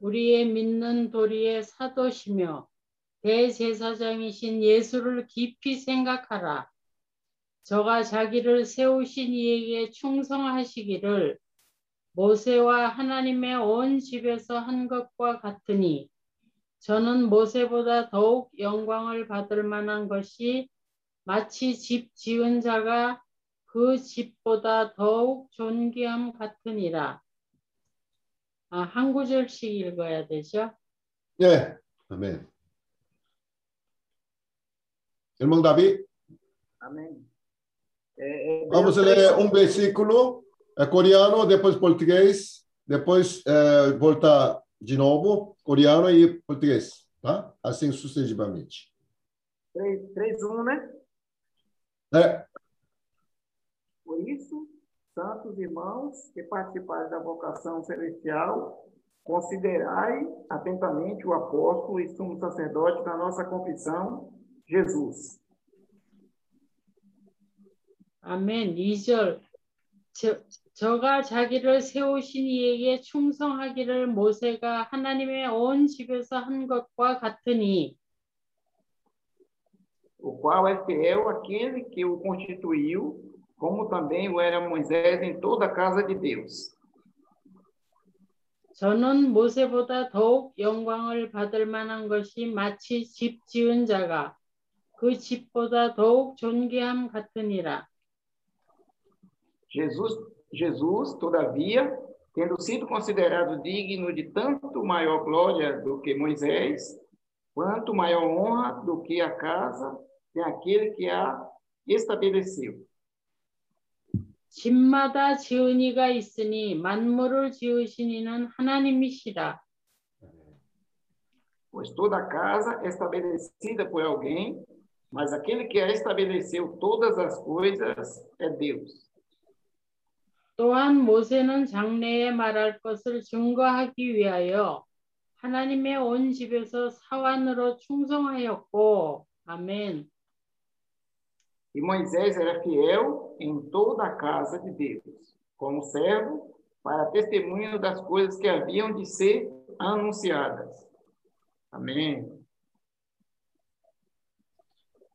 우리의 0.00 0.48
믿는 0.48 1.10
도리의 1.10 1.62
사도시며 1.62 2.68
대제사장이신 3.22 4.62
예수를 4.62 5.26
깊이 5.28 5.76
생각하라. 5.76 6.68
저가 7.62 8.02
자기를 8.02 8.66
세우신 8.66 9.32
이에게 9.32 9.90
충성하시기를 9.92 11.38
모세와 12.12 12.88
하나님의 12.88 13.56
온 13.56 13.98
집에서 13.98 14.58
한 14.58 14.88
것과 14.88 15.40
같으니 15.40 16.10
저는 16.80 17.30
모세보다 17.30 18.10
더욱 18.10 18.50
영광을 18.58 19.26
받을 19.26 19.62
만한 19.62 20.06
것이 20.06 20.68
마치 21.24 21.78
집 21.78 22.14
지은 22.14 22.60
자가 22.60 23.22
그 23.72 23.96
집보다 23.98 24.94
더욱 24.94 25.50
존귀함 25.52 26.32
같으니라. 26.32 27.22
아, 28.70 28.82
한 28.82 29.12
구절씩 29.12 29.72
읽어야 29.72 30.26
되죠? 30.26 30.72
네, 31.38 31.76
아멘. 32.08 32.46
Irmão 35.40 35.62
Amém. 36.80 37.26
É, 38.18 38.68
vamos 38.68 38.96
ler 38.98 39.32
um 39.38 39.50
versículo 39.50 40.44
é, 40.78 40.84
coreano, 40.86 41.46
depois 41.46 41.76
português, 41.76 42.66
depois 42.86 43.42
é, 43.46 43.92
volta 43.92 44.62
de 44.80 44.98
novo 44.98 45.56
coreano 45.62 46.10
e 46.10 46.40
português, 46.42 47.06
tá? 47.22 47.54
Assim 47.62 47.90
sucessivamente. 47.90 48.92
3, 49.72 50.12
3, 50.12 50.42
1, 50.42 50.64
né? 50.64 50.92
É, 52.14 52.46
Por 54.09 54.27
isso, 54.27 54.67
santos 55.13 55.57
irmãos 55.57 56.29
que 56.33 56.43
participaram 56.43 57.09
da 57.09 57.19
vocação 57.19 57.83
celestial, 57.83 58.85
considerai 59.23 60.27
atentamente 60.49 61.25
o 61.25 61.33
apóstolo 61.33 61.99
e 61.99 62.09
sumo 62.09 62.37
sacerdote 62.37 63.03
da 63.03 63.17
nossa 63.17 63.43
confissão, 63.45 64.31
Jesus. 64.67 65.39
아멘. 68.21 68.75
2절. 68.75 69.39
저, 70.13 70.41
저가 70.73 71.21
자기를 71.21 71.81
세우신 71.81 72.45
이에게 72.45 73.01
충성하기를 73.01 74.07
모세가 74.07 74.83
하나님의 74.83 75.47
온 75.47 75.87
집에서 75.87 76.37
한 76.37 76.67
것과 76.67 77.19
같으니 77.19 77.97
o 80.25 80.35
qual 80.41 80.67
é 80.67 80.83
fiel 80.85 81.29
àquele 81.29 81.83
que 81.83 82.03
o 82.03 82.17
constituiu, 82.17 83.28
como 83.59 83.87
também 83.87 84.29
o 84.29 84.39
era 84.39 84.67
Moisés 84.67 85.21
em 85.21 85.39
toda 85.39 85.65
a 85.65 85.69
casa 85.69 86.03
de 86.03 86.15
Deus. 86.15 86.75
저는 88.75 89.31
모세보다 89.31 90.09
더욱 90.09 90.53
영광을 90.59 91.31
받을 91.31 91.65
만한 91.65 92.09
것이 92.09 92.45
마치 92.45 93.05
집 93.05 93.47
지은 93.47 93.85
자가 93.85 94.35
그 94.97 95.17
집보다 95.17 95.95
더욱 95.95 96.35
존귀함 96.37 97.07
같으니라. 97.09 97.87
Jesus, 99.69 100.13
Jesus, 100.53 101.17
todavia, 101.19 101.89
tendo 102.33 102.59
sido 102.59 102.87
considerado 102.87 103.61
digno 103.61 104.11
de 104.13 104.31
tanto 104.31 104.83
maior 104.83 105.23
glória 105.23 105.81
do 105.81 106.01
que 106.01 106.15
Moisés, 106.15 106.99
quanto 107.53 107.93
maior 107.93 108.23
honra 108.23 108.81
do 108.85 109.01
que 109.01 109.21
a 109.21 109.31
casa 109.31 109.97
de 110.33 110.41
aquele 110.41 110.91
que 110.91 111.09
a 111.09 111.41
estabeleceu. 111.87 112.85
집마다 114.50 115.36
지은 115.36 115.80
이가 115.80 116.08
있으니 116.08 116.74
만물을 116.74 117.52
지으신 117.52 118.10
이는 118.10 118.46
하나님이시라. 118.46 119.60
Pois 121.72 121.94
toda 121.94 122.26
casa 122.28 122.80
é 122.82 122.88
estabelecida 122.88 123.88
por 123.88 124.02
alguém, 124.02 124.60
mas 125.08 125.32
aquele 125.32 125.68
que 125.68 125.80
a 125.80 125.88
estabeleceu 125.88 126.76
todas 126.80 127.16
as 127.16 127.38
coisas 127.44 128.26
é 128.40 128.50
Deus. 128.50 129.08
또한 130.56 131.00
모세는 131.00 131.66
장래에 131.66 132.32
말할 132.32 132.80
것을 132.80 133.22
증거하기 133.22 134.14
위하여 134.14 134.84
하나님의 135.36 135.96
온 135.96 136.32
집에서 136.32 136.90
사환으로 136.90 137.76
충성하였고, 137.76 139.26
아멘. 139.46 140.10
E 141.73 141.81
Moisés 141.81 142.37
era 142.37 142.61
fiel 142.61 143.35
em 143.39 143.61
toda 143.69 144.03
a 144.03 144.15
casa 144.15 144.59
de 144.59 144.71
Deus, 144.71 145.35
como 145.57 145.81
servo, 145.83 146.55
para 146.83 147.07
testemunho 147.07 147.79
das 147.79 147.99
coisas 148.01 148.37
que 148.37 148.47
haviam 148.47 148.93
de 148.93 149.05
ser 149.05 149.51
anunciadas. 149.79 150.85
Amém. 151.71 152.45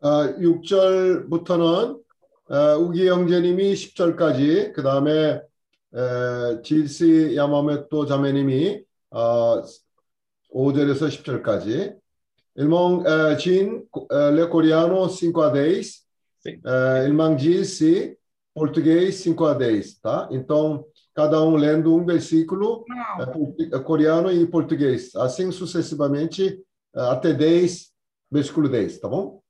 어, 0.03 0.35
6절부터는 0.39 2.03
어, 2.49 2.79
우기 2.79 3.07
형제님이 3.07 3.75
10절까지 3.75 4.73
그 4.73 4.83
다음에 4.83 5.43
질시 6.62 7.37
야마메토 7.37 8.07
자매님이 8.07 8.83
어, 9.11 9.62
5절에서 10.53 11.09
10절까지 11.09 12.01
Irmão 12.57 13.03
uh, 13.07 13.37
Jean, 13.39 13.87
uh, 13.95 14.31
Le 14.31 14.47
Coreano 14.49 15.09
5 15.09 15.41
a 15.41 15.51
10. 15.51 16.04
Uh, 16.46 17.06
irmão 17.06 17.38
Gilce, 17.38 18.18
português 18.54 19.16
5 19.16 19.46
a 19.46 19.54
10, 19.54 20.00
tá? 20.00 20.30
Então, 20.32 20.86
cada 21.14 21.42
um 21.42 21.56
lendo 21.56 21.96
um 21.96 22.06
versículo 22.06 22.86
uh, 23.20 23.84
coreano 23.84 24.32
e 24.32 24.46
português. 24.46 25.16
Assim 25.16 25.52
sucessivamente 25.52 26.62
uh, 26.96 27.10
até 27.12 27.34
10, 27.34 27.92
versículo 28.32 28.70
10, 28.70 29.00
tá 29.00 29.08
bom? 29.08 29.42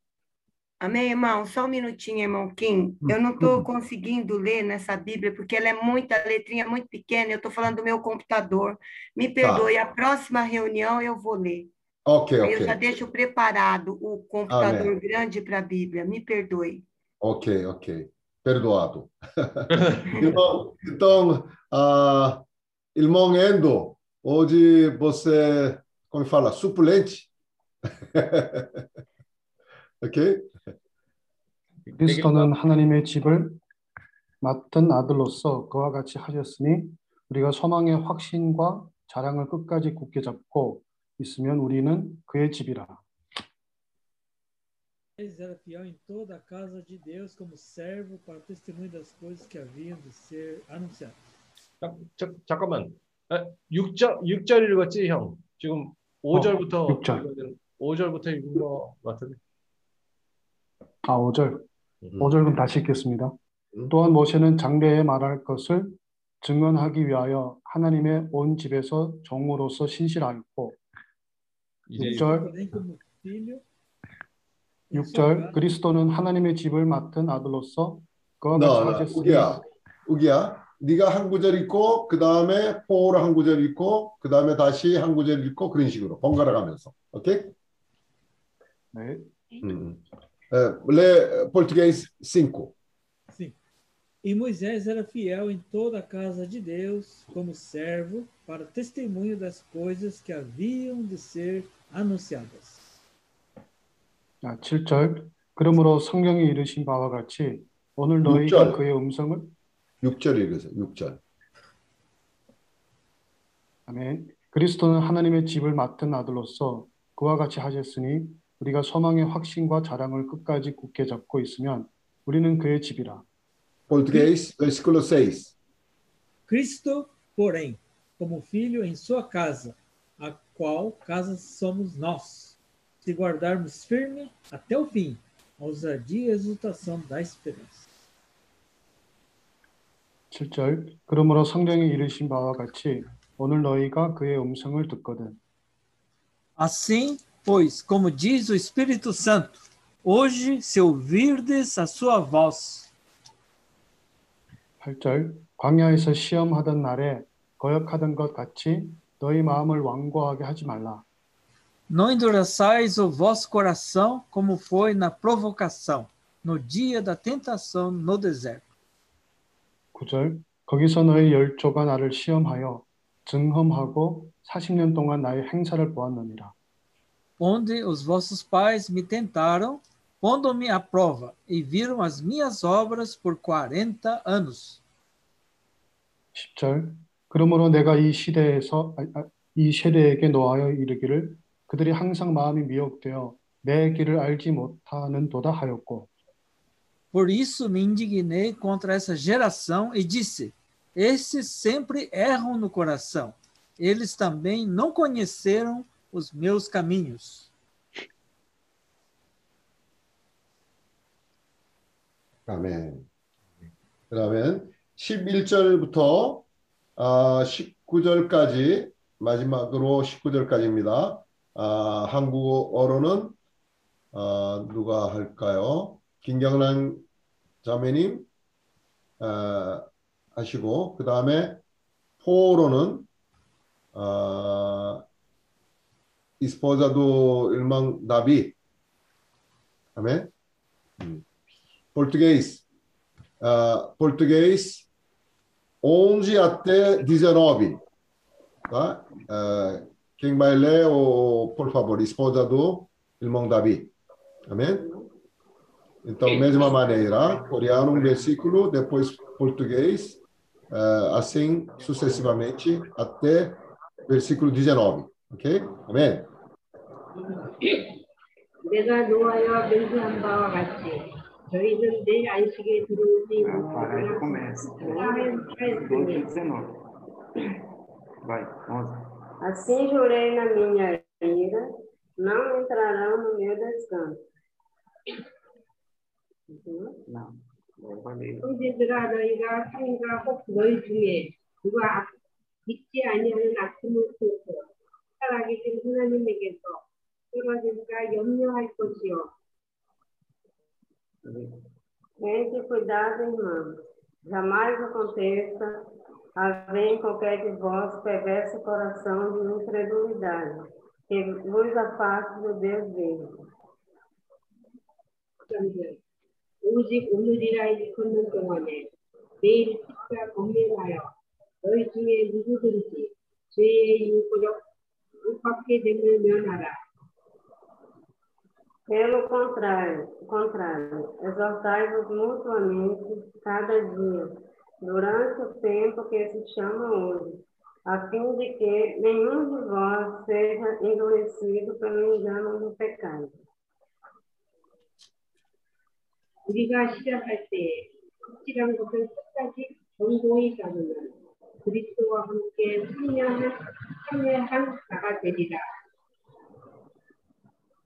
Amém, 0.80 1.10
irmão? 1.10 1.46
Só 1.46 1.66
um 1.66 1.70
minutinho, 1.70 2.20
irmão 2.20 2.54
Kim. 2.54 2.98
Eu 3.10 3.22
não 3.22 3.32
estou 3.32 3.64
conseguindo 3.64 4.38
ler 4.38 4.62
nessa 4.62 4.96
Bíblia, 4.96 5.34
porque 5.34 5.56
ela 5.56 5.70
é 5.70 5.74
muita 5.74 6.22
letrinha, 6.26 6.68
muito 6.68 6.88
pequena. 6.88 7.32
Eu 7.32 7.38
estou 7.38 7.50
falando 7.50 7.78
do 7.78 7.84
meu 7.84 8.00
computador. 8.02 8.78
Me 9.16 9.30
perdoe, 9.30 9.78
a 9.78 9.86
próxima 9.86 10.42
reunião 10.42 11.02
eu 11.02 11.18
vou 11.18 11.36
ler. 11.36 11.70
Ok, 12.05 12.41
Aí 12.41 12.53
eu 12.55 12.59
já 12.61 12.73
ok. 12.75 12.81
deixo 12.81 13.09
preparado 13.09 13.99
o 14.01 14.25
computador 14.25 14.99
grande 15.01 15.41
para 15.43 15.59
a 15.59 15.63
Bíblia. 15.63 16.05
Me 16.05 16.21
perdoe. 16.21 16.83
Ok, 17.21 17.67
ok. 17.67 18.11
Perdoado. 18.43 19.11
irmão, 20.23 20.75
então, 20.89 21.47
ah, 21.71 22.43
irmão 22.97 23.37
Endo, 23.37 23.97
hoje 24.23 24.89
você, 24.97 25.79
como 26.09 26.25
fala, 26.25 26.53
suplente? 26.53 27.29
ok? 30.03 30.43
그리스도는 31.99 32.53
하나님의 32.55 33.05
집을 33.05 33.51
맡은 34.41 34.91
아들로서 34.91 35.69
그와 35.69 35.91
같이 35.91 36.19
하셨으니 36.19 36.83
우리가 37.29 37.51
소망의 37.53 38.01
확신과 38.03 38.87
자랑을 39.09 39.49
끝까지 39.49 39.93
굳게 39.93 40.23
잡고 40.23 40.83
있으면 41.20 41.58
우리는 41.60 42.22
그의 42.26 42.52
집이라. 42.52 42.88
Moisés 45.18 45.40
era 45.40 45.56
fiel 45.56 45.86
em 45.86 45.96
toda 46.06 46.36
a 46.36 46.40
casa 46.40 46.82
de 46.84 46.98
Deus 46.98 47.34
como 47.36 47.56
servo 47.56 48.20
para 48.26 48.42
testemunho 48.42 48.92
das 48.92 49.14
coisas 49.14 49.48
que 49.48 49.58
haviam 49.58 49.98
de 50.02 50.12
ser 50.12 50.62
anunciadas. 50.68 51.16
잠깐만. 52.46 52.94
6절 53.72 54.22
6절 54.24 54.70
읽었지, 54.72 55.08
형? 55.08 55.38
지금 55.58 55.94
5절부터 56.22 56.90
육 56.90 57.04
절. 57.04 57.24
5절부터 57.80 58.28
읽은 58.28 58.60
거 58.60 58.94
같은데. 59.04 59.36
아, 61.04 61.18
5절. 61.18 61.66
5절 62.04 62.32
그럼 62.32 62.56
다시 62.56 62.80
읽겠습니다. 62.80 63.32
또한 63.90 64.12
모세는 64.12 64.58
장래에 64.58 65.04
말할 65.04 65.44
것을 65.44 65.88
증언하기 66.42 67.08
위하여 67.08 67.58
하나님의 67.64 68.28
온 68.32 68.58
집에서 68.58 69.14
종으로서 69.24 69.88
신실하였고 69.88 70.74
6절 71.90 72.52
Porém, 72.52 72.70
como 72.72 72.98
filho, 73.22 73.60
6절 74.94 75.52
그리스도는 75.54 76.10
하나님의 76.10 76.56
집을 76.56 76.86
맡은 76.86 77.30
아들로서 77.30 78.00
그와 78.40 78.60
같이 78.60 78.74
하셨으니 78.74 79.20
우기야, 79.20 79.62
우기야. 80.08 80.66
네가 80.80 81.10
한 81.10 81.30
구절 81.30 81.56
읽고 81.62 82.08
그 82.08 82.20
다음에 82.20 82.84
포로 82.86 83.20
한 83.20 83.34
구절 83.34 83.64
읽고 83.64 84.18
그 84.20 84.30
다음에 84.30 84.56
다시 84.56 84.96
한 84.96 85.16
구절 85.16 85.46
읽고 85.48 85.70
그런 85.70 85.90
식으로 85.90 86.20
번갈아 86.20 86.52
가면서. 86.52 86.94
오케이? 87.12 87.42
네. 88.92 89.18
음. 89.64 90.02
에, 90.54 90.58
lê 90.90 91.52
português 91.52 92.08
5. 92.22 92.75
E 94.26 94.34
Moisés 94.34 94.88
era 94.88 95.04
fiel 95.04 95.52
em 95.52 95.64
toda 95.72 96.00
a 96.00 96.02
casa 96.02 96.48
de 96.48 96.60
Deus 96.60 97.24
como 97.32 97.54
servo 97.54 98.28
para 98.48 98.66
testemunho 98.66 99.38
das 99.38 99.62
coisas 99.72 100.20
que 100.20 100.34
haviam 100.34 101.04
de 101.06 101.16
ser 101.16 101.64
anunciadas. 101.94 102.82
아, 104.42 104.58
7절 104.58 105.30
그러므로 105.54 106.00
성경이 106.00 106.44
이르신 106.44 106.86
바와 106.86 107.10
같이 107.10 107.64
오늘 107.96 108.24
너희가 108.24 108.48
절. 108.48 108.74
그의 108.74 108.98
음성을 108.98 109.44
6절 110.02 110.40
읽으세요. 110.40 110.74
6절. 110.74 111.20
아멘. 113.86 114.28
그리스도는 114.50 115.02
하나님의 115.02 115.46
집을 115.46 115.72
맡은 115.76 116.16
아들로서 116.16 116.88
그와 117.14 117.38
같이 117.38 117.60
하셨으니 117.60 118.26
우리가 118.58 118.82
소망의 118.82 119.26
확신과 119.26 119.84
자랑을 119.84 120.26
끝까지 120.26 120.76
굳게 120.76 121.06
잡고 121.06 121.40
있으면 121.42 121.88
우리는 122.26 122.58
그의 122.58 122.82
집이라. 122.82 123.22
Português, 123.89 124.55
versículo 124.59 125.03
6. 125.03 125.57
Cristo, 126.47 127.09
porém, 127.37 127.79
como 128.19 128.41
filho 128.43 128.85
em 128.85 128.95
sua 128.95 129.23
casa, 129.23 129.75
a 130.19 130.33
qual 130.55 130.93
casa 130.93 131.37
somos 131.37 131.97
nós, 131.97 132.59
se 133.01 133.13
guardarmos 133.13 133.85
firme 133.85 134.31
até 134.51 134.77
o 134.77 134.87
fim, 134.87 135.17
a 135.59 135.65
ousadia 135.65 136.27
e 136.27 136.31
exultação 136.31 137.03
da 137.09 137.21
esperança. 137.21 137.91
7절 140.31 140.97
그러므로 141.07 141.45
성경이 141.45 141.89
이르신 141.89 142.29
바와 142.29 142.53
같이 142.53 143.03
오늘 143.37 143.63
너희가 143.63 144.15
그의 144.15 144.39
음성을 144.39 144.87
듣거든 144.89 145.37
Assim, 146.57 147.17
pois, 147.43 147.81
como 147.81 148.11
diz 148.11 148.51
o 148.51 148.55
Espírito 148.55 149.15
Santo, 149.15 149.59
hoje, 150.05 150.61
se 150.61 150.79
ouvirdes 150.79 151.79
a 151.79 151.87
sua 151.87 152.21
voz, 152.21 152.84
8절 154.86 155.34
광야에서 155.58 156.14
시험하던 156.14 156.82
날에 156.84 157.24
거역하던 157.58 158.16
것 158.16 158.34
같이 158.34 158.88
너희 159.20 159.42
마음을 159.42 159.80
완고하게 159.82 160.44
하지 160.44 160.66
말라. 160.66 161.04
não 161.90 162.12
endureçais 162.12 162.98
o 162.98 163.10
vosso 163.12 163.48
coração, 163.50 164.24
como 164.32 164.58
foi 164.58 164.94
na 164.96 165.12
provocação, 165.12 166.08
no 166.44 166.60
dia 166.60 167.02
da 167.02 167.16
tentação 167.16 167.92
no 167.92 168.18
deserto. 168.18 168.66
9절 169.94 170.42
거기서 170.66 171.04
너희 171.04 171.32
열조가 171.32 171.86
나를 171.86 172.12
시험하여 172.12 172.84
증험하고 173.26 174.30
40년 174.50 174.94
동안 174.94 175.22
나의 175.22 175.48
행사를 175.52 175.94
보았느니라. 175.94 176.54
onde 177.40 177.84
os 177.84 178.04
vossos 178.04 178.44
pais 178.44 178.90
me 178.90 179.02
tentaram, 179.04 179.80
pondo-me 180.25 180.69
à 180.69 180.79
prova, 180.79 181.35
e 181.49 181.63
viram 181.63 182.03
as 182.03 182.21
minhas 182.21 182.63
obras 182.63 183.17
por 183.17 183.37
quarenta 183.37 184.21
anos. 184.25 184.81
10절 186.35 186.95
그러므로 187.29 187.69
내가 187.69 187.97
이 187.97 188.13
시대에서 188.13 188.95
아, 188.97 189.07
아, 189.15 189.25
이 189.55 189.73
세대에게 189.73 190.29
노하여 190.29 190.73
이르기를 190.73 191.37
그들이 191.67 191.91
항상 191.91 192.33
마음이 192.33 192.63
미혹되어 192.65 193.35
내 193.63 193.93
길을 193.93 194.19
알지 194.19 194.53
못하는도다 194.53 195.51
하였고 195.51 196.09
Por 197.13 197.29
isso 197.29 197.69
me 197.69 197.81
indignei 197.81 198.55
contra 198.55 198.95
essa 198.95 199.17
geração 199.17 199.93
e 199.93 200.05
disse: 200.05 200.55
Esses 200.95 201.51
sempre 201.51 202.09
erram 202.13 202.57
no 202.57 202.71
coração. 202.71 203.35
Eles 203.77 204.15
também 204.15 204.65
não 204.65 204.93
conheceram 204.93 205.85
os 206.13 206.31
meus 206.31 206.69
caminhos. 206.69 207.51
아멘. 212.48 213.10
그러면 214.10 214.72
11절부터 214.96 216.44
아, 216.96 217.44
19절까지 217.44 218.92
마지막으로 219.18 220.04
19절까지입니다. 220.04 221.24
아, 221.56 222.08
한국어로는 222.10 223.32
아, 224.12 224.66
누가 224.70 225.14
할까요? 225.14 226.00
김경란 226.22 226.98
자매님 227.64 228.24
아, 229.20 229.84
하시고 230.36 230.98
그 230.98 231.04
다음에 231.04 231.58
포로는 232.24 233.08
아, 233.94 235.04
do 236.94 237.50
irmão 237.54 238.00
Davi. 238.06 238.54
Amém? 239.96 240.30
Hum. 241.02 241.25
Português. 241.95 242.65
Ah, 243.41 243.93
português 243.99 244.87
11 245.83 246.39
até 246.39 247.03
19. 247.03 247.79
Tá? 248.71 249.05
Ah, 249.29 249.83
quem 250.19 250.37
vai 250.37 250.55
ler, 250.55 250.87
o, 250.87 251.55
por 251.57 251.73
favor, 251.73 252.01
esposa 252.01 252.45
do 252.45 252.87
irmão 253.21 253.49
Davi. 253.49 253.91
Amém? 254.49 254.91
Então, 256.05 256.39
mesma 256.39 256.71
maneira, 256.71 257.45
coreano 257.49 257.93
um 257.93 258.01
versículo, 258.01 258.71
depois 258.71 259.17
português, 259.39 260.19
ah, 260.71 261.19
assim 261.19 261.67
sucessivamente 261.79 262.81
até 262.97 263.57
versículo 264.09 264.51
19. 264.51 265.07
Ok? 265.33 265.63
Amém? 265.89 266.25
내가 268.71 269.09
노하여 269.09 269.69
맹세한 269.69 270.23
바와 270.23 270.51
같이 270.51 271.11
reason 271.60 272.04
they 272.06 272.26
istigate 272.26 272.88
to 272.88 273.26
the... 273.30 273.46
Agora 273.46 274.02
ele 274.02 274.20
começa. 274.20 274.76
19. 274.76 276.66
Vai, 278.26 278.44
11. 278.70 279.06
Assim 279.42 279.90
jurei 279.90 280.36
na 280.36 280.46
minha 280.56 281.04
ira, 281.22 281.70
não 282.18 282.62
entrarão 282.62 283.24
no 283.24 283.38
meu 283.38 283.56
descanso. 283.56 284.20
Não. 287.08 287.36
Considerada 288.42 289.26
engraça, 289.26 289.82
engraça 289.82 290.44
dois 290.48 290.90
meses. 290.90 291.36
Dua, 291.64 292.08
dikti 292.66 293.02
hanya 293.06 293.36
nasmu 293.36 294.02
suku. 294.18 294.56
Kalau 295.20 295.42
kita 295.50 295.70
guna 295.82 296.06
ni 296.06 296.18
mungkin 296.22 296.54
tu, 296.62 296.76
kalau 297.34 297.58
kita 297.58 297.98
yang 298.14 298.30
nyawa 298.38 298.62
ikut 298.70 298.90
siapa. 299.02 299.45
Tente 302.19 302.69
cuidado, 302.69 303.23
irmãos. 303.23 303.77
Jamais 304.27 304.83
aconteça 304.83 305.87
haver 306.35 306.95
em 306.95 307.01
qualquer 307.01 307.43
de 307.43 307.59
vós 307.59 308.03
perverso 308.03 308.61
coração 308.63 309.43
de 309.43 309.63
incredulidade, 309.63 310.69
que 311.09 311.25
vos 311.49 311.77
afaste 311.77 312.41
do 312.43 312.55
Deus 312.61 312.95
vivo. 312.95 313.51
오직 316.63 317.09
오늘이라 317.13 317.67
일컫는 317.67 318.31
동안에 318.31 318.87
매일 319.43 319.81
십자 319.83 320.31
검명하여 320.33 321.01
너희 321.63 321.91
중에 321.91 322.31
누구든지 322.33 323.13
죄의 323.51 324.11
유고력 324.13 324.63
윽박게 325.27 325.83
됨을 325.83 326.21
면하라. 326.21 326.84
Pelo 328.87 329.29
contrário, 329.29 330.09
contrário, 330.27 331.15
exortai-vos 331.23 332.09
mutuamente 332.09 333.31
cada 333.45 333.81
dia, 333.81 334.37
durante 334.83 335.43
o 335.43 335.55
tempo 335.61 336.09
que 336.09 336.33
se 336.33 336.55
chama 336.55 336.91
hoje, 336.91 337.45
a 337.85 338.09
fim 338.11 338.37
de 338.37 338.53
que 338.55 339.01
nenhum 339.01 339.61
de 339.61 339.69
vós 339.69 340.25
seja 340.27 340.79
endurecido 340.83 341.79
pelo 341.79 342.15
engano 342.15 342.59
do 342.59 342.77
pecado. 342.77 343.31
우리가 346.49 346.95
시작할 346.95 347.47
때 347.49 347.91
확실한 348.21 348.77
것을 348.77 349.09
끝까지 349.09 349.79
견고히 349.99 350.57
잡으면 350.57 351.13
그리스도와 351.63 352.23
함께 352.23 352.83
참여한, 352.87 353.53
참여한 354.11 354.79
자가 354.89 355.21
되리라. 355.21 355.59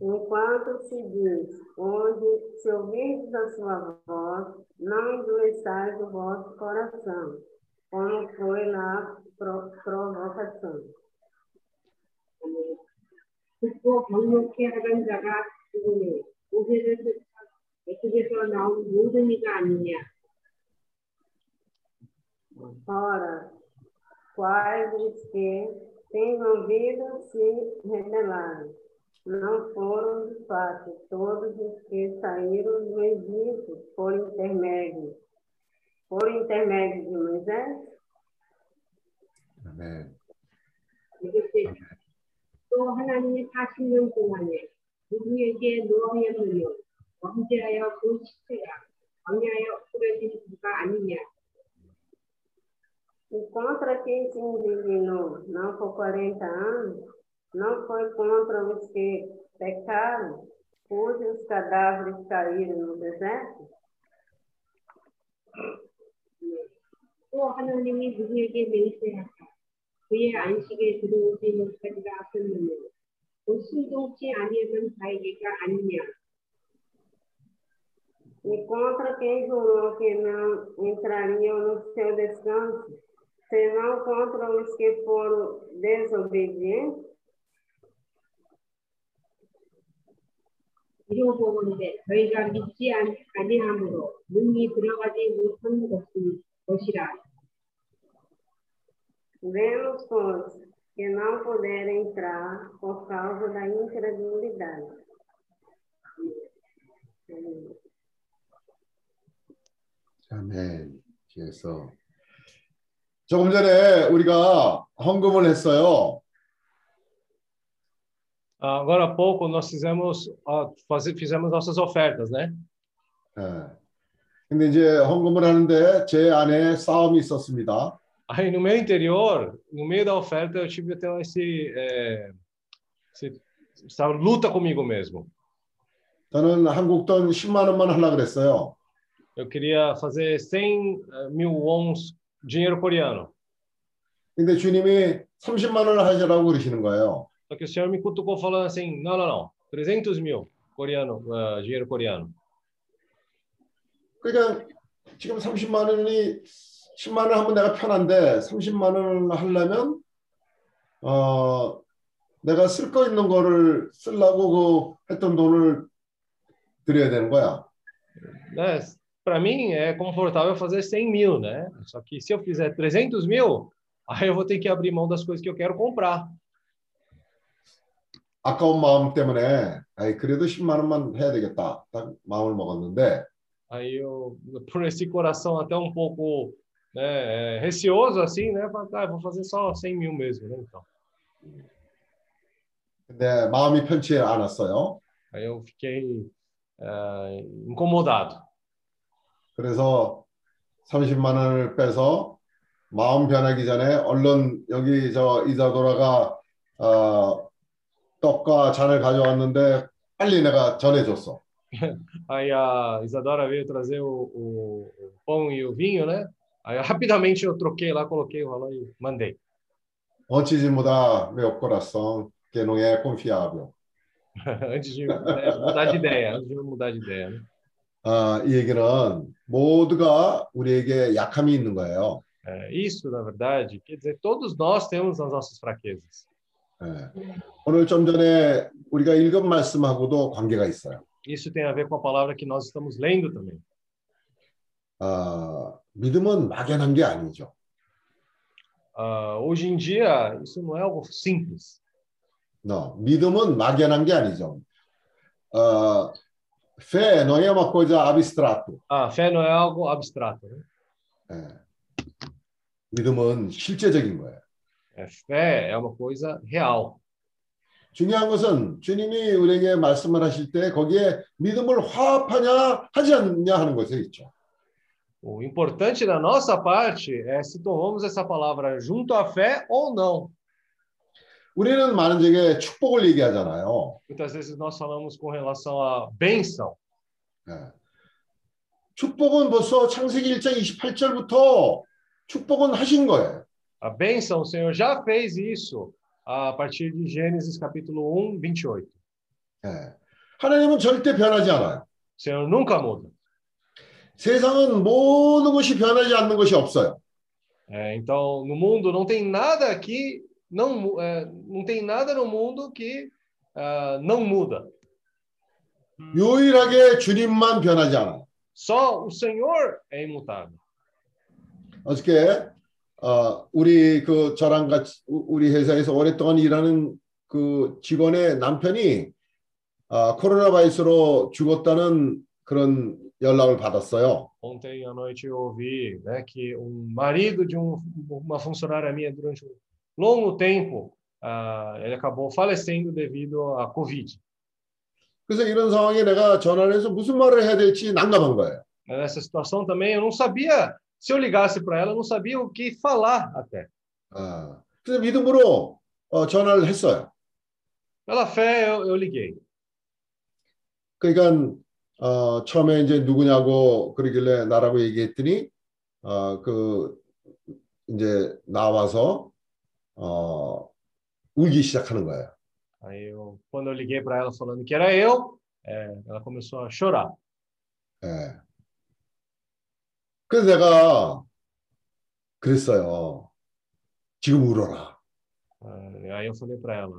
Enquanto 0.00 0.82
se 0.84 1.02
diz, 1.10 1.60
onde 1.76 2.56
se 2.56 2.72
ouvirdes 2.72 3.34
a 3.34 3.48
sua 3.50 4.00
voz, 4.06 4.64
não 4.78 5.14
endureçais 5.14 6.00
o 6.00 6.10
vosso 6.10 6.56
coração, 6.56 7.38
como 7.90 8.28
foi 8.34 8.64
na 8.66 9.20
pro, 9.36 9.70
provocação. 9.84 10.80
Desculpa, 13.60 14.14
eu 14.14 14.48
quero 14.50 14.82
ganhar 14.82 15.46
o 15.74 15.96
meu. 15.96 16.24
O 16.52 16.62
regional 18.08 18.82
muda 18.84 19.20
me 19.20 19.38
ganha. 19.38 19.98
Ora, 22.88 23.52
quais 24.34 24.94
os 24.94 25.22
que 25.24 25.68
têm 26.10 26.42
ouvido 26.42 27.20
se 27.20 27.80
rebelaram? 27.84 28.74
Não 29.25 29.73
foram, 29.73 30.29
de 30.29 30.45
fato, 30.45 30.91
todos 31.09 31.57
os 31.57 31.81
que 31.87 32.19
saíram 32.21 32.85
do 32.85 33.03
Egito 33.03 33.83
por 33.95 34.13
intermédio, 34.13 35.17
por 36.07 36.29
intermédio 36.29 37.03
de 37.05 37.17
Moisés? 37.17 37.95
아멘. 39.65 40.15
이것이 41.21 41.67
또 42.69 42.91
하나님이 42.91 43.47
40년 43.47 44.13
동안에 44.13 44.67
누구에게 45.11 45.85
노하였느냐 45.85 46.65
언제하여 47.21 47.99
그 47.99 48.19
시체가 48.23 48.85
광야에 49.23 49.65
뿌려진 49.91 50.39
그가 50.45 50.81
아니냐 50.81 51.17
E 53.31 53.49
contra 53.51 54.01
quem 54.03 54.31
se 54.31 54.39
indignou, 54.39 55.39
não 55.47 55.75
por 55.77 55.95
40 55.95 56.45
anos, 56.45 57.03
não 57.53 57.87
foi 57.87 58.09
contra 58.13 58.63
os 58.65 58.87
que 58.91 59.29
pecaram, 59.57 60.47
cujos 60.87 61.45
cadáveres 61.47 62.27
caíram 62.27 62.77
no 62.77 62.97
deserto? 62.97 63.69
또 67.35 67.49
하나님이 67.49 68.17
누구에게 68.17 68.69
맹세하사 68.69 69.45
그의 70.07 70.33
안식에 70.35 71.01
들어오지 71.01 71.51
못하리라 71.51 72.11
하셨느냐 72.19 72.69
그 73.45 73.59
순종치 73.61 74.31
아니하던 74.31 74.95
자에게가 74.97 75.49
아니냐 75.63 75.99
E 78.45 78.67
contra 78.67 79.17
quem 79.17 79.47
jurou 79.47 79.97
que 79.97 80.13
não 80.13 80.85
entrariam 80.85 81.57
no 81.61 81.93
seu 81.95 82.15
descanso, 82.15 83.01
senão 83.49 84.03
contra 84.03 84.51
os 84.51 84.75
que 84.75 85.01
foram 85.03 85.61
desobedientes? 85.81 87.08
이루어보건대 91.10 91.96
저희가 92.06 92.48
믿지 92.48 92.92
아니- 92.92 93.16
아니함으로 93.38 94.14
능히 94.28 94.68
들어가지 94.72 95.30
못한 95.36 95.88
것이 95.88 96.42
것이라 96.66 97.30
Vemos, 99.42 100.06
pois, 100.06 100.52
que 100.94 101.08
não 101.08 101.42
puderam 101.42 101.88
entrar 101.88 102.70
por 102.78 103.08
causa 103.08 103.48
da 103.48 103.64
incredulidade. 103.64 105.00
아멘. 110.30 111.02
그래서 111.34 111.90
조금 113.26 113.50
전에 113.50 114.08
우리가 114.08 114.86
헌금을 114.98 115.46
했어요. 115.46 116.19
Ah, 118.59 118.77
Agora 118.79 119.05
há 119.05 119.13
pouco 119.15 119.47
nós 119.47 119.69
fizemos, 119.69 120.29
ah, 120.47 120.69
faze- 120.87 121.13
fizemos 121.15 121.51
nossas 121.51 121.77
ofertas, 121.77 122.29
né? 122.31 122.53
예. 123.37 123.65
근데 124.47 124.67
이제 124.69 124.97
헌금을 124.99 125.43
하는데 125.43 126.05
제 126.05 126.29
안에 126.31 126.75
싸움이 126.75 127.19
있었습니다. 127.19 127.97
Aí 128.27 128.49
no 128.49 128.59
meu 128.59 128.75
interior, 128.75 129.59
no 129.71 129.85
meio 129.85 130.03
da 130.05 130.15
oferta, 130.15 130.57
eu 130.59 130.67
tive 130.67 130.93
até 130.93 131.07
esse, 131.21 131.71
é, 131.75 132.31
esse- 133.13 133.39
essa 133.85 134.07
luta 134.07 134.49
comigo 134.49 134.83
mesmo. 134.83 135.27
저는 136.31 136.65
한국 136.67 137.05
돈 137.05 137.29
10만 137.29 137.67
원만 137.67 137.89
하려고 137.89 138.15
그랬어요. 138.15 138.75
Eu 139.37 139.47
queria 139.49 139.95
fazer 139.97 140.39
100 140.39 141.01
eh, 141.13 141.29
mil 141.31 141.49
wons, 141.51 142.15
dinheiro 142.43 142.79
coreano. 142.79 143.31
근데 144.35 144.57
주님이 144.57 145.19
30만 145.39 145.85
원을 145.87 145.99
하시라고 146.03 146.45
그러시는 146.45 146.81
거예요. 146.81 147.27
Só 147.49 147.55
que 147.55 147.63
o 147.63 147.67
senhor 147.67 147.89
me 147.89 148.01
cutucou 148.01 148.37
falando 148.37 148.65
assim, 148.65 149.01
não, 149.01 149.17
não, 149.17 149.27
não, 149.27 149.51
300 149.71 150.19
mil 150.19 150.49
coreano, 150.75 151.23
ah, 151.33 151.61
dinheiro 151.61 151.87
coreano. 151.87 152.33
그러니까 154.21 154.65
지금 155.19 155.37
30만 155.37 155.87
원이 155.87 156.41
10만 156.97 157.29
원 157.29 157.33
하면 157.33 157.53
내가 157.53 157.73
편한데 157.73 158.39
30만 158.39 158.95
원을 158.95 159.37
하려면 159.37 160.01
어 161.01 161.79
내가 162.41 162.67
쓸 162.67 162.91
거 162.91 163.05
있는 163.05 163.27
거를 163.27 163.89
쓰려고 163.93 164.97
그 165.05 165.13
했던 165.13 165.35
돈을 165.35 165.85
드려야 166.85 167.09
되는 167.09 167.29
거야. 167.29 167.65
Né? 168.55 168.79
Para 169.23 169.39
mim 169.39 169.73
é 169.73 169.93
confortável 169.93 170.55
fazer 170.55 170.83
100 170.83 171.11
mil, 171.11 171.39
né? 171.39 171.67
Só 171.85 171.99
que 172.01 172.21
se 172.21 172.31
eu 172.31 172.39
fizer 172.43 172.75
300 172.75 173.25
mil, 173.25 173.71
aí 174.07 174.27
eu 174.27 174.35
vou 174.35 174.45
ter 174.45 174.59
que 174.59 174.69
abrir 174.69 174.91
mão 174.91 175.07
das 175.07 175.23
coisas 175.23 175.41
que 175.41 175.49
eu 175.49 175.55
quero 175.55 175.75
comprar. 175.75 176.29
아까운 178.42 178.80
마음 178.80 179.14
때문에 179.14 179.80
아이 179.96 180.16
그래도 180.16 180.46
10만 180.46 180.78
원만 180.78 181.14
해야 181.16 181.32
되겠다. 181.32 181.84
딱 181.92 182.12
마음을 182.24 182.54
먹었는데 182.54 183.24
eu, 183.72 184.36
por 184.72 184.84
esse 184.84 185.06
coração 185.06 185.60
até 185.60 185.76
um 185.76 185.92
pouco 185.92 186.52
né, 186.92 187.60
receoso 187.60 188.20
assim, 188.20 188.50
né? 188.50 188.68
Ah, 188.94 189.06
vou 189.06 189.20
fazer 189.20 189.44
só 189.44 189.72
100 189.74 189.96
mil 189.96 190.12
mesmo, 190.12 190.48
né? 190.48 190.56
Então. 190.58 190.82
근데 193.06 193.48
마음이 193.48 193.84
편치 193.84 194.18
않았어요. 194.18 195.00
Aí 195.32 195.44
eu 195.44 195.62
fiquei 195.62 196.04
ah, 196.80 197.28
incomodado. 197.68 198.40
그래서 199.56 200.24
30만 200.90 201.36
원을 201.36 201.76
빼서 201.76 202.38
마음 202.88 203.28
변하기 203.28 203.64
전에 203.66 203.94
얼른 203.94 204.64
여기 204.70 205.12
저 205.12 205.44
이사도라가 205.46 206.40
어, 206.78 207.49
떡과 208.21 208.71
잔을 208.71 208.99
가져왔는데 209.01 209.87
빨리 210.17 210.41
내가 210.41 210.77
전해줬어. 210.77 211.41
Aí 212.29 212.51
a 212.51 213.01
Isadora 213.03 213.47
veio 213.49 213.65
trazer 213.65 213.99
o, 213.99 214.07
o- 214.33 214.93
o 214.97 215.11
pão 215.25 215.51
e 215.51 215.65
o 215.65 215.73
vinho, 215.75 216.05
né? 216.05 216.25
Aí 216.63 216.79
rapidamente 216.79 217.45
eu 217.45 217.57
troquei 217.57 217.91
lá, 217.91 218.05
coloquei 218.05 218.43
o 218.45 218.49
valor 218.49 218.71
e 218.73 218.89
mandei. 218.99 219.37
Antes 220.31 220.59
de 220.61 220.69
mudar 220.69 221.31
meu 221.33 221.51
coração, 221.59 222.31
que 222.51 222.63
não 222.63 222.77
é 222.77 222.97
confiável. 222.97 223.73
antes 224.63 224.95
de 224.95 225.03
é, 225.03 225.59
mudar 225.59 225.85
de 225.85 225.97
ideia, 225.97 226.35
antes 226.35 226.47
de 226.47 226.55
mudar 226.55 226.91
de 226.91 226.97
ideia. 226.99 227.29
Né? 227.29 227.41
아, 228.03 228.41
이 228.45 228.53
얘기는 228.53 228.79
모두가 229.45 230.47
우리에게 230.53 231.15
약함이 231.15 231.53
있는 231.53 231.73
거예요. 231.75 232.21
É, 232.47 232.71
isso, 232.71 233.09
na 233.09 233.23
verdade, 233.23 233.81
quer 233.83 233.95
dizer, 233.97 234.19
todos 234.21 234.55
nós 234.55 234.87
temos 234.87 235.19
as 235.19 235.31
nossas 235.31 235.57
fraquezas. 235.57 236.27
예. 236.82 237.10
오늘 237.66 237.86
좀 237.86 238.06
전에 238.06 238.68
우리가 238.90 239.14
읽은 239.14 239.48
말씀하고도 239.48 240.30
관계가 240.32 240.64
있어요. 240.66 241.02
Isso 241.26 241.52
tem 241.52 241.66
a 241.66 241.72
ver 241.72 241.86
com 241.86 241.96
a 241.96 242.02
palavra 242.02 242.34
que 242.34 242.46
nós 242.46 242.66
estamos 242.66 242.98
lendo 242.98 243.32
também. 243.32 243.60
아, 244.98 245.78
믿음은 245.92 246.48
막연한 246.48 246.94
게 246.94 247.04
아니죠. 247.04 247.52
Ah, 248.96 249.38
hoje 249.38 249.68
em 249.68 249.76
dia, 249.76 250.38
isso 250.42 250.62
não 250.62 250.76
é 250.76 250.82
algo 250.82 251.02
simples. 251.04 251.80
No, 252.64 252.96
믿음은 252.96 253.56
막연한 253.56 254.04
게 254.04 254.12
아니죠. 254.12 254.60
어, 255.52 256.12
fé 256.78 257.24
não 257.24 257.36
é 257.36 257.50
uma 257.50 257.70
coisa 257.70 258.02
abstrata. 258.02 258.72
A 258.88 259.10
fé 259.10 259.30
não 259.30 259.42
é 259.42 259.50
algo 259.50 259.88
abstrato. 259.88 260.46
Né? 260.46 260.64
예. 261.32 261.48
믿음은 262.90 263.50
실제적인 263.50 264.18
거예요. 264.18 264.40
É, 265.00 265.06
fé 265.26 265.70
é 265.70 265.76
uma 265.76 265.94
coisa 265.94 266.40
real. 266.44 267.00
중요한 267.92 268.28
것은 268.28 268.80
주님이 268.80 269.32
우리에게 269.32 269.74
말씀을 269.76 270.22
하실 270.22 270.52
때 270.52 270.70
거기에 270.70 271.22
믿음을 271.38 271.80
화합하냐 271.80 272.88
하지 272.92 273.14
않냐 273.14 273.58
하는 273.58 273.74
것에 273.74 273.98
있죠. 274.00 274.32
O 275.22 275.42
importante 275.42 276.06
da 276.06 276.18
nossa 276.18 276.56
parte 276.62 277.12
é 277.28 277.42
se 277.42 277.62
tomamos 277.62 278.04
essa 278.04 278.24
palavra 278.24 278.80
junto 278.80 279.12
à 279.14 279.26
fé 279.26 279.66
ou 279.68 279.94
não. 279.94 280.30
우리는 281.56 281.94
많은 281.96 282.20
적에 282.22 282.58
축복을 282.58 283.06
얘기하잖아요. 283.08 284.00
Muitas 284.08 284.32
vezes 284.32 284.56
nós 284.56 284.78
falamos 284.78 285.16
com 285.16 285.30
relação 285.30 285.82
à 285.82 286.10
bênção. 286.18 286.74
예. 287.48 287.72
축복은 288.94 289.50
벌써 289.50 289.88
창세기 289.88 290.36
1장 290.36 290.54
28절부터 290.56 291.82
축복은 292.28 292.74
하신 292.74 293.06
거예요. 293.06 293.44
A 293.81 293.89
bênção, 293.89 294.41
o 294.41 294.45
Senhor 294.45 294.73
já 294.73 295.03
fez 295.03 295.37
isso 295.37 295.93
a 296.25 296.53
partir 296.53 296.91
de 296.91 297.07
Gênesis 297.07 297.57
capítulo 297.57 298.17
1, 298.35 298.39
28. 298.39 298.87
예. 299.65 299.93
하나님은 300.39 300.79
절대 300.79 301.15
변하지 301.15 301.49
않아요. 301.51 301.85
O 302.17 302.21
Senhor 302.21 302.47
nunca 302.47 302.79
muda. 302.81 303.09
세상은 304.17 304.81
모든 304.83 305.51
것이 305.51 305.77
변하지 305.77 306.13
않는 306.15 306.35
것이 306.37 306.55
없어요. 306.55 306.97
É, 307.67 307.95
então, 307.95 308.45
no 308.45 308.55
mundo 308.55 308.91
não 308.91 309.05
tem 309.05 309.27
nada 309.29 309.77
que 309.79 310.23
não 310.49 310.79
mu- 310.79 311.01
é, 311.01 311.25
não 311.47 311.65
tem 311.65 311.81
nada 311.83 312.13
no 312.13 312.25
mundo 312.25 312.71
que 312.71 313.09
ah, 313.55 313.99
não 314.01 314.21
muda. 314.23 314.65
유일하게 316.15 316.99
주님만 316.99 317.61
변하지 317.61 317.95
않아요. 317.97 318.25
Só 318.53 319.03
o 319.05 319.11
Senhor 319.11 319.79
é 319.91 320.03
imutável. 320.03 320.57
어저께 321.83 322.49
어, 323.02 323.46
우리 323.52 324.02
그 324.04 324.34
저랑 324.34 324.68
같이 324.68 325.00
우- 325.06 325.24
우리 325.28 325.50
회사에서 325.50 325.94
오랫동안 325.94 326.38
일하는 326.38 326.94
그 327.28 327.78
직원의 327.82 328.38
남편이 328.38 329.08
아, 329.88 330.16
코로나 330.16 330.50
바이러스로 330.50 331.30
죽었다는 331.34 332.20
그런 332.44 332.98
연락을 333.22 333.56
받았어요. 333.56 334.30
Ontem 334.42 334.84
à 334.86 334.92
noite 334.94 335.26
eu 335.26 335.36
ouvi 335.36 336.00
né, 336.04 336.24
que 336.26 336.56
um 336.56 336.88
marido 336.94 337.46
de 337.46 337.56
um- 337.56 337.82
uma 338.08 338.38
funcionária 338.38 338.92
minha 338.92 339.12
durante 339.12 339.44
um 339.44 339.50
longo 339.98 340.36
tempo 340.36 340.92
ah, 341.22 341.74
ele 341.84 341.94
acabou 341.94 342.30
falecendo 342.30 342.92
devido 342.92 343.56
à 343.58 343.70
Covid. 343.72 344.18
그래서 345.26 345.44
이런 345.46 345.70
상황에 345.70 346.02
내가 346.02 346.40
전화를 346.40 346.74
해서 346.74 346.90
무슨 346.90 347.18
말을 347.18 347.42
해야 347.42 347.56
될지 347.56 347.92
난감한 347.92 348.36
거예요. 348.36 348.62
Nessa 348.88 349.20
situação 349.20 349.64
também 349.66 349.94
eu 349.94 350.00
não 350.00 350.10
sabia 350.10 350.74
se 351.00 351.12
eu 351.12 351.18
ligasse 351.18 351.64
para 351.64 351.80
ela, 351.80 351.92
eu 351.92 351.96
não 351.96 352.04
sabia 352.04 352.38
o 352.38 352.50
que 352.50 352.74
falar 352.78 353.32
até. 353.34 353.66
아, 354.10 354.62
그래서 354.84 355.00
믿음으로 355.00 355.80
어, 356.10 356.26
전화를 356.26 356.66
했어요. 356.66 357.10
Pela 358.06 358.26
fé 358.26 358.68
eu, 358.68 358.86
eu 358.86 358.96
liguei. 358.96 359.34
그러니까 360.98 361.56
어, 362.00 362.44
처음에 362.44 362.80
이제 362.82 363.00
누구냐고 363.00 363.94
그러길래 363.94 364.44
나라고 364.44 364.80
얘기했더니 364.80 365.48
어, 366.02 366.42
그 366.42 366.96
이제 367.88 368.36
나와서 368.46 369.30
어, 369.96 370.68
울기 371.34 371.62
시작하는 371.62 372.04
거예요. 372.04 372.30
Aí 372.82 373.10
eu, 373.10 373.38
quando 373.50 373.68
eu 373.68 373.74
liguei 373.74 374.02
para 374.02 374.18
ela 374.18 374.32
falando 374.32 374.64
que 374.64 374.74
era 374.74 374.94
eu, 374.94 375.38
é, 375.66 375.94
ela 376.08 376.20
começou 376.22 376.64
a 376.64 376.70
chorar. 376.70 377.10
예. 378.02 378.40
그래서 380.30 380.46
내가 380.46 381.24
그랬어요. 382.38 383.28
지금 384.20 384.46
울어라. 384.46 384.96
Ah, 385.62 385.76
aí 386.16 386.26
eu 386.26 386.34
falei 386.34 386.56
para 386.56 386.74
ela, 386.78 386.94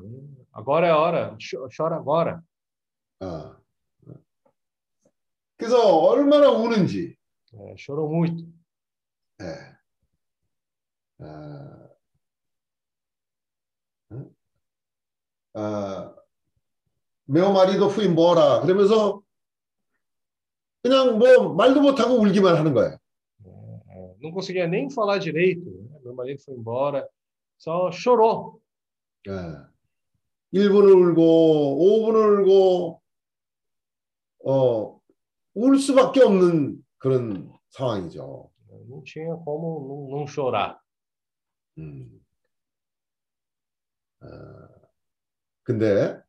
agora 0.52 0.86
é 0.86 0.92
a 0.92 0.98
hora, 1.00 1.36
cho- 1.40 1.68
chora 1.76 1.96
agora. 1.96 2.44
어. 3.22 3.56
그래서 5.58 5.98
얼마나 5.98 6.50
우는지. 6.52 7.18
É, 7.54 7.76
chorou 7.78 8.10
muito. 8.10 8.46
예. 9.42 9.76
아, 11.20 11.90
응? 14.12 14.36
아, 15.54 16.14
meu 17.28 17.52
marido 17.54 17.90
fui 17.90 18.06
embora. 18.06 18.62
그러면서 18.62 19.22
그냥 20.84 21.18
뭐 21.18 21.54
말도 21.56 21.82
못하고 21.82 22.16
울기만 22.20 22.56
하는 22.58 22.74
거예요. 22.74 22.98
Não 24.22 24.32
conseguia 24.32 24.68
nem 24.68 24.90
falar 24.90 25.18
direito. 25.18 25.66
né? 25.66 26.00
Meu 26.04 26.14
marido 26.14 26.42
foi 26.42 26.54
embora, 26.56 27.08
só 27.58 27.92
chorou. 27.92 28.62
예. 29.28 29.32
1분을 30.54 31.16
울고 31.16 31.78
5분을 31.80 32.40
울고 32.40 33.02
어, 34.44 35.00
울 35.54 35.80
수밖에 35.80 36.22
없는 36.24 36.84
그런 36.98 37.52
상황이죠. 37.70 38.50
Não 38.90 39.04
tinha 39.04 39.36
como 39.38 40.10
não, 40.10 40.18
não 40.18 40.28
chorar. 40.28 40.78
음. 41.78 42.20
어, 44.22 44.28
근데 45.64 46.20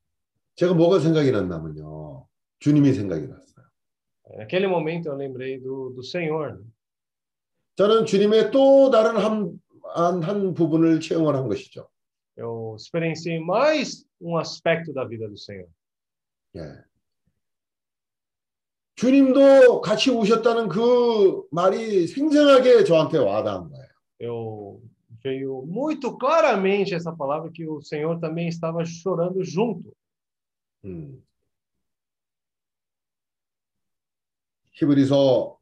제가 0.54 0.74
뭐가 0.74 1.00
생각이 1.00 1.30
났냐면요. 1.32 2.26
주님이 2.60 2.92
생각이 2.92 3.26
났어요. 3.26 3.66
Naquele 4.36 4.66
momento 4.68 5.08
eu 5.08 5.16
lembrei 5.16 5.58
do, 5.58 5.90
do 5.90 6.02
Senhor. 6.02 6.58
né? 6.58 6.64
저는 7.76 8.06
주님의 8.06 8.50
또 8.50 8.90
다른 8.90 9.16
한, 9.16 9.58
한, 9.94 10.22
한 10.22 10.54
부분을 10.54 11.00
체험을 11.00 11.34
한 11.34 11.48
것이죠. 11.48 11.88
Eu 12.36 12.76
experienciei 12.78 13.38
mais 13.38 14.06
um 14.20 14.38
aspecto 14.38 14.92
da 14.92 15.04
vida 15.04 15.28
do 15.28 15.36
Senhor. 15.36 15.68
예. 16.56 16.84
주님도 18.94 19.80
같이 19.80 20.10
우셨다는 20.10 20.68
그 20.68 21.44
말이 21.50 22.06
생생하게 22.06 22.84
저한테 22.84 23.18
와닿은 23.18 23.70
거예요. 23.70 23.88
Eu 24.20 24.80
veio 25.22 25.62
muito 25.66 26.16
claramente 26.16 26.94
essa 26.94 27.12
palavra 27.12 27.50
que 27.52 27.66
o 27.66 27.80
Senhor 27.82 28.18
também 28.20 28.48
estava 28.48 28.84
chorando 28.84 29.42
junto. 29.44 29.92
음. 30.84 31.22
히브리서 34.72 35.58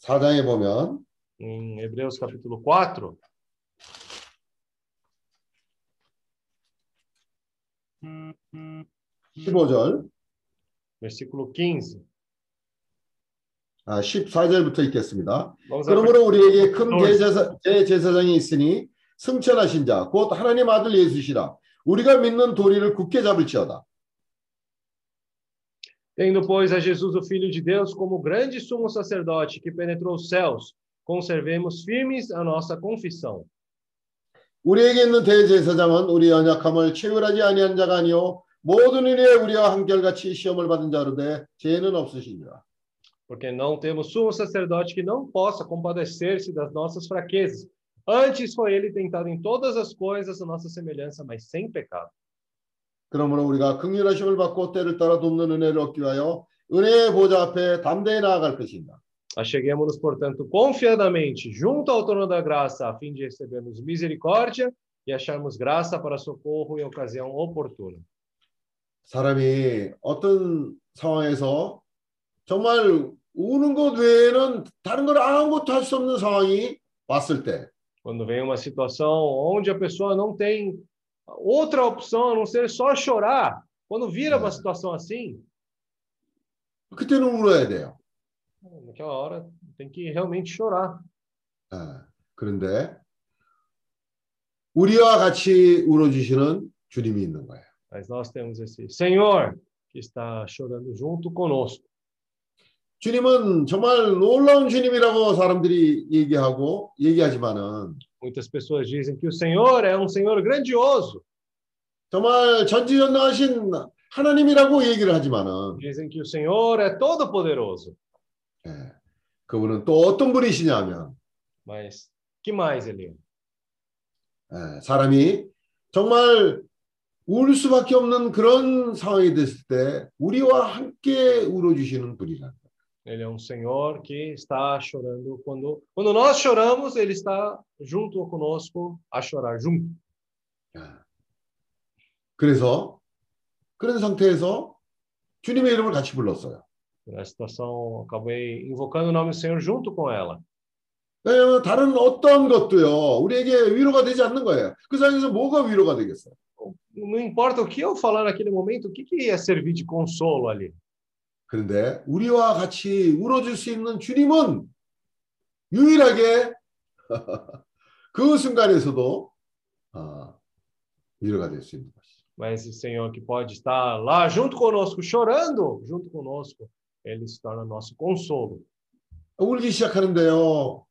4장에 0.00 0.44
보면 0.44 1.04
Em 1.40 1.78
Hebreus 1.78 2.18
capítulo 2.18 2.60
4, 2.64 3.16
15절, 9.36 10.08
versículo 11.00 11.52
15. 11.52 12.04
아, 13.84 14.00
14절부터 14.00 14.84
읽겠습니다. 14.86 15.54
그러므로 15.86 16.24
우리에게 16.26 16.72
큰. 16.72 16.98
대제사, 16.98 17.56
대제사장이 17.62 18.34
있으니 18.34 18.88
승천하신 19.16 19.86
자, 19.86 20.08
곧 20.08 20.32
하나님 20.32 20.68
아들 20.68 20.92
예수시라. 20.92 21.56
우리가 21.84 22.18
믿는 22.18 22.56
도리를 22.56 22.94
굳게 22.94 23.22
잡을지어다. 23.22 23.84
Tendo, 26.16 26.44
pois, 26.44 26.72
a 26.72 26.80
Jesus, 26.80 27.14
o 27.14 27.22
Filho 27.22 27.48
de 27.48 27.60
Deus, 27.60 27.94
como 27.94 28.20
grande 28.20 28.58
sumo 28.58 28.88
sacerdote 28.88 29.60
que 29.60 29.70
penetrou 29.70 30.14
os 30.14 30.28
céus, 30.28 30.74
conservemos 31.07 31.83
firmes 31.83 32.31
a 32.31 32.43
nossa 32.43 32.79
confissão. 32.79 33.45
우리에게 34.63 35.03
있는 35.03 35.23
대제사장은 35.23 36.05
우리 36.05 36.29
연약함을 36.29 36.93
체휼하지 36.93 37.41
아니한 37.41 37.75
자가 37.75 37.97
아니요 37.97 38.43
모든 38.61 39.05
일에 39.05 39.33
우리와 39.35 39.73
한결같이 39.73 40.33
시험을 40.33 40.67
받은 40.69 40.89
자로되 40.89 41.45
죄는 41.57 41.95
없으시니라. 41.95 42.63
Porque 43.27 43.51
não 43.51 43.79
temos 43.79 44.11
sumo 44.11 44.31
sacerdote 44.31 44.93
que 44.93 45.03
não 45.03 45.27
possa 45.27 45.65
compadecer-se 45.65 46.53
das 46.53 46.71
nossas 46.73 47.07
fraquezas. 47.07 47.67
Antes 48.07 48.53
foi 48.53 48.73
ele 48.73 48.91
tentado 48.91 49.27
em 49.27 49.41
todas 49.41 49.75
as 49.77 49.93
coisas 49.93 50.41
a 50.41 50.45
nossa 50.45 50.69
semelhança, 50.69 51.23
mas 51.23 51.49
sem 51.49 51.71
pecado. 51.71 52.09
그러므로 53.09 53.45
우리가 53.47 53.77
극률하심을 53.77 54.37
받고 54.37 54.71
때를 54.71 54.97
따라 54.97 55.19
돕는 55.19 55.51
은혜를 55.51 55.79
얻기 55.79 56.01
위하여 56.01 56.45
은혜의 56.73 57.11
보좌 57.11 57.43
앞에 57.43 57.81
담대히 57.81 58.21
나아갈 58.21 58.57
것입니다. 58.57 58.99
Acheguemos-nos, 59.37 59.97
portanto, 59.97 60.47
confiadamente 60.47 61.51
junto 61.51 61.91
ao 61.91 62.05
trono 62.05 62.27
da 62.27 62.39
graça, 62.39 62.87
a 62.87 62.97
fim 62.97 63.13
de 63.13 63.23
recebermos 63.23 63.81
misericórdia 63.81 64.71
e 65.07 65.11
acharmos 65.11 65.57
graça 65.57 65.99
para 65.99 66.17
socorro 66.17 66.79
em 66.79 66.83
ocasião 66.83 67.29
oportuna. 67.35 67.97
사람이 69.05 69.91
어떤 70.01 70.75
상황에서 70.95 71.81
정말 72.45 73.11
우는 73.33 73.73
것 73.73 73.97
외에는 73.97 74.63
다른 74.81 75.05
걸 75.05 75.17
아무것도 75.17 75.73
할 75.73 75.83
수 75.83 75.97
없는 75.97 76.17
상황이 76.17 76.77
왔을 77.07 77.43
때 77.43 77.69
Quando 78.03 78.25
vem 78.25 78.41
uma 78.41 78.57
situação 78.57 79.09
onde 79.09 79.71
a 79.71 79.79
pessoa 79.79 80.13
não 80.13 80.35
tem 80.35 80.77
outra 81.25 81.85
opção 81.85 82.31
a 82.31 82.35
não 82.35 82.45
ser 82.45 82.69
só 82.69 82.93
chorar, 82.95 83.63
quando 83.87 84.09
vira 84.09 84.37
uma 84.37 84.51
situação 84.51 84.93
assim, 84.93 85.41
그때는 86.97 87.23
울어야 87.23 87.67
돼요. 87.67 87.96
naquela 88.85 89.11
hora 89.11 89.49
tem 89.77 89.89
que 89.89 90.11
realmente 90.11 90.55
chorar. 90.55 90.99
아, 91.71 92.05
그런데 92.35 92.95
우리와 94.73 95.17
같이 95.17 95.83
울어주시는 95.87 96.71
주님이 96.89 97.23
있는 97.23 97.45
거예요. 97.47 97.63
Mas 97.91 98.07
nós 98.09 98.31
temos 98.31 98.59
esse 98.59 98.89
Senhor 98.89 99.55
que 99.89 99.99
está 99.99 100.45
chorando 100.47 100.95
junto 100.95 101.31
conosco. 101.31 101.83
주님은 102.99 103.65
정말 103.65 104.17
놀라운 104.17 104.69
주님이라고 104.69 105.33
사람들이 105.35 106.07
얘기하고 106.11 106.93
얘기하지만은 106.99 107.99
Muitas 108.21 108.47
pessoas 108.47 108.87
dizem 108.87 109.17
que 109.17 109.27
o 109.27 109.31
Senhor 109.31 109.83
é 109.83 109.97
um 109.97 110.07
Senhor 110.07 110.41
grandioso. 110.41 111.21
정말 112.09 112.65
전지전능하신 112.65 113.71
하나님이라고 114.11 114.83
얘기를 114.85 115.13
하지만은 115.13 115.77
Dizem 115.79 116.07
que 116.09 116.21
o 116.21 116.25
Senhor 116.25 116.79
é 116.79 116.97
todo 116.97 117.29
poderoso. 117.31 117.95
예, 119.48 119.50
그분은 119.50 119.84
또 119.84 120.00
어떤 120.00 120.32
분이시냐면 120.32 121.16
Mas 121.66 122.10
que 122.42 122.54
mais, 122.54 122.88
Elias? 122.88 123.16
예, 124.52 124.80
사람이 124.80 125.46
정말 125.90 126.62
울 127.26 127.54
수밖에 127.54 127.94
없는 127.94 128.32
그런 128.32 128.94
상황이 128.94 129.34
됐을 129.34 129.64
때 129.68 130.08
우리와 130.18 130.74
함께 130.76 131.40
울어주시는 131.40 132.16
분이라. 132.16 132.52
Ele 133.06 133.22
é 133.22 133.28
um 133.28 133.38
Senhor 133.38 134.02
que 134.02 134.34
está 134.34 134.78
chorando 134.80 135.40
quando 135.42 135.82
quando 135.94 136.12
nós 136.12 136.38
choramos, 136.38 136.94
ele 136.94 137.12
está 137.12 137.58
junto 137.80 138.28
conosco 138.28 139.00
a 139.10 139.22
chorar 139.22 139.58
junto. 139.58 139.88
그래서 142.36 143.00
그런 143.78 143.98
상태에서 143.98 144.76
주님의 145.42 145.72
이름을 145.72 145.92
같이 145.92 146.14
불렀어요. 146.14 146.62
Na 147.07 147.25
situação, 147.25 148.05
acabei 148.07 148.65
invocando 148.69 149.09
o 149.09 149.11
nome 149.11 149.31
do 149.31 149.35
Senhor 149.35 149.59
junto 149.59 149.93
com 149.93 150.09
ela. 150.09 150.39
왜냐하면 151.25 151.61
다른 151.63 151.97
어떤 151.97 152.49
것도요 152.49 153.19
우리에게 153.23 153.75
위로가 153.75 154.03
되지 154.03 154.21
않는 154.23 154.43
거예요. 154.43 154.73
그 154.89 154.97
상황에서 154.97 155.29
뭐가 155.31 155.63
위로가 155.63 155.95
되겠어요? 155.95 156.33
Não 156.95 157.19
importa 157.19 157.61
o 157.61 157.67
que 157.67 157.81
eu 157.81 157.95
falar 157.95 158.23
naquele 158.23 158.51
momento, 158.51 158.87
o 158.87 158.91
que, 158.91 159.03
que 159.03 159.23
ia 159.25 159.37
servir 159.37 159.73
de 159.73 159.85
consolo 159.85 160.49
ali? 160.49 160.73
그런데 161.47 162.03
우리와 162.07 162.55
같이 162.55 163.11
울어줄 163.11 163.55
수 163.57 163.69
있는 163.69 163.99
주님은 163.99 164.67
유일하게 165.71 166.53
그 168.13 168.37
순간에서도 168.37 169.31
아, 169.93 170.35
위로가 171.19 171.49
될 171.49 171.61
수 171.61 171.75
있는 171.75 171.91
것이죠. 171.95 172.23
Mas 172.35 172.65
o 172.65 172.73
Senhor 172.73 173.11
que 173.11 173.21
pode 173.21 173.53
estar 173.53 173.97
lá 173.97 174.27
junto 174.27 174.57
conosco, 174.57 175.01
chorando 175.03 175.83
junto 175.85 176.09
conosco, 176.09 176.67
ele 177.07 177.27
se 177.27 177.41
torna 177.41 177.63
nosso 177.63 177.95
consolo. 177.95 178.59
울기 179.37 179.71
시작하는데요. 179.71 180.85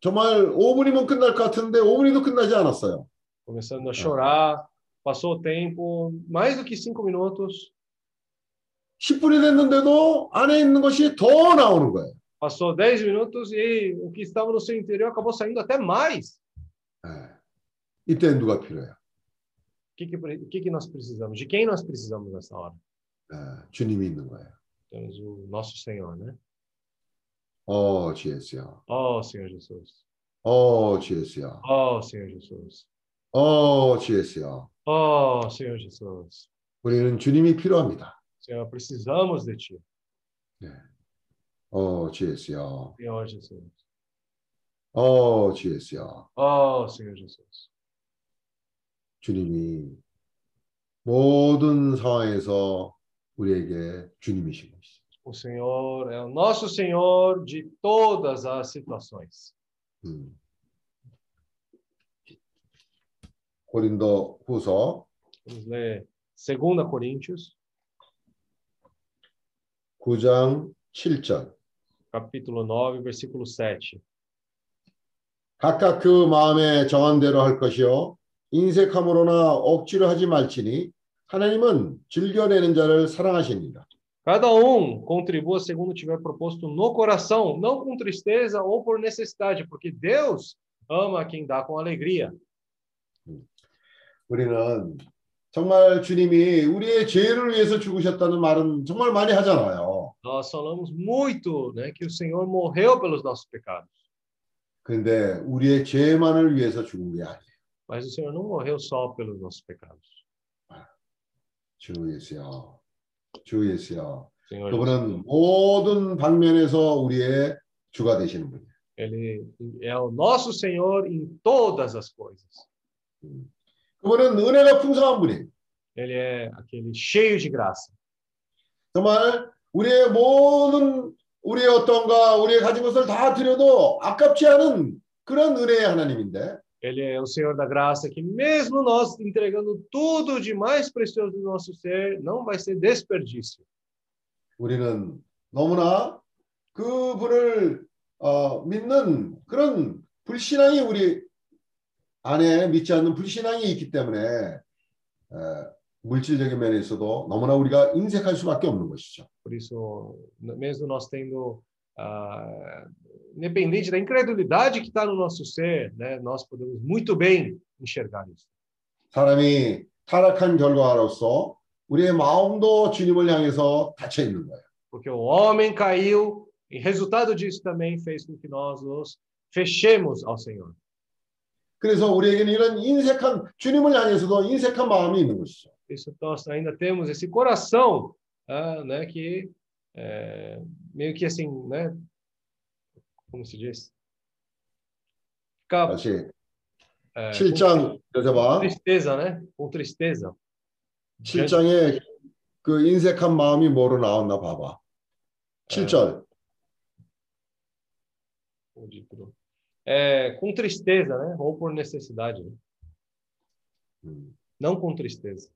정말 0.00 0.46
5분이면 0.52 1.06
끝날 1.06 1.34
것 1.34 1.44
같은데 1.44 1.80
5분이도 1.80 2.24
끝나지 2.24 2.54
않았어요. 2.54 3.06
Começando 3.46 3.90
a 3.90 3.92
chorar, 3.92 4.66
passou 5.02 5.34
o 5.34 5.42
tempo, 5.42 6.12
mais 6.28 6.56
do 6.56 6.64
que 6.64 6.76
cinco 6.76 7.02
minutos, 7.02 7.72
10분이 9.00 9.40
됐는데도 9.42 10.30
안에 10.32 10.60
있는 10.60 10.80
것이 10.80 11.14
더 11.16 11.54
나오는 11.54 11.92
거예요. 11.92 12.14
passou 12.40 12.74
10 12.76 13.02
minutos 13.02 13.52
e 13.52 13.96
o 14.02 14.10
que 14.10 14.22
estava 14.22 14.52
no 14.52 14.60
seu 14.60 14.76
interior 14.76 15.10
acabou 15.10 15.32
saindo 15.32 15.60
até 15.60 15.78
mais. 15.78 16.38
이때 18.06 18.34
누가 18.38 18.60
필요해요? 18.60 18.92
O 18.92 19.96
que, 19.96 20.06
que, 20.06 20.16
o 20.16 20.48
que, 20.48 20.60
que 20.60 20.70
nós 20.70 20.86
precisamos? 20.86 21.38
De 21.38 21.46
quem 21.46 21.64
nós 21.66 21.82
precisamos 21.82 22.32
nessa 22.32 22.56
hora? 22.56 22.74
예, 23.32 23.36
주님이 23.70 24.06
있는 24.06 24.28
거예요. 24.28 24.48
Temos 24.89 25.19
o 25.19 25.47
nosso 25.49 25.77
Senhor, 25.77 26.15
né? 26.17 26.35
어, 27.65 28.13
주 28.15 28.29
예수야. 28.29 28.81
Oh, 28.87 29.21
Senhor 29.21 29.47
Jesus. 29.49 30.03
어, 30.43 30.97
주 30.99 31.19
예수야. 31.19 31.61
Oh, 31.69 32.01
Senhor 32.01 32.29
Jesus. 32.31 32.87
어, 33.31 33.97
주 33.99 34.17
예수야. 34.17 34.67
Oh, 34.85 35.47
Senhor 35.51 35.77
Jesus. 35.79 36.49
우리는 36.81 37.19
주님이 37.19 37.55
필요합니다. 37.55 38.19
Senhor, 38.41 38.67
precisamos 38.71 39.45
de 39.45 39.55
Ti. 39.55 39.77
어, 41.69 42.09
주 42.09 42.31
예수야. 42.31 42.95
Senhor 42.97 43.27
Jesus. 43.27 43.69
어, 44.93 45.53
주 45.53 45.75
예수야. 45.75 46.01
Oh, 46.35 46.87
Senhor 46.89 47.15
Jesus. 47.15 47.69
주님이 49.19 49.95
모든 51.03 51.95
상황에서 51.95 52.95
우리에게 53.38 54.08
주님이신 54.20 54.70
것이죠. 54.70 55.04
O 55.26 55.32
Senhor 55.32 56.12
é 56.12 56.20
o 56.20 56.28
nosso 56.28 56.68
Senhor 56.68 57.44
de 57.44 57.70
todas 57.80 58.44
as 58.44 58.70
situações. 58.70 59.54
음. 60.04 60.38
고린도 63.66 64.40
후서 64.46 65.06
Vamos 65.46 65.66
ler 65.66 66.06
2 66.36 66.56
Coríntios, 66.90 67.56
9장 69.98 70.72
7절. 70.92 71.54
capítulo 72.12 72.64
9, 72.64 73.02
versículo 73.02 73.44
7. 73.44 74.00
각각 75.58 76.00
그 76.00 76.26
마음에 76.26 76.86
정한 76.86 77.18
대로 77.20 77.40
할 77.40 77.58
것이요 77.58 78.16
인색함으로나 78.50 79.54
억지로 79.54 80.06
하지 80.06 80.26
말지니 80.26 80.90
하나님은 81.28 81.98
즐겨내는 82.08 82.74
자를 82.74 83.08
사랑하십니다. 83.08 83.86
Cada 84.24 84.50
um 84.52 85.02
contribua 85.04 85.60
segundo 85.60 85.92
tiver 85.92 86.18
proposto 86.22 86.66
no 86.66 86.94
coração, 86.94 87.58
não 87.60 87.84
com 87.84 87.94
tristeza 87.96 88.62
ou 88.62 88.82
por 88.82 88.98
necessidade, 88.98 89.66
porque 89.68 89.90
Deus 89.90 90.56
ama 90.88 91.24
quem 91.26 91.46
dá 91.46 91.62
com 91.62 91.78
alegria. 91.78 92.32
우리는 94.28 94.96
정말 95.50 96.02
주님이 96.02 96.64
우리의 96.64 97.06
죄를 97.06 97.50
위해서 97.50 97.78
죽으셨다는 97.78 98.40
말은 98.40 98.86
정말 98.86 99.12
많이 99.12 99.32
하잖아요. 99.32 100.14
Nós 100.24 100.50
falamos 100.50 100.90
muito 100.90 101.72
né, 101.74 101.92
que 101.92 102.06
o 102.06 102.10
Senhor 102.10 102.46
morreu 102.46 102.98
pelos 102.98 103.22
nossos 103.22 103.46
pecados, 103.50 103.90
그런데 104.82 105.42
우리의 105.44 105.84
죄만을 105.84 106.56
위해서 106.56 106.82
죽은 106.82 107.14
게 107.14 107.22
아니에요. 107.22 107.54
mas 107.86 108.06
o 108.06 108.10
Senhor 108.10 108.32
não 108.32 108.44
morreu 108.44 108.78
só 108.78 109.08
pelos 109.08 109.38
nossos 109.38 109.60
pecados. 109.60 110.17
주 111.79 111.93
예수야. 112.13 112.43
주. 113.45 113.63
Senhor 113.63 114.71
그분은 114.71 115.23
모든 115.25 116.17
방면에서 116.17 116.95
우리의 116.95 117.57
주가 117.91 118.17
되시는 118.17 118.49
분이에요. 118.49 118.69
Ele 118.97 119.45
é 119.81 119.95
o 119.95 120.11
nosso 120.11 120.51
Senhor 120.51 121.07
em 121.07 121.39
todas 121.43 121.95
as 121.95 122.13
coisas. 122.13 122.67
그분은 124.01 124.37
은혜가 124.37 124.79
풍성한 124.79 125.19
분이에요. 125.21 125.47
Ele 125.97 126.13
é 126.13 126.51
aquele 126.57 126.91
cheio 126.93 127.37
de 127.37 127.49
graça. 127.49 127.91
정말 128.93 129.49
우리의 129.71 130.11
모든 130.11 131.13
우리의 131.43 131.67
어떤가 131.67 132.35
우리의 132.37 132.59
가진 132.61 132.83
것을 132.83 133.05
다 133.05 133.33
드려도 133.33 133.99
아깝지 134.01 134.47
않은 134.47 134.99
그런 135.23 135.55
은혜의 135.55 135.85
하나님인데 135.85 136.57
Ele 136.81 137.01
é 137.01 137.19
o 137.19 137.25
Senhor 137.25 137.55
da 137.55 137.65
graça 137.65 138.09
que 138.09 138.21
mesmo 138.21 138.81
nós 138.81 139.19
entregando 139.19 139.85
tudo 139.91 140.39
de 140.39 140.53
mais 140.53 140.91
precioso 140.91 141.31
do 141.37 141.41
nosso 141.41 141.73
ser, 141.73 142.21
não 142.23 142.45
vai 142.45 142.57
ser 142.57 142.75
desperdício. 142.75 143.63
우리는 144.57 145.21
너무나 145.51 146.19
그분을 146.73 147.85
어, 148.19 148.65
믿는 148.65 149.37
그런 149.45 150.01
불신앙이 150.25 150.81
우리 150.81 151.23
안에 152.23 152.67
믿지 152.67 152.93
않는 152.93 153.15
불신앙이 153.15 153.63
있기 153.71 153.91
때문에 153.91 154.19
에, 154.19 154.59
물질적인 156.01 156.59
면에 156.59 156.79
있어도 156.79 157.27
너무나 157.29 157.55
우리가 157.55 157.91
인색할 157.93 158.35
수밖에 158.35 158.67
없는 158.67 158.89
것이죠. 158.89 159.27
Por 159.43 159.55
isso, 159.55 160.15
mesmo 160.39 160.87
nós 160.87 161.09
tendo, 161.09 161.63
ah, 161.98 162.86
independente 163.36 163.90
da 163.90 163.98
incredulidade 163.98 164.80
que 164.80 164.88
está 164.88 165.04
no 165.04 165.14
nosso 165.14 165.44
ser, 165.44 165.92
né, 165.96 166.18
nós 166.20 166.46
podemos 166.46 166.80
muito 166.82 167.16
bem 167.16 167.60
enxergar 167.80 168.26
isso. 168.28 168.46
사람이 169.10 169.84
타락한 170.06 170.56
결과로서 170.56 171.56
우리의 171.88 172.12
마음도 172.12 172.90
주님을 172.90 173.28
향해서 173.28 173.94
닫혀 173.96 174.22
있는 174.22 174.46
거예요. 174.46 174.62
Porque 174.90 175.10
o 175.10 175.18
homem 175.18 175.74
caiu 175.74 176.48
e 176.70 176.78
resultado 176.78 177.34
disso 177.34 177.62
também 177.62 177.98
fez 177.98 178.26
com 178.26 178.36
que 178.36 178.48
nós 178.48 178.82
nos 178.82 179.18
fechemos 179.52 180.24
ao 180.24 180.36
Senhor. 180.36 180.74
그래서 181.78 182.12
우리에게는 182.12 182.52
이런 182.52 182.78
인색한 182.78 183.44
주님을 183.58 183.92
향해서도 183.92 184.44
인색한 184.44 184.88
마음이 184.88 185.20
있는 185.20 185.38
것이죠. 185.38 185.70
Por 185.86 185.94
isso 185.94 186.14
nós 186.20 186.48
ainda 186.48 186.74
temos 186.76 187.08
esse 187.08 187.28
coração, 187.28 188.14
ah, 188.48 188.82
né, 188.84 189.06
que 189.06 189.50
é, 189.94 190.60
meio 190.92 191.14
que 191.14 191.24
assim, 191.24 191.48
né, 191.68 191.96
como 193.30 193.44
se 193.44 193.56
diz? 193.56 193.92
Fica, 195.64 195.88
다시 195.88 196.30
é, 197.16 197.30
7장 197.30 197.98
com 197.98 198.18
여자봐 198.18 198.60
tristeza, 198.60 199.16
né? 199.16 199.42
Com 199.56 199.70
tristeza. 199.70 200.34
7장에 201.22 202.00
그 202.62 202.86
인색한 202.86 203.36
마음이 203.36 203.68
뭐로 203.68 203.98
나왔나 203.98 204.40
봐봐. 204.40 204.78
7절 205.68 206.24
Onde 208.76 209.04
tudo. 209.08 209.32
É, 209.86 210.32
com 210.40 210.52
tristeza, 210.52 211.16
né? 211.16 211.36
Ou 211.38 211.56
por 211.56 211.72
necessidade. 211.72 212.42
né? 212.42 212.52
Não 214.58 214.80
com 214.80 214.94
tristeza. 214.94 215.50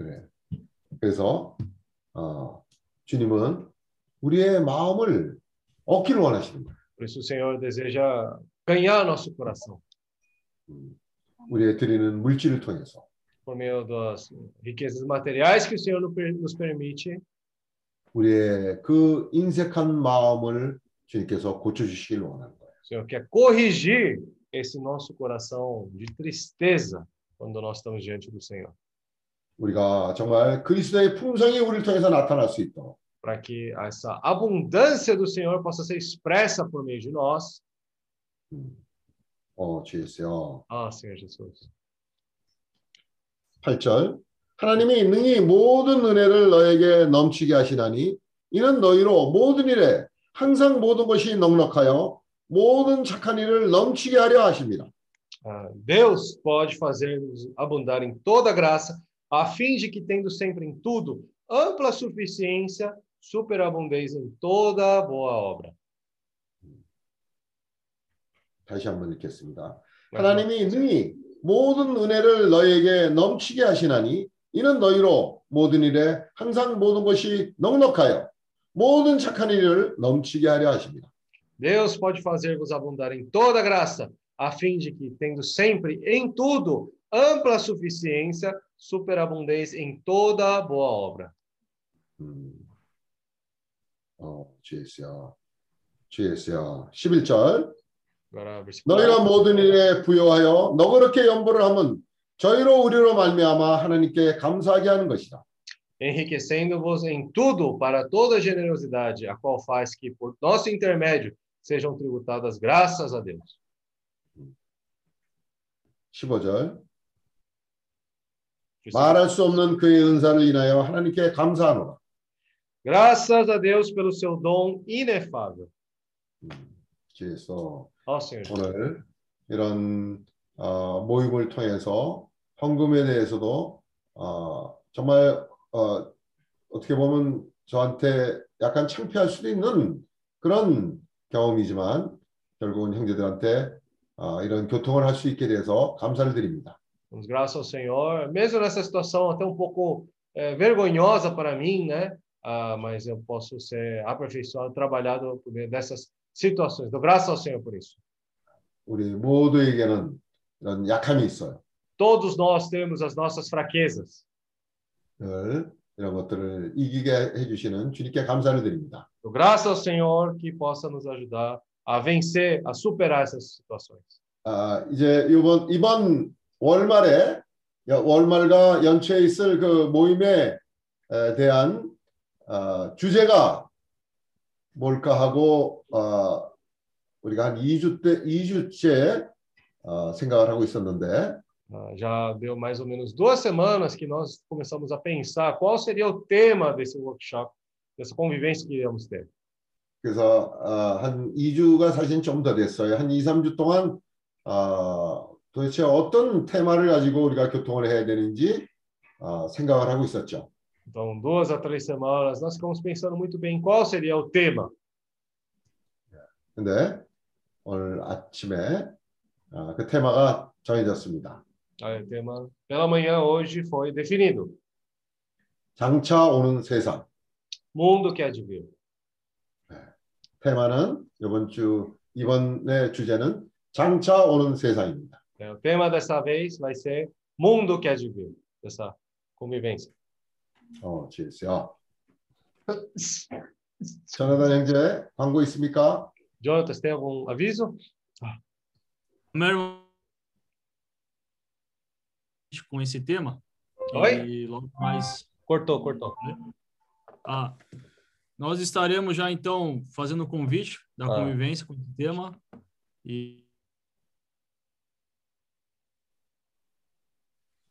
그래. 0.00 0.22
그래서 1.00 1.56
어, 2.14 2.62
주님은 3.06 3.66
우리의 4.20 4.62
마음을 4.64 5.36
얻기를 5.84 6.20
원하시는 6.20 6.64
거예요. 6.64 6.76
Por 6.96 7.04
isso 7.04 7.18
o 7.18 7.22
Senhor 7.22 7.60
deseja 7.60 8.38
ganhar 8.66 9.04
nosso 9.06 9.34
coração 9.36 9.78
우리의 11.50 11.76
드리는 11.76 12.20
물질을 12.22 12.60
통해서 12.60 13.04
por 13.44 13.54
meio 13.56 13.84
das 13.86 14.32
riquezas 14.64 15.04
materiais 15.06 15.66
que 15.68 15.74
o 15.76 15.78
Senhor 15.78 16.00
no- 16.00 16.12
nos 16.40 16.54
permite. 16.56 17.20
우리의 18.14 18.82
그 18.82 19.28
인색한 19.32 19.94
마음을 19.94 20.78
주님께서 21.06 21.60
고쳐주시길 21.60 22.22
원하는 22.22 22.54
거예요. 22.58 22.72
O 22.72 22.86
Senhor 22.86 23.06
quer 23.06 23.28
corrigir 23.28 24.18
esse 24.52 24.80
nosso 24.80 25.14
coração 25.14 25.88
de 25.92 26.06
tristeza 26.16 27.06
quando 27.38 27.60
nós 27.60 27.78
estamos 27.78 28.02
diante 28.02 28.30
do 28.30 28.40
Senhor, 28.40 28.72
우리가 29.61 30.15
정말 30.15 30.63
그리스도의 30.63 31.15
풍성이 31.15 31.59
우리를 31.59 31.83
통해서 31.83 32.09
나타날 32.09 32.49
수 32.49 32.61
있도록 32.61 32.97
para 33.23 33.39
que 33.39 33.71
essa 33.85 34.19
abundância 34.23 35.15
do 35.15 35.27
Senhor 35.27 35.61
possa 35.61 35.83
ser 35.83 35.95
expressa 35.95 36.67
por 36.67 36.83
meio 36.83 36.99
de 36.99 37.11
nós. 37.11 37.61
어, 39.55 39.83
주였어요. 39.83 40.63
Ah, 40.67 40.89
Senhor 40.91 41.15
Jesus. 41.19 41.69
8절 43.61 44.19
하나님이 44.57 45.03
능히 45.03 45.39
모든 45.39 46.03
은혜를 46.03 46.49
너에게 46.49 47.05
넘치게 47.05 47.53
하시나니 47.53 48.17
이는 48.49 48.81
너희로 48.81 49.29
모든 49.29 49.67
일에 49.67 50.07
항상 50.33 50.79
모든 50.79 51.05
것이 51.05 51.37
넉넉하여 51.37 52.19
모든 52.47 53.03
착한 53.03 53.37
일을 53.37 53.69
넘치게 53.69 54.17
하려 54.17 54.43
하십니다. 54.45 54.89
Ah, 55.45 55.69
Deus 55.75 56.41
pode 56.41 56.75
fazer-nos 56.77 57.47
abundar 57.55 58.01
em 58.01 58.15
toda 58.23 58.51
graça, 58.51 58.99
a 59.30 59.46
fim 59.46 59.76
de 59.76 59.88
que, 59.88 60.00
tendo 60.00 60.30
sempre 60.30 60.66
em 60.66 60.74
tudo 60.78 61.28
ampla 61.50 61.92
suficiência, 61.92 62.94
superabundez 63.20 64.14
em 64.14 64.30
toda 64.40 65.02
boa 65.02 65.32
obra. 65.32 65.72
다시 68.66 68.88
한번 68.88 69.12
읽겠습니다. 69.12 69.80
하나님이 70.12 70.66
능히 70.66 71.14
모든 71.42 71.96
은혜를 71.96 72.50
너희에게 72.50 73.10
넘치게 73.10 73.62
하시나니 73.62 74.26
이는 74.52 74.80
너희로 74.80 75.42
모든 75.48 75.82
일에 75.82 76.18
항상 76.34 76.78
모든 76.78 77.04
것이 77.04 77.52
넉넉하여 77.58 78.28
모든 78.72 79.18
착한 79.18 79.50
일을 79.50 79.94
넘치게 79.98 80.48
하려 80.48 80.72
하십니다. 80.72 81.08
Deus 81.58 81.96
pode 81.96 82.20
fazer-vos 82.20 82.70
abundar 82.72 83.12
em 83.12 83.24
toda 83.30 83.62
graça, 83.62 84.12
a 84.36 84.50
fim 84.50 84.76
de 84.78 84.92
que, 84.92 85.10
tendo 85.18 85.42
sempre 85.42 86.00
em 86.04 86.30
tudo 86.30 86.92
ampla 87.12 87.58
suficiência, 87.58 88.52
superabundez 88.76 89.74
em 89.74 90.00
toda 90.04 90.60
boa 90.62 90.90
obra. 90.90 91.32
어, 94.18 94.50
주예수야. 94.62 95.32
주예수야. 96.08 96.90
11절 96.92 97.74
Agora, 98.32 98.62
versículo 98.64 98.96
너희가 98.96 99.24
모든 99.24 99.58
일에 99.58 100.02
부여하여 100.02 100.74
너그럽게 100.76 101.26
연보를 101.26 101.62
하면 101.62 102.02
저희로 102.38 102.82
우리로 102.82 103.14
말미암아 103.14 103.82
하나님께 103.84 104.36
감사하게 104.36 104.88
하는 104.88 105.08
것이다. 105.08 105.42
enriquecendo-vos 105.98 107.04
em 107.04 107.30
tudo 107.32 107.78
para 107.78 108.06
toda 108.08 108.38
generosidade, 108.38 109.26
a 109.26 109.34
qual 109.36 109.58
faz 109.64 109.94
que, 109.94 110.10
por 110.10 110.36
nosso 110.42 110.68
intermédio, 110.68 111.34
sejam 111.62 111.96
tributadas 111.96 112.58
graças 112.58 113.14
a 113.14 113.20
Deus. 113.20 113.58
15절 116.12 116.78
말할 118.93 119.29
수 119.29 119.43
없는 119.43 119.77
그의 119.77 120.03
은사를 120.03 120.41
인하여 120.41 120.81
하나님께 120.81 121.31
감사하노라. 121.33 121.97
Graças 122.83 123.49
a 123.49 123.59
Deus 123.61 123.93
pelo 123.93 124.11
seu 124.11 124.41
dom 124.41 124.83
inefável. 124.87 125.67
그래서 127.17 127.87
Ó 128.07 128.17
Senhor. 128.17 128.51
오늘 128.51 129.03
이런 129.49 130.25
어, 130.57 131.01
모임을 131.01 131.49
통해서 131.49 132.27
헌금에 132.61 133.03
대해서도 133.05 133.81
어, 134.15 134.75
정말 134.93 135.45
어, 135.71 136.07
어떻게 136.71 136.95
보면 136.95 137.45
저한테 137.67 138.39
약간 138.61 138.87
창피할 138.87 139.29
수도 139.29 139.49
있는 139.49 139.99
그런 140.39 140.99
경험이지만 141.29 142.17
결국은 142.59 142.93
형제들한테 142.95 143.77
어, 144.15 144.43
이런 144.43 144.67
교통을 144.67 145.05
할 145.05 145.13
수 145.13 145.29
있게 145.29 145.47
돼서 145.47 145.95
감사를 145.99 146.33
드립니다. 146.33 146.79
Damos 147.10 147.26
graças 147.26 147.56
ao 147.56 147.64
Senhor, 147.64 148.30
mesmo 148.32 148.60
nessa 148.60 148.82
situação 148.82 149.30
até 149.30 149.44
um 149.44 149.54
pouco 149.54 150.08
eh, 150.34 150.54
vergonhosa 150.56 151.30
para 151.30 151.56
mim, 151.56 151.86
né? 151.86 152.16
Ah, 152.42 152.76
mas 152.76 153.06
eu 153.06 153.22
posso 153.26 153.58
ser 153.58 154.06
aperfeiçoado, 154.06 154.72
trabalhado 154.72 155.40
por 155.42 155.52
meio 155.52 155.68
dessas 155.68 156.12
situações. 156.32 156.90
Dou 156.90 157.00
graças 157.00 157.28
ao 157.28 157.36
Senhor 157.36 157.60
por 157.62 157.74
isso. 157.74 157.96
우리 158.86 159.14
모두에게는 159.14 160.20
이런 160.60 160.86
약함이 160.88 161.24
있어요. 161.24 161.60
Todos 161.96 162.36
nós 162.36 162.68
temos 162.68 163.02
as 163.02 163.16
nossas 163.16 163.48
fraquezas. 163.48 164.24
늘 165.18 165.72
이런 165.96 166.14
것들을 166.14 166.74
이기게 166.76 167.10
해주시는 167.36 167.92
주님께 167.92 168.24
감사를 168.26 168.62
드립니다. 168.62 169.08
Dou 169.24 169.32
graças 169.32 169.66
ao 169.66 169.76
Senhor 169.76 170.36
que 170.36 170.52
possa 170.52 170.88
nos 170.88 171.06
ajudar 171.06 171.60
a 171.84 172.00
vencer, 172.00 172.62
a 172.64 172.74
superar 172.74 173.22
essas 173.22 173.56
situações. 173.56 174.02
아, 174.44 174.84
이제 174.90 175.26
이번 175.30 175.68
이번 175.70 176.36
월말에 176.61 177.41
여- 177.89 178.01
월말과 178.03 178.85
연초에 178.85 179.19
있을 179.21 179.59
그 179.59 179.89
모임에 179.91 180.55
에, 181.11 181.35
대한 181.35 181.89
어, 182.47 182.95
주제가 182.95 183.67
뭘까 184.73 185.19
하고 185.19 185.83
어, 185.91 186.49
우리가 187.23 187.45
한 187.45 187.55
2주 187.57 188.01
때 188.01 188.21
2주째 188.23 189.27
어, 189.83 190.13
생각을 190.13 190.49
하고 190.49 190.63
있었는데 190.63 191.41
Ah, 191.73 191.87
já 191.95 192.33
deu 192.37 192.53
mais 192.57 192.81
ou 192.81 192.85
menos 192.85 193.13
duas 193.15 193.39
semanas 193.39 193.95
que 193.95 194.05
nós 194.05 194.43
começamos 194.49 194.91
a 194.91 194.97
pensar 194.97 195.57
qual 195.57 195.77
seria 195.77 196.05
o 196.05 196.19
tema 196.27 196.73
desse 196.75 196.97
workshop, 196.99 197.49
dessa 197.97 198.13
convivência 198.13 198.67
que 198.67 198.73
iríamos 198.75 199.07
ter. 199.07 199.25
그래서 200.03 200.51
어, 200.59 200.99
한 201.01 201.31
2주가 201.33 201.93
사실 201.93 202.21
좀 202.21 202.43
더 202.43 202.55
됐어요. 202.55 202.97
한 202.99 203.09
2, 203.09 203.23
3주 203.23 203.55
동안 203.55 203.97
어, 204.43 205.30
도대체 205.53 205.83
어떤 205.83 206.45
테마를 206.45 206.87
가지고 206.87 207.25
우리가 207.25 207.49
교통을 207.49 207.87
해야 207.87 208.05
되는지 208.05 208.67
어, 209.19 209.47
생각을 209.47 209.89
하고 209.89 210.03
있었죠. 210.05 210.49
Então, 210.87 211.21
duas 211.21 211.51
a 211.51 211.61
três 211.61 211.85
semanas, 211.85 212.41
nós 212.41 212.55
ficamos 212.55 212.81
pensando 212.81 213.15
muito 213.15 213.37
bem 213.37 213.61
qual 213.61 213.85
seria 213.85 214.17
o 214.17 214.29
tema. 214.29 214.69
근데 216.55 216.99
오늘 217.63 218.01
아침에 218.03 218.89
어, 219.51 219.75
그 219.75 219.85
테마가 219.87 220.51
정해졌습니다. 220.63 221.43
Aí, 221.83 222.01
o 222.01 222.07
tema 222.07 222.49
pela 222.67 222.87
manhã 222.87 223.21
hoje 223.21 223.63
foi 223.67 223.91
definido: 223.93 224.49
장차 225.75 226.27
오는 226.27 226.61
세상. 226.63 227.05
mundo 227.73 228.13
que 228.13 228.23
há 228.23 228.31
de 228.31 228.43
vir. 228.43 228.67
테마는 230.41 231.05
이번 231.19 231.47
주 231.47 231.95
이번의 232.15 232.93
주제는 232.93 233.47
장차 233.71 234.25
오는 234.25 234.55
세상입니다. 234.55 235.20
É, 235.40 235.50
o 235.50 235.56
tema 235.58 235.88
dessa 235.90 236.20
vez 236.20 236.58
vai 236.58 236.74
ser 236.74 237.10
mundo 237.38 237.78
que 237.80 237.88
há 237.88 237.94
de 237.94 238.08
vir, 238.10 238.34
dessa 238.62 238.94
convivência. 239.34 239.92
어, 240.82 241.08
지혜요. 241.08 241.74
전하단 244.06 244.50
형제, 244.52 245.08
광고 245.16 245.42
있습니까? 245.42 246.10
Jonatas, 246.42 246.80
tem 246.80 246.90
algum 246.92 247.28
aviso? 247.30 247.76
Meu 249.34 249.48
irmão, 249.48 249.86
com 252.70 252.80
esse 252.80 253.00
tema. 253.00 253.42
Oi? 253.94 254.26
E 254.26 254.46
logo 254.46 254.70
mais. 254.74 255.28
Cortou, 255.44 255.82
cortou. 255.82 256.14
Ah, 257.24 257.54
nós 258.38 258.60
estaremos 258.60 259.16
já 259.16 259.30
então 259.30 259.84
fazendo 259.94 260.24
o 260.24 260.26
convite 260.28 260.80
da 260.96 261.04
Ah. 261.06 261.08
convivência 261.20 261.66
com 261.66 261.74
esse 261.74 261.94
tema. 261.96 262.32
E 263.04 263.46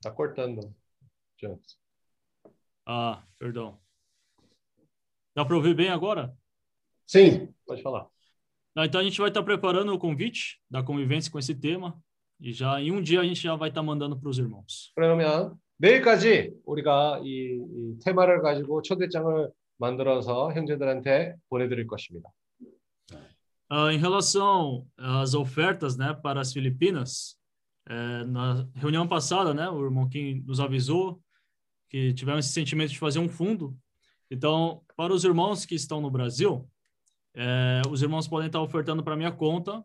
Tá 0.02 0.12
cortando, 0.12 0.74
Jonatas. 1.38 1.78
ah, 2.86 3.24
perdão. 3.40 3.80
Dá 5.36 5.44
para 5.44 5.56
ouvir 5.56 5.76
bem 5.76 5.90
agora? 5.90 6.36
Sim. 7.06 7.54
Pode 7.66 7.82
falar. 7.82 8.08
Ah, 8.76 8.86
então 8.86 9.02
a 9.02 9.04
gente 9.04 9.20
vai 9.20 9.30
estar 9.30 9.44
preparando 9.44 9.94
o 9.94 10.00
convite 10.00 10.62
da 10.70 10.84
convivência 10.84 11.32
com 11.32 11.40
esse 11.40 11.56
tema 11.56 11.98
e 12.40 12.52
já 12.52 12.80
em 12.82 12.92
um 12.92 13.02
dia 13.02 13.22
a 13.22 13.24
gente 13.24 13.42
já 13.42 13.56
vai 13.56 13.70
estar 13.70 13.82
mandando 13.82 14.20
para 14.20 14.30
os 14.30 14.38
irmãos. 14.38 14.92
그러면 14.96 15.58
내일까지 15.78 16.54
우리가 16.66 17.22
이, 17.24 17.60
이 17.60 18.00
테마를 18.04 18.42
가지고 18.42 18.82
초대장을 18.82 19.50
만들어서 19.78 20.54
형제들한테 20.54 21.36
보내드릴 21.50 21.88
것입니다. 21.88 22.30
Ah, 23.68 23.92
em 23.92 23.98
relação 23.98 24.86
às 24.96 25.34
ofertas, 25.34 25.98
né, 25.98 26.14
para 26.14 26.40
as 26.40 26.54
Filipinas, 26.54 27.36
eh, 27.90 28.24
na 28.26 28.68
reunião 28.76 29.08
passada, 29.08 29.54
né, 29.54 29.70
o 29.70 29.84
irmão 29.84 30.10
Kim 30.10 30.44
nos 30.46 30.60
avisou 30.60 31.22
que 31.90 32.14
tivemos 32.14 32.46
esse 32.46 32.54
sentimento 32.54 32.92
de 32.92 33.00
fazer 33.00 33.20
um 33.20 33.30
fundo. 33.30 33.76
Então, 34.30 34.82
para 34.98 35.14
os 35.14 35.24
irmãos 35.24 35.66
que 35.66 35.76
estão 35.76 36.02
no 36.02 36.10
Brasil, 36.10 36.68
eh, 37.36 37.82
os 37.90 38.02
irmãos 38.02 38.28
podem 38.28 38.48
estar 38.48 38.62
ofertando 38.62 39.04
para 39.04 39.16
minha 39.16 39.32
conta 39.32 39.84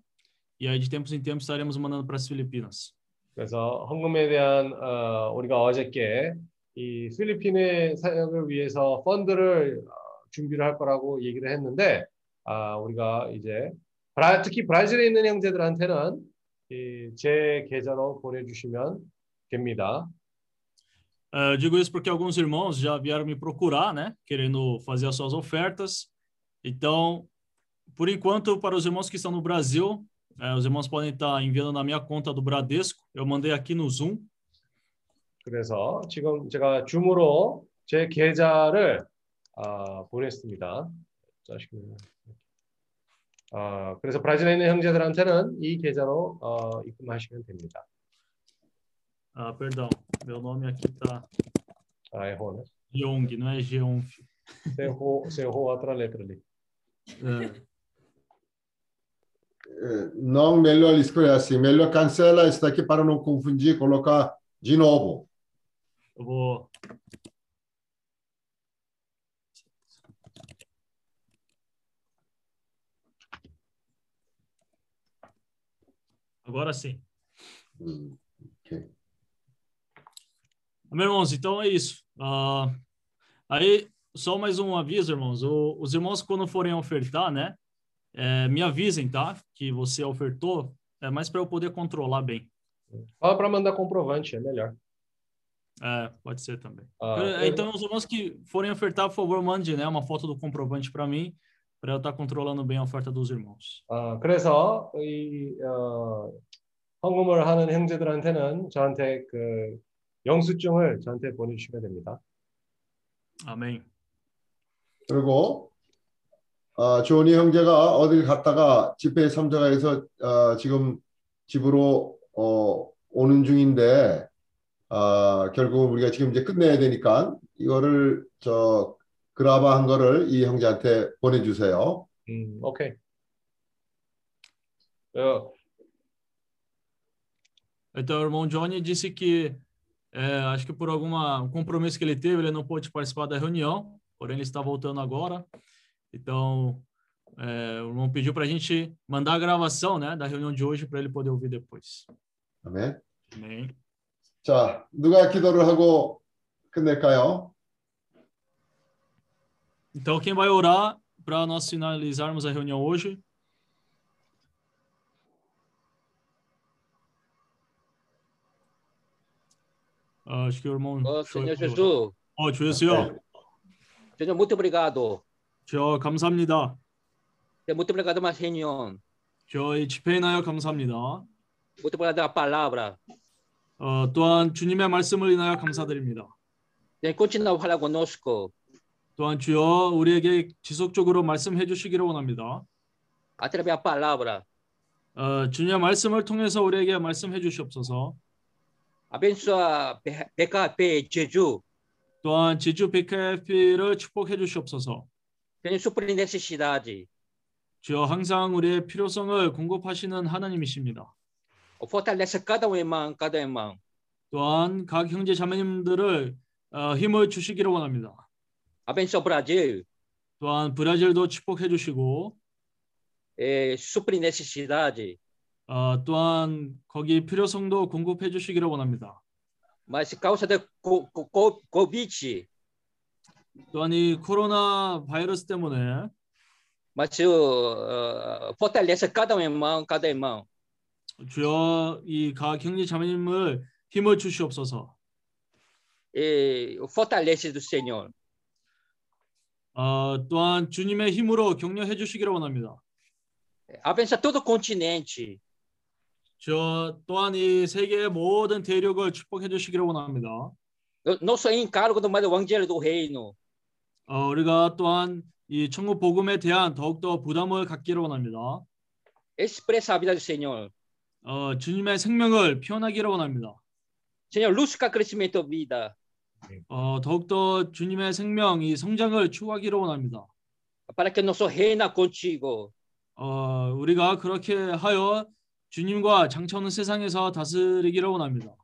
e 0.59 0.69
aí 0.69 0.79
de 0.79 0.91
tempos 0.91 1.13
em 1.13 1.21
tempos 1.21 1.45
estaremos 1.45 1.77
mandando 1.77 2.07
para 2.07 2.17
as 2.17 2.29
Filipinas. 2.29 2.95
그래서 3.35 3.87
헌금에 3.89 4.29
대한 4.29 4.73
어, 4.73 5.33
우리가 5.35 5.63
어저께 5.63 6.35
이 6.75 7.09
필리핀의 7.17 7.97
사역을 7.97 8.49
위해서 8.49 9.03
펀드를 9.03 9.83
어, 9.87 9.93
준비를 10.31 10.65
할 10.65 10.77
거라고 10.77 11.23
얘기를 11.25 11.51
했는데 11.51 12.05
아, 12.45 12.77
우리가 12.77 13.31
이제 13.33 13.71
브라, 14.15 14.43
특히 14.43 14.67
브라질에 14.67 15.07
있는 15.07 15.27
형제들한테는 15.27 16.19
이, 16.19 16.23
제 17.17 17.67
계좌로 17.69 18.21
보내주시면 18.21 19.01
됩니다. 19.51 20.09
Eh, 21.33 21.53
eu 21.53 21.57
digo 21.57 21.79
isso 21.79 21.93
porque 21.93 22.11
alguns 22.11 22.37
irmãos 22.37 22.77
já 22.77 22.99
vieram 22.99 23.25
me 23.25 23.37
procurar, 23.37 23.95
né, 23.95 24.15
querendo 24.27 24.81
fazer 24.81 25.07
as 25.07 25.15
suas 25.17 25.33
ofertas. 25.33 26.11
Então, 26.65 27.29
por 27.97 28.09
enquanto, 28.09 28.59
para 28.59 28.75
os 28.75 28.85
irmãos 28.85 29.09
que 29.09 29.17
estão 29.17 29.31
no 29.31 29.41
Brasil, 29.41 30.05
eh, 30.41 30.55
os 30.55 30.65
irmãos 30.65 30.89
podem 30.89 31.11
estar 31.11 31.41
enviando 31.43 31.73
na 31.73 31.85
minha 31.85 32.01
conta 32.01 32.33
do 32.33 32.43
Bradesco. 32.43 33.01
Eu 33.15 33.25
mandei 33.25 33.53
aqui 33.53 33.75
no 33.75 33.89
Zoom. 33.89 34.19
그래서 35.45 36.03
지금 36.09 36.49
제가 36.49 36.85
줌으로 36.85 37.67
제 37.87 38.09
계좌를 38.09 39.07
아, 39.57 40.05
보냈습니다. 40.11 40.89
자식들. 41.47 41.97
아, 43.58 43.96
그래서 44.02 44.22
브라질에 44.22 44.54
있는 44.54 44.68
형제들한테는 44.70 45.64
이 45.64 45.78
계좌로 45.78 46.38
어, 46.42 46.82
입금하시면 46.86 47.46
됩니다. 47.46 47.86
Ah, 49.38 49.54
perdão, 49.58 49.90
meu 50.26 50.42
nome 50.42 50.66
aqui 50.66 50.88
tá 50.94 51.22
Ah, 52.14 52.28
errou, 52.28 52.54
né? 52.54 52.64
Jeong, 52.94 53.36
não 53.38 53.50
é 53.50 53.62
Jeonf. 53.62 54.08
Você 54.66 54.84
errou, 54.84 55.24
você 55.26 55.42
errou 55.42 55.70
outra 55.70 55.94
letra 55.94 56.24
ali. 56.24 56.42
É. 57.10 57.62
Eh, 59.68 60.12
não 60.16 60.62
melhor 60.62 60.98
escolher 60.98 61.32
assim. 61.32 61.58
Melhor 61.58 61.92
cancela 61.92 62.48
isso 62.48 62.62
daqui 62.62 62.82
para 62.82 63.04
não 63.04 63.20
confundir, 63.20 63.78
colocar 63.78 64.34
de 64.62 64.78
novo. 64.78 65.28
Eu 66.16 66.26
vou. 66.26 66.70
Agora 76.46 76.72
sim. 76.74 77.02
Hum, 77.80 78.16
ok. 78.66 78.90
Irmãos, 80.92 81.34
então 81.34 81.62
é 81.62 81.68
isso. 81.68 82.04
Ah, 82.20 82.74
aí, 83.50 83.90
só 84.16 84.38
mais 84.38 84.60
um 84.60 84.76
aviso, 84.76 85.12
irmãos. 85.12 85.44
O- 85.44 85.76
os 85.80 85.94
irmãos, 85.94 86.22
quando 86.22 86.48
forem 86.48 86.74
ofertar, 86.74 87.32
né? 87.32 87.56
eh, 88.18 88.48
me 88.48 88.62
avisem, 88.62 89.10
tá? 89.10 89.38
Que 89.54 89.74
você 89.74 90.02
ofertou. 90.02 90.74
É 91.02 91.10
mais 91.10 91.30
para 91.30 91.42
eu 91.42 91.46
poder 91.48 91.72
controlar 91.72 92.22
bem. 92.22 92.50
Fala 93.20 93.36
para 93.36 93.50
mandar 93.50 93.74
comprovante, 93.74 94.38
é 94.38 94.40
melhor. 94.40 94.74
É, 95.82 96.10
pode 96.24 96.42
ser 96.42 96.58
também. 96.58 96.88
Ah, 97.02 97.46
então, 97.46 97.70
os 97.72 97.82
irmãos 97.82 98.06
que 98.06 98.40
forem 98.46 98.72
ofertar, 98.72 99.10
por 99.10 99.16
favor, 99.16 99.42
mande 99.44 99.76
né, 99.76 99.86
uma 99.86 100.02
foto 100.02 100.26
do 100.28 100.38
comprovante 100.38 100.90
para 100.90 101.06
mim, 101.06 101.36
para 101.86 101.98
estar 101.98 102.14
controlando 102.14 102.64
bem 102.64 102.78
a 102.78 102.84
oferta 102.84 103.12
dos 103.12 103.30
irmãos. 103.30 103.84
아, 103.88 104.18
그래서 104.20 104.92
이 104.96 105.56
어, 105.64 106.32
헌금을 107.04 107.46
하는 107.46 107.72
형제들한테는 107.72 108.72
저한테 108.72 109.24
그 109.30 109.78
영수증을 110.26 111.02
저한테 111.02 111.36
보내주시면 111.36 111.84
됩니다. 111.84 112.20
Amém. 113.48 113.84
그리고 115.08 115.72
어, 116.74 117.04
조니 117.04 117.36
형제가 117.36 117.96
어딜 117.98 118.26
갔다가 118.26 118.96
집회에 118.98 119.30
참석해서 119.30 120.06
어, 120.24 120.58
지금 120.58 120.98
집으로 121.46 122.18
어, 122.36 122.90
오는 123.12 123.44
중인데 123.44 124.28
어, 124.90 125.52
결국 125.52 125.92
우리가 125.92 126.10
지금 126.10 126.32
이제 126.32 126.44
끝내야 126.44 126.80
되니까 126.80 127.36
이거를 127.60 128.26
저 128.40 128.98
그라바 129.35 129.77
한 129.77 129.87
거를 129.87 130.29
이 130.29 130.45
형제한테 130.45 131.17
보내주세요. 131.21 132.07
음, 132.29 132.59
ok. 132.63 132.97
Eu, 135.13 135.53
Então, 137.95 138.21
o 138.21 138.25
irmão 138.25 138.47
Johnny 138.47 138.81
disse 138.81 139.11
que, 139.11 139.55
é, 140.13 140.39
acho 140.55 140.65
que 140.65 140.73
por 140.73 140.89
algum 140.89 141.11
compromisso 141.51 141.99
que 141.99 142.05
ele 142.05 142.15
teve, 142.15 142.43
ele 142.43 142.51
não 142.51 142.65
pôde 142.65 142.91
participar 142.91 143.27
da 143.27 143.39
reunião, 143.39 143.99
porém 144.19 144.37
ele 144.37 144.43
está 144.43 144.61
voltando 144.63 145.01
agora. 145.01 145.45
Então, 146.13 146.81
é, 147.37 147.83
o 147.83 147.89
irmão 147.89 148.11
pediu 148.11 148.33
para 148.33 148.45
a 148.45 148.47
gente 148.47 148.95
mandar 149.09 149.35
a 149.35 149.39
gravação 149.39 149.99
né, 149.99 150.17
da 150.17 150.27
reunião 150.27 150.53
de 150.53 150.65
hoje 150.65 150.87
para 150.87 150.99
ele 151.01 151.09
poder 151.09 151.31
ouvir 151.31 151.49
depois. 151.49 152.07
아멘. 152.65 153.01
Amém. 153.35 153.69
자, 154.43 154.87
누가 154.93 155.31
기도를 155.31 155.67
하고 155.67 156.21
끝낼까요? 156.71 157.53
Então, 159.96 160.20
quem 160.20 160.34
vai 160.34 160.50
orar 160.50 160.98
para 161.24 161.48
nós 161.48 161.70
finalizarmos 161.70 162.46
a 162.46 162.52
reunião 162.52 162.84
hoje? 162.84 163.18
Ah, 170.26 170.48
acho 170.48 170.62
que 170.62 170.68
o 170.68 170.74
irmão. 170.74 171.02
Choi 171.24 171.44
Senhor. 171.44 171.56
Jesus. 171.56 172.12
Ó, 172.38 172.52
주여, 172.52 172.74
Senhor, 172.74 174.36
muito 174.36 174.54
obrigado. 174.54 175.24
저 175.66 175.98
감사합니다. 176.00 176.78
Senhor, 177.66 177.76
muito 177.78 177.92
obrigado 177.92 178.22
mais 178.22 178.38
reunião. 178.38 179.00
저희 179.48 179.88
집회에 179.88 180.18
인하여 180.18 180.42
감사합니다. 180.44 180.94
Muito 181.82 181.96
obrigado 181.96 182.20
a 182.20 182.28
palavra. 182.28 182.98
어, 183.78 184.12
또한 184.12 184.54
주님의 184.54 184.90
말씀을 184.90 185.32
인하여 185.32 185.56
감사드립니다. 185.58 186.28
Senhor, 187.02 187.16
continua 187.16 187.56
a 187.56 187.60
falar 187.60 187.80
conosco. 187.80 188.52
또한 189.16 189.40
주여 189.40 189.92
우리에게 189.94 190.50
지속적으로 190.62 191.24
말씀해 191.24 191.66
주시기를 191.66 192.04
원합니다. 192.06 192.64
Através 193.42 193.66
da 193.66 193.82
palavra. 193.82 194.44
어, 195.16 195.50
주님의 195.50 195.80
말씀을 195.80 196.26
통해서 196.26 196.62
우리에게 196.62 196.98
말씀해 196.98 197.40
주시옵소서. 197.40 198.16
Abençoa 199.10 200.00
PKP 200.36 201.08
Jesus. 201.10 201.60
또한 202.22 202.60
지주 202.60 202.92
BKF를 202.92 203.98
축복해 203.98 204.36
주시옵소서. 204.36 205.06
Senhor, 205.64 205.80
suprir 205.80 206.12
necessidade. 206.12 207.06
주여 207.82 208.04
항상 208.06 208.56
우리의 208.56 208.88
필요성을 208.88 209.54
공급하시는 209.54 210.26
하나님이십니다. 210.26 211.14
Fortalece 211.88 212.44
cada 212.44 212.68
um 212.68 212.76
irmão, 212.76 213.16
cada 213.16 213.38
irmão. 213.40 213.78
또한 214.32 214.86
각 214.86 215.08
형제 215.12 215.34
자매님들을 215.34 216.36
어, 216.72 216.98
힘을 216.98 217.30
주시기를 217.30 217.70
원합니다. 217.72 218.25
Abençoa 218.86 219.20
o 219.20 219.24
Brasil. 219.24 219.84
또한 220.40 220.74
브라질도 220.76 221.28
축복해 221.28 221.68
주시고 221.70 222.38
Eh, 223.38 223.76
suprir 223.78 224.20
necessidade. 224.20 225.18
어, 225.68 226.04
또한 226.06 226.76
거기 226.88 227.26
필요성도 227.26 227.90
공급해 227.90 228.30
주시기를 228.30 228.68
원합니다. 228.68 229.22
Mas 229.88 230.16
causa 230.20 230.48
da 230.48 230.58
co- 230.82 231.10
co- 231.14 231.30
co- 231.32 231.62
Covid, 231.72 232.48
또한 233.72 233.92
이 233.94 234.16
코로나 234.16 235.04
바이러스 235.06 235.46
때문에 235.46 236.10
mas 236.98 237.20
uh, 237.20 238.54
fortalece 238.58 239.12
cada 239.12 239.36
um 239.36 239.42
irmão, 239.42 239.86
cada 239.86 240.08
irmão. 240.08 240.46
주여 241.30 242.02
이각 242.06 242.64
형제 242.64 242.86
자매님을 242.86 243.66
힘을 243.90 244.18
주시옵소서. 244.18 244.96
E 246.16 246.78
fortalece 246.90 247.52
do 247.52 247.60
Senhor. 247.60 248.10
어, 249.76 250.28
또한 250.30 250.72
주님의 250.72 251.12
힘으로 251.12 251.56
격려해 251.58 251.96
주시기를 251.98 252.32
원합니다. 252.32 252.82
Abençoa 253.84 254.22
todo 254.22 254.40
o 254.40 254.44
continente. 254.46 255.40
저 256.38 257.00
또한 257.06 257.36
이 257.36 257.68
세계의 257.68 258.10
모든 258.10 258.62
대륙을 258.62 259.12
축복해 259.12 259.50
주시기를 259.50 259.84
원합니다. 259.84 260.52
Não 261.22 261.36
sou 261.36 261.52
encargo 261.52 262.00
do 262.00 262.08
evangelho 262.08 262.66
do 262.68 262.80
reino. 262.80 263.36
어, 264.08 264.28
우리가 264.28 264.76
또한 264.78 265.24
이 265.50 265.70
천국 265.70 266.00
복음에 266.00 266.40
대한 266.40 266.74
더욱더 266.74 267.22
부담을 267.22 267.66
갖기를 267.66 268.02
원합니다. 268.02 268.64
Expressa 269.38 269.96
a 269.96 270.00
vida 270.00 270.14
do 270.14 270.20
Senhor. 270.20 270.70
어, 271.24 271.58
주님의 271.58 272.00
생명을 272.00 272.62
표현하기를 272.62 273.10
원합니다. 273.10 273.56
Senhor, 274.32 274.56
busca 274.56 274.90
crescimento 274.90 275.44
vida. 275.44 275.94
어, 276.68 277.02
더욱더 277.02 277.72
주님의 277.72 278.14
생명, 278.14 278.62
이 278.62 278.76
성장을 278.76 279.32
추구하기를 279.32 279.78
원합니다. 279.78 280.26
Para 280.96 281.12
que 281.12 281.24
nosso 281.24 281.46
reina 281.48 281.92
contigo. 281.94 282.72
어, 283.16 283.72
우리가 283.74 284.18
그렇게 284.18 284.56
하여 284.56 285.26
주님과 285.70 286.30
장차오는 286.30 286.70
세상에서 286.70 287.32
다스리기를 287.32 288.08
원합니다. 288.08 288.56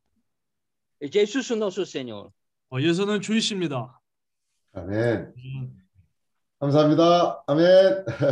Jesus 1.10 1.52
nosso 1.54 1.82
Senhor. 1.82 2.30
어, 2.70 2.80
예수는 2.80 3.20
주이십니다. 3.20 4.00
아멘. 4.72 5.34
감사합니다. 6.60 7.42
아멘. 7.46 8.04